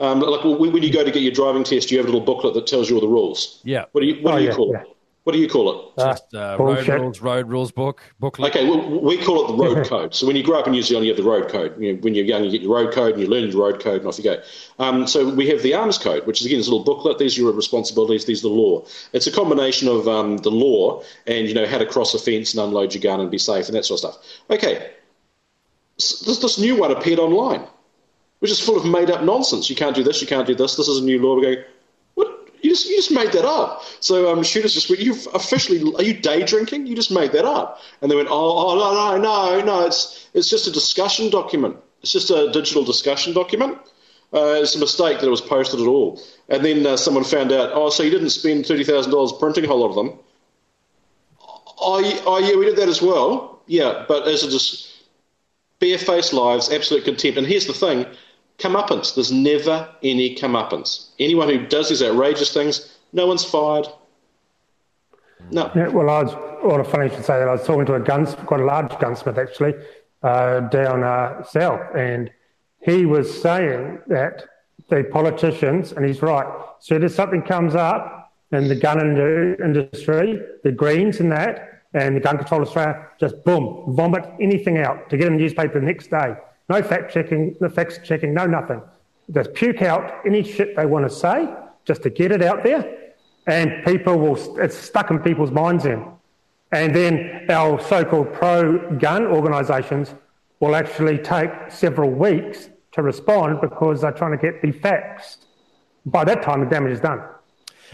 Um, 0.00 0.20
like 0.20 0.44
when 0.44 0.82
you 0.82 0.92
go 0.92 1.04
to 1.04 1.10
get 1.10 1.22
your 1.22 1.32
driving 1.32 1.64
test, 1.64 1.90
you 1.90 1.98
have 1.98 2.06
a 2.06 2.10
little 2.10 2.24
booklet 2.24 2.54
that 2.54 2.66
tells 2.66 2.90
you 2.90 2.96
all 2.96 3.00
the 3.00 3.08
rules. 3.08 3.60
Yeah. 3.64 3.84
What 3.92 4.00
do 4.00 4.08
you, 4.08 4.22
what 4.22 4.34
oh, 4.34 4.38
do 4.38 4.42
you 4.42 4.50
yeah, 4.50 4.56
call 4.56 4.72
yeah. 4.72 4.82
it? 4.82 4.96
What 5.28 5.34
do 5.34 5.40
you 5.40 5.48
call 5.50 5.68
it? 5.70 6.02
Just 6.02 6.34
uh, 6.34 6.56
road 6.58 6.88
rules, 6.88 7.20
road 7.20 7.48
rules 7.50 7.70
book, 7.70 8.02
booklet. 8.18 8.48
Okay, 8.56 8.66
well, 8.66 8.98
we 8.98 9.18
call 9.18 9.44
it 9.44 9.48
the 9.48 9.62
road 9.62 9.86
code. 9.90 10.14
So 10.14 10.26
when 10.26 10.36
you 10.36 10.42
grow 10.42 10.58
up 10.58 10.66
in 10.66 10.72
New 10.72 10.82
Zealand, 10.82 11.06
you 11.06 11.12
have 11.12 11.22
the 11.22 11.28
road 11.28 11.50
code. 11.50 11.78
You 11.78 11.92
know, 11.92 12.00
when 12.00 12.14
you're 12.14 12.24
young, 12.24 12.44
you 12.44 12.50
get 12.50 12.62
your 12.62 12.74
road 12.74 12.94
code, 12.94 13.12
and 13.12 13.20
you 13.20 13.28
learn 13.28 13.46
your 13.50 13.62
road 13.62 13.78
code, 13.78 14.00
and 14.00 14.06
off 14.06 14.16
you 14.16 14.24
go. 14.24 14.40
Um, 14.78 15.06
so 15.06 15.28
we 15.28 15.46
have 15.48 15.62
the 15.62 15.74
arms 15.74 15.98
code, 15.98 16.26
which 16.26 16.40
is 16.40 16.46
again 16.46 16.60
this 16.60 16.66
little 16.66 16.82
booklet. 16.82 17.18
These 17.18 17.36
are 17.36 17.42
your 17.42 17.52
responsibilities. 17.52 18.24
These 18.24 18.42
are 18.42 18.48
the 18.48 18.54
law. 18.54 18.86
It's 19.12 19.26
a 19.26 19.30
combination 19.30 19.86
of 19.86 20.08
um, 20.08 20.38
the 20.38 20.50
law 20.50 21.02
and 21.26 21.46
you 21.46 21.52
know 21.52 21.66
how 21.66 21.76
to 21.76 21.84
cross 21.84 22.14
a 22.14 22.18
fence 22.18 22.54
and 22.54 22.64
unload 22.64 22.94
your 22.94 23.02
gun 23.02 23.20
and 23.20 23.30
be 23.30 23.36
safe 23.36 23.66
and 23.66 23.76
that 23.76 23.84
sort 23.84 24.02
of 24.02 24.14
stuff. 24.14 24.26
Okay, 24.48 24.92
this, 25.98 26.38
this 26.38 26.58
new 26.58 26.74
one 26.74 26.90
appeared 26.90 27.18
online, 27.18 27.66
which 28.38 28.50
is 28.50 28.60
full 28.60 28.78
of 28.78 28.86
made 28.86 29.10
up 29.10 29.24
nonsense. 29.24 29.68
You 29.68 29.76
can't 29.76 29.94
do 29.94 30.02
this. 30.02 30.22
You 30.22 30.26
can't 30.26 30.46
do 30.46 30.54
this. 30.54 30.76
This 30.76 30.88
is 30.88 31.00
a 31.00 31.04
new 31.04 31.20
law. 31.20 31.36
We 31.36 31.54
go 31.54 31.62
you 32.62 32.70
just, 32.70 32.88
you 32.88 32.96
just 32.96 33.10
made 33.10 33.32
that 33.32 33.44
up. 33.44 33.82
So 34.00 34.32
um, 34.32 34.42
shooters 34.42 34.74
just 34.74 34.88
went, 34.88 35.00
you've 35.00 35.26
officially, 35.34 35.80
are 35.94 36.02
you 36.02 36.14
day 36.14 36.44
drinking? 36.44 36.86
You 36.86 36.96
just 36.96 37.10
made 37.10 37.32
that 37.32 37.44
up. 37.44 37.80
And 38.00 38.10
they 38.10 38.16
went, 38.16 38.28
oh, 38.30 38.70
oh 38.70 38.74
no, 38.74 39.18
no, 39.18 39.22
no, 39.22 39.64
no, 39.64 39.86
it's, 39.86 40.28
it's 40.34 40.48
just 40.48 40.66
a 40.66 40.70
discussion 40.70 41.30
document. 41.30 41.76
It's 42.02 42.12
just 42.12 42.30
a 42.30 42.50
digital 42.52 42.84
discussion 42.84 43.32
document. 43.32 43.78
Uh, 44.32 44.60
it's 44.60 44.76
a 44.76 44.78
mistake 44.78 45.20
that 45.20 45.26
it 45.26 45.30
was 45.30 45.40
posted 45.40 45.80
at 45.80 45.86
all. 45.86 46.20
And 46.48 46.64
then 46.64 46.86
uh, 46.86 46.96
someone 46.96 47.24
found 47.24 47.50
out, 47.50 47.70
oh, 47.72 47.90
so 47.90 48.02
you 48.02 48.10
didn't 48.10 48.30
spend 48.30 48.64
$30,000 48.64 49.38
printing 49.38 49.64
a 49.64 49.68
whole 49.68 49.80
lot 49.80 49.90
of 49.90 49.94
them. 49.94 50.18
Oh, 51.80 52.22
oh, 52.26 52.38
yeah, 52.38 52.56
we 52.56 52.66
did 52.66 52.76
that 52.76 52.88
as 52.88 53.00
well. 53.00 53.62
Yeah, 53.66 54.04
but 54.08 54.26
as 54.26 54.42
a 54.42 54.50
just 54.50 54.88
barefaced 55.78 56.32
lies, 56.32 56.70
absolute 56.70 57.04
contempt. 57.04 57.38
And 57.38 57.46
here's 57.46 57.66
the 57.66 57.72
thing 57.72 58.06
comeuppance. 58.58 59.14
There's 59.14 59.32
never 59.32 59.88
any 60.02 60.34
comeuppance. 60.34 61.10
Anyone 61.18 61.48
who 61.48 61.66
does 61.66 61.88
these 61.88 62.02
outrageous 62.02 62.52
things, 62.52 62.98
no 63.12 63.26
one's 63.26 63.44
fired. 63.44 63.86
No. 65.50 65.70
Yeah, 65.74 65.88
well, 65.88 66.10
I 66.10 66.22
was, 66.24 66.34
well, 66.62 66.82
funny 66.84 67.08
to 67.08 67.22
say 67.22 67.38
that 67.38 67.48
I 67.48 67.52
was 67.52 67.64
talking 67.64 67.86
to 67.86 67.94
a 67.94 68.00
guns, 68.00 68.34
quite 68.34 68.60
a 68.60 68.64
large 68.64 68.98
gunsmith 68.98 69.38
actually, 69.38 69.74
uh, 70.22 70.60
down 70.60 71.04
uh, 71.04 71.44
south, 71.44 71.80
and 71.94 72.30
he 72.80 73.06
was 73.06 73.40
saying 73.40 74.00
that 74.08 74.44
the 74.88 75.04
politicians, 75.12 75.92
and 75.92 76.04
he's 76.04 76.22
right, 76.22 76.46
so 76.80 76.96
if 76.96 77.12
something 77.12 77.42
comes 77.42 77.74
up 77.74 78.32
in 78.50 78.68
the 78.68 78.74
gun 78.74 79.00
industry, 79.00 80.40
the 80.64 80.72
Greens 80.72 81.20
and 81.20 81.30
that, 81.30 81.82
and 81.94 82.16
the 82.16 82.20
Gun 82.20 82.36
Control 82.36 82.62
Australia, 82.62 83.06
just 83.18 83.42
boom, 83.44 83.84
vomit 83.88 84.24
anything 84.40 84.78
out 84.78 85.08
to 85.10 85.16
get 85.16 85.28
in 85.28 85.34
the 85.34 85.38
newspaper 85.38 85.80
the 85.80 85.86
next 85.86 86.10
day. 86.10 86.34
No 86.68 86.82
fact 86.82 87.12
checking, 87.12 87.56
no 87.60 87.68
facts 87.68 87.98
checking, 88.04 88.34
no 88.34 88.46
nothing. 88.46 88.82
Just 89.32 89.54
puke 89.54 89.82
out 89.82 90.12
any 90.26 90.42
shit 90.42 90.76
they 90.76 90.86
want 90.86 91.08
to 91.08 91.14
say 91.14 91.48
just 91.84 92.02
to 92.02 92.10
get 92.10 92.32
it 92.32 92.42
out 92.42 92.62
there, 92.64 93.14
and 93.46 93.84
people 93.84 94.18
will, 94.18 94.58
it's 94.58 94.76
stuck 94.76 95.10
in 95.10 95.18
people's 95.20 95.50
minds 95.50 95.84
then. 95.84 96.04
And 96.70 96.94
then 96.94 97.46
our 97.48 97.80
so 97.80 98.04
called 98.04 98.32
pro 98.34 98.96
gun 98.98 99.26
organisations 99.26 100.14
will 100.60 100.76
actually 100.76 101.16
take 101.18 101.50
several 101.70 102.10
weeks 102.10 102.68
to 102.92 103.02
respond 103.02 103.60
because 103.62 104.02
they're 104.02 104.12
trying 104.12 104.32
to 104.32 104.38
get 104.38 104.60
the 104.60 104.72
facts. 104.72 105.38
By 106.04 106.24
that 106.24 106.42
time, 106.42 106.60
the 106.60 106.66
damage 106.66 106.92
is 106.92 107.00
done 107.00 107.22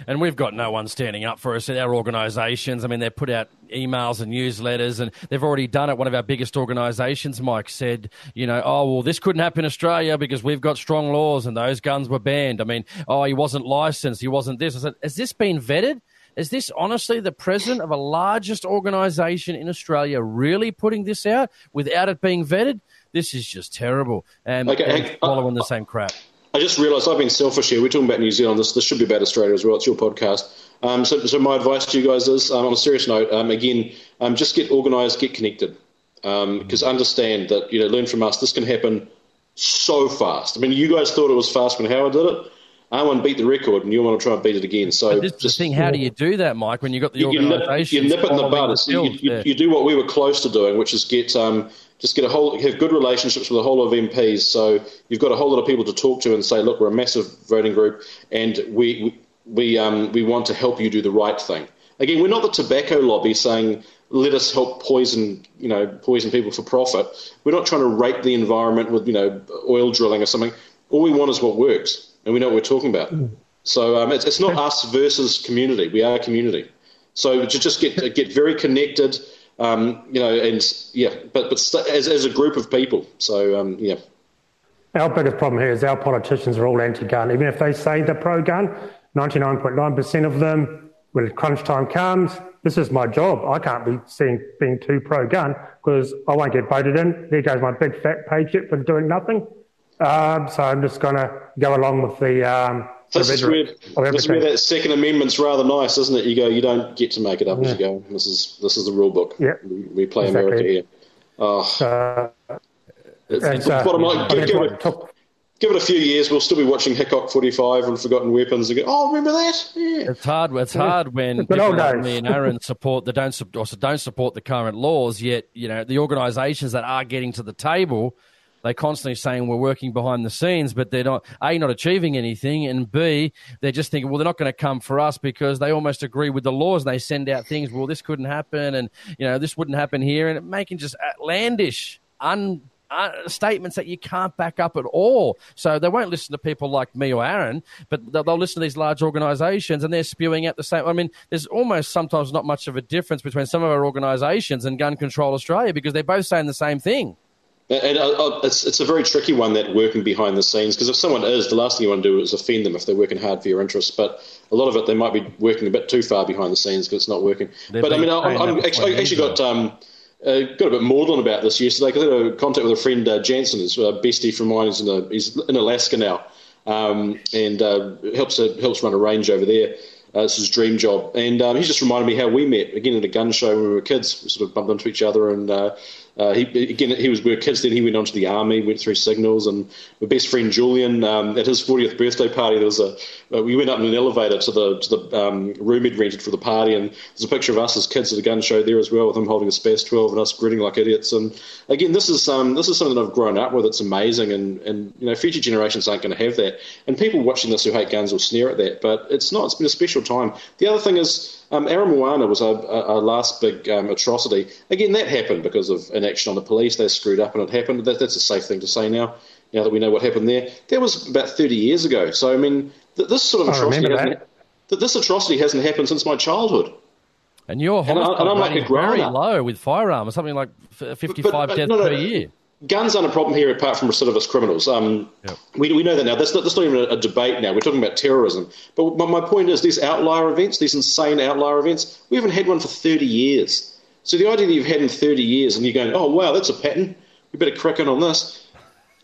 and 0.06 0.20
we've 0.20 0.36
got 0.36 0.54
no 0.54 0.70
one 0.70 0.88
standing 0.88 1.24
up 1.24 1.38
for 1.38 1.54
us 1.54 1.68
at 1.68 1.76
our 1.76 1.94
organisations. 1.94 2.84
I 2.84 2.88
mean, 2.88 3.00
they've 3.00 3.14
put 3.14 3.30
out 3.30 3.48
emails 3.70 4.20
and 4.20 4.32
newsletters, 4.32 5.00
and 5.00 5.10
they've 5.28 5.42
already 5.42 5.66
done 5.66 5.90
it. 5.90 5.98
One 5.98 6.06
of 6.06 6.14
our 6.14 6.22
biggest 6.22 6.56
organisations, 6.56 7.40
Mike, 7.40 7.68
said, 7.68 8.10
you 8.34 8.46
know, 8.46 8.62
oh, 8.64 8.92
well, 8.92 9.02
this 9.02 9.18
couldn't 9.18 9.40
happen 9.40 9.60
in 9.60 9.66
Australia 9.66 10.18
because 10.18 10.42
we've 10.42 10.60
got 10.60 10.76
strong 10.76 11.12
laws 11.12 11.46
and 11.46 11.56
those 11.56 11.80
guns 11.80 12.08
were 12.08 12.18
banned. 12.18 12.60
I 12.60 12.64
mean, 12.64 12.84
oh, 13.08 13.24
he 13.24 13.34
wasn't 13.34 13.66
licensed, 13.66 14.20
he 14.20 14.28
wasn't 14.28 14.58
this. 14.58 14.76
I 14.76 14.80
said, 14.80 14.94
has 15.02 15.16
this 15.16 15.32
been 15.32 15.60
vetted? 15.60 16.00
Is 16.36 16.50
this 16.50 16.70
honestly 16.76 17.20
the 17.20 17.32
president 17.32 17.80
of 17.80 17.90
a 17.90 17.96
largest 17.96 18.64
organisation 18.64 19.54
in 19.54 19.68
Australia 19.68 20.20
really 20.20 20.72
putting 20.72 21.04
this 21.04 21.26
out 21.26 21.50
without 21.72 22.08
it 22.08 22.20
being 22.20 22.44
vetted? 22.44 22.80
This 23.12 23.34
is 23.34 23.46
just 23.46 23.72
terrible. 23.72 24.26
And, 24.44 24.68
okay, 24.68 24.84
and 24.84 25.18
following 25.20 25.56
uh, 25.56 25.60
the 25.60 25.64
same 25.64 25.84
crap. 25.84 26.12
I 26.52 26.60
just 26.60 26.78
realised 26.78 27.08
I've 27.08 27.18
been 27.18 27.30
selfish 27.30 27.70
here. 27.70 27.82
We're 27.82 27.88
talking 27.88 28.08
about 28.08 28.20
New 28.20 28.30
Zealand. 28.30 28.58
This, 28.58 28.72
this 28.72 28.84
should 28.84 28.98
be 28.98 29.04
about 29.04 29.22
Australia 29.22 29.54
as 29.54 29.64
well. 29.64 29.76
It's 29.76 29.86
your 29.86 29.96
podcast. 29.96 30.42
Um, 30.82 31.04
so, 31.04 31.24
so, 31.26 31.38
my 31.38 31.56
advice 31.56 31.86
to 31.86 32.00
you 32.00 32.06
guys 32.06 32.28
is, 32.28 32.50
um, 32.50 32.66
on 32.66 32.72
a 32.72 32.76
serious 32.76 33.08
note, 33.08 33.32
um, 33.32 33.50
again, 33.50 33.92
um, 34.20 34.36
just 34.36 34.54
get 34.54 34.70
organised, 34.70 35.18
get 35.18 35.32
connected, 35.34 35.76
because 36.16 36.82
um, 36.82 36.88
understand 36.88 37.48
that 37.48 37.72
you 37.72 37.80
know, 37.80 37.86
learn 37.86 38.06
from 38.06 38.22
us. 38.22 38.38
This 38.38 38.52
can 38.52 38.64
happen 38.64 39.08
so 39.54 40.08
fast. 40.08 40.58
I 40.58 40.60
mean, 40.60 40.72
you 40.72 40.94
guys 40.94 41.12
thought 41.12 41.30
it 41.30 41.34
was 41.34 41.50
fast 41.50 41.80
when 41.80 41.90
Howard 41.90 42.12
did 42.12 42.26
it. 42.26 42.52
I 42.92 43.02
want 43.02 43.18
to 43.18 43.24
beat 43.24 43.38
the 43.38 43.46
record, 43.46 43.82
and 43.82 43.92
you 43.92 44.02
want 44.02 44.20
to 44.20 44.22
try 44.22 44.34
and 44.34 44.42
beat 44.42 44.56
it 44.56 44.62
again. 44.62 44.92
So, 44.92 45.20
just, 45.20 45.58
thing. 45.58 45.72
How 45.72 45.90
do 45.90 45.98
you 45.98 46.10
do 46.10 46.36
that, 46.36 46.56
Mike? 46.56 46.82
When 46.82 46.92
you 46.92 47.00
got 47.00 47.12
the 47.12 47.20
you, 47.20 47.26
organisation, 47.26 48.04
you 48.04 48.08
nip, 48.08 48.10
you 48.10 48.16
nip 48.16 48.24
it 48.24 48.30
in 48.30 48.36
the 48.36 48.48
bud. 48.48 48.78
You, 48.86 49.02
you, 49.20 49.42
you, 49.44 49.54
do 49.54 49.70
what 49.70 49.84
we 49.84 49.96
were 49.96 50.06
close 50.06 50.42
to 50.42 50.48
doing, 50.48 50.78
which 50.78 50.94
is 50.94 51.04
get 51.04 51.34
um, 51.34 51.70
just 51.98 52.14
get 52.14 52.24
a 52.24 52.28
whole 52.28 52.60
have 52.60 52.78
good 52.78 52.92
relationships 52.92 53.50
with 53.50 53.58
a 53.58 53.62
whole 53.62 53.78
lot 53.78 53.86
of 53.86 53.92
MPs. 53.92 54.42
So 54.42 54.84
you've 55.08 55.20
got 55.20 55.32
a 55.32 55.36
whole 55.36 55.50
lot 55.50 55.58
of 55.58 55.66
people 55.66 55.84
to 55.84 55.92
talk 55.92 56.20
to 56.22 56.34
and 56.34 56.44
say, 56.44 56.60
look, 56.60 56.78
we're 56.78 56.88
a 56.88 56.92
massive 56.92 57.26
voting 57.48 57.72
group, 57.72 58.02
and 58.30 58.60
we 58.68 59.02
we 59.02 59.18
um, 59.78 60.12
we 60.12 60.22
want 60.22 60.46
to 60.46 60.54
help 60.54 60.80
you 60.80 60.90
do 60.90 61.02
the 61.02 61.10
right 61.10 61.40
thing. 61.40 61.68
Again, 62.00 62.20
we're 62.20 62.28
not 62.28 62.42
the 62.42 62.50
tobacco 62.50 62.98
lobby 62.98 63.34
saying 63.34 63.84
let 64.10 64.34
us 64.34 64.52
help 64.52 64.82
poison 64.82 65.44
you 65.58 65.68
know 65.68 65.86
poison 65.86 66.30
people 66.30 66.50
for 66.50 66.62
profit. 66.62 67.06
We're 67.44 67.52
not 67.52 67.66
trying 67.66 67.82
to 67.82 67.88
rape 67.88 68.22
the 68.22 68.34
environment 68.34 68.90
with 68.90 69.06
you 69.06 69.12
know 69.12 69.40
oil 69.68 69.92
drilling 69.92 70.22
or 70.22 70.26
something. 70.26 70.52
All 70.90 71.02
we 71.02 71.10
want 71.10 71.30
is 71.30 71.40
what 71.40 71.56
works, 71.56 72.12
and 72.24 72.34
we 72.34 72.40
know 72.40 72.46
what 72.46 72.54
we're 72.54 72.60
talking 72.60 72.90
about. 72.90 73.12
Mm. 73.12 73.30
So 73.62 73.96
um, 73.96 74.12
it's, 74.12 74.26
it's 74.26 74.40
not 74.40 74.56
us 74.56 74.84
versus 74.92 75.38
community. 75.38 75.88
We 75.88 76.02
are 76.02 76.18
community. 76.18 76.70
So 77.14 77.46
to 77.46 77.58
just 77.58 77.80
get 77.80 78.14
get 78.14 78.32
very 78.32 78.54
connected 78.54 79.18
um, 79.58 80.04
you 80.10 80.20
know, 80.20 80.34
and 80.34 80.60
yeah, 80.92 81.14
but 81.32 81.48
but 81.48 81.58
st- 81.58 81.86
as 81.86 82.08
as 82.08 82.24
a 82.24 82.30
group 82.30 82.56
of 82.56 82.70
people. 82.70 83.06
So 83.18 83.58
um, 83.58 83.76
yeah. 83.78 83.96
our 84.94 85.08
biggest 85.08 85.38
problem 85.38 85.60
here 85.60 85.70
is 85.70 85.84
our 85.84 85.96
politicians 85.96 86.58
are 86.58 86.66
all 86.66 86.80
anti-gun. 86.80 87.30
Even 87.30 87.46
if 87.46 87.58
they 87.58 87.72
say 87.72 88.02
they're 88.02 88.14
pro-gun, 88.14 88.74
99.9% 89.16 90.26
of 90.26 90.40
them, 90.40 90.90
when 91.12 91.30
crunch 91.30 91.62
time 91.62 91.86
comes, 91.86 92.32
this 92.64 92.78
is 92.78 92.90
my 92.90 93.06
job. 93.06 93.44
I 93.46 93.58
can't 93.58 93.84
be 93.84 93.98
seen 94.06 94.44
being 94.58 94.80
too 94.80 95.00
pro-gun 95.00 95.54
because 95.84 96.12
I 96.26 96.34
won't 96.34 96.52
get 96.52 96.68
voted 96.68 96.96
in. 96.96 97.28
There 97.30 97.42
goes 97.42 97.60
my 97.60 97.72
big 97.72 98.02
fat 98.02 98.26
paycheck 98.28 98.68
for 98.68 98.78
doing 98.78 99.06
nothing. 99.06 99.46
Um, 100.00 100.48
so 100.48 100.62
I'm 100.62 100.82
just 100.82 100.98
going 100.98 101.16
to 101.16 101.30
go 101.58 101.76
along 101.76 102.02
with 102.02 102.18
the. 102.18 102.42
Um, 102.42 102.88
this 103.12 103.30
is, 103.30 103.44
where, 103.44 103.64
this 103.64 104.22
is 104.22 104.28
where 104.28 104.40
that 104.40 104.58
Second 104.58 104.90
Amendment's 104.90 105.38
rather 105.38 105.62
nice, 105.62 105.98
isn't 105.98 106.16
it? 106.16 106.24
You 106.24 106.34
go, 106.34 106.48
you 106.48 106.60
don't 106.60 106.96
get 106.96 107.12
to 107.12 107.20
make 107.20 107.40
it 107.40 107.46
up 107.46 107.62
yeah. 107.62 107.68
as 107.68 107.78
you 107.78 107.78
go. 107.78 108.04
This 108.10 108.26
is 108.26 108.58
this 108.60 108.76
is 108.76 108.86
the 108.86 108.92
rule 108.92 109.10
book. 109.10 109.36
Yeah, 109.38 109.52
we, 109.62 109.82
we 109.82 110.06
play 110.06 110.26
exactly. 110.26 110.52
America 110.52 110.68
here. 110.68 110.82
Oh. 111.38 112.30
Uh, 112.50 112.58
it's, 113.28 113.44
it's, 113.44 113.68
uh, 113.68 113.84
bottom 113.84 114.02
line, 114.02 114.28
give, 114.28 114.48
give, 114.48 114.62
it, 114.62 114.80
give, 115.68 115.76
it, 115.76 115.82
a 115.82 115.84
few 115.84 115.98
years, 115.98 116.30
we'll 116.30 116.40
still 116.40 116.56
be 116.56 116.64
watching 116.64 116.94
Hickok 116.94 117.30
45 117.30 117.84
and 117.84 118.00
Forgotten 118.00 118.32
Weapons 118.32 118.70
and 118.70 118.78
go, 118.78 118.84
oh, 118.86 119.08
remember 119.08 119.32
that? 119.32 119.72
Yeah. 119.74 120.10
It's 120.10 120.24
hard. 120.24 120.54
It's 120.56 120.74
hard 120.74 121.14
when 121.14 121.46
people 121.46 121.76
like 121.76 122.00
me 122.00 122.18
and 122.18 122.26
Aaron 122.26 122.60
support 122.60 123.04
the 123.04 123.12
don't 123.12 123.56
also 123.56 123.76
don't 123.76 123.98
support 123.98 124.34
the 124.34 124.40
current 124.40 124.76
laws. 124.76 125.20
Yet, 125.20 125.48
you 125.54 125.68
know, 125.68 125.84
the 125.84 125.98
organisations 125.98 126.72
that 126.72 126.84
are 126.84 127.04
getting 127.04 127.32
to 127.32 127.42
the 127.42 127.52
table 127.52 128.16
they're 128.64 128.72
constantly 128.72 129.14
saying 129.14 129.46
we're 129.46 129.56
working 129.56 129.92
behind 129.92 130.24
the 130.24 130.30
scenes, 130.30 130.72
but 130.72 130.90
they're 130.90 131.04
not 131.04 131.26
a 131.42 131.58
not 131.58 131.68
achieving 131.68 132.16
anything, 132.16 132.66
and 132.66 132.90
b 132.90 133.32
they're 133.60 133.70
just 133.70 133.90
thinking, 133.90 134.10
well, 134.10 134.18
they're 134.18 134.24
not 134.24 134.38
going 134.38 134.50
to 134.50 134.56
come 134.56 134.80
for 134.80 134.98
us 134.98 135.18
because 135.18 135.58
they 135.58 135.70
almost 135.70 136.02
agree 136.02 136.30
with 136.30 136.44
the 136.44 136.52
laws. 136.52 136.84
And 136.84 136.94
they 136.94 136.98
send 136.98 137.28
out 137.28 137.46
things, 137.46 137.70
well, 137.70 137.86
this 137.86 138.00
couldn't 138.00 138.24
happen, 138.24 138.74
and 138.74 138.88
you 139.18 139.26
know 139.26 139.38
this 139.38 139.54
wouldn't 139.56 139.76
happen 139.76 140.00
here, 140.00 140.30
and 140.30 140.48
making 140.48 140.78
just 140.78 140.96
outlandish, 141.06 142.00
un 142.20 142.62
statements 143.26 143.76
that 143.76 143.86
you 143.86 143.98
can't 143.98 144.36
back 144.36 144.60
up 144.60 144.76
at 144.76 144.84
all. 144.84 145.38
So 145.54 145.78
they 145.78 145.88
won't 145.88 146.10
listen 146.10 146.32
to 146.32 146.38
people 146.38 146.70
like 146.70 146.94
me 146.94 147.12
or 147.12 147.24
Aaron, 147.24 147.62
but 147.88 148.12
they'll, 148.12 148.24
they'll 148.24 148.38
listen 148.38 148.60
to 148.60 148.64
these 148.64 148.76
large 148.76 149.02
organisations 149.02 149.84
and 149.84 149.92
they're 149.92 150.04
spewing 150.04 150.46
out 150.46 150.56
the 150.56 150.62
same. 150.62 150.86
I 150.86 150.92
mean, 150.92 151.10
there's 151.30 151.46
almost 151.46 151.90
sometimes 151.90 152.32
not 152.32 152.44
much 152.44 152.68
of 152.68 152.76
a 152.76 152.82
difference 152.82 153.22
between 153.22 153.46
some 153.46 153.62
of 153.62 153.70
our 153.70 153.84
organisations 153.84 154.64
and 154.64 154.78
Gun 154.78 154.96
Control 154.96 155.34
Australia 155.34 155.72
because 155.72 155.92
they're 155.92 156.02
both 156.02 156.26
saying 156.26 156.46
the 156.46 156.54
same 156.54 156.78
thing. 156.78 157.16
And 157.70 157.96
uh, 157.96 158.10
uh, 158.10 158.40
it's, 158.44 158.66
it's 158.66 158.80
a 158.80 158.84
very 158.84 159.02
tricky 159.02 159.32
one 159.32 159.54
that 159.54 159.74
working 159.74 160.04
behind 160.04 160.36
the 160.36 160.42
scenes 160.42 160.76
because 160.76 160.90
if 160.90 160.96
someone 160.96 161.24
is, 161.24 161.48
the 161.48 161.54
last 161.54 161.78
thing 161.78 161.84
you 161.84 161.90
want 161.90 162.02
to 162.02 162.08
do 162.10 162.20
is 162.20 162.34
offend 162.34 162.66
them 162.66 162.76
if 162.76 162.84
they're 162.84 162.94
working 162.94 163.16
hard 163.16 163.42
for 163.42 163.48
your 163.48 163.62
interests. 163.62 163.90
But 163.90 164.20
a 164.52 164.54
lot 164.54 164.68
of 164.68 164.76
it, 164.76 164.86
they 164.86 164.94
might 164.94 165.14
be 165.14 165.26
working 165.38 165.66
a 165.66 165.70
bit 165.70 165.88
too 165.88 166.02
far 166.02 166.26
behind 166.26 166.52
the 166.52 166.56
scenes 166.56 166.86
because 166.86 167.04
it's 167.04 167.08
not 167.08 167.22
working. 167.22 167.48
They're 167.70 167.80
but 167.80 167.94
I 167.94 167.96
mean, 167.96 168.10
I, 168.10 168.36
I'm, 168.36 168.58
actually, 168.58 168.94
I 168.94 169.00
actually 169.00 169.16
got 169.16 169.40
um, 169.40 169.78
uh, 170.26 170.40
got 170.56 170.68
a 170.68 170.70
bit 170.70 170.82
maudlin 170.82 171.20
about 171.20 171.42
this 171.42 171.60
yesterday 171.60 171.92
because 171.92 172.04
I 172.04 172.16
had 172.16 172.26
a 172.26 172.36
contact 172.36 172.64
with 172.64 172.78
a 172.78 172.82
friend, 172.82 173.06
uh, 173.08 173.22
Jansen, 173.22 173.60
his 173.60 173.78
uh, 173.78 174.00
bestie 174.02 174.34
from 174.34 174.48
mine. 174.48 174.66
He's 174.66 174.80
in, 174.80 174.88
a, 174.88 175.08
he's 175.08 175.36
in 175.48 175.56
Alaska 175.56 175.96
now 175.96 176.24
um, 176.66 177.20
and 177.32 177.60
uh, 177.62 177.96
helps 178.14 178.36
helps 178.36 178.82
run 178.82 178.94
a 178.94 178.96
range 178.96 179.30
over 179.30 179.44
there. 179.44 179.76
Uh, 180.14 180.20
it's 180.20 180.36
his 180.36 180.48
dream 180.48 180.78
job, 180.78 181.14
and 181.16 181.42
um, 181.42 181.56
he 181.56 181.62
just 181.64 181.82
reminded 181.82 182.06
me 182.06 182.14
how 182.14 182.28
we 182.28 182.46
met 182.46 182.72
again 182.74 182.96
at 182.96 183.04
a 183.04 183.08
gun 183.08 183.32
show 183.32 183.54
when 183.56 183.64
we 183.64 183.74
were 183.74 183.80
kids. 183.80 184.22
We 184.22 184.28
sort 184.28 184.48
of 184.48 184.54
bumped 184.54 184.70
into 184.70 184.88
each 184.88 185.02
other, 185.02 185.30
and 185.30 185.50
uh, 185.50 185.74
uh, 186.16 186.32
he, 186.32 186.42
again, 186.70 186.90
he 186.90 187.08
was 187.08 187.24
we 187.24 187.34
were 187.34 187.40
kids 187.40 187.62
then. 187.62 187.72
He 187.72 187.82
went 187.82 187.96
on 187.96 188.04
to 188.04 188.12
the 188.12 188.28
army, 188.28 188.62
went 188.62 188.78
through 188.78 188.94
signals, 188.94 189.48
and 189.48 189.68
my 190.00 190.06
best 190.06 190.28
friend 190.28 190.52
Julian 190.52 191.02
um, 191.02 191.36
at 191.36 191.46
his 191.46 191.60
40th 191.60 191.98
birthday 191.98 192.32
party, 192.32 192.56
there 192.56 192.66
was 192.66 192.78
a 192.78 192.96
uh, 193.34 193.42
we 193.42 193.56
went 193.56 193.68
up 193.68 193.80
in 193.80 193.86
an 193.86 193.94
elevator 193.94 194.38
to 194.38 194.52
the 194.52 194.78
to 194.78 194.96
the 194.96 195.20
um, 195.20 195.54
room 195.54 195.82
he'd 195.82 195.98
rented 195.98 196.22
for 196.22 196.30
the 196.30 196.38
party, 196.38 196.74
and 196.74 196.90
there's 196.90 197.24
a 197.24 197.28
picture 197.28 197.50
of 197.50 197.58
us 197.58 197.76
as 197.76 197.88
kids 197.88 198.12
at 198.12 198.18
a 198.18 198.22
gun 198.22 198.40
show 198.40 198.62
there 198.62 198.78
as 198.78 198.92
well, 198.92 199.08
with 199.08 199.16
him 199.16 199.26
holding 199.26 199.48
a 199.48 199.52
Spas 199.52 199.82
12 199.82 200.12
and 200.12 200.20
us 200.20 200.32
grinning 200.32 200.60
like 200.60 200.78
idiots. 200.78 201.12
And 201.12 201.38
again, 201.68 201.90
this 201.90 202.08
is 202.08 202.28
um, 202.28 202.54
this 202.54 202.68
is 202.68 202.78
something 202.78 202.96
I've 202.96 203.12
grown 203.12 203.36
up 203.36 203.52
with. 203.52 203.66
It's 203.66 203.80
amazing, 203.80 204.32
and 204.32 204.60
and 204.62 204.92
you 205.00 205.06
know 205.06 205.16
future 205.16 205.40
generations 205.40 205.88
aren't 205.88 206.02
going 206.02 206.16
to 206.16 206.24
have 206.24 206.36
that. 206.36 206.60
And 206.86 206.96
people 206.96 207.24
watching 207.24 207.50
this 207.50 207.64
who 207.64 207.72
hate 207.72 207.90
guns 207.90 208.12
will 208.12 208.20
sneer 208.20 208.50
at 208.50 208.58
that, 208.58 208.80
but 208.80 209.08
it's 209.10 209.32
not. 209.32 209.46
It's 209.46 209.56
been 209.56 209.66
a 209.66 209.70
special 209.70 210.02
time. 210.02 210.32
The 210.58 210.68
other 210.68 210.80
thing 210.80 210.96
is 210.96 211.43
um, 211.54 211.66
Aramoana 211.66 212.28
was 212.28 212.42
our, 212.42 212.66
our 212.66 213.00
last 213.00 213.40
big 213.40 213.68
um, 213.68 213.88
atrocity. 213.88 214.48
Again, 214.70 214.92
that 214.92 215.06
happened 215.06 215.42
because 215.42 215.70
of 215.70 215.88
inaction 215.92 216.30
on 216.30 216.36
the 216.36 216.42
police. 216.42 216.76
They 216.76 216.88
screwed 216.88 217.20
up 217.20 217.34
and 217.34 217.42
it 217.42 217.50
happened. 217.50 217.84
That, 217.84 217.98
that's 217.98 218.16
a 218.16 218.20
safe 218.20 218.44
thing 218.44 218.60
to 218.60 218.66
say 218.66 218.88
now, 218.88 219.14
now 219.52 219.62
that 219.62 219.70
we 219.70 219.78
know 219.78 219.90
what 219.90 220.02
happened 220.02 220.28
there. 220.28 220.48
That 220.68 220.80
was 220.80 221.08
about 221.08 221.30
30 221.30 221.54
years 221.54 221.84
ago. 221.84 222.10
So, 222.10 222.32
I 222.32 222.36
mean, 222.36 222.72
th- 222.96 223.08
this 223.08 223.22
sort 223.22 223.48
of 223.48 223.54
atrocity 223.54 223.90
hasn't, 223.90 224.20
th- 224.68 224.80
this 224.80 224.96
atrocity 224.96 225.38
hasn't 225.38 225.64
happened 225.64 225.88
since 225.88 226.04
my 226.04 226.16
childhood. 226.16 226.72
And 227.46 227.60
you're 227.60 227.84
and, 227.86 227.98
I, 227.98 228.12
and 228.20 228.28
I'm 228.28 228.38
like 228.38 228.66
very 228.68 229.02
low 229.04 229.42
with 229.42 229.58
firearms, 229.58 230.14
something 230.14 230.34
like 230.34 230.48
55 230.70 231.22
but, 231.22 231.32
but, 231.32 231.56
deaths 231.56 231.68
no, 231.68 231.76
no, 231.76 231.84
per 231.84 231.92
year 231.92 232.30
guns 232.66 232.96
aren't 232.96 233.08
a 233.08 233.12
problem 233.12 233.36
here 233.36 233.50
apart 233.50 233.76
from 233.76 233.88
recidivist 233.88 234.28
criminals. 234.28 234.68
Um, 234.68 235.10
yep. 235.26 235.36
we, 235.56 235.72
we 235.72 235.82
know 235.82 235.96
that 235.96 236.04
now. 236.04 236.16
That's 236.16 236.34
not, 236.34 236.44
that's 236.44 236.56
not 236.56 236.64
even 236.64 236.78
a, 236.90 236.96
debate 236.96 237.40
now. 237.40 237.52
We're 237.52 237.60
talking 237.60 237.82
about 237.82 237.96
terrorism. 237.96 238.48
But, 238.76 238.90
but 238.90 239.08
my 239.08 239.20
point 239.20 239.50
is, 239.50 239.62
these 239.62 239.82
outlier 239.82 240.30
events, 240.30 240.58
these 240.58 240.74
insane 240.74 241.20
outlier 241.20 241.58
events, 241.58 242.02
we 242.10 242.16
haven't 242.16 242.32
had 242.32 242.46
one 242.46 242.60
for 242.60 242.68
30 242.68 243.04
years. 243.04 243.78
So 244.02 244.16
the 244.16 244.28
idea 244.28 244.46
that 244.46 244.52
you've 244.52 244.66
had 244.66 244.82
in 244.82 244.88
30 244.88 245.22
years 245.22 245.56
and 245.56 245.64
you're 245.64 245.74
going, 245.74 245.94
oh, 245.94 246.06
wow, 246.06 246.32
that's 246.32 246.48
a 246.48 246.54
pattern. 246.54 246.94
We 247.32 247.38
better 247.38 247.56
crack 247.56 247.80
in 247.80 247.88
on 247.88 248.00
this. 248.00 248.46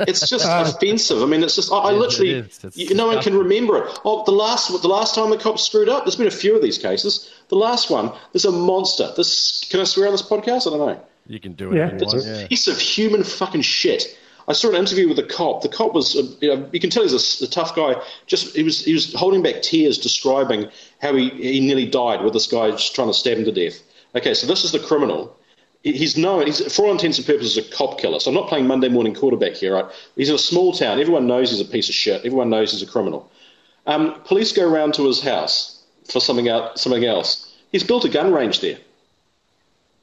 It's 0.01 0.28
just 0.28 0.47
offensive. 0.48 1.22
I 1.22 1.27
mean, 1.27 1.43
it's 1.43 1.56
just 1.56 1.72
I, 1.72 1.77
I 1.77 1.90
literally 1.93 2.48
you, 2.74 2.94
no 2.94 3.06
one 3.06 3.22
can 3.22 3.36
remember 3.36 3.85
it. 3.85 4.01
Oh, 4.05 4.24
the 4.24 4.32
last 4.32 4.70
the 4.81 4.89
last 4.89 5.14
time 5.14 5.31
the 5.31 5.36
cops 5.36 5.64
screwed 5.64 5.89
up. 5.89 6.05
There's 6.05 6.16
been 6.16 6.27
a 6.27 6.31
few 6.31 6.56
of 6.56 6.62
these 6.62 6.78
cases. 6.78 7.31
The 7.48 7.56
last 7.56 7.90
one, 7.90 8.12
there's 8.32 8.47
a 8.47 8.52
monster. 8.52 9.12
This 9.16 9.64
can 9.70 9.81
I 9.81 9.85
swear 9.85 10.06
on 10.06 10.12
this 10.12 10.22
podcast? 10.22 10.66
I 10.66 10.77
don't 10.77 10.78
know. 10.78 11.01
You 11.31 11.39
can 11.39 11.52
do 11.52 11.73
it. 11.73 11.77
Yeah. 11.77 11.90
It's 11.93 12.12
a 12.12 12.47
piece 12.48 12.66
of 12.66 12.81
human 12.81 13.23
fucking 13.23 13.62
shit. 13.62 14.19
I 14.48 14.52
saw 14.52 14.70
an 14.70 14.74
interview 14.74 15.09
with 15.09 15.19
a 15.20 15.23
cop. 15.23 15.62
The 15.62 15.69
cop 15.69 15.94
was, 15.94 16.16
uh, 16.16 16.23
you, 16.40 16.48
know, 16.48 16.69
you 16.73 16.81
can 16.81 16.90
tell 16.90 17.05
he's 17.05 17.40
a, 17.40 17.44
a, 17.44 17.48
tough 17.48 17.77
guy. 17.77 17.94
Just 18.27 18.57
he 18.57 18.65
was 18.65 18.85
he 18.85 18.93
was 18.93 19.15
holding 19.15 19.40
back 19.40 19.62
tears, 19.62 19.97
describing 19.97 20.69
how 21.01 21.15
he, 21.15 21.31
he 21.31 21.61
nearly 21.61 21.86
died 21.86 22.24
with 22.24 22.32
this 22.32 22.48
guy 22.48 22.73
just 22.73 22.97
trying 22.97 23.07
to 23.07 23.15
stab 23.15 23.39
him 23.39 23.44
to 23.44 23.52
death. 23.52 23.81
Okay, 24.16 24.35
so 24.35 24.48
this 24.48 24.65
is 24.65 24.73
the 24.73 24.81
criminal. 24.81 25.36
He's 25.85 26.16
known, 26.16 26.47
he's, 26.47 26.61
for 26.74 26.85
all 26.85 26.93
intents 26.93 27.16
and 27.16 27.27
purposes, 27.27 27.57
a 27.57 27.62
cop 27.62 27.98
killer. 27.98 28.19
So 28.19 28.31
I'm 28.31 28.35
not 28.35 28.48
playing 28.48 28.66
Monday 28.66 28.89
morning 28.89 29.15
quarterback 29.15 29.55
here, 29.55 29.74
right? 29.74 29.86
He's 30.16 30.28
in 30.28 30.35
a 30.35 30.39
small 30.39 30.73
town. 30.73 31.01
Everyone 31.01 31.27
knows 31.27 31.51
he's 31.51 31.61
a 31.61 31.65
piece 31.65 31.89
of 31.89 31.94
shit. 31.94 32.19
Everyone 32.19 32.51
knows 32.51 32.73
he's 32.73 32.82
a 32.82 32.90
criminal. 32.90 33.31
Um, 33.86 34.20
police 34.24 34.52
go 34.52 34.69
around 34.69 34.94
to 34.94 35.07
his 35.07 35.23
house 35.23 35.82
for 36.11 36.20
something, 36.20 36.51
out, 36.51 36.78
something 36.78 37.05
else. 37.05 37.57
He's 37.73 37.85
built 37.85 38.05
a 38.05 38.11
gun 38.11 38.31
range 38.31 38.61
there. 38.61 38.77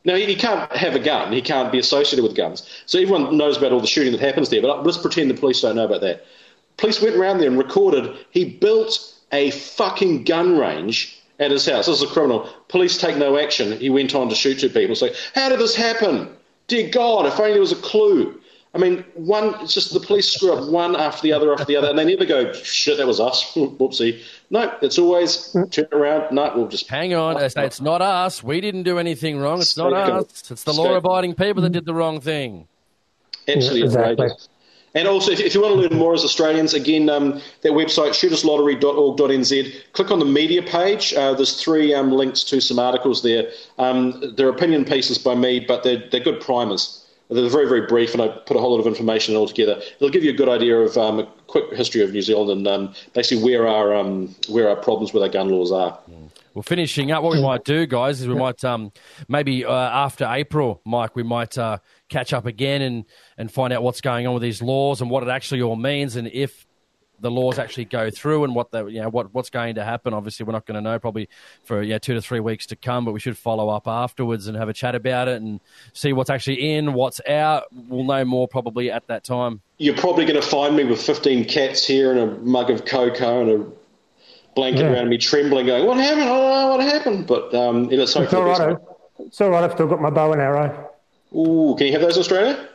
Now, 0.07 0.15
he 0.15 0.35
can't 0.35 0.71
have 0.71 0.95
a 0.95 0.99
gun. 0.99 1.33
He 1.33 1.41
can't 1.41 1.69
be 1.69 1.79
associated 1.79 2.23
with 2.23 2.33
guns. 2.33 2.65
So 2.85 2.97
everyone 2.97 3.37
knows 3.37 3.57
about 3.57 3.73
all 3.73 3.81
the 3.81 3.87
shooting 3.87 4.13
that 4.13 4.21
happens 4.21 4.49
there, 4.49 4.61
but 4.61 4.85
let's 4.85 4.97
pretend 4.97 5.29
the 5.29 5.33
police 5.33 5.59
don't 5.59 5.75
know 5.75 5.83
about 5.83 5.99
that. 5.99 6.25
Police 6.77 7.01
went 7.01 7.17
around 7.17 7.39
there 7.39 7.49
and 7.49 7.57
recorded 7.57 8.15
he 8.31 8.45
built 8.45 9.13
a 9.33 9.51
fucking 9.51 10.23
gun 10.23 10.57
range 10.57 11.21
at 11.39 11.51
his 11.51 11.65
house. 11.65 11.87
This 11.87 12.01
is 12.01 12.09
a 12.09 12.13
criminal. 12.13 12.49
Police 12.69 12.97
take 12.97 13.17
no 13.17 13.37
action. 13.37 13.77
He 13.77 13.89
went 13.89 14.15
on 14.15 14.29
to 14.29 14.35
shoot 14.35 14.59
two 14.59 14.69
people. 14.69 14.95
So, 14.95 15.09
how 15.35 15.49
did 15.49 15.59
this 15.59 15.75
happen? 15.75 16.29
Dear 16.67 16.89
God, 16.89 17.25
if 17.25 17.37
only 17.37 17.51
there 17.51 17.59
was 17.59 17.73
a 17.73 17.75
clue. 17.75 18.39
I 18.73 18.79
mean, 18.79 19.05
one, 19.15 19.55
it's 19.61 19.73
just 19.73 19.93
the 19.93 19.99
police 19.99 20.29
screw 20.29 20.53
up 20.53 20.69
one 20.69 20.95
after 20.95 21.21
the 21.23 21.33
other 21.33 21.51
after 21.51 21.65
the 21.65 21.75
other, 21.75 21.89
and 21.89 21.97
they 21.97 22.05
never 22.05 22.25
go, 22.25 22.51
shit, 22.53 22.97
that 22.97 23.07
was 23.07 23.19
us. 23.19 23.51
Whoopsie. 23.55 24.21
No, 24.49 24.75
it's 24.81 24.99
always 24.99 25.55
turn 25.71 25.87
around. 25.91 26.33
No, 26.33 26.51
we'll 26.55 26.67
just. 26.67 26.87
Hang 26.87 27.13
on. 27.13 27.41
It's, 27.41 27.55
it's 27.55 27.81
not 27.81 28.01
us. 28.01 28.43
We 28.43 28.61
didn't 28.61 28.83
do 28.83 28.99
anything 28.99 29.39
wrong. 29.39 29.59
It's 29.59 29.77
not 29.77 29.93
us. 29.93 30.51
It's 30.51 30.63
the 30.63 30.73
law 30.73 30.95
abiding 30.95 31.35
people 31.35 31.63
that 31.63 31.71
did 31.71 31.85
the 31.85 31.93
wrong 31.93 32.21
thing. 32.21 32.67
Absolutely. 33.47 33.79
Yeah, 33.79 33.85
exactly. 33.85 34.29
And 34.93 35.07
also, 35.07 35.31
if, 35.31 35.39
if, 35.39 35.53
you 35.53 35.61
want 35.61 35.75
to 35.75 35.81
learn 35.81 35.99
more 35.99 36.13
as 36.13 36.23
Australians, 36.23 36.73
again, 36.73 37.09
um, 37.09 37.39
their 37.61 37.71
website, 37.71 38.11
shooterslottery.org.nz, 38.11 39.73
click 39.91 40.11
on 40.11 40.19
the 40.19 40.25
media 40.25 40.63
page. 40.63 41.13
Uh, 41.13 41.33
there's 41.33 41.61
three 41.61 41.93
um, 41.93 42.11
links 42.11 42.43
to 42.45 42.59
some 42.59 42.79
articles 42.79 43.21
there. 43.21 43.51
Um, 43.77 44.33
they're 44.35 44.49
opinion 44.49 44.85
pieces 44.85 45.17
by 45.17 45.35
me, 45.35 45.59
but 45.59 45.83
they're, 45.83 46.03
they're 46.09 46.21
good 46.21 46.41
primers. 46.41 47.05
They're 47.29 47.49
very, 47.49 47.67
very 47.67 47.87
brief, 47.87 48.13
and 48.13 48.21
I 48.21 48.29
put 48.29 48.55
a 48.55 48.59
whole 48.59 48.71
lot 48.71 48.79
of 48.79 48.87
information 48.87 49.35
all 49.35 49.47
together. 49.47 49.81
It'll 49.97 50.09
give 50.09 50.23
you 50.23 50.31
a 50.31 50.35
good 50.35 50.47
idea 50.47 50.77
of 50.79 50.97
um, 50.97 51.19
a 51.19 51.25
quick 51.47 51.73
history 51.73 52.01
of 52.01 52.13
New 52.13 52.21
Zealand 52.21 52.49
and 52.49 52.67
um, 52.67 52.93
basically 53.13 53.43
where 53.43 53.67
our 53.67 53.95
um, 53.95 54.33
where 54.47 54.69
our 54.69 54.75
problems 54.77 55.13
with 55.13 55.23
our 55.23 55.29
gun 55.29 55.49
laws 55.49 55.71
are. 55.71 55.99
Well, 56.53 56.63
finishing 56.63 57.11
up, 57.11 57.23
what 57.23 57.33
we 57.33 57.41
might 57.41 57.65
do, 57.65 57.85
guys, 57.85 58.21
is 58.21 58.27
we 58.27 58.35
might 58.35 58.63
um, 58.63 58.91
maybe 59.27 59.65
uh, 59.65 59.71
after 59.71 60.25
April, 60.25 60.81
Mike, 60.85 61.15
we 61.15 61.23
might 61.23 61.57
uh, 61.57 61.79
catch 62.09 62.33
up 62.33 62.45
again 62.45 62.81
and, 62.81 63.05
and 63.37 63.51
find 63.51 63.73
out 63.73 63.83
what's 63.83 64.01
going 64.01 64.25
on 64.25 64.33
with 64.33 64.41
these 64.43 64.61
laws 64.61 65.01
and 65.01 65.09
what 65.09 65.21
it 65.23 65.29
actually 65.29 65.61
all 65.61 65.75
means, 65.75 66.15
and 66.15 66.27
if 66.27 66.66
the 67.19 67.31
laws 67.31 67.59
actually 67.59 67.85
go 67.85 68.09
through 68.09 68.43
and 68.43 68.53
what 68.53 68.71
the 68.71 68.85
you 68.87 69.01
know 69.01 69.09
what 69.09 69.33
what's 69.33 69.49
going 69.49 69.75
to 69.75 69.83
happen. 69.83 70.13
Obviously, 70.13 70.45
we're 70.45 70.53
not 70.53 70.65
going 70.65 70.75
to 70.75 70.81
know 70.81 70.99
probably 70.99 71.29
for 71.63 71.81
yeah 71.81 71.97
two 71.97 72.13
to 72.13 72.21
three 72.21 72.39
weeks 72.39 72.65
to 72.67 72.75
come, 72.75 73.05
but 73.05 73.11
we 73.11 73.19
should 73.19 73.37
follow 73.37 73.69
up 73.69 73.87
afterwards 73.87 74.47
and 74.47 74.57
have 74.57 74.69
a 74.69 74.73
chat 74.73 74.95
about 74.95 75.27
it 75.27 75.41
and 75.41 75.59
see 75.93 76.13
what's 76.13 76.29
actually 76.29 76.75
in, 76.75 76.93
what's 76.93 77.21
out. 77.27 77.65
We'll 77.71 78.03
know 78.03 78.23
more 78.25 78.47
probably 78.47 78.91
at 78.91 79.07
that 79.07 79.23
time. 79.23 79.61
You're 79.77 79.97
probably 79.97 80.25
going 80.25 80.41
to 80.41 80.47
find 80.47 80.75
me 80.75 80.83
with 80.83 81.01
15 81.01 81.45
cats 81.45 81.85
here 81.85 82.11
and 82.11 82.19
a 82.19 82.37
mug 82.39 82.69
of 82.69 82.85
cocoa 82.85 83.41
and 83.41 83.49
a 83.49 83.65
blanket 84.55 84.81
yeah. 84.81 84.93
around 84.93 85.09
me, 85.09 85.17
trembling, 85.17 85.67
going, 85.67 85.85
"What 85.85 85.97
happened? 85.97 86.23
I 86.23 86.27
don't 86.27 86.49
know 86.49 86.67
what 86.69 86.81
happened." 86.81 87.27
But 87.27 87.53
um, 87.53 87.91
it's, 87.91 88.15
it's 88.15 88.33
all 88.33 88.43
right. 88.43 88.77
It's 89.19 89.41
all 89.41 89.49
right. 89.49 89.63
I've 89.63 89.73
still 89.73 89.87
got 89.87 90.01
my 90.01 90.09
bow 90.09 90.33
and 90.33 90.41
arrow. 90.41 90.91
Ooh, 91.35 91.75
can 91.77 91.87
you 91.87 91.93
have 91.93 92.01
those 92.01 92.15
in 92.15 92.21
Australia? 92.21 92.69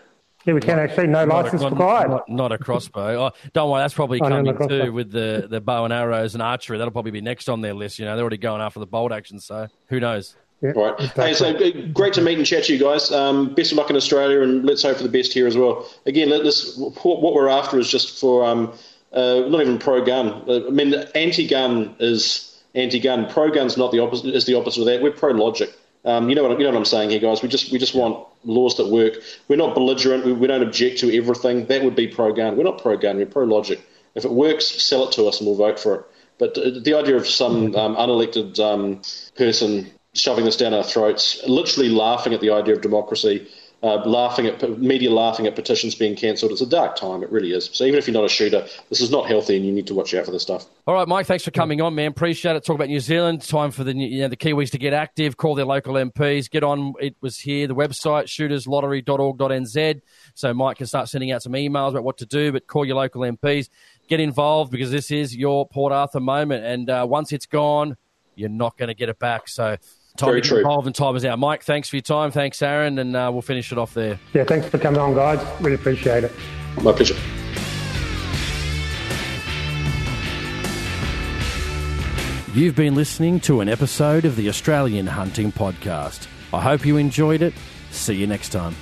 Yeah, 0.44 0.55
we 0.55 0.60
can 0.60 0.77
not, 0.77 0.90
actually. 0.90 1.06
No 1.06 1.24
Not 1.24 1.40
a- 1.40 1.43
license 1.44 1.62
not, 1.62 1.70
required. 1.73 2.10
Not, 2.10 2.28
not 2.28 2.52
a 2.52 2.59
crossbow. 2.59 3.27
Oh, 3.27 3.31
don't 3.52 3.70
worry, 3.70 3.82
that's 3.82 3.94
probably 3.94 4.20
Oh, 4.20 4.28
coming 4.28 4.44
not 4.44 4.56
crossbow. 4.56 4.86
too 4.86 4.93
with 4.93 5.12
the, 5.12 5.47
the 5.48 5.60
bow 5.60 5.85
and 5.85 5.93
arrows 5.93 6.35
and 6.35 6.43
archery. 6.43 6.78
That'll 6.78 6.90
probably 6.93 7.10
be 7.12 7.20
next 7.20 7.48
on 7.48 7.60
their 7.60 7.74
list. 7.74 7.98
You 7.98 8.05
know, 8.06 8.16
they're 8.16 8.23
already 8.24 8.39
going 8.39 8.60
after 8.60 8.81
the 8.81 8.86
bolt 8.86 9.12
action, 9.12 9.39
so 9.39 9.69
who 9.86 10.01
knows? 10.01 10.35
Yeah, 10.60 10.73
All 10.77 10.93
right. 10.93 11.01
Hey, 11.12 11.35
so 11.35 11.48
uh, 11.48 11.70
great 11.93 12.12
to 12.14 12.20
meet 12.23 12.39
and 12.39 12.47
chat 12.47 12.64
to 12.64 12.73
you 12.73 12.78
guys. 12.78 13.10
Um, 13.10 13.55
best 13.55 13.73
of 13.73 13.78
luck 13.78 13.90
in 13.90 13.97
Australia, 13.97 14.43
and 14.43 14.64
let's 14.64 14.82
hope 14.82 14.97
for 14.97 15.02
the 15.02 15.09
best 15.09 15.32
here 15.32 15.47
as 15.47 15.56
well. 15.56 15.89
Again, 16.06 16.28
let 16.31 16.44
this, 16.44 16.77
what 16.77 17.20
what 17.20 17.35
we're 17.35 17.48
after 17.48 17.78
is 17.81 17.90
just 17.90 18.20
for 18.20 18.44
um, 18.44 18.73
uh, 19.12 19.40
not 19.48 19.60
even 19.60 19.78
pro 19.78 20.05
gun. 20.05 20.43
Uh, 20.48 20.66
I 20.66 20.70
mean, 20.70 20.94
anti 21.16 21.48
gun 21.48 21.97
is 21.98 22.62
anti 22.77 23.01
gun. 23.01 23.28
Pro 23.28 23.51
gun's 23.51 23.77
not 23.77 23.90
the 23.90 23.98
opposite. 23.98 24.35
Is 24.35 24.44
the 24.47 24.55
opposite 24.55 24.81
of 24.82 24.86
that. 24.86 25.02
We're 25.02 25.10
pro 25.10 25.31
logic. 25.32 25.73
Um, 26.05 26.28
you 26.28 26.35
know 26.36 26.44
what 26.44 26.59
you 26.59 26.64
know 26.64 26.70
what 26.70 26.78
I'm 26.78 26.85
saying 26.85 27.10
here, 27.10 27.19
guys. 27.20 27.43
We 27.43 27.48
just 27.48 27.73
we 27.73 27.78
just 27.78 27.94
want 27.97 28.24
laws 28.44 28.77
that 28.77 28.89
work. 28.89 29.14
We're 29.48 29.56
not 29.56 29.74
belligerent. 29.74 30.24
We, 30.24 30.32
we 30.32 30.47
don't 30.47 30.62
object 30.62 30.98
to 31.01 31.16
everything. 31.16 31.66
That 31.66 31.85
would 31.85 31.97
be 31.97 32.09
pro 32.09 32.32
gun. 32.32 32.56
We're 32.56 32.64
not 32.64 32.82
pro 32.82 32.97
gun. 32.97 33.16
We're 33.16 33.27
pro 33.27 33.44
logic. 33.44 33.81
If 34.14 34.24
it 34.24 34.32
works, 34.32 34.66
sell 34.66 35.09
it 35.09 35.12
to 35.12 35.27
us, 35.27 35.40
and 35.40 35.47
we'll 35.47 35.56
vote 35.56 35.81
for 35.81 35.94
it. 35.97 36.06
But 36.39 36.55
the 36.55 36.94
idea 36.94 37.16
of 37.16 37.27
some 37.27 37.74
um, 37.77 37.97
unelected 37.97 38.59
um, 38.59 39.02
person 39.36 39.90
shoving 40.14 40.44
this 40.44 40.56
down 40.56 40.74
our 40.74 40.82
throats, 40.82 41.43
literally 41.47 41.89
laughing 41.89 42.35
at 42.35 42.40
the 42.40 42.51
idea 42.51 42.74
of 42.74 42.81
democracy, 42.81 43.48
uh, 43.83 43.97
laughing 44.07 44.47
at 44.47 44.79
media 44.79 45.11
laughing 45.11 45.47
at 45.47 45.57
petitions 45.57 45.95
being 45.95 46.15
cancelled. 46.15 46.53
It's 46.53 46.61
a 46.61 46.67
dark 46.67 46.95
time. 46.95 47.23
It 47.23 47.31
really 47.31 47.53
is. 47.53 47.69
So 47.73 47.85
even 47.85 47.99
if 47.99 48.07
you're 48.07 48.15
not 48.15 48.25
a 48.25 48.29
shooter, 48.29 48.67
this 48.89 49.01
is 49.01 49.11
not 49.11 49.27
healthy, 49.27 49.57
and 49.57 49.67
you 49.67 49.73
need 49.73 49.89
to 49.89 49.95
watch 49.95 50.15
out 50.15 50.25
for 50.25 50.31
this 50.31 50.43
stuff. 50.43 50.67
All 50.87 50.95
right, 50.95 51.09
Mike, 51.09 51.27
thanks 51.27 51.43
for 51.43 51.51
coming 51.51 51.81
on, 51.81 51.95
man. 51.95 52.09
Appreciate 52.09 52.55
it. 52.55 52.65
Talk 52.65 52.77
about 52.77 52.89
New 52.89 53.01
Zealand. 53.01 53.43
Time 53.43 53.73
for 53.73 53.83
the 53.83 53.93
you 53.95 54.23
know, 54.23 54.29
the 54.29 54.37
Kiwis 54.37 54.71
to 54.71 54.79
get 54.79 54.93
active, 54.93 55.37
call 55.37 55.57
their 55.57 55.65
local 55.65 55.95
MPs, 55.95 56.49
get 56.49 56.63
on. 56.63 56.95
It 57.01 57.17
was 57.21 57.39
here, 57.39 57.67
the 57.67 57.75
website, 57.75 58.25
shooterslottery.org.nz. 58.25 60.01
So 60.35 60.55
Mike 60.55 60.77
can 60.77 60.87
start 60.87 61.09
sending 61.09 61.33
out 61.33 61.43
some 61.43 61.53
emails 61.53 61.91
about 61.91 62.05
what 62.05 62.19
to 62.19 62.27
do, 62.27 62.53
but 62.53 62.69
call 62.69 62.85
your 62.85 62.97
local 62.97 63.23
MPs, 63.23 63.69
get 64.09 64.21
involved 64.21 64.71
because 64.71 64.93
this 64.93 65.11
is 65.11 65.35
your 65.35 65.67
Port 65.67 65.93
Arthur 65.93 66.21
moment. 66.21 66.65
And 66.65 66.89
uh, 66.89 67.07
once 67.09 67.33
it's 67.33 67.47
gone, 67.47 67.97
you're 68.37 68.49
not 68.49 68.79
going 68.79 68.89
to 68.89 68.95
get 68.95 69.09
it 69.09 69.19
back. 69.19 69.49
So 69.49 69.77
time 70.16 70.28
Very 70.30 70.40
true. 70.43 70.59
involved 70.59 70.86
and 70.86 70.94
time 70.94 71.16
is 71.16 71.24
out. 71.24 71.39
Mike, 71.39 71.62
thanks 71.62 71.89
for 71.89 71.97
your 71.97 72.02
time. 72.02 72.30
Thanks, 72.30 72.60
Aaron. 72.62 72.98
And 72.98 73.16
uh, 73.16 73.30
we'll 73.32 73.43
finish 73.43 73.72
it 73.72 73.78
off 73.78 73.94
there. 73.94 74.18
Yeah, 74.34 74.44
thanks 74.44 74.68
for 74.68 74.78
coming 74.78 75.01
on, 75.01 75.14
guys. 75.14 75.40
Really 75.60 75.74
appreciate 75.76 76.24
it. 76.24 76.32
My 76.82 76.93
pleasure. 76.93 77.16
You've 82.55 82.76
been 82.76 82.94
listening 82.94 83.40
to 83.40 83.62
an 83.62 83.68
episode 83.70 84.26
of 84.26 84.36
the 84.36 84.51
Australian 84.51 85.06
Hunting 85.06 85.51
Podcast. 85.52 86.26
I 86.52 86.60
hope 86.60 86.84
you 86.84 86.98
enjoyed 86.98 87.40
it. 87.40 87.55
See 87.90 88.14
you 88.14 88.26
next 88.26 88.51
time. 88.51 88.76